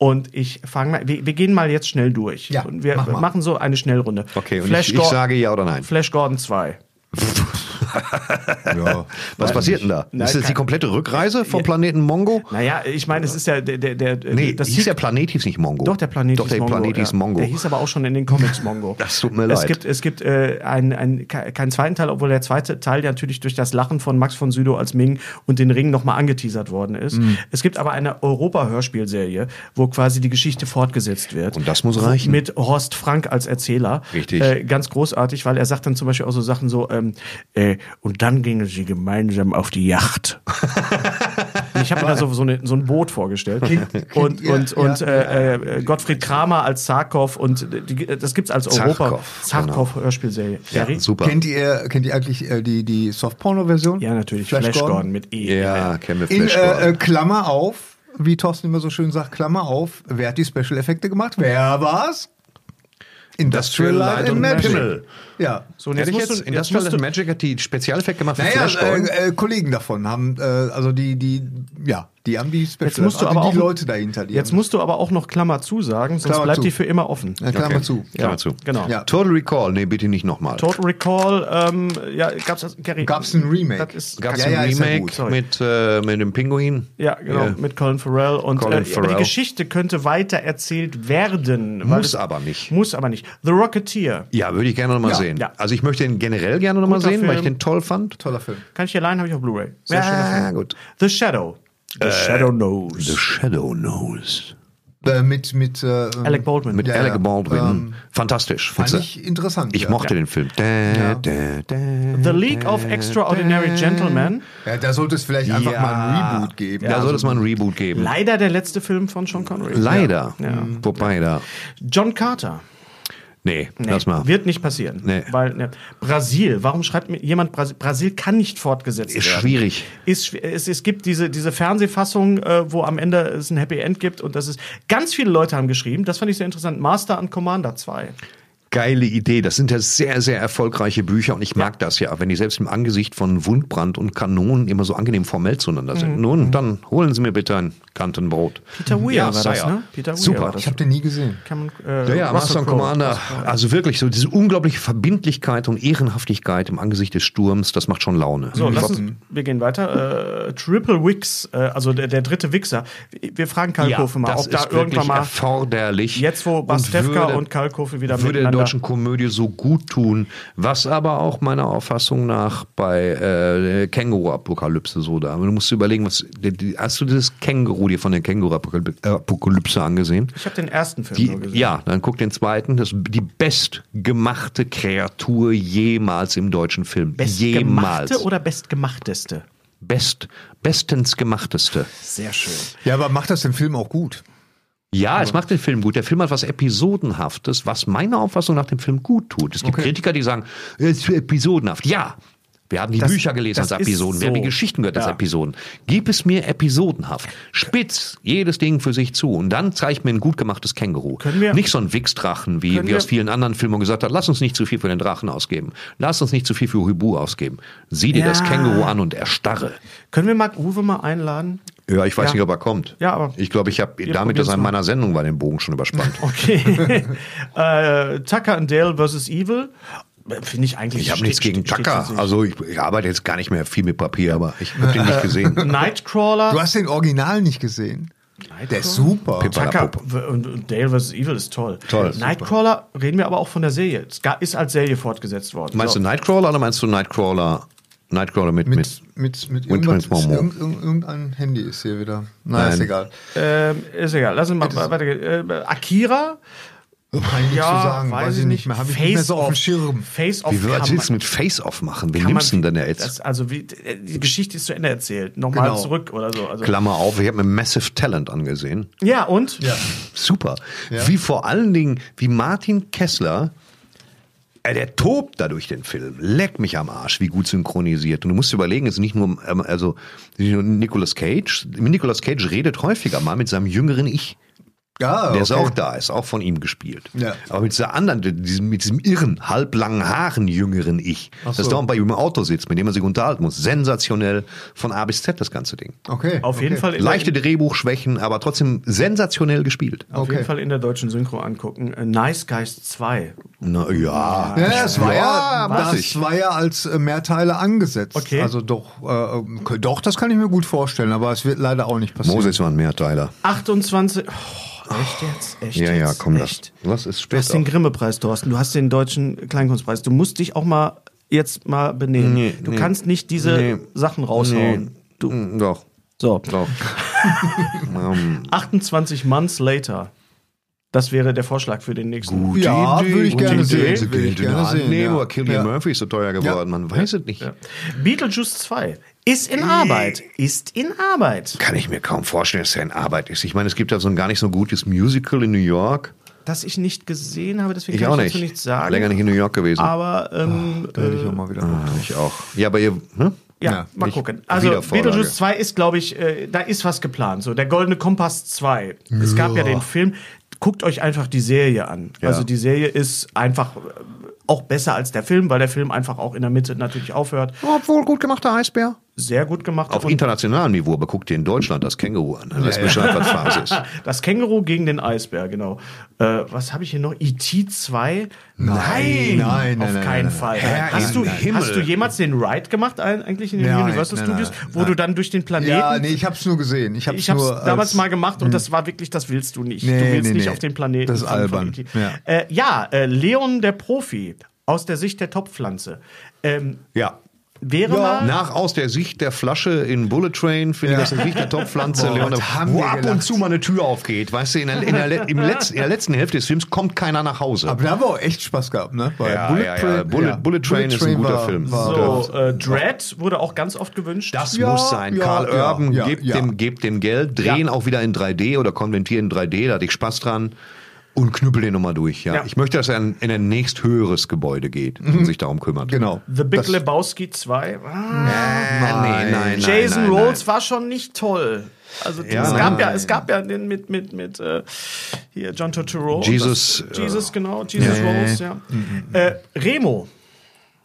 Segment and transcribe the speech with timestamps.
[0.00, 2.50] Und ich fange mal, wir, wir gehen mal jetzt schnell durch.
[2.50, 3.20] Ja, und wir mach mal.
[3.20, 4.26] machen so eine Schnellrunde.
[4.36, 5.82] Okay, und Flash ich, ich sage ja oder nein.
[5.82, 6.78] Flash Gordon 2.
[8.76, 9.06] Ja.
[9.36, 10.06] Was passiert denn da?
[10.12, 12.42] Nein, ist das die komplette Rückreise vom Planeten Mongo?
[12.50, 15.44] Naja, ich meine, es ist ja der, der, der Nee, das hieß der Planet hieß
[15.44, 15.84] nicht Mongo.
[15.84, 16.72] Doch, der Planet Doch, hieß der Mongo.
[16.76, 17.18] Planet hieß ja.
[17.18, 17.38] Mongo.
[17.38, 18.96] Der hieß aber auch schon in den Comics Mongo.
[18.98, 19.66] Das tut mir es leid.
[19.68, 23.10] Gibt, es gibt äh, einen, einen, ke- keinen zweiten Teil, obwohl der zweite Teil ja
[23.10, 26.70] natürlich durch das Lachen von Max von Sydow als Ming und den Ring nochmal angeteasert
[26.70, 27.18] worden ist.
[27.18, 27.38] Mhm.
[27.50, 31.56] Es gibt aber eine Europa-Hörspielserie, wo quasi die Geschichte fortgesetzt wird.
[31.56, 32.30] Und das muss reichen.
[32.30, 34.02] Mit Horst Frank als Erzähler.
[34.12, 34.42] Richtig.
[34.42, 37.14] Äh, ganz großartig, weil er sagt dann zum Beispiel auch so Sachen so, ähm,
[37.54, 37.67] äh,
[38.00, 40.40] und dann gingen sie gemeinsam auf die Yacht.
[41.82, 43.62] Ich habe mir da so, so, eine, so ein Boot vorgestellt.
[44.14, 48.66] und und, und ja, äh, äh, Gottfried Kramer als Zarkov und die, das gibt's als
[48.66, 48.94] Europa.
[48.94, 50.60] Zarkov, Zarkov Hörspielserie.
[50.72, 50.98] Gary?
[51.18, 54.00] Kennt ihr, kennt ihr eigentlich äh, die, die Softporno-Version?
[54.00, 54.48] Ja, natürlich.
[54.48, 54.96] Flash, Flash, Gordon?
[54.96, 55.60] Gordon mit E.
[55.60, 56.98] Ja, kennen wir In Flash äh, äh, Gordon.
[56.98, 61.34] Klammer auf, wie Thorsten immer so schön sagt, Klammer auf, wer hat die Special-Effekte gemacht?
[61.36, 62.28] Wer war's?
[63.36, 65.02] Industrial Light and Magic.
[65.38, 65.64] Ja.
[65.76, 67.58] So, und jetzt musst jetzt, du, jetzt Industrial musst Light du, and Magic hat die
[67.58, 69.06] Spezialeffekte gemacht für Naja, Flash Gordon.
[69.06, 71.42] äh, äh, Kollegen davon haben, äh, also die, die,
[71.86, 74.26] ja, die haben die Special Jetzt musst du also aber die auch- Leute dahinter.
[74.26, 76.62] Die jetzt musst du aber auch noch Klammer zu sagen, sonst Klammer bleibt zu.
[76.62, 77.34] die für immer offen.
[77.40, 77.82] Ja, Klammer Okay.
[77.82, 78.04] zu.
[78.14, 78.54] Klammer zu.
[78.64, 78.86] Genau.
[78.88, 79.04] Ja.
[79.04, 80.56] Total Recall, nee, bitte nicht nochmal.
[80.56, 83.06] Total Recall, ähm, ja, gab's das, Gary?
[83.06, 83.86] Gab's ein Remake?
[83.86, 85.12] Das ist, Gab es Ja, ein ja, ja Remake.
[85.12, 85.30] Sorry.
[85.30, 86.86] mit, äh, mit dem Pinguin?
[86.98, 87.54] Ja, genau, Ja.
[87.56, 88.36] mit Colin Farrell.
[88.36, 89.10] Und Colin äh, Farrell.
[89.10, 91.82] die Geschichte könnte weiter erzählt werden.
[91.86, 92.70] Muss aber nicht.
[92.72, 93.24] Muss aber nicht.
[93.42, 94.26] The Rocketeer.
[94.32, 95.16] Ja, würde ich gerne nochmal Ja.
[95.28, 95.36] Sehen.
[95.38, 95.52] Ja.
[95.56, 97.54] Also ich möchte ihn generell gerne nochmal sehen, weil ich Film.
[97.54, 98.18] den toll fand.
[98.18, 98.58] Toller Film.
[98.74, 99.68] Kann ich hier leihen, habe ich auf Blu-ray.
[99.84, 100.54] Sehr Ja, schöner Film.
[100.56, 100.74] gut.
[101.00, 101.56] The Shadow.
[102.02, 103.06] The Shadow Knows.
[103.06, 104.54] The Shadow Knows.
[105.06, 106.74] Äh, mit, mit, äh, Alec Baldwin.
[106.74, 107.18] Mit Ja, Alec ja.
[107.18, 107.58] Baldwin.
[107.58, 108.72] Ähm, Fantastisch.
[108.72, 109.74] Fand ich interessant.
[109.74, 109.90] Ich ja.
[109.90, 110.48] mochte den Film.
[110.56, 111.14] Da, Ja.
[111.14, 111.30] da,
[111.66, 111.76] da,
[112.24, 114.42] The League of Extraordinary Gentlemen.
[114.66, 115.80] Ja, da sollte es vielleicht einfach Ja.
[115.80, 116.86] mal ein Reboot geben.
[116.88, 118.02] Da soll es mal ein Reboot geben.
[118.02, 119.74] Leider der letzte Film von Sean Connery.
[119.76, 120.34] Leider.
[120.40, 120.66] Ja.
[120.82, 121.40] Wobei da.
[121.80, 122.60] John Carter.
[123.44, 124.26] Nee, Nee, lass mal.
[124.26, 125.00] Wird nicht passieren.
[125.04, 125.22] Nee.
[125.30, 125.70] Weil, ne,
[126.00, 127.76] Brasil, warum schreibt mir jemand Brasil?
[127.78, 129.40] Brasil kann nicht fortgesetzt Ist werden.
[129.40, 129.84] schwierig.
[130.04, 133.78] Ist, schw- es, es gibt diese, diese Fernsehfassung, äh, wo am Ende es ein Happy
[133.78, 134.58] End gibt und das ist,
[134.88, 138.08] ganz viele Leute haben geschrieben, das fand ich sehr interessant, Master and Commander 2.
[138.70, 139.40] Geile Idee.
[139.40, 142.60] Das sind ja sehr, sehr erfolgreiche Bücher und ich mag das ja, wenn die selbst
[142.60, 146.16] im Angesicht von Wundbrand und Kanonen immer so angenehm formell zueinander sind.
[146.16, 146.20] Mhm.
[146.20, 148.60] Nun, dann holen Sie mir bitte ein Kantenbrot.
[148.76, 149.82] Peter Weir Ja, war das, ne?
[149.92, 150.40] Peter Weir Super.
[150.42, 150.60] war das.
[150.60, 151.38] Ich habe den nie gesehen.
[151.48, 152.62] Man, äh, Ja, ja, Master.
[152.64, 153.18] Commander.
[153.46, 158.16] Also wirklich so diese unglaubliche Verbindlichkeit und Ehrenhaftigkeit im Angesicht des Sturms, das macht schon
[158.16, 158.50] Laune.
[158.54, 160.48] So, Ich lass glaub- uns, wir gehen weiter.
[160.48, 162.84] Äh, Triple Wix, äh, also der, der dritte Wichser.
[163.34, 166.20] Wir fragen Kalkofe mal, das ob da ist irgendwann mal, erforderlich.
[166.20, 168.57] jetzt wo Und Bastevka würde- und Kalkofe wieder miteinander...
[168.58, 170.26] deutschen Komödie so gut tun,
[170.56, 175.36] was aber auch meiner Auffassung nach bei äh, Känguru-Apokalypse so da.
[175.36, 180.28] Du musst überlegen, was die, die, hast du das Känguru dir von der Känguru-Apokalypse angesehen?
[180.36, 181.58] ich habe den ersten Film Die, nur gesehen.
[181.58, 182.76] ja, dann guck den zweiten.
[182.76, 187.14] Das ist die bestgemachte Kreatur jemals im deutschen Film.
[187.18, 188.08] jemals.
[188.10, 189.42] Bestgemachte oder bestgemachteste?
[189.80, 190.28] Best,
[190.62, 191.86] bestens gemachteste.
[192.02, 192.52] Sehr schön.
[192.84, 194.24] Ja, aber macht das den Film auch gut?
[194.94, 195.96] Ja, es macht den Film gut.
[195.96, 199.54] Der Film hat was Episodenhaftes, was meiner Auffassung nach dem Film gut tut.
[199.54, 199.82] Es gibt Okay.
[199.82, 200.44] Kritiker, die sagen,
[200.78, 201.84] es ist episodenhaft.
[201.84, 202.16] Ja,
[202.70, 204.44] wir haben die Das- Bücher gelesen das als Episoden, wir haben die so.
[204.46, 205.12] Geschichten gehört als Ja.
[205.12, 205.54] Episoden.
[205.86, 207.28] Gib es mir episodenhaft.
[207.52, 211.18] Spitz jedes Ding für sich zu und dann zeig mir ein gut gemachtes Känguru.
[211.38, 214.28] Wir- nicht so ein Wichsdrachen, wie, wie wir- aus vielen anderen Filmen gesagt hat, lass
[214.28, 215.72] uns nicht zu viel für den Drachen ausgeben.
[215.98, 217.58] Lass uns nicht zu viel für Hubu ausgeben.
[217.90, 218.46] Sieh dir das Ja.
[218.46, 219.72] Känguru an und erstarre.
[220.10, 221.60] Können wir Marc Uwe mal einladen?
[221.90, 222.32] Ja, ich weiß Ja.
[222.34, 222.96] nicht, ob er kommt.
[223.00, 225.58] Ja, aber ich glaube, ich habe damit, dass er in meiner Sendung war, den Bogen
[225.58, 226.12] schon überspannt.
[226.20, 227.06] Okay.
[227.56, 229.28] äh, Tucker and Dale vs.
[229.30, 229.70] Evil.
[230.42, 231.02] Finde ich eigentlich.
[231.06, 232.08] Ich habe nichts gegen Tucker.
[232.16, 235.04] Also ich, ich arbeite jetzt gar nicht mehr viel mit Papier, aber ich habe den
[235.06, 235.54] nicht gesehen.
[235.66, 236.52] Nightcrawler.
[236.52, 238.10] Du hast den Original nicht gesehen.
[238.70, 239.40] Der ist super.
[239.50, 239.90] Tucker
[240.28, 241.12] und Dale vs.
[241.12, 241.78] Evil ist toll.
[241.88, 242.12] Toll.
[242.18, 244.06] Nightcrawler reden wir aber auch von der Serie.
[244.08, 245.76] Es ist als Serie fortgesetzt worden.
[245.76, 245.98] Meinst So.
[246.00, 247.66] du Nightcrawler oder meinst du Nightcrawler?
[248.10, 250.34] Nightcrawler mit mit, Mit, mit, mit Mit irgendwas, Prince Momo.
[250.40, 252.20] irgend, irgend- irgendein Handy ist hier wieder.
[252.44, 252.72] Nein, Nein.
[252.74, 253.10] ist egal.
[253.36, 254.34] Ähm, ist egal.
[254.34, 255.50] Lass uns mal weitergehen.
[255.50, 256.38] Äh, Akira.
[257.10, 258.76] Kann ich nichts zu sagen, weiß ich nicht mehr.
[258.76, 260.02] Hab ich nicht mehr so auf dem Schirm.
[260.02, 260.52] Face Off.
[260.52, 262.12] Wie willst du man- mit Face-Off machen?
[262.12, 263.00] Wen kann nimmst du denn da jetzt?
[263.00, 265.38] Das, also wie, die Geschichte ist zu Ende erzählt.
[265.38, 265.80] Nochmal Genau.
[265.80, 266.46] zurück oder so.
[266.46, 268.86] Also, Klammer auf, ich habe mir Massive Talent angesehen.
[269.02, 269.58] Ja, und?
[269.60, 269.74] Ja.
[270.12, 270.56] Super.
[270.90, 271.08] Ja.
[271.08, 273.52] Wie vor allen Dingen, wie Martin Kessler,
[274.62, 276.16] äh, der tobt da durch den Film.
[276.18, 278.26] Leck mich am Arsch, wie gut synchronisiert.
[278.26, 279.94] Und du musst dir überlegen, es ist nicht nur, ähm, also,
[280.36, 281.68] nicht nur Nicolas Cage.
[281.78, 284.36] Nicolas Cage redet häufiger mal mit seinem jüngeren Ich.
[285.00, 285.60] Ja, Der ist okay.
[285.60, 287.08] auch da, ist auch von ihm gespielt.
[287.14, 287.34] Ja.
[287.50, 291.70] Aber mit dieser anderen, diesem, mit diesem irren, halblangen Haaren jüngeren Ich, Ach das so.
[291.70, 293.56] dauernd bei ihm im Auto sitzt, mit dem man sich unterhalten muss.
[293.56, 294.44] Sensationell
[294.74, 295.92] von A bis Z das ganze Ding.
[296.08, 296.40] Okay.
[296.42, 296.80] Auf jeden okay.
[296.80, 300.06] Fall in Leichte Drehbuchschwächen, aber trotzdem sensationell gespielt.
[300.12, 300.32] auf Okay.
[300.32, 301.92] jeden Fall in der deutschen Synchro angucken.
[301.94, 303.34] Äh, Nice Guys 2.
[303.60, 304.56] Na ja.
[304.58, 308.16] Ja, es war ja, weiß das war ja als äh, Mehrteile angesetzt.
[308.16, 308.42] Okay.
[308.42, 311.98] Also doch, äh, doch, das kann ich mir gut vorstellen, aber es wird leider auch
[312.00, 312.36] nicht passieren.
[312.36, 313.30] Moses war ein Mehrteiler.
[313.44, 314.24] 28.
[314.87, 315.58] Oh, echt jetzt?
[315.62, 316.18] Echt Ja, ja, jetzt?
[316.18, 316.72] komm, echt?
[316.82, 316.90] das.
[316.90, 317.38] Was ist Du spät?
[317.40, 318.50] hast den Grimme-Preis, Thorsten.
[318.50, 320.02] Du hast den deutschen Kleinkunstpreis.
[320.02, 321.00] Du musst dich auch mal
[321.30, 322.34] jetzt mal benehmen.
[322.34, 322.76] Nee, du nee.
[322.76, 323.76] kannst nicht diese Nee.
[323.94, 324.84] Sachen raushauen.
[324.84, 324.90] Nee.
[325.18, 325.84] Du, doch,
[326.20, 326.38] So.
[326.50, 326.68] doch.
[327.94, 330.10] ähm, 28 Months later.
[330.90, 332.42] Das wäre der Vorschlag für den nächsten.
[332.44, 333.94] Gute Ja, Idee, würde ich gerne Idee.
[333.96, 335.26] sehen, würde ich gerne sehen, annehmen, ja.
[335.26, 335.70] Killian Ja.
[335.72, 337.44] Murphy ist so teuer geworden, man weiß es nicht.
[338.02, 340.22] Beetlejuice 2 ist in Arbeit.
[340.36, 341.56] Ist in Arbeit.
[341.58, 343.44] Kann ich mir kaum vorstellen, dass er in Arbeit ist.
[343.44, 346.14] Ich meine, es gibt ja so ein gar nicht so gutes Musical in New York.
[346.44, 348.34] Das ich nicht gesehen habe, deswegen Ich kann auch ich nicht.
[348.34, 348.90] dazu nichts sagen.
[348.90, 349.80] Länger nicht in New York gewesen.
[349.80, 351.62] Aber ähm, Da hätte ich auch mal wieder.
[351.62, 352.32] Ah, ich auch.
[352.56, 353.32] Ja, aber ihr, ne?
[353.60, 354.42] Ja, mal nicht gucken.
[354.46, 354.80] Also.
[354.90, 357.42] Beetlejuice 2 ist, glaube ich, äh, da ist was geplant.
[357.42, 358.96] So, der Goldene Kompass 2.
[359.20, 359.64] Es gab ja Ja.
[359.64, 360.14] den Film.
[360.60, 362.10] Guckt euch einfach die Serie an.
[362.22, 362.28] Ja.
[362.28, 363.80] Also die Serie ist einfach äh,
[364.48, 367.52] auch besser als der Film, weil der Film einfach auch in der Mitte natürlich aufhört.
[367.62, 368.96] Obwohl gut gemachter Eisbär.
[369.14, 369.90] Sehr gut gemacht.
[369.90, 372.50] Auf internationalem Niveau, aber guck dir in Deutschland das Känguru an.
[372.50, 373.74] Dann weißt du Bescheid, was Phase ist.
[374.04, 375.78] Das Känguru gegen den Eisbär, genau.
[376.18, 377.14] Äh, was habe ich hier noch?
[377.18, 377.66] E.T.
[377.66, 378.28] 2?
[378.56, 380.58] Nein, nein, auf nein, keinen nein, Fall.
[380.58, 381.60] Herr hast, du, Himmel.
[381.62, 384.78] hast du jemals den Ride gemacht, eigentlich in den Nein, Universal nein, Studios, nein, wo
[384.80, 384.88] nein.
[384.88, 385.72] du dann durch den Planeten.
[385.72, 386.94] Ja, nee, ich hab's nur gesehen.
[386.94, 388.52] Ich habe nur es damals als- mal gemacht und Hm.
[388.52, 389.84] das war wirklich, das willst du nicht.
[389.84, 390.50] Nee, du willst nee, nicht nee.
[390.52, 391.06] auf den Planeten.
[391.06, 391.68] Das ist albern.
[391.76, 391.84] E.T..
[391.94, 392.12] Ja.
[392.24, 394.36] Äh, ja, äh, Leon der Profi
[394.68, 395.98] aus der Sicht der Topfpflanze.
[396.42, 397.18] Ähm, Ja.
[397.60, 398.24] wäre mal.
[398.26, 401.48] Nach aus der Sicht der Flasche in Bullet Train finde ich aus der Sicht der
[401.48, 402.32] Topfpflanze, Boah, Leon,
[402.66, 403.22] wo ab und gelacht.
[403.22, 404.30] zu mal eine Tür aufgeht.
[404.32, 406.94] Weißt du, in der, in der, im Letz-, in der letzten Hälfte des Films kommt
[406.94, 407.68] keiner nach Hause.
[407.70, 409.10] Aber da haben wir auch echt Spaß gehabt, ne?
[409.18, 410.02] Bei Ja, ja, ja.
[410.04, 411.72] Bullet- Bullet Train ist ein guter war- Film.
[411.72, 414.34] war- So, äh, Dread wurde auch ganz oft gewünscht.
[414.34, 415.16] Das Ja, muss sein.
[415.16, 416.36] ja, Karl ja, Urban, ja, gebt, ja.
[416.36, 417.72] Dem, gebt dem Geld, drehen Ja.
[417.72, 420.52] auch wieder in 3D oder konvertieren in 3D, da hatte ich Spaß dran.
[421.18, 422.34] Und knüppel den nochmal durch, ja.
[422.36, 422.44] Ja.
[422.46, 425.90] Ich möchte, dass er in, in ein nächsthöheres Gebäude geht und sich darum kümmert.
[425.90, 426.22] Genau.
[426.32, 427.78] The Big Das- Lebowski 2.
[427.84, 427.90] Ah,
[428.80, 429.60] Nein, nein, nein.
[429.60, 431.64] Jason nein, Rolls war schon nicht toll.
[432.04, 432.58] Also Ja, es, nein.
[432.58, 434.62] gab ja, es gab ja den mit, mit, mit äh,
[435.34, 436.20] hier John Turturro.
[436.22, 437.64] Jesus, Das, Jesus, genau.
[437.64, 438.06] Jesus Nee.
[438.20, 438.60] Rolls, ja.
[439.12, 440.06] Äh, Remo.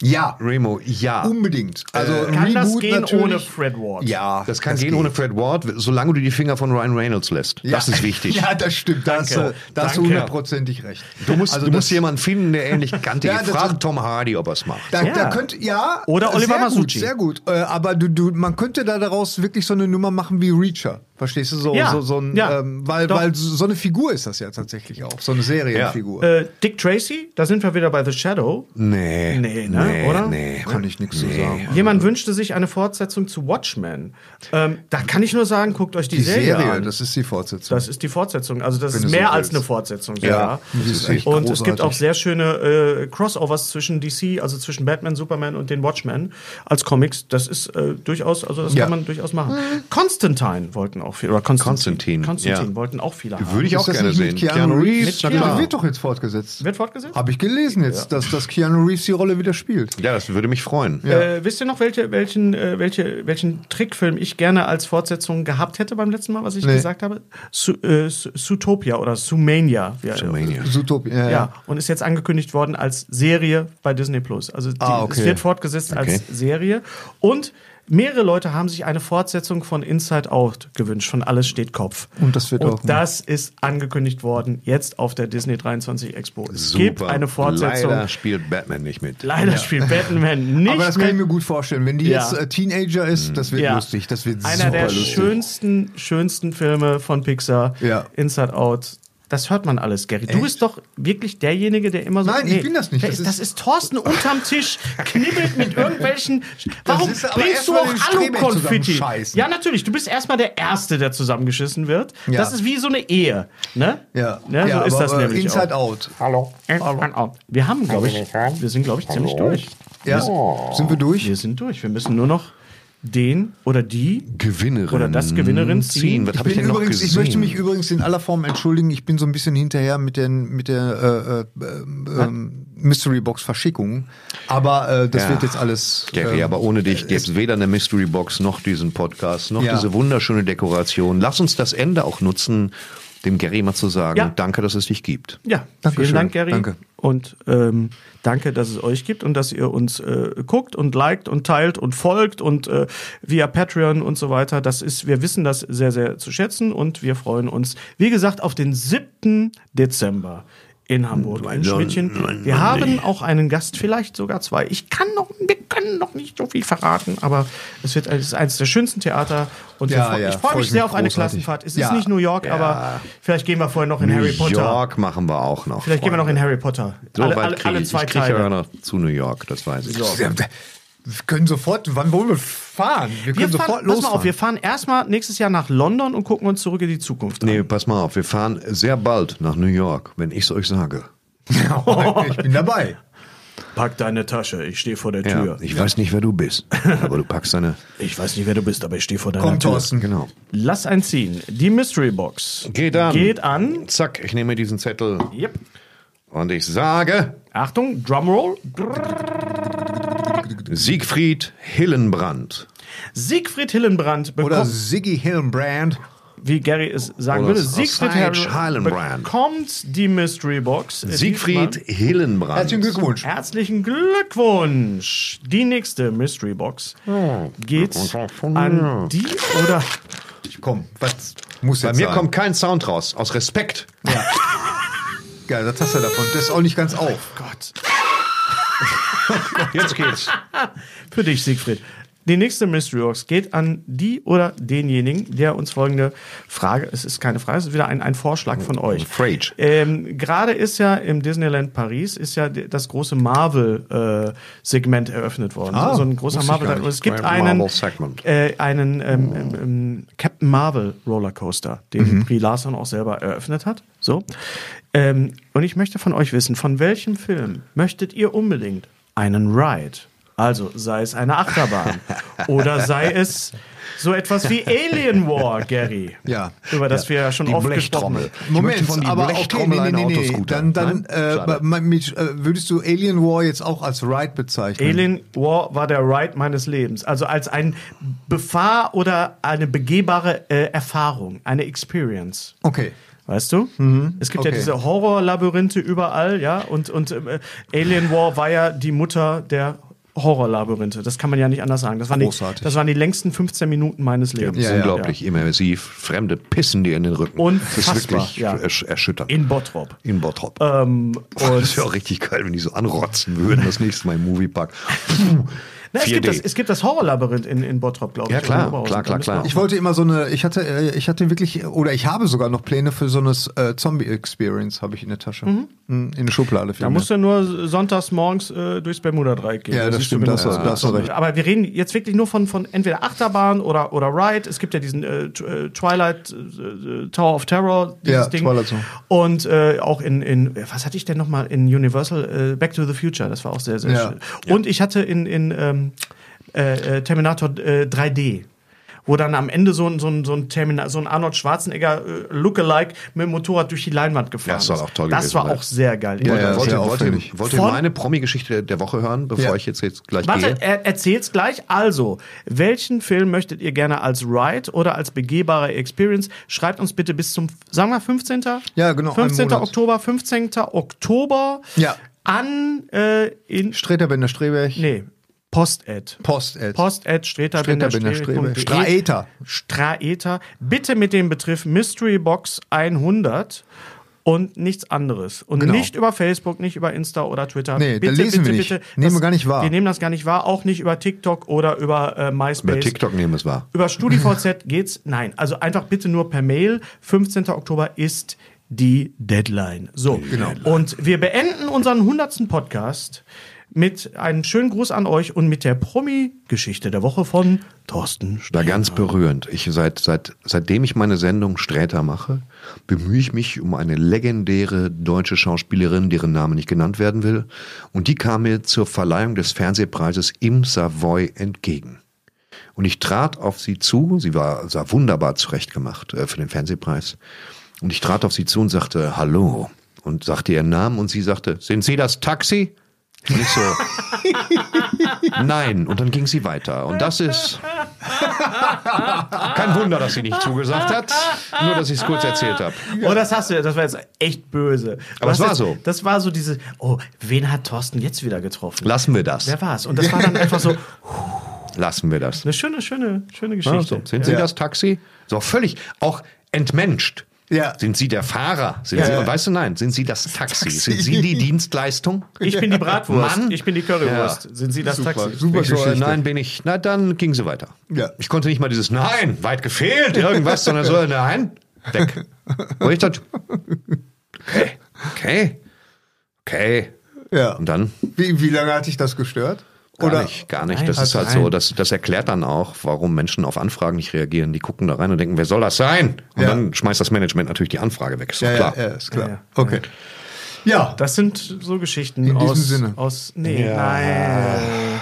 [0.04, 1.22] Ja, Remo, ja.
[1.24, 1.84] unbedingt.
[1.92, 3.24] Also Kann das Reboot gehen natürlich.
[3.24, 4.04] ohne Fred Ward?
[4.08, 7.60] Ja, Das kann gehen ohne Fred Ward, solange du die Finger von Ryan Reynolds lässt.
[7.62, 7.72] Ja.
[7.72, 8.34] Das ist wichtig.
[8.44, 9.06] Ja, das stimmt.
[9.06, 9.50] Da hast, Danke.
[9.50, 10.14] du- da hast du Danke.
[10.14, 11.02] hundertprozentig recht.
[11.26, 13.48] Du musst, Also du das- musst jemanden finden, der ähnlich kantig Ja, ist.
[13.48, 14.80] das Frag Tom Hardy, ob er es macht.
[14.90, 15.12] Da, Ja.
[15.14, 16.02] da könnte, ja.
[16.06, 16.98] Oder Oliver sehr Masucci.
[16.98, 17.42] Gut, sehr gut.
[17.46, 21.00] Äh, aber du, du, man könnte da daraus wirklich so eine Nummer machen wie Reacher.
[21.16, 21.56] Verstehst du?
[21.56, 23.16] So, Ja, so, so ein, ja, ähm, weil, doch.
[23.16, 25.20] weil so eine Figur ist das ja tatsächlich auch.
[25.20, 26.22] So eine Serienfigur.
[26.24, 28.66] Äh, Dick Tracy, da sind wir wieder bei The Shadow.
[28.74, 29.38] Nee.
[29.38, 30.26] Nee, ne, oder?
[30.26, 30.64] Nee.
[30.68, 31.68] Kann ich nichts zu sagen.
[31.72, 34.14] Jemand wünschte sich eine Fortsetzung zu Watchmen.
[34.52, 36.82] Ähm, da kann ich nur sagen, guckt euch die, Die Serie, Serie, an.
[36.82, 37.76] das ist die Fortsetzung.
[37.76, 38.60] Das ist die Fortsetzung.
[38.62, 40.16] Also das Wenn ist du so mehr als eine Fortsetzung.
[40.16, 44.58] Ja, das ist echt und es gibt auch sehr schöne äh, Crossovers zwischen DC, also
[44.58, 46.32] zwischen Batman, Superman und den Watchmen
[46.64, 47.28] als Comics.
[47.28, 48.82] Das ist äh, durchaus, also das Ja.
[48.82, 49.56] kann man durchaus machen.
[49.90, 51.74] Constantine wollten auch viele, oder Konstantin,
[52.22, 52.74] Konstantin, Konstantin ja.
[52.76, 53.52] wollten auch viele haben.
[53.52, 54.34] Würde ich auch gerne sehen.
[54.36, 55.22] Keanu Keanu Reeves?
[55.22, 55.58] Ja, klar.
[55.58, 56.64] wird doch jetzt fortgesetzt.
[56.64, 57.14] Wird fortgesetzt?
[57.14, 60.00] Habe ich gelesen jetzt, dass, dass Keanu Reeves die Rolle wieder spielt.
[60.00, 61.04] Ja, das würde mich freuen.
[61.04, 65.78] Äh, wisst ihr noch, welche, welchen, äh, welche, welchen Trickfilm ich gerne als Fortsetzung gehabt
[65.78, 66.74] hätte beim letzten Mal, was ich Nee.
[66.74, 67.20] gesagt habe?
[67.50, 69.96] Su äh, Zootopia oder Sumania.
[70.16, 70.64] Zoomania.
[70.64, 71.14] Zootopia.
[71.14, 71.52] Ja, Ja, ja.
[71.66, 74.50] und ist jetzt angekündigt worden als Serie bei Disney Plus.
[74.50, 75.20] Also die, Ah, okay.
[75.20, 76.00] es wird fortgesetzt Okay.
[76.12, 76.82] als Serie.
[77.20, 77.52] Und
[77.88, 82.08] mehrere Leute haben sich eine Fortsetzung von Inside Out gewünscht, von Alles steht Kopf.
[82.20, 82.80] Und das wird und auch.
[82.84, 86.48] das ist angekündigt worden jetzt auf der Disney 23 Expo.
[86.52, 86.84] Es Super.
[86.84, 87.90] gibt eine Fortsetzung.
[87.90, 89.22] Leider spielt Batman nicht mit.
[89.22, 91.22] Leider spielt Batman nicht Aber das kann ich mit.
[91.22, 91.84] mir gut vorstellen.
[91.86, 92.20] Wenn die Ja.
[92.22, 93.74] jetzt äh, Teenager ist, das wird Ja.
[93.74, 94.06] lustig.
[94.06, 95.14] Das wird Einer super der lustig.
[95.14, 97.74] schönsten, schönsten Filme von Pixar.
[97.80, 98.06] Ja.
[98.16, 98.92] Inside Out.
[99.30, 100.26] Das hört man alles, Gary.
[100.26, 102.30] Du bist doch wirklich derjenige, der immer so.
[102.30, 103.02] Nein, ich bin das nicht.
[103.04, 106.44] Das ist, das ist- Thorsten unterm Tisch, knibbelt mit irgendwelchen.
[106.84, 109.00] Warum bringst du auch Alu-Konfetti?
[109.34, 109.82] Ja, natürlich.
[109.84, 112.12] Du bist erstmal der Erste, der zusammengeschissen wird.
[112.26, 112.38] Ja.
[112.40, 113.48] Das ist wie so eine Ehe.
[113.74, 114.00] Ne?
[114.12, 115.44] Ja, Ne, ja so ist aber, das äh, nämlich.
[115.44, 115.84] Inside auch.
[115.92, 116.10] Out.
[116.20, 116.52] Hallo.
[116.68, 117.32] Inside Out.
[117.48, 118.14] Wir haben, glaube ich,
[118.60, 119.66] wir sind, glaube ich, ziemlich durch.
[120.04, 120.20] Ja.
[120.74, 121.26] Sind wir durch?
[121.26, 121.82] Wir sind durch.
[121.82, 122.52] Wir müssen nur noch
[123.04, 124.94] den oder die Gewinnerin.
[124.94, 126.26] oder das Gewinnerin ziehen.
[126.26, 127.06] Was Ich, habe ich bin denn noch gesehen?
[127.06, 128.90] ich möchte mich übrigens in aller Form entschuldigen.
[128.90, 133.42] Ich bin so ein bisschen hinterher mit, den, mit der äh, äh, ähm, Mystery Box
[133.42, 134.08] Verschickung.
[134.48, 135.28] Aber äh, das Ja.
[135.30, 136.06] wird jetzt alles.
[136.12, 139.62] Gary, ähm, aber ohne dich gäbe es weder eine Mystery Box noch diesen Podcast, noch
[139.62, 139.74] Ja.
[139.74, 141.20] diese wunderschöne Dekoration.
[141.20, 142.72] Lass uns das Ende auch nutzen,
[143.24, 144.32] dem Gary mal zu sagen, Ja.
[144.34, 145.40] danke, dass es dich gibt.
[145.46, 146.04] Ja, Dankeschön.
[146.04, 146.50] vielen Dank, Gary.
[146.50, 146.76] Danke.
[146.96, 147.90] Und ähm,
[148.22, 151.76] danke, dass es euch gibt und dass ihr uns äh, guckt und liked und teilt
[151.76, 152.86] und folgt und äh,
[153.20, 154.60] via Patreon und so weiter.
[154.62, 158.42] Das ist, wir wissen das sehr, sehr zu schätzen und wir freuen uns, wie gesagt,
[158.42, 159.52] auf den 7.
[159.74, 160.44] Dezember
[160.86, 162.44] in Hamburg, in Schmidtchen.
[162.44, 164.66] Wir haben auch einen Gast, vielleicht sogar zwei.
[164.66, 167.46] Ich kann noch, wir können noch nicht so viel verraten, aber
[167.82, 169.46] es wird es ist eines der schönsten Theater
[169.78, 171.08] und Ja, ja, ich freue freu mich ich sehr mich auf eine.
[171.08, 171.64] Klassenfahrt.
[171.64, 171.88] Es Ja.
[171.88, 174.52] ist nicht New York, aber vielleicht gehen wir vorher noch in New Harry Potter.
[174.62, 175.82] York machen wir auch noch.
[175.84, 176.40] Vielleicht gehen wir noch in Freunde.
[176.42, 176.94] Harry Potter.
[177.16, 178.50] So alle, weit alle, alle ich, zwei ich kriege ja Teile.
[178.50, 179.96] noch zu New York, das weiß ich.
[179.96, 180.04] So.
[181.06, 183.10] Wir können sofort, wann wollen wir fahren?
[183.24, 184.16] Wir können Wir fahren, sofort pass mal losfahren.
[184.18, 187.42] auf, wir fahren erstmal nächstes Jahr nach London und gucken uns zurück in die Zukunft
[187.42, 187.48] an.
[187.50, 190.66] Nee, pass mal auf, wir fahren sehr bald nach New York, wenn ich es euch
[190.66, 191.04] sage.
[191.50, 192.96] ich bin dabei.
[193.74, 195.58] Pack deine Tasche, ich stehe vor der Ja, Tür.
[195.60, 196.64] ich weiß nicht, wer du bist,
[197.02, 197.74] aber du packst deine.
[197.98, 199.72] Ich weiß nicht, wer du bist, aber ich stehe vor deiner Komm, Tür.
[199.72, 200.00] Thorsten.
[200.00, 200.28] Genau.
[200.52, 201.40] Lass einziehen.
[201.48, 203.12] Die Mystery Box Geht an.
[203.12, 203.88] geht an.
[203.88, 205.58] Zack, ich nehme diesen Zettel Yep.
[206.30, 208.56] und ich sage Achtung, Drumroll.
[210.70, 212.66] Siegfried Hillenbrand.
[213.12, 215.98] Siegfried Hillenbrand bekommt, Oder Siggy Hillenbrand.
[216.42, 221.04] wie Gary es sagen Oder würde, Siegfried Hillenbrand bekommt die Mystery Box.
[221.04, 222.58] Äh, Siegfried diesmal- Hillenbrand.
[222.58, 223.24] Herzlichen Glückwunsch.
[223.24, 225.40] Herzlichen Glückwunsch.
[225.46, 226.94] Die nächste Mystery Box
[227.66, 227.96] geht
[228.54, 229.26] an die
[229.64, 229.82] oder
[230.60, 232.14] Komm, was muss Bei jetzt mir sein?
[232.14, 233.86] kommt kein Sound raus, aus Respekt.
[235.46, 236.24] Geil, das hast du davon.
[236.32, 237.32] Das ist auch nicht ganz auf.
[237.36, 237.72] Gott.
[239.72, 240.28] Jetzt geht's.
[241.10, 241.80] Für dich, Siegfried.
[242.26, 246.12] Die nächste Mystery Box geht an die oder denjenigen, der uns folgende
[246.48, 249.06] Frage, es ist keine Frage, es ist wieder ein, ein Vorschlag von euch.
[249.06, 249.52] Frage.
[249.58, 255.74] Ähm, Gerade ist ja im Disneyland Paris ist ja das große Marvel-Segment eröffnet worden.
[255.74, 256.86] Ah, so ein großer Marvel.
[256.86, 257.60] es gibt einen,
[258.24, 263.82] äh, einen ähm, ähm, ähm, Captain Marvel Rollercoaster, den Brie Larson auch selber eröffnet hat.
[264.00, 264.24] So.
[264.94, 269.98] Ähm, und ich möchte von euch wissen, von welchem Film möchtet ihr unbedingt einen Ride?
[270.36, 272.00] Also sei es eine Achterbahn
[272.48, 273.52] oder sei es
[273.98, 276.16] so etwas wie Alien War, Gary.
[276.24, 276.50] Ja.
[276.72, 278.24] Über das wir ja schon Die oft Blechtrommel.
[278.24, 278.46] gesprochen haben.
[278.46, 280.18] Ich Moment, von die aber okay, Blechtrommel nee, nee, nee, nee.
[280.18, 280.56] Autoscooter.
[280.56, 281.72] Dann, dann Nein?
[281.72, 284.88] äh, äh, würdest du Alien War jetzt auch als Ride bezeichnen?
[284.88, 287.04] Alien War war der Ride meines Lebens.
[287.04, 287.76] Also als ein
[288.26, 292.56] Befahr oder eine begehbare äh, Erfahrung, eine Experience.
[292.62, 292.90] Okay.
[293.26, 293.68] Weißt du?
[294.20, 294.58] Es gibt ja okay.
[294.58, 296.60] diese Horrorlabyrinthe überall, ja.
[296.60, 297.38] Und, und äh,
[297.72, 299.78] Alien War war ja die Mutter der
[300.16, 301.02] Horrorlabyrinthe.
[301.02, 301.98] Das kann man ja nicht anders sagen.
[301.98, 302.62] Das waren, die, Großartig.
[302.62, 304.62] das waren die längsten 15 Minuten meines Lebens.
[304.62, 305.82] Ja, ja, Unglaublich immersiv.
[305.82, 307.38] Fremde pissen dir in den Rücken.
[307.38, 308.54] Unfassbar, Das ist wirklich ja.
[308.54, 309.30] ersch erschütternd.
[309.30, 309.96] In Bottrop.
[310.02, 310.60] In Bottrop.
[310.60, 314.24] Ähm, das wäre auch richtig geil, wenn die so anrotzen würden, das nächste Mal im
[314.24, 314.72] Moviepark.
[315.94, 316.26] Na, es, gibt 4D.
[316.26, 318.34] das, es gibt das Horrorlabyrinth in, in Bottrop, glaube ich.
[318.34, 319.44] Ja, klar, klar, klar, klar.
[319.46, 322.48] Ich wollte immer so eine, ich hatte, äh, ich hatte wirklich, oder ich habe sogar
[322.48, 325.46] noch Pläne für so eine äh, Zombie-Experience, habe ich in der Tasche.
[325.46, 325.68] Mhm.
[325.86, 326.72] In der Schublade.
[326.78, 329.76] Da musst du nur sonntags morgens äh, durchs Bermuda-Dreieck gehen.
[329.76, 331.10] Ja, das du stimmt, das- was- da hast du recht.
[331.10, 334.48] Aber wir reden jetzt wirklich nur von, von entweder Achterbahn oder, oder Ride.
[334.48, 338.42] Es gibt ja diesen äh, äh, Twilight äh, Tower of Terror, dieses Ja, Ding.
[338.44, 338.80] Twilight Zone.
[339.08, 342.52] Und äh, auch in, in, was hatte ich denn nochmal in Universal?
[342.54, 344.14] Äh, Back to the Future, das war auch sehr, sehr Ja.
[344.46, 344.54] schön.
[344.54, 345.83] Und ich hatte in, in ähm,
[346.54, 348.44] äh, äh, Terminator äh, 3D.
[349.06, 352.00] Wo dann am Ende so ein, so ein, so ein, Termina so ein Arnold Schwarzenegger
[352.06, 354.80] äh, Lookalike mit dem Motorrad durch die Leinwand gefahren Das ist.
[354.80, 356.26] auch toll Das gewesen war auch sehr geil.
[356.26, 359.54] Ja, ja, wollt, ihr, wollt, ihr, wollt ihr meine Promi-Geschichte der Woche hören, bevor Ja.
[359.56, 360.56] ich jetzt, jetzt gleich Warte, gehe?
[360.58, 361.62] er erzählt's gleich.
[361.68, 362.16] Also,
[362.46, 366.30] welchen Film möchtet ihr gerne als Ride oder als begehbare Experience?
[366.48, 368.40] Schreibt uns bitte bis zum, sagen wir 15.
[368.74, 369.48] Ja, genau, einen 15.
[369.48, 369.62] Monat.
[369.64, 370.50] Oktober, 15.
[370.72, 371.94] Oktober Ja.
[372.24, 374.78] an äh, in Streter Bender Streberg.
[374.78, 375.04] nee,
[375.54, 376.16] Post-Ad.
[376.22, 376.72] Post-Ad.
[376.74, 378.16] Post-Ad, Streter-Bender Streberg.
[378.16, 378.58] Streberg.
[378.58, 379.26] Straeta.
[379.44, 380.40] Straeta.
[380.60, 383.64] Bitte mit dem Betreff Mystery Box 100
[384.24, 385.42] und nichts anderes.
[385.42, 385.72] Und Genau.
[385.74, 387.78] nicht über Facebook, nicht über Insta oder Twitter.
[387.78, 388.68] Nee, bitte, lesen bitte, wir nicht.
[388.70, 388.84] bitte.
[388.96, 389.62] Nehmen wir gar nicht wahr.
[389.62, 390.46] Wir nehmen das gar nicht wahr.
[390.46, 392.80] Auch nicht über TikTok oder über äh, MySpace.
[392.82, 393.68] TikTok nehmen wir es wahr.
[393.72, 395.02] Über StudiVZ geht's?
[395.04, 395.34] Nein.
[395.36, 396.80] Also einfach bitte nur per Mail.
[397.02, 397.48] 15.
[397.50, 398.36] Oktober ist
[398.70, 399.90] die Deadline.
[399.92, 400.20] So.
[400.30, 400.52] Genau.
[400.64, 402.48] Und wir beenden unseren 100.
[402.48, 403.24] Podcast
[403.74, 408.62] mit einem schönen Gruß an euch und mit der Promi-Geschichte der Woche von Thorsten Da
[408.62, 409.48] ganz berührend.
[409.50, 412.40] Ich seit, seit, seitdem ich meine Sendung Sträter mache,
[412.86, 417.46] bemühe ich mich um eine legendäre deutsche Schauspielerin, deren Name nicht genannt werden will.
[417.92, 421.98] Und die kam mir zur Verleihung des Fernsehpreises im Savoy entgegen.
[422.74, 427.18] Und ich trat auf sie zu, sie war, sah wunderbar zurechtgemacht äh, für den Fernsehpreis.
[427.80, 429.68] Und ich trat auf sie zu und sagte, hallo.
[430.02, 432.74] Und sagte ihren Namen und sie sagte, sind Sie das Taxi?
[433.30, 433.60] Und ich so,
[435.44, 435.86] nein.
[435.86, 436.86] Und dann ging sie weiter.
[436.86, 437.58] Und das ist
[439.54, 441.12] kein Wunder, dass sie nicht zugesagt hat.
[441.62, 442.74] Nur, dass ich es kurz erzählt habe.
[443.02, 444.98] Oh, das hast du, das war jetzt echt böse.
[445.20, 445.76] Aber es war jetzt- so.
[445.84, 448.86] Das war so diese, oh, wen hat Thorsten jetzt wieder getroffen?
[448.86, 449.46] Lassen wir das.
[449.46, 449.86] Wer war's?
[449.86, 450.76] Und das war dann einfach so
[451.76, 452.44] Lassen wir das.
[452.44, 454.00] eine schöne, schöne, schöne Ja, Geschichte.
[454.04, 454.08] so.
[454.08, 454.38] Sind Sie Ja.
[454.38, 455.00] das Taxi?
[455.26, 456.22] So völlig, auch
[456.52, 457.24] entmenscht.
[457.54, 457.78] Ja.
[457.78, 458.80] Sind Sie der Fahrer?
[458.82, 459.26] Sind Ja, Sie, ja.
[459.26, 460.70] weißt du, nein, sind Sie das Taxi?
[460.70, 462.24] Sind Sie die Dienstleistung?
[462.40, 463.50] Ich bin die Bratwurst, Mann.
[463.50, 464.48] ich bin die Currywurst.
[464.56, 465.36] Sind Sie das Super, Taxi?
[465.36, 465.96] super Geschichte.
[465.96, 466.62] nein, bin ich.
[466.64, 467.68] Na, dann ging sie weiter.
[467.90, 468.10] Ja.
[468.18, 471.52] Ich konnte nicht mal dieses Nein, weit gefehlt, irgendwas, sondern so, nein,
[471.92, 472.24] weg.
[472.80, 473.20] Und ich dachte,
[474.46, 474.70] okay,
[475.12, 475.60] okay,
[476.46, 476.92] okay.
[477.32, 477.52] Ja.
[477.54, 479.64] Und dann, Wie, wie lange hat dich das gestört?
[480.04, 480.78] Gar Oder- nicht, gar nicht.
[480.78, 481.42] Nein, das ist halt nein.
[481.42, 484.52] so, das, das erklärt dann auch, warum Menschen auf Anfragen nicht reagieren.
[484.52, 486.16] Die gucken da rein und denken, wer soll das sein?
[486.36, 486.48] Und Ja.
[486.48, 488.32] dann schmeißt das Management natürlich die Anfrage weg.
[488.32, 488.74] Ist Ja, klar.
[488.76, 489.28] ja, ja, ist klar.
[489.28, 489.40] Ja, ja.
[489.56, 489.80] Okay.
[490.66, 492.92] Ja, Das sind so Geschichten In diesem aus, Sinne.
[492.96, 493.32] aus.
[493.36, 493.76] Nee, Ja.
[493.76, 495.00] nein.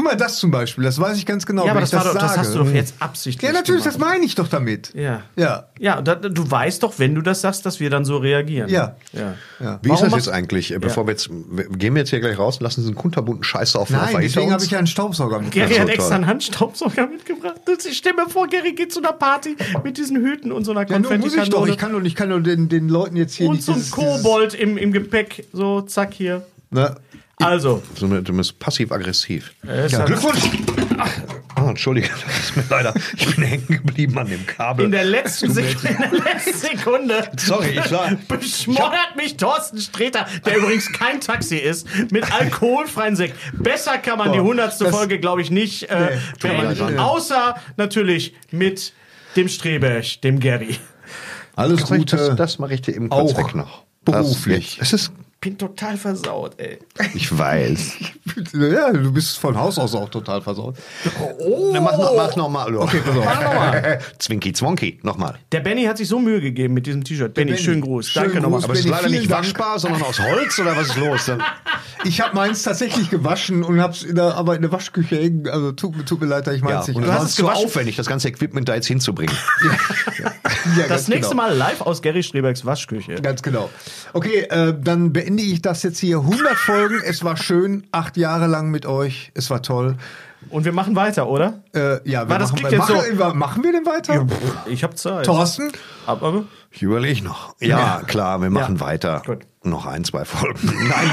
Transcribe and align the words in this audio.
Guck 0.00 0.10
mal, 0.10 0.16
das 0.16 0.38
zum 0.38 0.50
Beispiel, 0.50 0.84
das 0.84 0.98
weiß 0.98 1.16
ich 1.18 1.26
ganz 1.26 1.46
genau. 1.46 1.64
Ja, 1.64 1.72
aber 1.72 1.80
wenn 1.80 1.82
das, 1.82 1.92
ich 1.92 1.96
war 1.98 2.04
doch, 2.04 2.14
das 2.14 2.30
sage. 2.34 2.40
hast 2.40 2.54
du 2.54 2.58
doch 2.60 2.72
jetzt 2.72 2.94
absichtlich. 3.00 3.48
Ja, 3.48 3.52
natürlich, 3.52 3.84
das 3.84 3.94
gemacht. 3.94 4.10
meine 4.10 4.24
ich 4.24 4.34
doch 4.34 4.48
damit. 4.48 4.92
Ja. 4.94 5.22
Ja. 5.36 5.66
Ja, 5.78 6.00
da, 6.00 6.14
du 6.14 6.50
weißt 6.50 6.82
doch, 6.82 6.98
wenn 6.98 7.14
du 7.14 7.22
das 7.22 7.40
sagst, 7.40 7.66
dass 7.66 7.80
wir 7.80 7.90
dann 7.90 8.04
so 8.04 8.16
reagieren. 8.16 8.68
Ja. 8.68 8.96
ja. 9.12 9.34
Ja. 9.60 9.78
Wie 9.82 9.90
Warum 9.90 10.06
ist 10.06 10.12
das 10.12 10.26
jetzt 10.26 10.34
eigentlich? 10.34 10.74
Bevor 10.80 11.06
wir 11.06 11.12
jetzt, 11.12 11.28
wir- 11.30 11.68
gehen 11.68 11.94
wir 11.94 12.00
jetzt 12.00 12.10
hier 12.10 12.20
gleich 12.20 12.38
raus 12.38 12.58
und 12.58 12.62
lassen 12.64 12.80
diesen 12.80 12.94
kunterbunten 12.94 13.44
Scheiß 13.44 13.76
auf 13.76 13.90
Nein, 13.90 14.14
auf 14.14 14.20
deswegen 14.20 14.52
habe 14.52 14.64
ich 14.64 14.70
ja 14.70 14.78
einen 14.78 14.86
Staubsauger 14.86 15.40
mit. 15.40 15.50
Gary 15.50 15.74
hat 15.74 15.88
extra 15.88 16.14
einen 16.14 16.26
Handstaubsauger 16.26 17.06
mitgebracht. 17.06 17.60
Ich 17.88 17.96
stell 17.96 18.14
mir 18.14 18.28
vor, 18.28 18.48
Gary 18.48 18.72
geht 18.72 18.92
zu 18.92 19.00
einer 19.00 19.12
Party 19.12 19.56
mit 19.84 19.98
diesen 19.98 20.16
Hüten 20.16 20.52
und 20.52 20.64
so 20.64 20.72
einer 20.72 20.88
Ja, 20.88 20.98
nur 20.98 21.16
muss 21.18 21.34
ich 21.34 21.48
doch. 21.50 21.66
Ich 21.66 21.76
kann 21.76 21.92
doch, 21.92 22.02
ich 22.02 22.14
kann 22.14 22.30
doch 22.30 22.40
den, 22.40 22.68
den 22.68 22.88
Leuten 22.88 23.16
jetzt 23.16 23.34
hier 23.34 23.48
und 23.48 23.56
nicht 23.56 23.64
so 23.64 23.72
ein 23.72 23.90
Kobold 23.90 24.54
im, 24.54 24.78
im 24.78 24.92
Gepäck. 24.92 25.46
So, 25.52 25.82
zack, 25.82 26.14
hier. 26.14 26.46
Ne? 26.70 26.96
Also. 27.40 27.82
So, 27.94 28.06
du 28.06 28.32
bist 28.36 28.58
passiv-aggressiv. 28.58 29.52
Ist 29.84 29.92
Ja, 29.92 30.04
Glückwunsch! 30.04 30.40
Oh, 31.56 31.68
Entschuldige, 31.68 32.08
das 32.26 32.38
ist 32.44 32.56
mir 32.56 32.64
leider. 32.70 32.94
Ich 33.16 33.34
bin 33.34 33.44
hängen 33.44 33.66
geblieben 33.66 34.16
an 34.18 34.28
dem 34.28 34.46
Kabel. 34.46 34.86
In 34.86 34.92
der 34.92 35.04
letzten, 35.04 35.52
Sek 35.52 35.76
in 35.84 35.96
der 35.98 36.10
letzten 36.34 36.54
Sekunde 36.58 37.30
Sorry, 37.38 37.78
ich 37.84 37.90
war- 37.92 38.10
beschmordert 38.28 39.16
mich 39.16 39.36
Thorsten 39.36 39.78
Sträter, 39.78 40.26
der 40.46 40.56
übrigens 40.56 40.90
kein 40.92 41.20
Taxi 41.20 41.56
ist, 41.56 41.86
mit 42.12 42.30
alkoholfreien 42.32 43.16
Sekt. 43.16 43.36
Besser 43.52 43.98
kann 43.98 44.18
man 44.18 44.28
Boah, 44.28 44.34
die 44.34 44.40
hundertste 44.40 44.90
Folge, 44.90 45.18
glaube 45.18 45.42
ich, 45.42 45.50
nicht 45.50 45.84
äh, 45.90 46.16
Nee, 46.16 46.20
beenden. 46.40 46.98
Außer 46.98 47.56
natürlich 47.76 48.34
mit 48.50 48.92
dem 49.36 49.48
Streberg, 49.48 50.22
dem 50.22 50.40
Gary. 50.40 50.78
Alles 51.56 51.84
Gute. 51.86 52.16
das, 52.16 52.36
das 52.36 52.58
mache 52.58 52.74
ich 52.74 52.82
dir 52.82 52.94
eben 52.94 53.10
kurz 53.10 53.32
Auch 53.32 53.38
weg 53.38 53.54
noch. 53.54 53.84
beruflich. 54.04 54.76
Das, 54.78 54.92
es 54.94 55.02
ist, 55.02 55.12
Bin 55.42 55.56
total 55.56 55.96
versaut, 55.96 56.52
ey. 56.58 56.78
ich 57.14 57.36
weiß. 57.36 57.92
Ja, 58.52 58.92
du 58.92 59.12
bist 59.12 59.38
von 59.38 59.58
Haus 59.58 59.76
aus 59.78 59.94
auch 59.94 60.08
total 60.08 60.40
versaut. 60.40 60.76
Oh. 61.40 61.70
Na, 61.72 61.80
mach, 61.80 61.98
noch, 61.98 62.14
mach 62.16 62.36
noch 62.36 62.48
mal. 62.48 62.74
Okay, 62.76 63.00
pass 63.04 63.16
auf. 63.16 63.24
Mach 63.24 63.42
noch 63.42 63.54
mal. 63.54 63.98
Zwinki 64.18 64.52
Zwonki, 64.52 65.00
nochmal. 65.02 65.36
Der 65.50 65.60
Benny 65.60 65.84
hat 65.84 65.98
sich 65.98 66.06
so 66.08 66.18
Mühe 66.20 66.40
gegeben 66.40 66.74
mit 66.74 66.86
diesem 66.86 67.02
T-Shirt. 67.02 67.34
Benny, 67.34 67.52
Benny, 67.52 67.62
schönen 67.62 67.80
Gruß. 67.80 68.08
schönen 68.08 68.26
Danke 68.26 68.40
nochmal. 68.40 68.62
Aber 68.62 68.72
es 68.74 68.80
ist 68.80 68.88
leider 68.88 69.08
nicht 69.08 69.28
waschbar, 69.30 69.78
sondern 69.80 70.02
aus 70.02 70.20
Holz 70.20 70.58
oder 70.60 70.76
was 70.76 70.88
ist 70.90 70.96
los? 70.96 71.30
Ich 72.04 72.20
habe 72.20 72.34
meins 72.34 72.62
tatsächlich 72.62 73.10
gewaschen 73.10 73.62
und 73.64 73.80
hab's 73.80 74.04
in 74.04 74.14
der, 74.14 74.36
aber 74.36 74.54
in 74.54 74.62
der 74.62 74.72
Waschküche 74.72 75.16
hängen. 75.16 75.48
Also 75.48 75.72
tut, 75.72 76.06
tut 76.06 76.20
mir 76.20 76.26
leid, 76.28 76.46
ich 76.48 76.60
ja, 76.62 76.68
meins 76.68 76.86
nicht 76.86 76.96
und 76.96 77.02
du 77.04 77.12
hast 77.12 77.18
war 77.18 77.26
es 77.26 77.34
zu 77.34 77.42
gewaschen? 77.42 77.66
aufwendig, 77.66 77.96
das 77.96 78.06
ganze 78.06 78.28
Equipment 78.28 78.68
da 78.68 78.74
jetzt 78.74 78.86
hinzubringen. 78.86 79.34
Ja, 80.76 80.82
Das 80.82 80.88
ganz 80.88 81.08
nächste 81.08 81.30
genau. 81.30 81.44
Mal 81.48 81.56
live 81.56 81.80
aus 81.80 82.02
Gary 82.02 82.22
Strebergs 82.22 82.66
Waschküche. 82.66 83.14
Ganz 83.14 83.42
genau. 83.42 83.70
Okay, 84.12 84.40
äh, 84.50 84.74
dann 84.78 85.12
beende 85.12 85.29
ich 85.38 85.62
das 85.62 85.82
jetzt 85.82 85.98
hier. 85.98 86.18
100 86.18 86.56
Folgen. 86.56 87.00
Es 87.04 87.22
war 87.24 87.36
schön. 87.36 87.84
Acht 87.92 88.16
Jahre 88.16 88.46
lang 88.46 88.70
mit 88.70 88.86
euch. 88.86 89.30
Es 89.34 89.50
war 89.50 89.62
toll. 89.62 89.96
Und 90.48 90.64
wir 90.64 90.72
machen 90.72 90.96
weiter, 90.96 91.28
oder? 91.28 91.62
Äh, 91.74 92.00
ja, 92.08 92.22
wir 92.24 92.30
War 92.30 92.38
das 92.38 92.50
machen, 92.52 92.56
klingt 92.66 92.72
jetzt 92.72 92.88
machen, 92.88 93.18
so- 93.18 93.34
machen 93.34 93.62
wir 93.62 93.72
denn 93.72 93.84
weiter? 93.86 94.26
Ich 94.66 94.82
hab 94.82 94.96
Zeit. 94.96 95.26
Thorsten? 95.26 95.70
Aber 96.06 96.44
Ich 96.70 96.82
überlege 96.82 97.22
noch. 97.22 97.54
Ja, 97.60 97.78
Ja. 97.78 98.02
klar, 98.06 98.40
wir 98.40 98.48
machen 98.50 98.76
Ja. 98.76 98.80
weiter. 98.80 99.22
Gut. 99.26 99.40
Noch 99.62 99.84
ein, 99.86 100.04
zwei 100.04 100.24
Folgen. 100.24 100.58
Nein. 100.88 101.10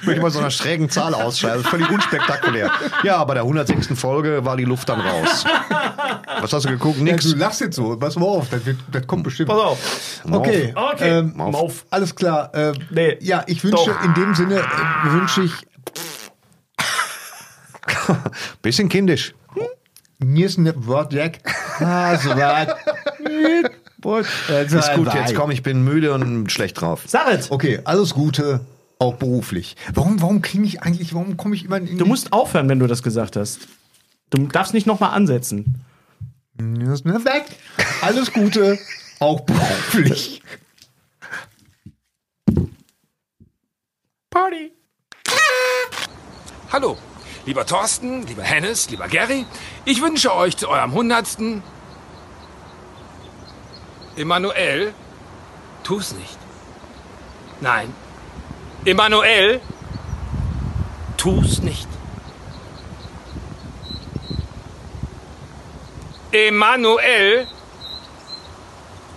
ich 0.00 0.06
möchte 0.06 0.20
mal 0.22 0.30
so 0.30 0.38
einer 0.40 0.50
schrägen 0.50 0.90
Zahl 0.90 1.14
ausschreiben. 1.14 1.64
Völlig 1.64 1.88
unspektakulär. 1.90 2.70
Ja, 3.02 3.24
bei 3.24 3.34
der 3.34 3.44
106. 3.44 3.98
Folge 3.98 4.44
war 4.44 4.56
die 4.56 4.64
Luft 4.64 4.88
dann 4.88 5.00
raus. 5.00 5.44
Was 6.40 6.52
hast 6.52 6.64
du 6.66 6.70
geguckt? 6.70 6.98
Ja, 6.98 7.04
Nix. 7.04 7.24
du 7.30 7.36
lachst 7.36 7.60
jetzt 7.62 7.76
so. 7.76 7.96
Pass 7.96 8.16
mal 8.16 8.26
auf, 8.26 8.50
das, 8.50 8.66
wird, 8.66 8.78
das 8.92 9.06
kommt 9.06 9.22
bestimmt. 9.24 9.48
pass 9.48 9.58
auf. 9.58 9.78
Okay, 10.30 10.74
Okay. 10.76 11.18
ähm, 11.18 11.32
Mauf. 11.36 11.86
alles 11.90 12.14
klar. 12.14 12.54
Äh, 12.54 12.72
Nee. 12.90 13.16
Ja, 13.20 13.42
ich 13.46 13.62
wünsche 13.64 13.86
Doch. 13.90 14.04
in 14.04 14.14
dem 14.14 14.34
Sinne 14.34 14.56
äh, 14.60 15.10
wünsche 15.10 15.42
ich 15.44 15.52
Bisschen 18.62 18.88
kindisch. 18.88 19.34
mir 20.18 20.46
ist 20.46 20.58
ein 20.58 20.86
Wort 20.86 21.12
Jack. 21.12 21.40
Ah, 21.80 22.16
so 22.16 22.30
weit. 22.30 22.74
Ist 24.04 24.94
gut, 24.94 25.12
jetzt 25.14 25.34
komm, 25.34 25.50
ich 25.50 25.62
bin 25.62 25.82
müde 25.82 26.12
und 26.14 26.50
schlecht 26.52 26.80
drauf. 26.80 27.02
Sag 27.06 27.32
es. 27.32 27.50
Okay, 27.50 27.80
alles 27.84 28.14
Gute, 28.14 28.60
auch 28.98 29.14
beruflich. 29.14 29.76
Warum, 29.94 30.20
warum 30.22 30.42
klinge 30.42 30.66
ich 30.66 30.82
eigentlich, 30.82 31.14
warum 31.14 31.36
komme 31.36 31.54
ich 31.54 31.64
immer 31.64 31.78
in 31.78 31.98
Du 31.98 32.06
musst 32.06 32.32
aufhören, 32.32 32.68
wenn 32.68 32.78
du 32.78 32.86
das 32.86 33.02
gesagt 33.02 33.36
hast. 33.36 33.68
Du 34.30 34.46
darfst 34.46 34.74
nicht 34.74 34.86
nochmal 34.86 35.10
ansetzen. 35.14 35.84
Mir 36.58 36.92
ist 36.92 37.04
ein 37.04 37.24
weg. 37.24 37.44
Alles 38.00 38.32
Gute, 38.32 38.78
auch 39.18 39.40
beruflich. 39.40 40.42
Party. 44.30 44.72
Hallo, 46.72 46.98
lieber 47.46 47.64
Thorsten, 47.64 48.26
lieber 48.26 48.42
Hennes, 48.42 48.90
lieber 48.90 49.08
Gary. 49.08 49.46
Ich 49.84 50.02
wünsche 50.02 50.34
euch 50.34 50.56
zu 50.56 50.68
eurem 50.68 50.92
hundertsten. 50.92 51.62
Emanuel, 54.16 54.92
tu's 55.84 56.12
nicht. 56.12 56.38
Nein. 57.60 57.94
Emanuel, 58.84 59.60
tu's 61.16 61.62
nicht. 61.62 61.88
Emanuel, 66.32 67.46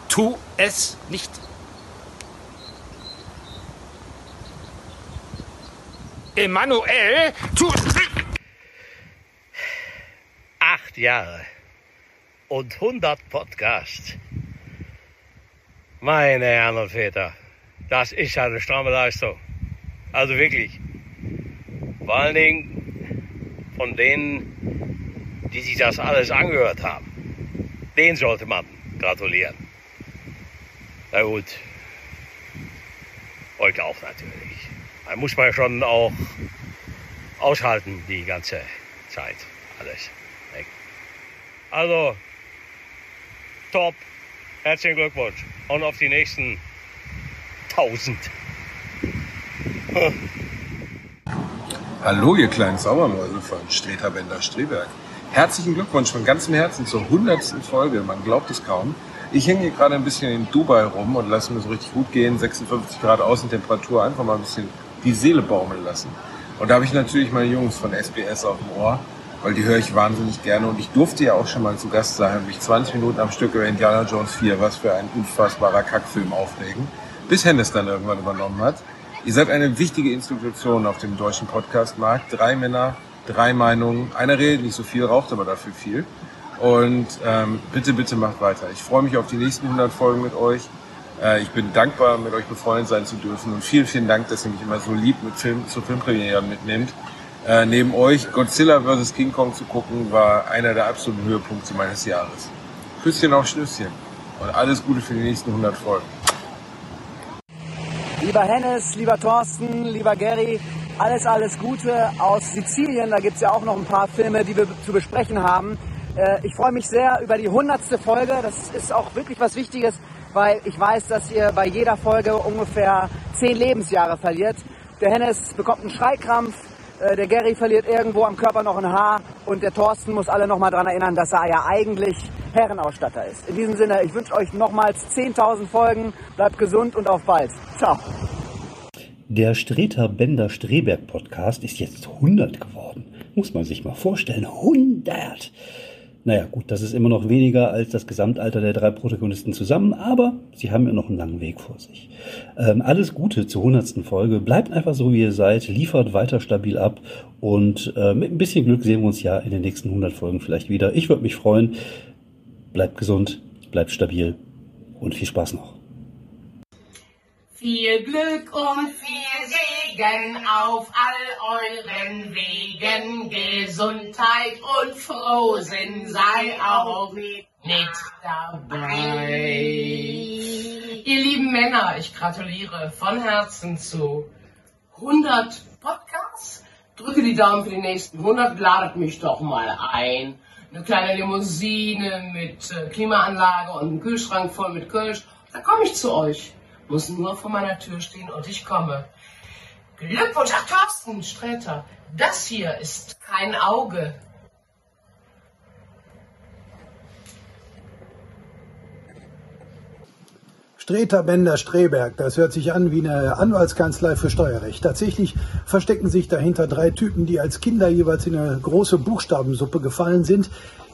tu 0.07 0.37
es 0.57 0.97
nicht. 1.09 1.31
Emanuel, 6.35 7.33
tu 7.55 7.67
es 7.67 7.83
nicht. 7.95 8.18
Acht 10.71 10.99
Jahre 10.99 11.43
und 12.47 12.75
100 12.75 13.27
Podcasts. 13.31 14.15
Meine 15.99 16.45
Herren 16.45 16.77
und 16.77 16.91
Väter, 16.91 17.33
das 17.89 18.11
ist 18.11 18.37
eine 18.37 18.61
stramme 18.61 18.91
Leistung. 18.91 19.39
Also 20.11 20.35
wirklich. 20.37 20.79
Vor 22.05 22.15
allen 22.15 22.35
Dingen 22.35 23.71
von 23.77 23.95
denen, 23.95 25.49
die 25.51 25.61
sich 25.61 25.75
das 25.77 25.97
alles 25.97 26.29
angehört 26.29 26.83
haben. 26.83 27.11
Den 27.97 28.15
sollte 28.15 28.45
man 28.45 28.63
gratulieren. 28.99 29.55
Na 31.11 31.23
gut. 31.23 31.45
Euch 33.57 33.81
auch 33.81 33.99
natürlich. 34.03 34.69
Da 35.07 35.15
muss 35.15 35.35
man 35.35 35.51
schon 35.51 35.81
auch 35.81 36.13
aushalten 37.39 38.03
die 38.07 38.23
ganze 38.23 38.61
Zeit. 39.07 39.37
Alles. 39.79 40.11
Also, 41.71 42.15
top. 43.71 43.93
Herzlichen 44.63 44.95
Glückwunsch. 44.95 45.45
Und 45.67 45.83
auf 45.83 45.97
die 45.97 46.09
nächsten 46.09 46.59
1000. 47.69 48.17
Hallo, 52.03 52.35
ihr 52.35 52.47
kleinen 52.47 52.77
Sauermäuse 52.77 53.39
von 53.41 53.59
Streter 53.69 54.09
Bender 54.09 54.41
Streberg. 54.41 54.87
Herzlichen 55.31 55.75
Glückwunsch 55.75 56.11
von 56.11 56.25
ganzem 56.25 56.55
Herzen 56.55 56.87
zur 56.87 57.01
100. 57.01 57.63
Folge. 57.63 58.01
Man 58.01 58.23
glaubt 58.23 58.49
es 58.49 58.65
kaum. 58.65 58.95
Ich 59.31 59.47
hänge 59.47 59.61
hier 59.61 59.71
gerade 59.71 59.93
ein 59.93 60.03
bisschen 60.03 60.31
in 60.31 60.51
Dubai 60.51 60.85
rum 60.85 61.15
und 61.15 61.29
lasse 61.29 61.53
mir 61.53 61.61
so 61.61 61.69
richtig 61.69 61.93
gut 61.93 62.11
gehen. 62.11 62.39
56 62.39 62.99
Grad 62.99 63.21
Außentemperatur. 63.21 64.03
Einfach 64.03 64.23
mal 64.23 64.35
ein 64.35 64.41
bisschen 64.41 64.67
die 65.03 65.13
Seele 65.13 65.43
baumeln 65.43 65.83
lassen. 65.83 66.09
Und 66.57 66.69
da 66.69 66.75
habe 66.75 66.85
ich 66.85 66.93
natürlich 66.93 67.31
meine 67.31 67.45
Jungs 67.45 67.77
von 67.77 67.93
SBS 67.93 68.43
auf 68.43 68.57
dem 68.57 68.71
Ohr, 68.81 68.99
weil 69.43 69.53
die 69.53 69.63
höre 69.63 69.77
ich 69.77 69.95
wahnsinnig 69.95 70.43
gerne. 70.43 70.67
Und 70.67 70.79
ich 70.79 70.89
durfte 70.89 71.23
ja 71.23 71.33
auch 71.33 71.47
schon 71.47 71.63
mal 71.63 71.77
zu 71.77 71.89
Gast 71.89 72.17
sein, 72.17 72.45
mich 72.47 72.59
20 72.59 72.95
Minuten 72.95 73.19
am 73.19 73.31
Stück 73.31 73.53
über 73.55 73.65
Indiana 73.65 74.03
Jones 74.03 74.35
4, 74.35 74.59
was 74.59 74.77
für 74.77 74.93
ein 74.93 75.09
unfassbarer 75.15 75.83
Kackfilm 75.83 76.33
aufregen, 76.33 76.87
bis 77.27 77.45
Hennes 77.45 77.71
dann 77.71 77.87
irgendwann 77.87 78.19
übernommen 78.19 78.61
hat. 78.61 78.75
Ihr 79.25 79.33
seid 79.33 79.49
eine 79.49 79.77
wichtige 79.77 80.13
Institution 80.13 80.85
auf 80.85 80.97
dem 80.97 81.17
deutschen 81.17 81.47
Podcastmarkt. 81.47 82.37
Drei 82.37 82.55
Männer, 82.55 82.95
drei 83.27 83.53
Meinungen. 83.53 84.11
Einer 84.15 84.37
redet 84.39 84.63
nicht 84.63 84.75
so 84.75 84.83
viel, 84.83 85.05
raucht 85.05 85.31
aber 85.31 85.45
dafür 85.45 85.73
viel. 85.73 86.05
Und 86.59 87.07
ähm, 87.25 87.59
bitte, 87.71 87.93
bitte 87.93 88.15
macht 88.15 88.41
weiter. 88.41 88.67
Ich 88.71 88.81
freue 88.81 89.03
mich 89.03 89.15
auf 89.17 89.27
die 89.27 89.37
nächsten 89.37 89.67
100 89.67 89.91
Folgen 89.91 90.21
mit 90.21 90.35
euch. 90.35 90.61
Äh, 91.21 91.41
ich 91.41 91.49
bin 91.49 91.71
dankbar, 91.73 92.17
mit 92.17 92.33
euch 92.33 92.45
befreundet 92.45 92.87
sein 92.87 93.05
zu 93.05 93.15
dürfen. 93.15 93.53
Und 93.53 93.63
vielen, 93.63 93.85
vielen 93.85 94.07
Dank, 94.07 94.27
dass 94.29 94.45
ihr 94.45 94.51
mich 94.51 94.61
immer 94.61 94.79
so 94.79 94.93
lieb 94.93 95.15
mit 95.23 95.35
Film, 95.35 95.67
zu 95.67 95.81
Filmpremieren 95.81 96.49
mitnehmt. 96.49 96.93
Äh, 97.47 97.65
neben 97.65 97.95
euch 97.95 98.31
Godzilla 98.31 98.81
vs. 98.81 99.13
King 99.13 99.31
Kong 99.31 99.53
zu 99.53 99.63
gucken, 99.63 100.11
war 100.11 100.51
einer 100.51 100.73
der 100.73 100.87
absoluten 100.87 101.23
Höhepunkte 101.23 101.73
meines 101.73 102.05
Jahres. 102.05 102.49
Küsschen 103.01 103.33
auf 103.33 103.47
Schnüsschen. 103.47 103.87
Und 104.39 104.49
alles 104.53 104.83
Gute 104.83 105.01
für 105.01 105.13
die 105.13 105.21
nächsten 105.21 105.49
100 105.49 105.75
Folgen. 105.75 106.05
Lieber 108.21 108.41
Hennes, 108.41 108.95
lieber 108.95 109.17
Thorsten, 109.17 109.85
lieber 109.85 110.15
Gary, 110.15 110.59
alles, 110.97 111.25
alles 111.25 111.57
Gute 111.57 112.11
aus 112.19 112.53
Sizilien. 112.53 113.09
Da 113.09 113.17
gibt 113.17 113.35
es 113.35 113.41
ja 113.41 113.51
auch 113.51 113.63
noch 113.63 113.77
ein 113.77 113.85
paar 113.85 114.07
Filme, 114.07 114.43
die 114.43 114.55
wir 114.55 114.67
zu 114.85 114.91
besprechen 114.91 115.41
haben. 115.41 115.77
Äh, 116.15 116.45
ich 116.45 116.53
freue 116.55 116.73
mich 116.73 116.87
sehr 116.87 117.21
über 117.21 117.37
die 117.37 117.47
hundertste 117.47 117.97
Folge. 117.97 118.37
Das 118.41 118.69
ist 118.69 118.91
auch 118.91 119.15
wirklich 119.15 119.39
was 119.39 119.55
Wichtiges, 119.55 119.95
weil 120.33 120.59
ich 120.65 120.77
weiß, 120.77 121.07
dass 121.07 121.31
ihr 121.31 121.51
bei 121.53 121.67
jeder 121.67 121.95
Folge 121.95 122.35
ungefähr 122.35 123.09
zehn 123.33 123.55
Lebensjahre 123.55 124.17
verliert. 124.17 124.57
Der 124.99 125.11
Hennes 125.11 125.53
bekommt 125.53 125.81
einen 125.81 125.89
Schreikrampf, 125.89 126.53
äh, 126.99 127.15
der 127.15 127.27
Gary 127.27 127.55
verliert 127.55 127.87
irgendwo 127.87 128.23
am 128.23 128.35
Körper 128.35 128.63
noch 128.63 128.77
ein 128.77 128.85
Haar 128.85 129.21
und 129.45 129.63
der 129.63 129.73
Thorsten 129.73 130.13
muss 130.13 130.27
alle 130.27 130.47
nochmal 130.47 130.71
daran 130.71 130.87
erinnern, 130.87 131.15
dass 131.15 131.31
er 131.31 131.47
ja 131.47 131.65
eigentlich 131.65 132.15
Herrenausstatter 132.53 133.25
ist. 133.25 133.47
In 133.49 133.55
diesem 133.55 133.75
Sinne, 133.75 134.03
ich 134.03 134.13
wünsche 134.13 134.33
euch 134.33 134.51
nochmals 134.53 134.97
10.000 135.15 135.67
Folgen, 135.67 136.13
bleibt 136.35 136.57
gesund 136.57 136.95
und 136.95 137.07
auf 137.09 137.23
bald. 137.23 137.51
Ciao. 137.77 137.97
Der 139.27 139.53
Streter 139.53 140.09
Bender 140.09 140.49
Streberg 140.49 141.05
Podcast 141.07 141.63
ist 141.63 141.79
jetzt 141.79 142.07
100 142.07 142.59
geworden. 142.59 143.05
Muss 143.35 143.53
man 143.53 143.63
sich 143.63 143.83
mal 143.83 143.93
vorstellen. 143.93 144.45
100! 144.45 145.51
Naja, 146.25 146.45
gut, 146.51 146.65
das 146.67 146.81
ist 146.81 146.93
immer 146.93 147.07
noch 147.07 147.29
weniger 147.29 147.71
als 147.71 147.89
das 147.89 148.05
Gesamtalter 148.05 148.59
der 148.59 148.73
drei 148.73 148.91
Protagonisten 148.91 149.53
zusammen, 149.53 149.93
aber 149.93 150.33
sie 150.53 150.69
haben 150.69 150.85
ja 150.85 150.91
noch 150.91 151.07
einen 151.07 151.17
langen 151.17 151.39
Weg 151.39 151.61
vor 151.61 151.79
sich. 151.79 152.09
Ähm, 152.57 152.81
alles 152.81 153.13
Gute 153.13 153.47
zur 153.47 153.61
100. 153.61 154.05
Folge. 154.05 154.39
Bleibt 154.41 154.71
einfach 154.71 154.93
so, 154.93 155.13
wie 155.13 155.21
ihr 155.21 155.31
seid. 155.31 155.67
Liefert 155.69 156.11
weiter 156.11 156.41
stabil 156.41 156.77
ab 156.77 156.99
und 157.39 157.93
äh, 157.95 158.13
mit 158.13 158.31
ein 158.31 158.37
bisschen 158.37 158.65
Glück 158.65 158.83
sehen 158.83 158.99
wir 158.99 159.07
uns 159.07 159.23
ja 159.23 159.39
in 159.39 159.51
den 159.51 159.61
nächsten 159.61 159.89
100 159.89 160.11
Folgen 160.11 160.41
vielleicht 160.41 160.69
wieder. 160.69 160.93
Ich 160.93 161.07
würde 161.07 161.23
mich 161.23 161.35
freuen. 161.35 161.75
Bleibt 162.73 162.97
gesund, 162.97 163.41
bleibt 163.71 163.91
stabil 163.91 164.35
und 164.99 165.15
viel 165.15 165.27
Spaß 165.27 165.53
noch. 165.53 165.75
Viel 167.53 168.03
Glück 168.03 168.53
und 168.53 168.89
viel 168.89 169.47
Segen 169.47 169.78
auf 170.47 170.91
all 170.93 171.57
euren 171.57 172.33
Wegen. 172.35 173.29
Gesundheit 173.29 174.59
und 174.61 174.95
Frohsinn 174.95 176.07
sei 176.07 176.57
auch 176.61 177.11
mit 177.11 177.47
dabei. 178.23 179.27
Ihr 181.05 181.23
lieben 181.23 181.51
Männer, 181.51 181.95
ich 181.97 182.13
gratuliere 182.13 182.91
von 182.91 183.21
Herzen 183.21 183.77
zu 183.77 184.25
100 184.97 185.79
Podcasts. 185.81 186.63
Drücke 186.95 187.23
die 187.23 187.35
Daumen 187.35 187.63
für 187.63 187.71
die 187.71 187.77
nächsten 187.77 188.19
100, 188.19 188.59
ladet 188.59 188.95
mich 188.95 189.19
doch 189.19 189.39
mal 189.39 189.77
ein. 189.91 190.39
Eine 190.71 190.83
kleine 190.83 191.15
Limousine 191.15 192.31
mit 192.31 192.71
äh, 192.71 192.89
Klimaanlage 192.89 193.71
und 193.71 193.87
einem 193.87 194.01
Kühlschrank 194.01 194.53
voll 194.53 194.71
mit 194.71 194.87
Kölsch. 194.87 195.23
Da 195.51 195.61
komme 195.61 195.85
ich 195.85 195.95
zu 195.95 196.13
euch 196.13 196.53
muss 196.89 197.09
nur 197.09 197.35
vor 197.35 197.51
meiner 197.51 197.77
Tür 197.79 198.01
stehen 198.01 198.29
und 198.29 198.47
ich 198.47 198.65
komme. 198.65 199.05
Glückwunsch, 199.99 200.51
ach 200.53 200.65
Thorsten 200.65 201.23
Sträter, 201.23 201.85
das 202.15 202.45
hier 202.45 202.77
ist 202.79 203.17
kein 203.21 203.53
Auge. 203.53 204.15
Streter 210.77 211.21
Bender 211.21 211.57
Streberg, 211.57 212.17
das 212.17 212.37
hört 212.37 212.53
sich 212.53 212.73
an 212.73 212.91
wie 212.91 213.07
eine 213.07 213.37
Anwaltskanzlei 213.37 214.15
für 214.15 214.29
Steuerrecht. 214.29 214.81
Tatsächlich 214.81 215.35
verstecken 215.65 216.09
sich 216.09 216.29
dahinter 216.29 216.65
drei 216.65 216.89
Typen, 216.89 217.25
die 217.25 217.39
als 217.39 217.59
Kinder 217.59 217.89
jeweils 217.89 218.25
in 218.25 218.35
eine 218.35 218.57
große 218.57 218.97
Buchstabensuppe 218.97 219.81
gefallen 219.81 220.23
sind, 220.23 220.49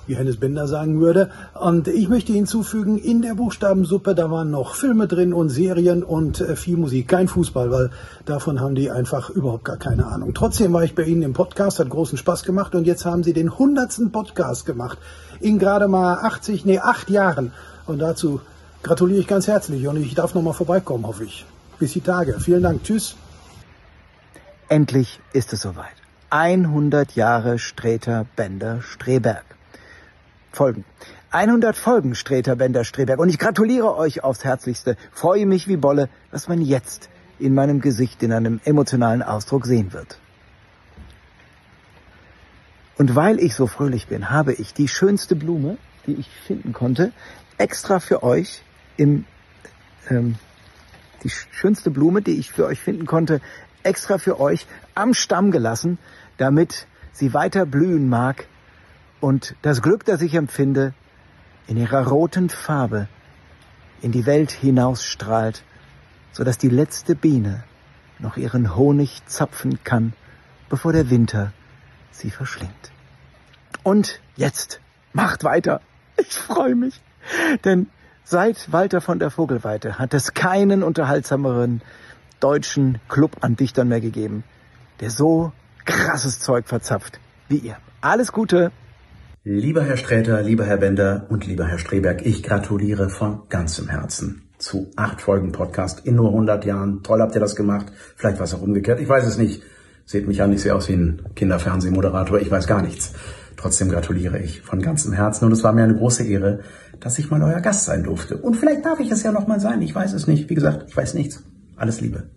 wie 0.08 0.16
Hennes 0.16 0.38
Bender 0.38 0.68
sagen 0.68 1.00
würde. 1.00 1.30
Und 1.54 1.88
ich 1.88 2.10
möchte 2.10 2.34
hinzufügen, 2.34 2.98
in 2.98 3.22
der 3.22 3.36
Buchstabensuppe, 3.36 4.16
da 4.16 4.32
waren 4.32 4.52
noch 4.52 4.76
Filme 4.76 5.08
drin 5.08 5.34
und 5.34 5.50
Serien 5.50 6.04
und 6.04 6.42
äh, 6.42 6.56
viel 6.56 6.78
Musik. 6.78 7.08
Kein 7.08 7.28
Fußball, 7.28 7.72
weil 7.72 7.90
davon 8.26 8.60
haben 8.60 8.76
die 8.76 8.92
einfach 8.92 9.30
überhaupt 9.30 9.66
gar 9.66 9.78
keine 9.78 10.08
Ahnung. 10.08 10.34
Trotzdem 10.34 10.74
war 10.74 10.84
ich 10.84 10.96
bei 10.96 11.04
Ihnen 11.04 11.22
im 11.22 11.34
Podcast, 11.34 11.80
hat 11.80 11.90
großen 11.90 12.18
Spaß 12.18 12.44
gemacht 12.44 12.76
und 12.76 12.86
jetzt 12.86 13.06
haben 13.06 13.24
Sie 13.24 13.34
den 13.34 13.58
hundertsten 13.58 14.12
Podcast 14.12 14.66
gemacht. 14.66 14.98
In 15.40 15.60
gerade 15.60 15.88
mal 15.88 16.20
80, 16.20 16.66
nee, 16.66 16.80
acht 16.80 17.10
Jahren. 17.10 17.52
Und 17.86 18.00
dazu 18.00 18.42
gratuliere 18.84 19.20
ich 19.20 19.28
ganz 19.28 19.48
herzlich 19.48 19.88
und 19.88 19.98
ich 19.98 20.16
darf 20.16 20.34
nochmal 20.36 20.54
vorbeikommen, 20.54 21.06
hoffe 21.08 21.24
ich. 21.24 21.46
Bis 21.80 21.94
die 21.94 22.02
Tage. 22.02 22.40
Vielen 22.40 22.64
Dank. 22.64 22.84
Tschüss. 22.84 23.16
Endlich 24.70 25.20
ist 25.34 25.54
es 25.54 25.62
soweit. 25.62 25.96
100 26.30 27.16
Jahre 27.16 27.60
Streter 27.60 28.26
Bender 28.36 28.82
Streberg. 28.82 29.55
Folgen. 30.56 30.86
100 31.32 31.76
Folgen 31.76 32.16
Streter 32.16 32.56
Bender 32.56 32.84
Streberg 32.84 33.20
und 33.20 33.30
ich 33.30 33.38
gratuliere 33.38 33.96
euch 33.96 34.24
aufs 34.24 34.44
Herzlichste. 34.44 34.96
Freue 35.12 35.46
mich 35.46 35.68
wie 35.68 35.78
Bolle, 35.78 36.10
was 36.32 36.48
man 36.48 36.62
jetzt 36.62 37.10
in 37.40 37.54
meinem 37.54 37.82
Gesicht 37.82 38.24
in 38.24 38.32
einem 38.32 38.62
emotionalen 38.64 39.22
Ausdruck 39.22 39.66
sehen 39.66 39.94
wird. 39.94 40.18
Und 42.98 43.16
weil 43.16 43.40
ich 43.40 43.54
so 43.54 43.68
fröhlich 43.68 44.08
bin, 44.08 44.30
habe 44.30 44.54
ich 44.54 44.74
die 44.74 44.88
schönste 44.88 45.36
Blume, 45.36 45.78
die 46.08 46.14
ich 46.14 46.30
finden 46.30 46.72
konnte, 46.72 47.12
extra 47.58 48.00
für 48.00 48.24
euch 48.24 48.64
im 48.96 49.26
ähm, 50.10 50.36
die 51.24 51.30
schönste 51.30 51.92
Blume, 51.92 52.22
die 52.22 52.38
ich 52.38 52.52
für 52.52 52.66
euch 52.66 52.80
finden 52.80 53.06
konnte, 53.06 53.42
extra 53.84 54.18
für 54.18 54.40
euch 54.40 54.66
am 54.94 55.14
Stamm 55.14 55.52
gelassen, 55.52 55.98
damit 56.38 56.88
sie 57.12 57.34
weiter 57.34 57.66
blühen 57.66 58.08
mag 58.08 58.48
und 59.26 59.56
das 59.64 59.82
Glück, 59.82 60.06
das 60.06 60.22
ich 60.22 60.36
empfinde, 60.36 60.94
in 61.66 61.78
ihrer 61.78 62.06
roten 62.06 62.48
Farbe 62.48 63.08
in 64.04 64.12
die 64.12 64.28
Welt 64.28 64.52
hinausstrahlt, 64.52 65.64
so 66.32 66.44
dass 66.44 66.60
die 66.60 66.70
letzte 66.70 67.16
Biene 67.16 67.64
noch 68.20 68.38
ihren 68.38 68.76
Honig 68.76 69.24
zapfen 69.26 69.84
kann, 69.84 70.14
bevor 70.70 70.94
der 70.94 71.10
Winter 71.10 71.54
sie 72.12 72.30
verschlingt. 72.30 72.92
Und 73.82 74.22
jetzt 74.36 74.80
macht 75.12 75.44
weiter. 75.44 75.82
Ich 76.18 76.36
freue 76.36 76.76
mich, 76.76 77.02
denn 77.64 77.88
seit 78.24 78.72
Walter 78.72 79.02
von 79.02 79.18
der 79.18 79.32
Vogelweite 79.32 79.98
hat 79.98 80.14
es 80.14 80.36
keinen 80.36 80.84
unterhaltsameren 80.84 81.82
deutschen 82.40 83.00
Club 83.10 83.38
an 83.42 83.56
Dichtern 83.56 83.88
mehr 83.88 84.02
gegeben, 84.02 84.44
der 85.00 85.10
so 85.10 85.52
krasses 85.84 86.42
Zeug 86.42 86.68
verzapft 86.68 87.20
wie 87.50 87.58
ihr. 87.58 87.78
Alles 88.02 88.32
Gute! 88.32 88.72
Lieber 89.48 89.84
Herr 89.84 89.96
Sträter, 89.96 90.42
lieber 90.42 90.66
Herr 90.66 90.78
Bender 90.78 91.28
und 91.30 91.46
lieber 91.46 91.68
Herr 91.68 91.78
Streberg, 91.78 92.26
ich 92.26 92.42
gratuliere 92.42 93.10
von 93.10 93.48
ganzem 93.48 93.88
Herzen 93.88 94.50
zu 94.58 94.90
acht 94.96 95.22
Folgen 95.22 95.52
Podcast 95.52 96.04
in 96.04 96.16
nur 96.16 96.30
100 96.30 96.66
Jahren. 96.66 97.04
Toll 97.04 97.22
habt 97.22 97.36
ihr 97.36 97.42
das 97.42 97.56
gemacht. 97.56 97.94
Vielleicht 98.16 98.40
war 98.40 98.46
es 98.46 98.56
auch 98.56 98.64
umgekehrt. 98.64 99.00
Ich 99.00 99.08
weiß 99.08 99.24
es 99.24 99.38
nicht. 99.38 99.62
Seht 100.04 100.28
mich 100.28 100.42
an, 100.42 100.52
ich 100.52 100.64
sehe 100.64 100.74
aus 100.74 100.90
wie 100.90 100.94
ein 100.94 101.22
Kinderfernsehmoderator. 101.36 102.42
Ich 102.42 102.50
weiß 102.50 102.66
gar 102.66 102.82
nichts. 102.82 103.14
Trotzdem 103.56 103.90
gratuliere 103.90 104.40
ich 104.40 104.62
von 104.62 104.82
ganzem 104.82 105.14
Herzen 105.14 105.46
und 105.46 105.52
es 105.52 105.64
war 105.64 105.74
mir 105.74 105.84
eine 105.84 105.96
große 105.96 106.26
Ehre, 106.26 106.62
dass 107.00 107.20
ich 107.20 107.30
mal 107.30 107.44
euer 107.44 107.62
Gast 107.62 107.86
sein 107.86 108.02
durfte. 108.02 108.38
Und 108.38 108.56
vielleicht 108.56 108.84
darf 108.84 109.00
ich 109.00 109.12
es 109.12 109.22
ja 109.22 109.32
noch 109.32 109.46
mal 109.46 109.60
sein. 109.60 109.80
Ich 109.84 109.94
weiß 109.94 110.14
es 110.14 110.26
nicht. 110.26 110.50
Wie 110.50 110.56
gesagt, 110.56 110.86
ich 110.88 110.98
weiß 110.98 111.14
nichts. 111.14 111.44
Alles 111.76 112.02
Liebe. 112.02 112.32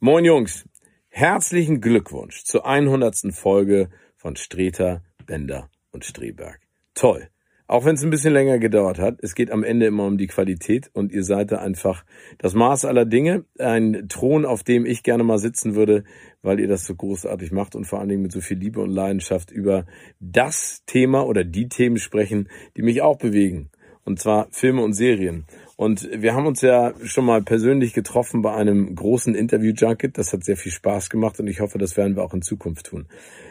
Moin 0.00 0.24
Jungs. 0.24 0.64
Herzlichen 1.10 1.80
Glückwunsch 1.80 2.42
zur 2.42 2.66
100. 2.66 3.32
Folge 3.32 3.88
von 4.16 4.34
Streter 4.34 5.02
Bender 5.26 5.68
und 5.96 6.04
Streberg. 6.04 6.60
Toll. 6.94 7.28
Auch 7.68 7.84
wenn 7.84 7.96
es 7.96 8.04
ein 8.04 8.10
bisschen 8.10 8.32
länger 8.32 8.60
gedauert 8.60 9.00
hat, 9.00 9.18
es 9.22 9.34
geht 9.34 9.50
am 9.50 9.64
Ende 9.64 9.86
immer 9.86 10.04
um 10.04 10.18
die 10.18 10.28
Qualität 10.28 10.88
und 10.92 11.10
ihr 11.10 11.24
seid 11.24 11.50
da 11.50 11.56
einfach 11.56 12.04
das 12.38 12.54
Maß 12.54 12.84
aller 12.84 13.04
Dinge, 13.04 13.44
ein 13.58 14.06
Thron, 14.08 14.44
auf 14.44 14.62
dem 14.62 14.86
ich 14.86 15.02
gerne 15.02 15.24
mal 15.24 15.38
sitzen 15.38 15.74
würde, 15.74 16.04
weil 16.42 16.60
ihr 16.60 16.68
das 16.68 16.86
so 16.86 16.94
großartig 16.94 17.50
macht 17.50 17.74
und 17.74 17.84
vor 17.84 17.98
allen 17.98 18.08
Dingen 18.08 18.22
mit 18.22 18.30
so 18.30 18.40
viel 18.40 18.56
Liebe 18.56 18.80
und 18.80 18.90
Leidenschaft 18.90 19.50
über 19.50 19.84
das 20.20 20.84
Thema 20.86 21.26
oder 21.26 21.42
die 21.42 21.68
Themen 21.68 21.98
sprechen, 21.98 22.48
die 22.76 22.82
mich 22.82 23.02
auch 23.02 23.18
bewegen. 23.18 23.70
Und 24.04 24.20
zwar 24.20 24.46
Filme 24.52 24.82
und 24.82 24.92
Serien. 24.92 25.46
Und 25.76 26.08
wir 26.10 26.34
haben 26.34 26.46
uns 26.46 26.62
ja 26.62 26.94
schon 27.04 27.26
mal 27.26 27.42
persönlich 27.42 27.92
getroffen 27.92 28.40
bei 28.40 28.54
einem 28.54 28.94
großen 28.94 29.34
Interview-Junket. 29.34 30.16
Das 30.16 30.32
hat 30.32 30.42
sehr 30.42 30.56
viel 30.56 30.72
Spaß 30.72 31.10
gemacht 31.10 31.38
und 31.38 31.48
ich 31.48 31.60
hoffe, 31.60 31.76
das 31.76 31.98
werden 31.98 32.16
wir 32.16 32.22
auch 32.22 32.32
in 32.32 32.40
Zukunft 32.40 32.86
tun. 32.86 33.08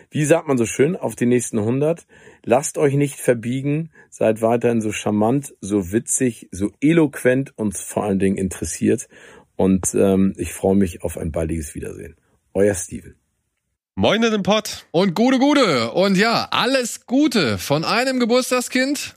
Wie 0.09 0.25
sagt 0.25 0.47
man 0.47 0.57
so 0.57 0.65
schön, 0.65 0.95
auf 0.95 1.15
die 1.15 1.27
nächsten 1.27 1.59
100. 1.59 2.07
Lasst 2.43 2.79
euch 2.79 2.95
nicht 2.95 3.19
verbiegen, 3.19 3.91
seid 4.09 4.41
weiterhin 4.41 4.81
so 4.81 4.91
charmant, 4.91 5.53
so 5.61 5.91
witzig, 5.91 6.49
so 6.51 6.71
eloquent 6.81 7.53
und 7.57 7.77
vor 7.77 8.03
allen 8.03 8.17
Dingen 8.17 8.37
interessiert. 8.37 9.07
Und 9.55 9.93
ähm, 9.93 10.33
ich 10.37 10.51
freue 10.51 10.75
mich 10.75 11.03
auf 11.03 11.17
ein 11.17 11.31
baldiges 11.31 11.75
Wiedersehen. 11.75 12.15
Euer 12.53 12.73
Steven. 12.73 13.15
Moin 13.93 14.23
in 14.23 14.31
den 14.31 14.43
Pott. 14.43 14.87
Und 14.91 15.13
gute, 15.13 15.37
gute. 15.37 15.91
Und 15.91 16.17
ja, 16.17 16.47
alles 16.49 17.05
Gute 17.05 17.59
von 17.59 17.83
einem 17.85 18.19
Geburtstagskind 18.19 19.15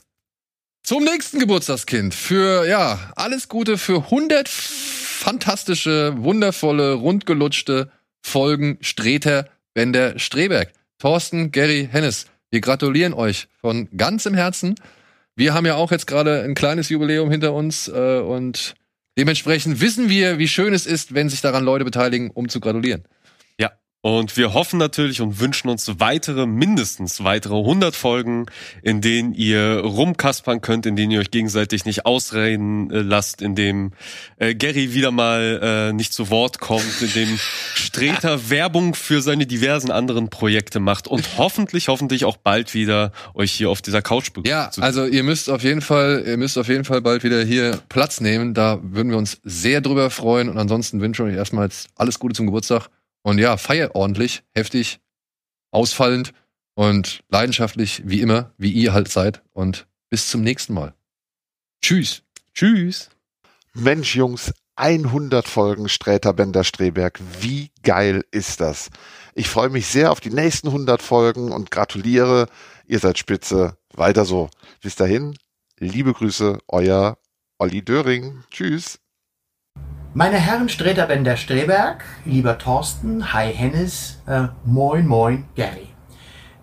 zum 0.89 1.03
nächsten 1.03 1.37
Geburtstagskind. 1.37 2.15
Für, 2.15 2.65
ja, 2.67 3.11
alles 3.15 3.47
Gute 3.47 3.77
für 3.77 4.05
100 4.05 4.49
fantastische, 4.49 6.15
wundervolle, 6.17 6.93
rundgelutschte 6.93 7.91
Folgen 8.23 8.79
Streter, 8.81 9.47
Bender, 9.75 10.17
Streberg. 10.17 10.73
Thorsten, 10.97 11.51
Gary, 11.51 11.87
Hennes, 11.91 12.25
wir 12.49 12.61
gratulieren 12.61 13.13
euch 13.13 13.49
von 13.61 13.87
ganzem 13.95 14.33
Herzen. 14.33 14.73
Wir 15.35 15.53
haben 15.53 15.67
ja 15.67 15.75
auch 15.75 15.91
jetzt 15.91 16.07
gerade 16.07 16.41
ein 16.41 16.55
kleines 16.55 16.89
Jubiläum 16.89 17.29
hinter 17.29 17.53
uns 17.53 17.87
äh, 17.87 18.17
und 18.21 18.73
dementsprechend 19.15 19.81
wissen 19.81 20.09
wir, 20.09 20.39
wie 20.39 20.47
schön 20.47 20.73
es 20.73 20.87
ist, 20.87 21.13
wenn 21.13 21.29
sich 21.29 21.41
daran 21.41 21.63
Leute 21.63 21.85
beteiligen, 21.85 22.31
um 22.31 22.49
zu 22.49 22.59
gratulieren. 22.59 23.03
Und 24.01 24.37
wir 24.37 24.53
hoffen 24.53 24.79
natürlich 24.79 25.19
und 25.19 25.41
wünschen 25.41 25.67
uns 25.67 25.99
weitere, 25.99 26.45
mindestens 26.45 27.21
weitere 27.21 27.57
100 27.57 27.93
Folgen, 27.93 28.45
in 28.81 29.01
denen 29.01 29.33
ihr 29.33 29.81
rumkaspern 29.83 30.61
könnt, 30.61 30.85
in 30.85 30.95
denen 30.95 31.11
ihr 31.11 31.19
euch 31.19 31.31
gegenseitig 31.31 31.83
nicht 31.83 32.05
ausreden 32.05 32.89
äh, 32.91 33.01
lasst, 33.01 33.41
in 33.41 33.55
dem 33.55 33.91
äh, 34.37 34.55
Gary 34.55 34.93
wieder 34.93 35.11
mal 35.11 35.59
äh, 35.61 35.93
nicht 35.93 36.13
zu 36.13 36.29
Wort 36.29 36.59
kommt, 36.59 37.01
in 37.01 37.11
dem 37.11 37.39
Streter 37.75 38.49
Werbung 38.49 38.95
für 38.95 39.21
seine 39.21 39.45
diversen 39.45 39.91
anderen 39.91 40.29
Projekte 40.29 40.79
macht 40.79 41.09
und 41.09 41.37
hoffentlich, 41.37 41.89
hoffentlich 41.89 42.23
auch 42.23 42.37
bald 42.37 42.73
wieder 42.73 43.11
euch 43.33 43.51
hier 43.51 43.69
auf 43.69 43.81
dieser 43.81 44.01
Couch 44.01 44.31
begrüßt. 44.31 44.49
Ja, 44.49 44.71
also 44.79 45.07
ihr 45.07 45.23
müsst 45.23 45.49
auf 45.49 45.63
jeden 45.63 45.81
Fall, 45.81 46.23
ihr 46.25 46.37
müsst 46.37 46.57
auf 46.57 46.69
jeden 46.69 46.85
Fall 46.85 47.01
bald 47.01 47.25
wieder 47.25 47.43
hier 47.43 47.77
Platz 47.89 48.21
nehmen. 48.21 48.53
Da 48.53 48.79
würden 48.81 49.11
wir 49.11 49.17
uns 49.17 49.41
sehr 49.43 49.81
drüber 49.81 50.09
freuen. 50.09 50.47
Und 50.47 50.57
ansonsten 50.57 51.01
wünsche 51.01 51.23
ich 51.23 51.31
euch 51.31 51.35
erstmal 51.35 51.67
alles 51.97 52.17
Gute 52.17 52.35
zum 52.35 52.45
Geburtstag. 52.45 52.89
Und 53.21 53.37
ja, 53.37 53.57
feiert 53.57 53.95
ordentlich, 53.95 54.43
heftig, 54.53 54.99
ausfallend 55.71 56.33
und 56.73 57.21
leidenschaftlich, 57.29 58.03
wie 58.05 58.21
immer, 58.21 58.53
wie 58.57 58.71
ihr 58.71 58.93
halt 58.93 59.09
seid. 59.09 59.41
Und 59.51 59.87
bis 60.09 60.29
zum 60.29 60.41
nächsten 60.41 60.73
Mal. 60.73 60.93
Tschüss. 61.81 62.23
Tschüss. 62.53 63.09
Mensch, 63.73 64.15
Jungs, 64.15 64.53
100 64.75 65.47
Folgen 65.47 65.89
Sträter 65.89 66.33
Bender 66.33 66.63
Streberg. 66.63 67.19
Wie 67.41 67.71
geil 67.83 68.23
ist 68.31 68.61
das? 68.61 68.89
Ich 69.35 69.49
freue 69.49 69.69
mich 69.69 69.87
sehr 69.87 70.11
auf 70.11 70.21
die 70.21 70.29
nächsten 70.29 70.67
100 70.67 71.01
Folgen 71.01 71.51
und 71.51 71.69
gratuliere. 71.69 72.47
Ihr 72.87 72.99
seid 72.99 73.17
spitze. 73.17 73.77
Weiter 73.93 74.25
so. 74.25 74.49
Bis 74.81 74.95
dahin, 74.95 75.37
liebe 75.77 76.13
Grüße, 76.13 76.59
euer 76.67 77.17
Olli 77.57 77.83
Döring. 77.83 78.43
Tschüss. 78.51 78.99
Meine 80.19 80.35
Herren 80.35 80.67
Streter 80.67 81.05
Bender 81.05 81.37
Streberg, 81.37 82.03
lieber 82.25 82.57
Thorsten, 82.57 83.31
hi 83.31 83.53
Hennes, 83.53 84.17
äh, 84.27 84.49
moin 84.65 85.07
moin 85.07 85.45
Gary. 85.55 85.87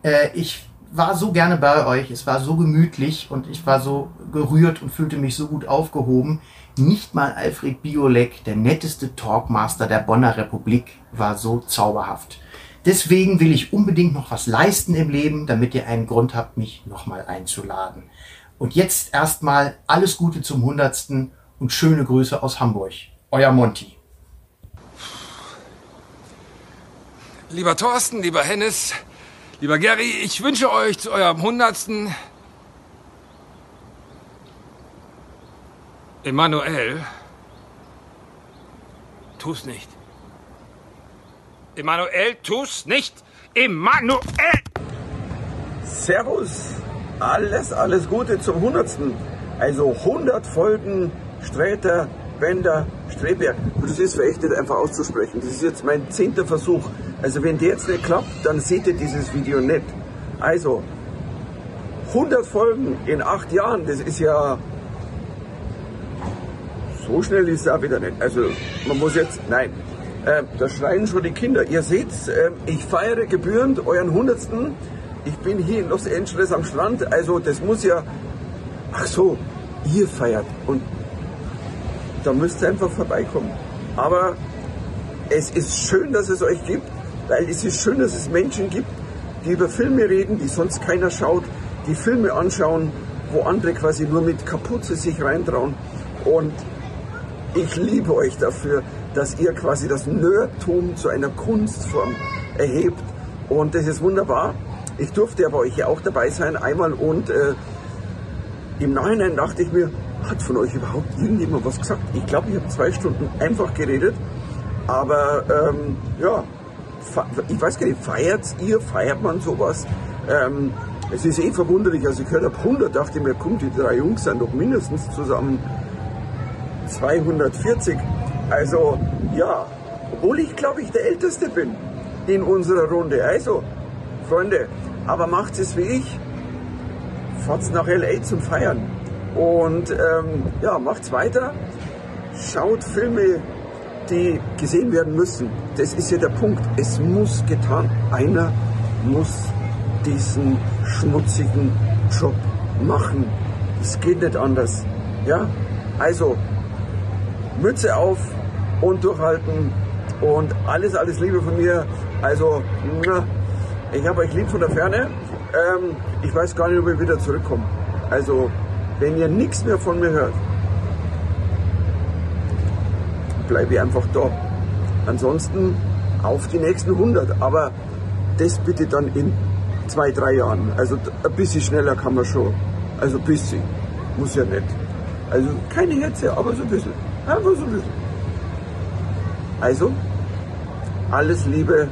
Äh, 0.03 0.28
ich 0.35 0.69
war 0.93 1.16
so 1.16 1.33
gerne 1.33 1.57
bei 1.57 1.87
euch, 1.87 2.11
es 2.11 2.27
war 2.27 2.41
so 2.41 2.57
gemütlich 2.57 3.28
und 3.31 3.49
ich 3.49 3.65
war 3.65 3.81
so 3.81 4.11
gerührt 4.31 4.83
und 4.83 4.93
fühlte 4.93 5.16
mich 5.16 5.37
so 5.37 5.47
gut 5.47 5.66
aufgehoben. 5.66 6.43
Nicht 6.77 7.15
mal 7.15 7.33
Alfred 7.33 7.81
Biolek, 7.81 8.45
der 8.45 8.57
netteste 8.57 9.16
Talkmaster 9.16 9.87
der 9.87 10.01
Bonner 10.01 10.37
Republik, 10.37 10.99
war 11.12 11.39
so 11.39 11.61
zauberhaft. 11.61 12.39
Deswegen 12.85 13.41
will 13.41 13.53
ich 13.53 13.73
unbedingt 13.73 14.12
noch 14.12 14.31
was 14.31 14.47
leisten 14.47 14.95
im 14.95 15.09
Leben, 15.09 15.47
damit 15.47 15.74
ihr 15.74 15.87
einen 15.87 16.07
Grund 16.07 16.35
habt, 16.35 16.59
mich 16.59 16.83
nochmal 16.85 17.24
einzuladen. 17.27 18.03
Und 18.59 18.74
jetzt 18.74 19.15
erstmal 19.15 19.78
alles 19.87 20.19
Gute 20.19 20.43
zum 20.43 20.62
Hundertsten 20.62 21.31
und 21.59 21.73
schöne 21.73 22.05
Grüße 22.05 22.43
aus 22.43 22.61
Hamburg. 22.61 22.93
Euer 23.31 23.51
Monty. 23.51 23.97
Lieber 27.51 27.77
Thorsten, 27.77 28.23
lieber 28.23 28.43
Hennes, 28.43 28.93
lieber 29.61 29.78
Gary, 29.78 30.11
ich 30.23 30.43
wünsche 30.43 30.70
euch 30.70 30.98
zu 30.98 31.11
eurem 31.11 31.43
hundertsten 31.43 32.15
Emanuel. 36.23 37.05
Tu's 39.39 39.65
nicht. 39.65 39.89
Emanuel, 41.77 42.36
tu's 42.43 42.86
nicht. 42.86 43.15
Emanuel! 43.55 44.20
Servus. 45.85 46.74
Alles, 47.20 47.73
alles 47.73 48.09
Gute 48.09 48.40
zum 48.40 48.61
hundertsten. 48.61 49.15
Also 49.59 49.93
100 49.93 50.47
Folgen 50.47 51.12
Sträter, 51.43 52.09
Bender, 52.39 52.87
Streberg. 53.11 53.57
Und 53.75 53.91
das 53.91 53.99
ist 53.99 54.15
verächtet 54.15 54.53
einfach 54.53 54.77
auszusprechen. 54.77 55.41
Das 55.41 55.51
ist 55.51 55.63
jetzt 55.63 55.85
mein 55.85 56.11
zehnter 56.11 56.47
Versuch. 56.47 56.85
Also 57.23 57.43
wenn 57.43 57.59
der 57.59 57.69
jetzt 57.69 57.89
nicht 57.89 58.05
klappt, 58.05 58.45
dann 58.45 58.61
seht 58.61 58.87
ihr 58.87 58.95
dieses 58.95 59.33
Video 59.35 59.61
nicht. 59.61 59.85
Also 60.41 60.83
100 62.09 62.47
Folgen 62.47 62.99
in 63.07 63.23
acht 63.23 63.53
Jahren, 63.53 63.87
das 63.87 64.01
ist 64.01 64.21
ja 64.21 64.59
so 67.07 67.23
schnell 67.23 67.49
ist 67.49 67.63
es 67.63 67.69
auch 67.69 67.81
wieder 67.83 68.01
nicht. 68.01 68.21
Also 68.21 68.47
man 68.87 68.99
muss 68.99 69.15
jetzt, 69.15 69.41
nein, 69.49 69.71
äh, 70.25 70.43
da 70.59 70.69
schreien 70.69 71.07
schon 71.07 71.23
die 71.23 71.31
Kinder. 71.31 71.65
Ihr 71.65 71.83
seht, 71.83 72.09
äh, 72.29 72.51
ich 72.67 72.85
feiere 72.85 73.27
gebührend 73.27 73.87
euren 73.87 74.13
Hundertsten. 74.13 74.75
Ich 75.25 75.37
bin 75.39 75.59
hier 75.59 75.81
in 75.81 75.89
Los 75.89 76.07
Angeles 76.07 76.53
am 76.53 76.65
Strand, 76.65 77.13
also 77.13 77.39
das 77.39 77.61
muss 77.61 77.83
ja, 77.83 78.03
ach 78.93 79.07
so, 79.07 79.37
ihr 79.95 80.07
feiert 80.07 80.47
und 80.67 80.83
da 82.27 82.32
müsst 82.32 82.61
ihr 82.62 82.69
einfach 82.69 82.90
vorbeikommen. 82.90 83.51
Aber 83.97 84.36
es 85.31 85.51
ist 85.51 85.89
schön, 85.89 86.12
dass 86.12 86.28
es 86.28 86.43
euch 86.43 86.62
gibt, 86.66 86.86
weil 87.28 87.48
es 87.48 87.65
ist 87.65 87.82
schön, 87.82 87.98
dass 87.98 88.15
es 88.15 88.28
Menschen 88.28 88.69
gibt, 88.69 88.89
die 89.44 89.53
über 89.53 89.69
Filme 89.69 90.09
reden, 90.09 90.39
die 90.39 90.48
sonst 90.48 90.82
keiner 90.82 91.11
schaut, 91.11 91.44
die 91.86 91.94
Filme 91.94 92.32
anschauen, 92.32 92.90
wo 93.32 93.43
andere 93.43 93.74
quasi 93.74 94.07
nur 94.07 94.23
mit 94.23 94.44
Kapuze 94.44 94.97
sich 94.97 95.23
reintrauen. 95.23 95.74
Und 96.24 96.53
ich 97.55 97.77
liebe 97.77 98.15
euch 98.15 98.36
dafür, 98.39 98.82
dass 99.15 99.39
ihr 99.39 99.53
quasi 99.53 99.89
das 99.89 100.07
Nerdtum 100.07 100.97
zu 100.97 101.09
einer 101.09 101.28
Kunstform 101.28 102.15
erhebt. 102.59 103.03
Und 103.48 103.74
das 103.74 103.86
ist 103.86 104.03
wunderbar. 104.03 104.55
Ich 104.98 105.12
durfte 105.12 105.47
aber 105.47 105.59
euch 105.59 105.77
ja 105.77 105.86
auch 105.86 106.01
dabei 106.01 106.28
sein, 106.31 106.57
einmal 106.57 106.93
und 106.93 107.31
äh, 107.31 107.55
im 108.81 108.93
Nachhinein 108.93 109.36
dachte 109.36 109.62
ich 109.62 109.73
mir, 109.73 109.90
hat 110.28 110.43
von 110.43 110.57
euch 110.57 110.74
überhaupt 110.74 111.09
irgendjemand 111.19 111.65
was 111.65 111.78
gesagt? 111.78 112.01
Ich 112.15 112.27
glaube, 112.27 112.51
ich 112.51 112.57
habe 112.57 112.69
zwei 112.69 112.93
Stunden 112.93 113.28
einfach 113.40 113.73
geredet. 113.74 114.15
Aber 114.86 115.44
ähm, 115.51 115.97
ja, 116.20 116.44
ich 117.48 117.61
weiß 117.61 117.78
gar 117.78 117.86
nicht, 117.86 118.03
feiert 118.03 118.55
ihr, 118.61 118.81
feiert 118.81 119.23
man 119.23 119.40
sowas? 119.40 119.86
Ähm, 120.28 120.73
es 121.12 121.24
ist 121.24 121.39
eh 121.39 121.53
verwunderlich, 121.53 122.07
als 122.07 122.19
ich 122.19 122.27
gehört 122.27 122.44
habe 122.44 122.57
100, 122.59 122.94
dachte 122.94 123.20
mir, 123.20 123.35
kommt, 123.35 123.62
die 123.62 123.70
drei 123.70 123.97
Jungs 123.97 124.24
sind 124.24 124.40
doch 124.40 124.53
mindestens 124.53 125.09
zusammen 125.11 125.59
240. 126.86 127.97
Also 128.51 128.98
ja, 129.35 129.66
obwohl 130.12 130.40
ich 130.40 130.55
glaube 130.57 130.82
ich 130.82 130.90
der 130.90 131.07
Älteste 131.07 131.48
bin 131.48 131.74
in 132.27 132.43
unserer 132.43 132.89
Runde. 132.89 133.24
Also, 133.24 133.62
Freunde, 134.28 134.69
aber 135.07 135.27
macht 135.27 135.59
es 135.59 135.77
wie 135.77 135.82
ich. 135.82 136.20
Fahrt's 137.47 137.70
nach 137.70 137.86
LA 137.86 138.23
zum 138.23 138.40
Feiern. 138.40 138.95
Und 139.37 139.91
ähm, 139.91 140.45
ja, 140.63 140.79
macht's 140.79 141.13
weiter. 141.13 141.53
Schaut 142.35 142.83
Filme, 142.83 143.41
die 144.09 144.41
gesehen 144.59 144.93
werden 144.93 145.15
müssen. 145.15 145.51
Das 145.77 145.93
ist 145.93 146.11
ja 146.11 146.19
der 146.19 146.31
Punkt. 146.31 146.63
Es 146.77 146.99
muss 146.99 147.45
getan. 147.47 147.91
Einer 148.11 148.53
muss 149.05 149.49
diesen 150.05 150.57
schmutzigen 150.85 151.73
Job 152.19 152.35
machen. 152.83 153.27
Es 153.81 153.99
geht 154.01 154.23
nicht 154.23 154.37
anders. 154.37 154.85
Ja? 155.27 155.47
Also, 155.99 156.37
Mütze 157.61 157.95
auf 157.97 158.19
und 158.81 159.03
durchhalten. 159.05 159.73
Und 160.21 160.55
alles, 160.67 160.95
alles 160.95 161.21
Liebe 161.21 161.43
von 161.43 161.57
mir. 161.57 161.87
Also, 162.23 162.63
ich 163.93 164.07
habe 164.07 164.21
euch 164.21 164.33
lieb 164.33 164.49
von 164.49 164.61
der 164.61 164.71
Ferne. 164.71 165.09
Ähm, 165.53 165.97
ich 166.23 166.35
weiß 166.35 166.55
gar 166.55 166.69
nicht, 166.69 166.81
ob 166.81 166.89
ich 166.89 167.01
wieder 167.01 167.19
zurückkomme. 167.19 167.65
Also, 168.11 168.51
wenn 169.01 169.16
ihr 169.18 169.28
nichts 169.28 169.64
mehr 169.64 169.78
von 169.78 170.01
mir 170.01 170.10
hört, 170.10 170.35
bleibe 173.48 173.74
ich 173.74 173.81
einfach 173.81 174.06
da. 174.12 174.31
Ansonsten 175.06 175.77
auf 176.23 176.48
die 176.48 176.59
nächsten 176.59 176.90
100. 176.90 177.40
Aber 177.40 177.70
das 178.39 178.59
bitte 178.59 178.86
dann 178.86 179.09
in 179.14 179.32
zwei, 179.86 180.10
drei 180.10 180.32
Jahren. 180.35 180.73
Also 180.77 180.97
ein 180.97 181.32
bisschen 181.32 181.60
schneller 181.60 181.94
kann 181.94 182.14
man 182.14 182.24
schon. 182.24 182.52
Also 183.01 183.18
ein 183.18 183.24
bisschen. 183.24 183.62
Muss 184.16 184.35
ja 184.35 184.44
nicht. 184.44 184.64
Also 185.31 185.48
keine 185.68 185.94
Hetze, 185.94 186.36
aber 186.36 186.55
so 186.55 186.62
ein 186.62 186.68
bisschen. 186.68 186.93
Einfach 187.27 187.55
so 187.56 187.64
ein 187.64 187.73
bisschen. 187.73 188.06
Also, 189.60 189.90
alles 191.10 191.47
Liebe 191.47 191.89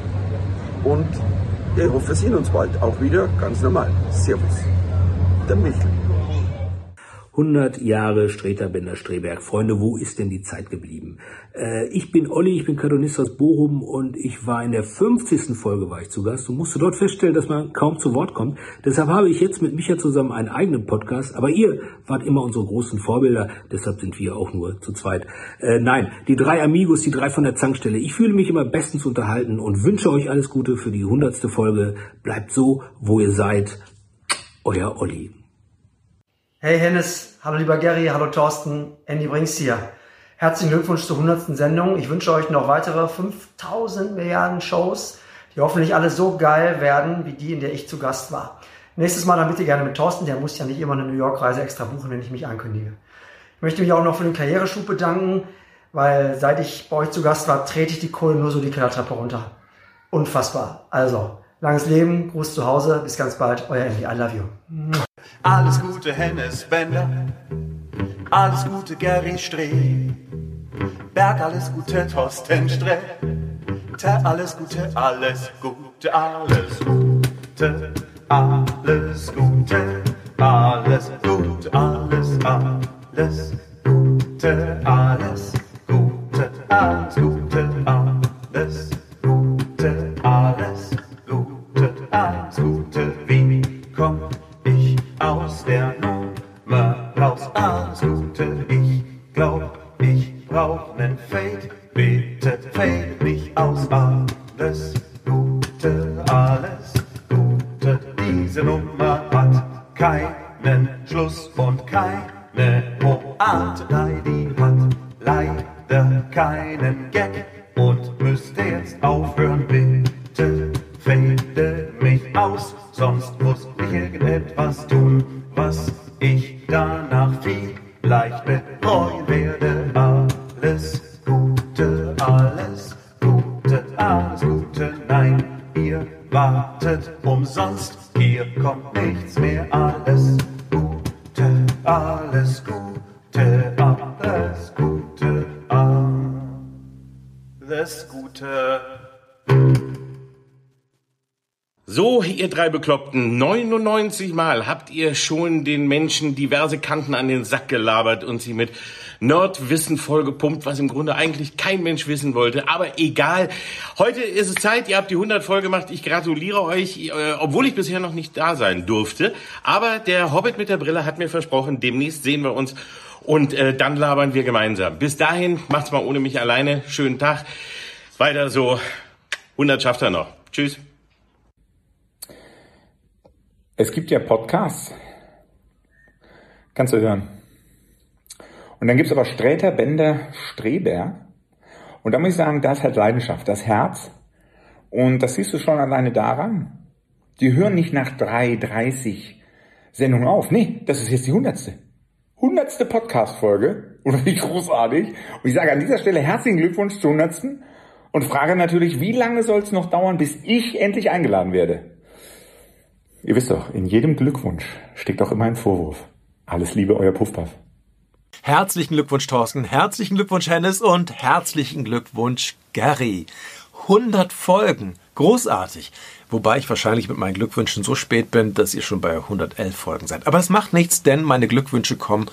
und 0.84 1.06
ich 1.76 1.88
hoffe, 1.88 2.08
wir 2.08 2.14
sehen 2.14 2.34
uns 2.34 2.50
bald 2.50 2.70
auch 2.82 3.00
wieder 3.00 3.26
ganz 3.40 3.62
normal. 3.62 3.90
Servus. 4.10 4.60
Der 5.48 5.56
Michel. 5.56 5.93
100 7.36 7.82
Jahre 7.82 8.28
Streter 8.28 8.68
Bender 8.68 8.94
Streberg. 8.94 9.42
Freunde, 9.42 9.80
wo 9.80 9.96
ist 9.96 10.20
denn 10.20 10.30
die 10.30 10.42
Zeit 10.42 10.70
geblieben? 10.70 11.18
Äh, 11.52 11.88
ich 11.88 12.12
bin 12.12 12.30
Olli, 12.30 12.56
ich 12.56 12.64
bin 12.64 12.76
Cartoonist 12.76 13.18
aus 13.18 13.36
Bochum 13.36 13.82
und 13.82 14.16
ich 14.16 14.46
war 14.46 14.62
in 14.62 14.70
der 14.70 14.84
50. 14.84 15.56
Folge 15.56 15.90
war 15.90 16.00
ich 16.00 16.10
zu 16.10 16.22
Gast 16.22 16.48
und 16.48 16.56
musste 16.56 16.78
dort 16.78 16.94
feststellen, 16.94 17.34
dass 17.34 17.48
man 17.48 17.72
kaum 17.72 17.98
zu 17.98 18.14
Wort 18.14 18.34
kommt. 18.34 18.58
Deshalb 18.84 19.08
habe 19.08 19.28
ich 19.28 19.40
jetzt 19.40 19.62
mit 19.62 19.74
Micha 19.74 19.98
zusammen 19.98 20.30
einen 20.30 20.48
eigenen 20.48 20.86
Podcast, 20.86 21.34
aber 21.34 21.50
ihr 21.50 21.80
wart 22.06 22.24
immer 22.24 22.44
unsere 22.44 22.66
großen 22.66 23.00
Vorbilder, 23.00 23.48
deshalb 23.72 24.00
sind 24.00 24.16
wir 24.20 24.36
auch 24.36 24.52
nur 24.54 24.80
zu 24.80 24.92
zweit. 24.92 25.26
Äh, 25.58 25.80
nein, 25.80 26.12
die 26.28 26.36
drei 26.36 26.62
Amigos, 26.62 27.00
die 27.00 27.10
drei 27.10 27.30
von 27.30 27.42
der 27.42 27.56
Zankstelle. 27.56 27.98
Ich 27.98 28.14
fühle 28.14 28.32
mich 28.32 28.48
immer 28.48 28.64
bestens 28.64 29.04
unterhalten 29.06 29.58
und 29.58 29.82
wünsche 29.82 30.12
euch 30.12 30.30
alles 30.30 30.50
Gute 30.50 30.76
für 30.76 30.92
die 30.92 31.02
100. 31.02 31.34
Folge. 31.50 31.96
Bleibt 32.22 32.52
so, 32.52 32.84
wo 33.00 33.18
ihr 33.18 33.32
seid. 33.32 33.80
Euer 34.64 35.00
Olli. 35.00 35.43
Hey 36.66 36.78
Hennes, 36.78 37.36
hallo 37.42 37.58
lieber 37.58 37.76
Gary, 37.76 38.06
hallo 38.06 38.28
Thorsten, 38.28 38.96
Andy 39.04 39.26
Brings 39.26 39.58
hier. 39.58 39.76
Herzlichen 40.38 40.72
Glückwunsch 40.72 41.04
zur 41.04 41.18
100. 41.18 41.54
Sendung. 41.54 41.98
Ich 41.98 42.08
wünsche 42.08 42.32
euch 42.32 42.48
noch 42.48 42.68
weitere 42.68 43.06
5000 43.06 44.16
Milliarden 44.16 44.62
Shows, 44.62 45.18
die 45.54 45.60
hoffentlich 45.60 45.94
alle 45.94 46.08
so 46.08 46.38
geil 46.38 46.80
werden, 46.80 47.26
wie 47.26 47.34
die, 47.34 47.52
in 47.52 47.60
der 47.60 47.74
ich 47.74 47.86
zu 47.86 47.98
Gast 47.98 48.32
war. 48.32 48.62
Nächstes 48.96 49.26
Mal 49.26 49.36
dann 49.36 49.50
bitte 49.50 49.66
gerne 49.66 49.84
mit 49.84 49.94
Thorsten, 49.94 50.24
der 50.24 50.36
muss 50.36 50.56
ja 50.56 50.64
nicht 50.64 50.80
immer 50.80 50.94
eine 50.94 51.04
New 51.04 51.18
York-Reise 51.18 51.60
extra 51.60 51.84
buchen, 51.84 52.08
wenn 52.08 52.22
ich 52.22 52.30
mich 52.30 52.46
ankündige. 52.46 52.94
Ich 53.56 53.62
möchte 53.62 53.82
mich 53.82 53.92
auch 53.92 54.02
noch 54.02 54.16
für 54.16 54.24
den 54.24 54.32
Karriereschub 54.32 54.86
bedanken, 54.86 55.42
weil 55.92 56.38
seit 56.38 56.60
ich 56.60 56.88
bei 56.88 56.96
euch 56.96 57.10
zu 57.10 57.20
Gast 57.20 57.46
war, 57.46 57.66
trete 57.66 57.92
ich 57.92 58.00
die 58.00 58.10
Kohle 58.10 58.36
nur 58.36 58.50
so 58.50 58.62
die 58.62 58.70
Kellertreppe 58.70 59.12
runter. 59.12 59.50
Unfassbar. 60.08 60.86
Also, 60.88 61.40
langes 61.60 61.84
Leben, 61.84 62.30
Gruß 62.30 62.54
zu 62.54 62.64
Hause, 62.64 63.00
bis 63.04 63.18
ganz 63.18 63.34
bald, 63.34 63.66
euer 63.68 63.84
Andy, 63.84 64.04
I 64.04 64.16
love 64.16 64.34
you. 64.34 64.94
Alles 65.42 65.80
Gute, 65.80 66.12
Hennes 66.12 66.64
Bender. 66.64 67.08
Alles 68.30 68.64
Gute, 68.64 68.96
Gary 68.96 69.38
Streh. 69.38 70.10
Berg, 71.14 71.40
alles 71.40 71.72
Gute, 71.72 72.06
Thorsten 72.06 72.68
Streh. 72.68 72.98
Alles 74.24 74.56
Gute, 74.56 74.90
alles 74.94 75.50
Gute, 75.60 76.14
alles 76.14 76.78
Gute, 76.80 77.92
alles 78.28 79.32
Gute, 79.32 80.02
alles 80.38 81.10
Gute, 81.22 81.72
alles, 81.72 82.38
alles 82.44 83.52
Gute, 83.84 84.80
alles 84.84 85.52
Gute, 85.86 86.50
alles 86.68 87.14
Gute, 87.14 87.70
alles 87.86 88.90
Gute, 88.90 89.03
drei 152.64 152.70
Bekloppten, 152.70 153.36
99 153.36 154.32
Mal 154.32 154.66
habt 154.66 154.88
ihr 154.88 155.14
schon 155.14 155.64
den 155.64 155.86
Menschen 155.86 156.34
diverse 156.34 156.78
Kanten 156.78 157.14
an 157.14 157.28
den 157.28 157.44
Sack 157.44 157.68
gelabert 157.68 158.24
und 158.24 158.40
sie 158.40 158.54
mit 158.54 158.70
Nerdwissen 159.20 159.98
vollgepumpt, 159.98 160.64
was 160.64 160.78
im 160.78 160.88
Grunde 160.88 161.14
eigentlich 161.14 161.58
kein 161.58 161.82
Mensch 161.82 162.06
wissen 162.06 162.34
wollte. 162.34 162.66
Aber 162.66 162.98
egal. 162.98 163.50
Heute 163.98 164.22
ist 164.22 164.48
es 164.48 164.54
Zeit, 164.54 164.88
ihr 164.88 164.96
habt 164.96 165.10
die 165.10 165.16
100 165.16 165.44
voll 165.44 165.60
gemacht. 165.60 165.90
Ich 165.90 166.02
gratuliere 166.02 166.62
euch, 166.62 167.08
äh, 167.08 167.34
obwohl 167.38 167.66
ich 167.66 167.74
bisher 167.74 168.00
noch 168.00 168.14
nicht 168.14 168.34
da 168.34 168.56
sein 168.56 168.86
durfte. 168.86 169.34
Aber 169.62 169.98
der 169.98 170.32
Hobbit 170.32 170.56
mit 170.56 170.70
der 170.70 170.78
Brille 170.78 171.04
hat 171.04 171.18
mir 171.18 171.28
versprochen, 171.28 171.80
demnächst 171.80 172.22
sehen 172.22 172.40
wir 172.44 172.54
uns 172.54 172.74
und 173.20 173.52
äh, 173.52 173.76
dann 173.76 173.96
labern 173.96 174.32
wir 174.32 174.42
gemeinsam. 174.42 174.98
Bis 174.98 175.18
dahin, 175.18 175.60
macht's 175.68 175.92
mal 175.92 176.02
ohne 176.02 176.18
mich 176.18 176.40
alleine. 176.40 176.82
Schönen 176.88 177.18
Tag. 177.18 177.44
Weiter 178.16 178.48
so. 178.48 178.80
100 179.58 179.82
schafft 179.82 180.00
er 180.00 180.08
noch. 180.08 180.28
Tschüss. 180.50 180.78
Es 183.76 183.90
gibt 183.90 184.12
ja 184.12 184.20
Podcasts. 184.20 184.94
Kannst 186.74 186.92
du 186.92 187.00
hören. 187.00 187.28
Und 188.78 188.86
dann 188.86 188.96
gibt's 188.96 189.10
aber 189.10 189.24
Sträter, 189.24 189.72
Bender, 189.72 190.28
Streberg. 190.30 191.16
Und 192.04 192.12
da 192.12 192.20
muss 192.20 192.30
ich 192.30 192.34
sagen, 192.36 192.62
das 192.62 192.84
hat 192.84 192.94
Leidenschaft, 192.94 193.48
das 193.48 193.66
Herz. 193.66 194.12
Und 194.90 195.24
das 195.24 195.34
siehst 195.34 195.52
du 195.52 195.58
schon 195.58 195.80
alleine 195.80 196.12
daran. 196.12 196.86
Die 197.40 197.52
hören 197.54 197.74
nicht 197.74 197.92
nach 197.92 198.16
drei, 198.16 198.54
30 198.54 199.42
Sendungen 199.90 200.28
auf. 200.28 200.52
Nee, 200.52 200.82
das 200.86 201.02
ist 201.02 201.10
jetzt 201.10 201.26
die 201.26 201.32
hundertste. 201.32 201.74
Hundertste 202.36 202.84
Podcast-Folge. 202.84 203.98
Und 204.04 204.24
wie 204.24 204.36
großartig. 204.36 205.08
Und 205.08 205.48
ich 205.48 205.54
sage 205.54 205.72
an 205.72 205.80
dieser 205.80 205.98
Stelle 205.98 206.20
herzlichen 206.20 206.58
Glückwunsch 206.58 207.00
zur 207.00 207.10
hundertsten. 207.10 207.64
Und 208.12 208.22
frage 208.22 208.54
natürlich, 208.54 209.00
wie 209.00 209.10
lange 209.10 209.42
soll 209.42 209.62
es 209.62 209.72
noch 209.72 209.90
dauern, 209.90 210.16
bis 210.16 210.38
ich 210.44 210.80
endlich 210.80 211.10
eingeladen 211.10 211.52
werde? 211.52 211.93
Ihr 213.26 213.34
wisst 213.34 213.50
doch, 213.50 213.72
in 213.72 213.86
jedem 213.86 214.16
Glückwunsch 214.16 214.66
steckt 214.94 215.22
auch 215.22 215.32
immer 215.32 215.46
ein 215.46 215.56
Vorwurf. 215.56 215.96
Alles 216.44 216.74
Liebe, 216.74 216.94
euer 216.94 217.12
Puffpuff. 217.12 217.48
Herzlichen 218.42 218.92
Glückwunsch, 218.92 219.26
Thorsten. 219.26 219.64
Herzlichen 219.64 220.16
Glückwunsch, 220.16 220.46
Hennes. 220.46 220.82
Und 220.82 221.10
herzlichen 221.10 221.84
Glückwunsch, 221.84 222.54
Gary. 222.74 223.24
100 223.84 224.30
Folgen. 224.30 224.96
Großartig. 225.14 225.90
Wobei 226.28 226.58
ich 226.58 226.68
wahrscheinlich 226.68 227.08
mit 227.08 227.16
meinen 227.16 227.32
Glückwünschen 227.32 227.82
so 227.82 227.94
spät 227.94 228.30
bin, 228.30 228.52
dass 228.52 228.74
ihr 228.74 228.82
schon 228.82 229.00
bei 229.00 229.16
111 229.16 229.74
Folgen 229.74 230.06
seid. 230.06 230.26
Aber 230.26 230.38
es 230.38 230.50
macht 230.50 230.74
nichts, 230.74 231.02
denn 231.02 231.22
meine 231.22 231.48
Glückwünsche 231.48 231.96
kommen 231.96 232.30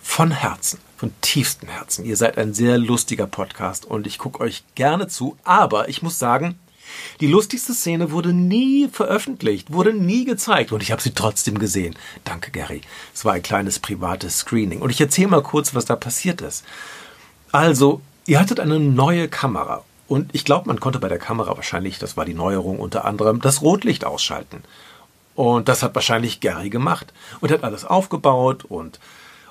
von 0.00 0.30
Herzen, 0.30 0.78
von 0.96 1.12
tiefstem 1.20 1.68
Herzen. 1.68 2.06
Ihr 2.06 2.16
seid 2.16 2.38
ein 2.38 2.54
sehr 2.54 2.78
lustiger 2.78 3.26
Podcast 3.26 3.84
und 3.84 4.06
ich 4.06 4.16
gucke 4.16 4.40
euch 4.40 4.64
gerne 4.74 5.06
zu. 5.06 5.36
Aber 5.44 5.90
ich 5.90 6.00
muss 6.00 6.18
sagen, 6.18 6.58
die 7.20 7.26
lustigste 7.26 7.74
Szene 7.74 8.10
wurde 8.10 8.32
nie 8.32 8.88
veröffentlicht, 8.88 9.72
wurde 9.72 9.92
nie 9.92 10.24
gezeigt 10.24 10.72
und 10.72 10.82
ich 10.82 10.92
habe 10.92 11.02
sie 11.02 11.12
trotzdem 11.12 11.58
gesehen. 11.58 11.96
Danke, 12.24 12.50
Gary. 12.50 12.80
Es 13.14 13.24
war 13.24 13.34
ein 13.34 13.42
kleines 13.42 13.78
privates 13.78 14.38
Screening 14.38 14.80
und 14.80 14.90
ich 14.90 15.00
erzähle 15.00 15.28
mal 15.28 15.42
kurz, 15.42 15.74
was 15.74 15.84
da 15.84 15.96
passiert 15.96 16.40
ist. 16.40 16.64
Also, 17.52 18.00
ihr 18.26 18.40
hattet 18.40 18.60
eine 18.60 18.78
neue 18.78 19.28
Kamera 19.28 19.84
und 20.10 20.34
ich 20.34 20.44
glaube, 20.44 20.66
man 20.66 20.80
konnte 20.80 20.98
bei 20.98 21.08
der 21.08 21.18
Kamera 21.18 21.56
wahrscheinlich, 21.56 21.98
das 21.98 22.16
war 22.16 22.24
die 22.24 22.34
Neuerung 22.34 22.80
unter 22.80 23.04
anderem, 23.04 23.40
das 23.40 23.62
Rotlicht 23.62 24.04
ausschalten. 24.04 24.64
Und 25.36 25.68
das 25.68 25.82
hat 25.82 25.94
wahrscheinlich 25.94 26.40
Gary 26.40 26.68
gemacht 26.68 27.12
und 27.40 27.52
hat 27.52 27.64
alles 27.64 27.84
aufgebaut 27.84 28.64
und 28.64 28.98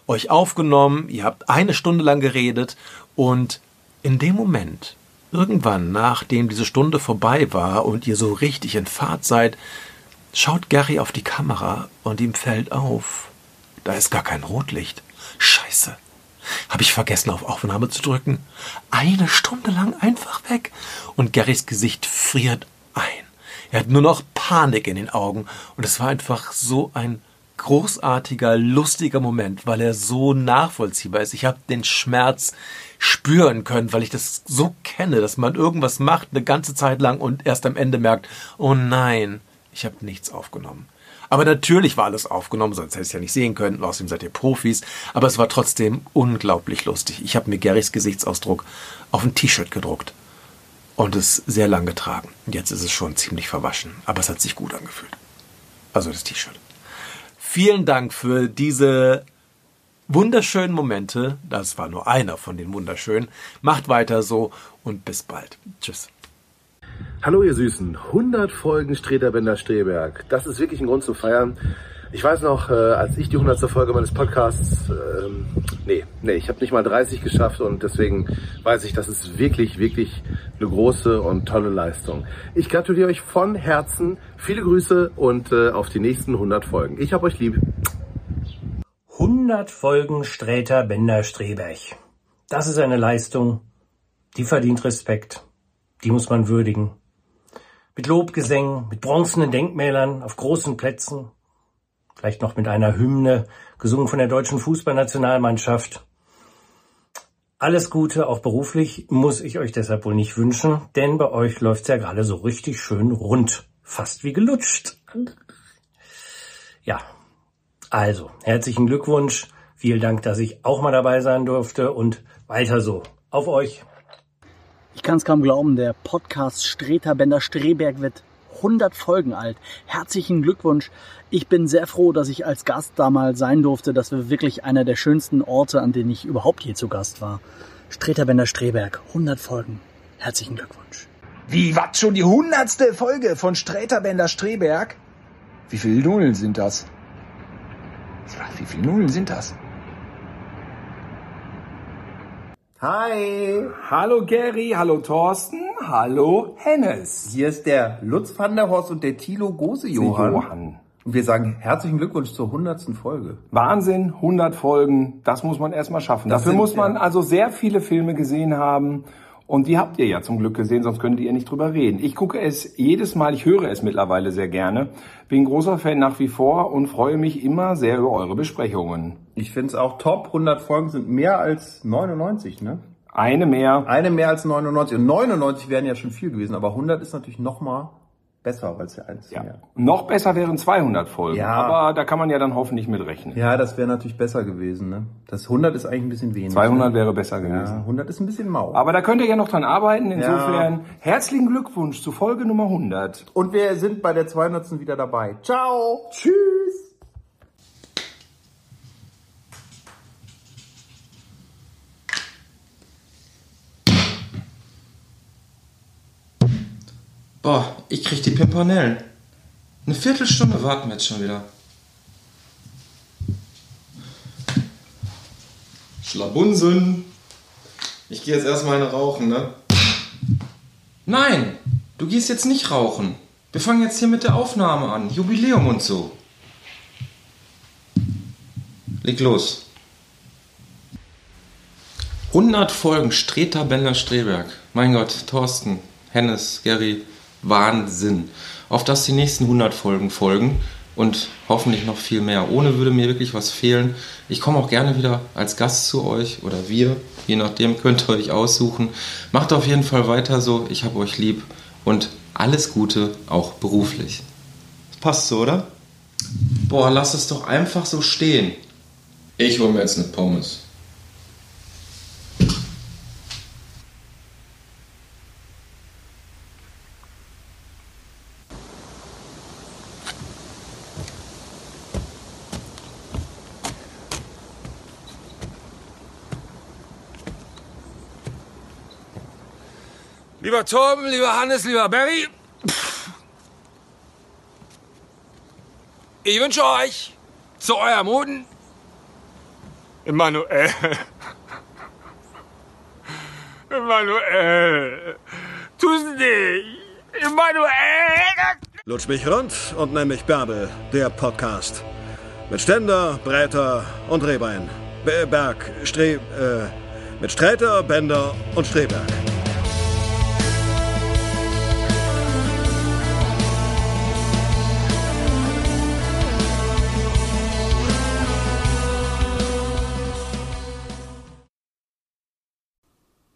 euch 0.06 0.30
aufgenommen. 0.30 1.08
Ihr 1.08 1.24
habt 1.24 1.50
eine 1.50 1.74
Stunde 1.74 2.04
lang 2.04 2.20
geredet 2.20 2.76
und 3.16 3.62
in 4.04 4.20
dem 4.20 4.36
Moment, 4.36 4.96
Irgendwann, 5.32 5.92
nachdem 5.92 6.50
diese 6.50 6.66
Stunde 6.66 7.00
vorbei 7.00 7.54
war 7.54 7.86
und 7.86 8.08
ihr 8.08 8.16
so 8.16 8.34
richtig 8.34 8.76
in 8.76 8.88
Fahrt 8.88 9.26
seid, 9.26 9.58
schaut 10.34 10.70
Gary 10.70 11.00
auf 11.00 11.12
die 11.12 11.24
Kamera 11.24 11.90
und 12.04 12.20
ihm 12.20 12.34
fällt 12.34 12.72
auf, 12.72 13.30
da 13.84 13.94
ist 13.94 14.10
gar 14.10 14.24
kein 14.24 14.44
Rotlicht. 14.44 15.04
Scheiße. 15.38 15.96
Habe 16.70 16.82
ich 16.82 16.94
vergessen, 16.94 17.30
auf 17.30 17.44
Aufnahme 17.44 17.90
zu 17.90 18.02
drücken? 18.02 18.40
Eine 18.90 19.28
Stunde 19.28 19.72
lang 19.72 19.94
einfach 20.00 20.42
weg. 20.50 20.72
Und 21.16 21.34
Garys 21.34 21.66
Gesicht 21.66 22.06
friert 22.06 22.66
ein. 22.94 23.04
Er 23.72 23.82
hat 23.82 23.88
nur 23.88 24.02
noch 24.02 24.24
Panik 24.34 24.88
in 24.88 24.96
den 24.96 25.10
Augen. 25.10 25.46
Und 25.78 25.86
es 25.86 26.00
war 26.00 26.08
einfach 26.08 26.52
so 26.54 26.90
ein 26.96 27.22
großartiger, 27.58 28.58
lustiger 28.58 29.20
Moment, 29.20 29.68
weil 29.68 29.82
er 29.82 29.94
so 29.94 30.34
nachvollziehbar 30.34 31.22
ist. 31.22 31.34
Ich 31.34 31.46
habe 31.46 31.60
den 31.70 31.84
Schmerz 31.84 32.54
spüren 33.00 33.64
können, 33.64 33.92
weil 33.94 34.04
ich 34.04 34.10
das 34.10 34.44
so 34.46 34.76
kenne, 34.84 35.22
dass 35.22 35.38
man 35.38 35.56
irgendwas 35.56 36.00
macht 36.00 36.28
eine 36.32 36.44
ganze 36.44 36.76
Zeit 36.76 37.02
lang 37.02 37.20
und 37.20 37.46
erst 37.48 37.66
am 37.66 37.78
Ende 37.78 37.98
merkt, 37.98 38.28
oh 38.58 38.76
nein, 38.76 39.42
ich 39.74 39.86
habe 39.86 39.96
nichts 40.02 40.30
aufgenommen. 40.30 40.88
Aber 41.30 41.46
natürlich 41.46 41.96
war 41.96 42.06
alles 42.06 42.26
aufgenommen, 42.26 42.74
sonst 42.74 42.94
hätte 42.94 43.04
ich 43.04 43.10
es 43.10 43.14
ja 43.14 43.20
nicht 43.20 43.32
sehen 43.32 43.56
können. 43.56 43.84
Außerdem 43.84 44.08
seid 44.08 44.24
ihr 44.24 44.32
Profis. 44.32 44.82
Aber 45.14 45.28
es 45.28 45.38
war 45.38 45.48
trotzdem 45.48 46.02
unglaublich 46.14 46.86
lustig. 46.86 47.22
Ich 47.24 47.36
habe 47.36 47.50
mir 47.50 47.60
Garys 47.60 47.92
Gesichtsausdruck 47.92 48.66
auf 49.12 49.24
ein 49.24 49.36
T-Shirt 49.36 49.70
gedruckt 49.70 50.14
und 50.96 51.16
es 51.16 51.44
sehr 51.46 51.68
lang 51.68 51.86
getragen. 51.86 52.30
Jetzt 52.48 52.72
ist 52.72 52.84
es 52.84 52.92
schon 52.92 53.16
ziemlich 53.16 53.48
verwaschen, 53.48 53.92
aber 54.06 54.22
es 54.22 54.30
hat 54.30 54.42
sich 54.42 54.56
gut 54.56 54.74
angefühlt. 54.74 55.12
Also 55.94 56.12
das 56.12 56.24
T-Shirt. 56.24 56.60
Vielen 57.38 57.86
Dank 57.86 58.12
für 58.12 58.48
diese 58.48 59.24
wunderschönen 60.10 60.74
Momente. 60.74 61.38
Das 61.48 61.78
war 61.78 61.88
nur 61.88 62.08
einer 62.08 62.36
von 62.36 62.58
den 62.58 62.74
wunderschönen. 62.74 63.30
Macht 63.62 63.88
weiter 63.88 64.22
so 64.24 64.52
und 64.84 65.06
bis 65.06 65.24
bald. 65.24 65.58
Tschüss. 65.80 66.10
Hallo 67.22 67.44
ihr 67.44 67.54
Süßen, 67.54 67.96
100 68.08 68.52
Folgen 68.52 68.96
Streterbender 68.96 69.56
Streberg. 69.56 70.26
Das 70.28 70.48
ist 70.48 70.60
wirklich 70.60 70.82
ein 70.82 70.88
Grund 70.88 71.04
zu 71.04 71.14
feiern. 71.14 71.58
Ich 72.12 72.24
weiß 72.24 72.42
noch, 72.42 72.72
äh, 72.72 72.74
als 72.74 73.18
ich 73.20 73.30
die 73.30 73.38
100. 73.38 73.70
Folge 73.70 73.94
meines 73.94 74.12
Podcasts, 74.12 74.90
ähm, 74.90 75.46
nee, 75.86 76.04
nee, 76.24 76.34
ich 76.34 76.50
habe 76.50 76.60
nicht 76.60 76.74
mal 76.74 76.82
30 76.82 77.22
geschafft 77.22 77.62
und 77.62 77.84
deswegen 77.84 78.26
weiß 78.64 78.84
ich, 78.86 78.94
das 78.94 79.08
ist 79.08 79.38
wirklich, 79.38 79.78
wirklich 79.78 80.24
eine 80.60 80.70
große 80.70 81.22
und 81.22 81.46
tolle 81.46 81.70
Leistung. 81.70 82.26
Ich 82.56 82.68
gratuliere 82.68 83.10
euch 83.10 83.22
von 83.22 83.54
Herzen, 83.54 84.18
viele 84.38 84.64
Grüße 84.64 85.12
und 85.16 85.52
äh, 85.52 85.70
auf 85.70 85.90
die 85.90 86.00
nächsten 86.00 86.34
100 86.34 86.66
Folgen. 86.66 87.00
Ich 87.00 87.14
hab 87.14 87.22
euch 87.22 87.38
lieb. 87.38 87.60
100 89.20 89.70
Folgen 89.70 90.24
Sträter 90.24 90.86
Bender 90.86 91.24
Streberg. 91.24 91.98
Das 92.48 92.68
ist 92.68 92.78
eine 92.78 92.96
Leistung, 92.96 93.70
die 94.38 94.46
verdient 94.46 94.86
Respekt. 94.86 95.46
Die 96.06 96.10
muss 96.12 96.30
man 96.30 96.48
würdigen. 96.48 96.94
Mit 97.98 98.08
Lobgesängen, 98.08 98.88
mit 98.88 99.02
bronzenen 99.02 99.52
Denkmälern 99.52 100.24
auf 100.24 100.38
großen 100.38 100.78
Plätzen, 100.78 101.32
vielleicht 102.16 102.42
noch 102.42 102.56
mit 102.56 102.70
einer 102.70 102.96
Hymne, 102.96 103.48
gesungen 103.78 104.08
von 104.08 104.20
der 104.20 104.30
deutschen 104.30 104.58
Fußballnationalmannschaft. 104.58 106.08
Alles 107.58 107.90
Gute, 107.90 108.26
auch 108.26 108.40
beruflich, 108.40 109.08
muss 109.10 109.42
ich 109.42 109.60
euch 109.60 109.74
deshalb 109.74 110.06
wohl 110.06 110.16
nicht 110.16 110.38
wünschen, 110.38 110.80
denn 110.96 111.18
bei 111.18 111.30
euch 111.30 111.60
läuft's 111.60 111.90
ja 111.90 111.98
gerade 111.98 112.24
so 112.24 112.38
richtig 112.38 112.80
schön 112.80 113.12
rund. 113.12 113.68
Fast 113.84 114.24
wie 114.24 114.32
gelutscht. 114.32 114.96
Ja, 116.84 117.02
also, 117.90 118.32
herzlichen 118.44 118.88
Glückwunsch. 118.88 119.48
Vielen 119.76 120.02
Dank, 120.02 120.22
dass 120.24 120.40
ich 120.40 120.60
auch 120.64 120.82
mal 120.82 120.92
dabei 120.92 121.22
sein 121.22 121.46
durfte 121.46 121.92
und 121.92 122.22
weiter 122.48 122.82
so. 122.82 123.04
Auf 123.32 123.48
euch. 123.48 123.84
Ich 124.96 125.04
kann 125.04 125.18
es 125.18 125.26
kaum 125.26 125.42
glauben, 125.42 125.76
der 125.76 125.94
Podcast 126.04 126.68
Streter 126.68 127.16
Bender 127.16 127.42
Streberg 127.42 128.02
wird 128.02 128.24
100 128.58 128.94
Folgen 128.94 129.34
alt. 129.34 129.58
Herzlichen 129.86 130.42
Glückwunsch. 130.42 130.92
Ich 131.30 131.48
bin 131.48 131.68
sehr 131.68 131.88
froh, 131.88 132.12
dass 132.12 132.28
ich 132.28 132.46
als 132.46 132.66
Gast 132.66 132.94
da 132.96 133.10
mal 133.10 133.36
sein 133.36 133.62
durfte. 133.62 133.94
Das 133.94 134.12
war 134.12 134.30
wirklich 134.30 134.66
einer 134.66 134.84
der 134.84 134.96
schönsten 134.96 135.42
Orte, 135.42 135.82
an 135.82 135.94
denen 135.94 136.10
ich 136.10 136.26
überhaupt 136.26 136.64
je 136.64 136.74
zu 136.74 136.90
Gast 136.90 137.22
war. 137.22 137.40
Streter 137.90 138.26
Bender 138.26 138.46
Streberg, 138.46 139.02
100 139.10 139.40
Folgen. 139.40 139.80
Herzlichen 140.18 140.56
Glückwunsch. 140.56 141.08
Wie, 141.48 141.76
was, 141.76 141.98
schon 141.98 142.14
die 142.14 142.24
hundertste 142.24 142.94
Folge 142.94 143.36
von 143.36 143.56
Sträterbender 143.56 144.28
Streberg? 144.28 144.96
Wie 145.70 145.78
viele 145.78 146.04
Nullen 146.04 146.36
sind 146.36 146.60
das? 146.60 146.86
Wie 148.58 148.66
viele 148.66 148.84
Nullen 148.92 149.10
sind 149.10 149.30
das? 149.30 149.56
Hi. 152.82 153.66
Hallo 153.90 154.26
Gary, 154.26 154.74
hallo 154.76 154.98
Thorsten, 155.00 155.60
hallo 155.82 156.56
Hennes. 156.58 157.30
Hier 157.34 157.50
ist 157.50 157.66
der 157.66 158.00
Lutz 158.02 158.38
van 158.38 158.56
der 158.56 158.70
Horst 158.70 158.92
und 158.92 159.04
der 159.04 159.18
Thilo 159.18 159.52
Gose 159.52 159.90
Johann. 159.90 160.32
Johann. 160.34 160.80
Und 161.04 161.14
wir 161.14 161.24
sagen 161.24 161.58
herzlichen 161.60 161.98
Glückwunsch 161.98 162.32
zur 162.32 162.46
100. 162.48 162.82
Folge. 163.02 163.38
Wahnsinn, 163.52 164.14
100 164.16 164.56
Folgen, 164.56 165.22
das 165.24 165.44
muss 165.44 165.60
man 165.60 165.74
erstmal 165.74 166.02
schaffen. 166.02 166.30
Das 166.30 166.42
Dafür 166.44 166.52
sind- 166.52 166.58
muss 166.58 166.76
man 166.76 166.94
ja. 166.96 167.02
also 167.02 167.22
sehr 167.22 167.50
viele 167.50 167.82
Filme 167.82 168.14
gesehen 168.14 168.56
haben. 168.56 169.04
Und 169.50 169.66
die 169.66 169.80
habt 169.80 169.98
ihr 169.98 170.06
ja 170.06 170.22
zum 170.22 170.38
Glück 170.38 170.56
gesehen, 170.56 170.84
sonst 170.84 171.00
könntet 171.00 171.26
ihr 171.26 171.34
nicht 171.34 171.50
drüber 171.50 171.74
reden. 171.74 171.98
Ich 172.04 172.14
gucke 172.14 172.40
es 172.40 172.78
jedes 172.78 173.16
Mal, 173.16 173.34
ich 173.34 173.46
höre 173.46 173.64
es 173.64 173.82
mittlerweile 173.82 174.32
sehr 174.32 174.48
gerne. 174.48 174.90
Bin 175.28 175.46
großer 175.46 175.80
Fan 175.80 175.98
nach 175.98 176.20
wie 176.20 176.28
vor 176.28 176.72
und 176.72 176.86
freue 176.86 177.18
mich 177.18 177.44
immer 177.44 177.76
sehr 177.76 177.98
über 177.98 178.12
eure 178.12 178.36
Besprechungen. 178.36 179.18
Ich 179.34 179.52
finde 179.52 179.70
es 179.70 179.76
auch 179.76 179.98
top. 179.98 180.28
100 180.28 180.62
Folgen 180.62 180.90
sind 180.90 181.10
mehr 181.10 181.40
als 181.40 181.84
99, 181.84 182.62
ne? 182.62 182.78
Eine 183.12 183.48
mehr. 183.48 183.88
Eine 183.88 184.12
mehr 184.12 184.30
als 184.30 184.46
99. 184.46 185.00
Und 185.00 185.08
99 185.08 185.68
wären 185.68 185.88
ja 185.88 185.96
schon 185.96 186.12
viel 186.12 186.30
gewesen, 186.30 186.54
aber 186.54 186.70
100 186.70 187.02
ist 187.02 187.14
natürlich 187.14 187.40
noch 187.40 187.60
mal 187.60 187.90
besser, 188.44 188.76
es 188.80 188.96
ja 188.96 189.04
eins 189.06 189.30
Ja. 189.32 189.44
Noch 189.76 190.08
besser 190.08 190.36
wären 190.36 190.58
200 190.58 191.10
Folgen, 191.10 191.38
Ja. 191.38 191.52
aber 191.54 191.94
da 191.94 192.06
kann 192.06 192.20
man 192.20 192.30
ja 192.30 192.40
dann 192.40 192.56
hoffentlich 192.56 192.88
mit 192.88 193.06
rechnen. 193.06 193.38
Ja, 193.38 193.58
das 193.58 193.78
wäre 193.78 193.88
natürlich 193.88 194.18
besser 194.18 194.44
gewesen, 194.44 194.90
ne? 194.90 195.06
Das 195.28 195.50
100 195.50 195.76
ist 195.76 195.86
eigentlich 195.86 196.04
ein 196.04 196.10
bisschen 196.10 196.36
wenig. 196.36 196.52
200 196.52 196.90
ne? 196.90 196.96
wäre 197.00 197.14
besser 197.14 197.42
gewesen. 197.42 197.76
Ja, 197.78 197.82
100 197.82 198.10
ist 198.10 198.20
ein 198.20 198.26
bisschen 198.26 198.50
mau. 198.50 198.74
Aber 198.74 198.94
da 198.94 199.02
könnt 199.02 199.22
ihr 199.22 199.28
ja 199.28 199.36
noch 199.36 199.50
dran 199.50 199.64
arbeiten. 199.64 200.12
Insofern 200.12 200.74
Ja. 200.74 200.80
herzlichen 201.00 201.48
Glückwunsch 201.48 202.02
zu 202.02 202.12
Folge 202.12 202.46
Nummer 202.46 202.66
100. 202.70 203.26
Und 203.34 203.54
wir 203.54 203.76
sind 203.76 204.02
bei 204.02 204.14
der 204.14 204.28
200. 204.28 204.80
wieder 204.80 204.96
dabei. 204.96 205.36
Ciao. 205.42 206.08
Tschüss. 206.12 206.34
Boah, 217.50 217.76
ich 217.90 218.04
krieg 218.04 218.22
die 218.22 218.30
Pimpernellen. 218.30 218.98
Eine 219.84 219.96
Viertelstunde 219.96 220.62
warten 220.62 220.88
wir 220.88 220.94
jetzt 220.94 221.08
schon 221.08 221.20
wieder. 221.20 221.46
Schlabunsen. 226.04 227.06
Ich 228.08 228.24
gehe 228.24 228.36
jetzt 228.36 228.46
erstmal 228.46 228.76
eine 228.76 228.92
rauchen, 228.92 229.30
ne? 229.30 229.56
Nein, 231.08 231.58
du 231.98 232.06
gehst 232.06 232.30
jetzt 232.30 232.46
nicht 232.46 232.70
rauchen. 232.70 233.16
Wir 233.52 233.62
fangen 233.62 233.82
jetzt 233.82 233.98
hier 233.98 234.10
mit 234.10 234.22
der 234.22 234.36
Aufnahme 234.36 234.94
an. 234.94 235.10
Jubiläum 235.10 235.66
und 235.66 235.82
so. 235.82 236.16
Leg 239.02 239.20
los. 239.22 239.66
100 242.28 242.72
Folgen 242.72 243.12
Streter 243.12 243.66
Bender 243.66 243.96
Streberg. 243.96 244.46
Mein 244.76 244.94
Gott, 244.94 245.26
Thorsten, 245.26 245.80
Hennes, 246.12 246.62
Gary, 246.64 247.02
Wahnsinn. 247.42 248.30
Auf 248.70 248.84
das 248.84 249.06
die 249.06 249.14
nächsten 249.14 249.46
100 249.46 249.74
Folgen 249.74 250.10
folgen 250.10 250.60
und 250.96 251.30
hoffentlich 251.48 251.86
noch 251.86 251.98
viel 251.98 252.22
mehr. 252.22 252.52
Ohne 252.52 252.78
würde 252.78 252.92
mir 252.92 253.08
wirklich 253.08 253.34
was 253.34 253.52
fehlen. 253.52 253.96
Ich 254.28 254.42
komme 254.42 254.60
auch 254.60 254.70
gerne 254.70 254.98
wieder 254.98 255.22
als 255.34 255.56
Gast 255.56 255.88
zu 255.88 256.06
euch 256.06 256.44
oder 256.44 256.68
wir, 256.68 256.98
je 257.26 257.38
nachdem 257.38 257.78
könnt 257.78 258.08
ihr 258.08 258.16
euch 258.16 258.32
aussuchen. 258.32 258.90
Macht 259.32 259.54
auf 259.54 259.66
jeden 259.66 259.84
Fall 259.84 260.08
weiter 260.08 260.42
so. 260.42 260.68
Ich 260.70 260.84
habe 260.84 261.00
euch 261.00 261.18
lieb 261.18 261.42
und 261.86 262.10
alles 262.34 262.74
Gute 262.74 263.12
auch 263.28 263.54
beruflich. 263.54 264.24
Passt 265.00 265.30
so, 265.30 265.40
oder? 265.40 265.68
Boah, 266.68 266.90
lass 266.90 267.14
es 267.14 267.28
doch 267.28 267.48
einfach 267.48 267.86
so 267.86 268.02
stehen. 268.02 268.52
Ich 269.38 269.60
hole 269.60 269.72
mir 269.72 269.80
jetzt 269.80 269.98
eine 269.98 270.08
Pommes. 270.10 270.60
Lieber 290.60 290.66
Torben, 290.66 291.06
lieber 291.06 291.40
Hannes, 291.40 291.64
lieber 291.64 291.88
Barry. 291.88 292.28
Ich 296.24 296.38
wünsche 296.42 296.62
euch 296.66 297.16
zu 297.60 297.78
eurem 297.78 298.08
Hoden 298.08 298.46
Emanuel. 300.04 300.70
Emanuel. 303.70 305.16
Tu's 305.78 306.04
nicht. 306.18 307.24
Emanuel. 307.24 307.70
Lutsch 308.84 309.08
mich 309.08 309.26
rund 309.26 309.54
und 309.78 309.94
nenn 309.94 310.10
mich 310.10 310.26
Bärbel, 310.26 310.70
der 310.92 311.10
Podcast. 311.10 311.86
Mit 312.50 312.60
Ständer, 312.60 313.18
Breiter 313.24 313.86
und 314.10 314.26
Rehbein. 314.26 314.70
Be- 315.06 315.26
Berg, 315.26 315.72
Stre... 315.86 316.16
Äh, 316.16 317.22
mit 317.22 317.32
Sträter, 317.32 317.82
Bänder 317.84 318.36
und 318.56 318.68
Streberg. 318.68 319.08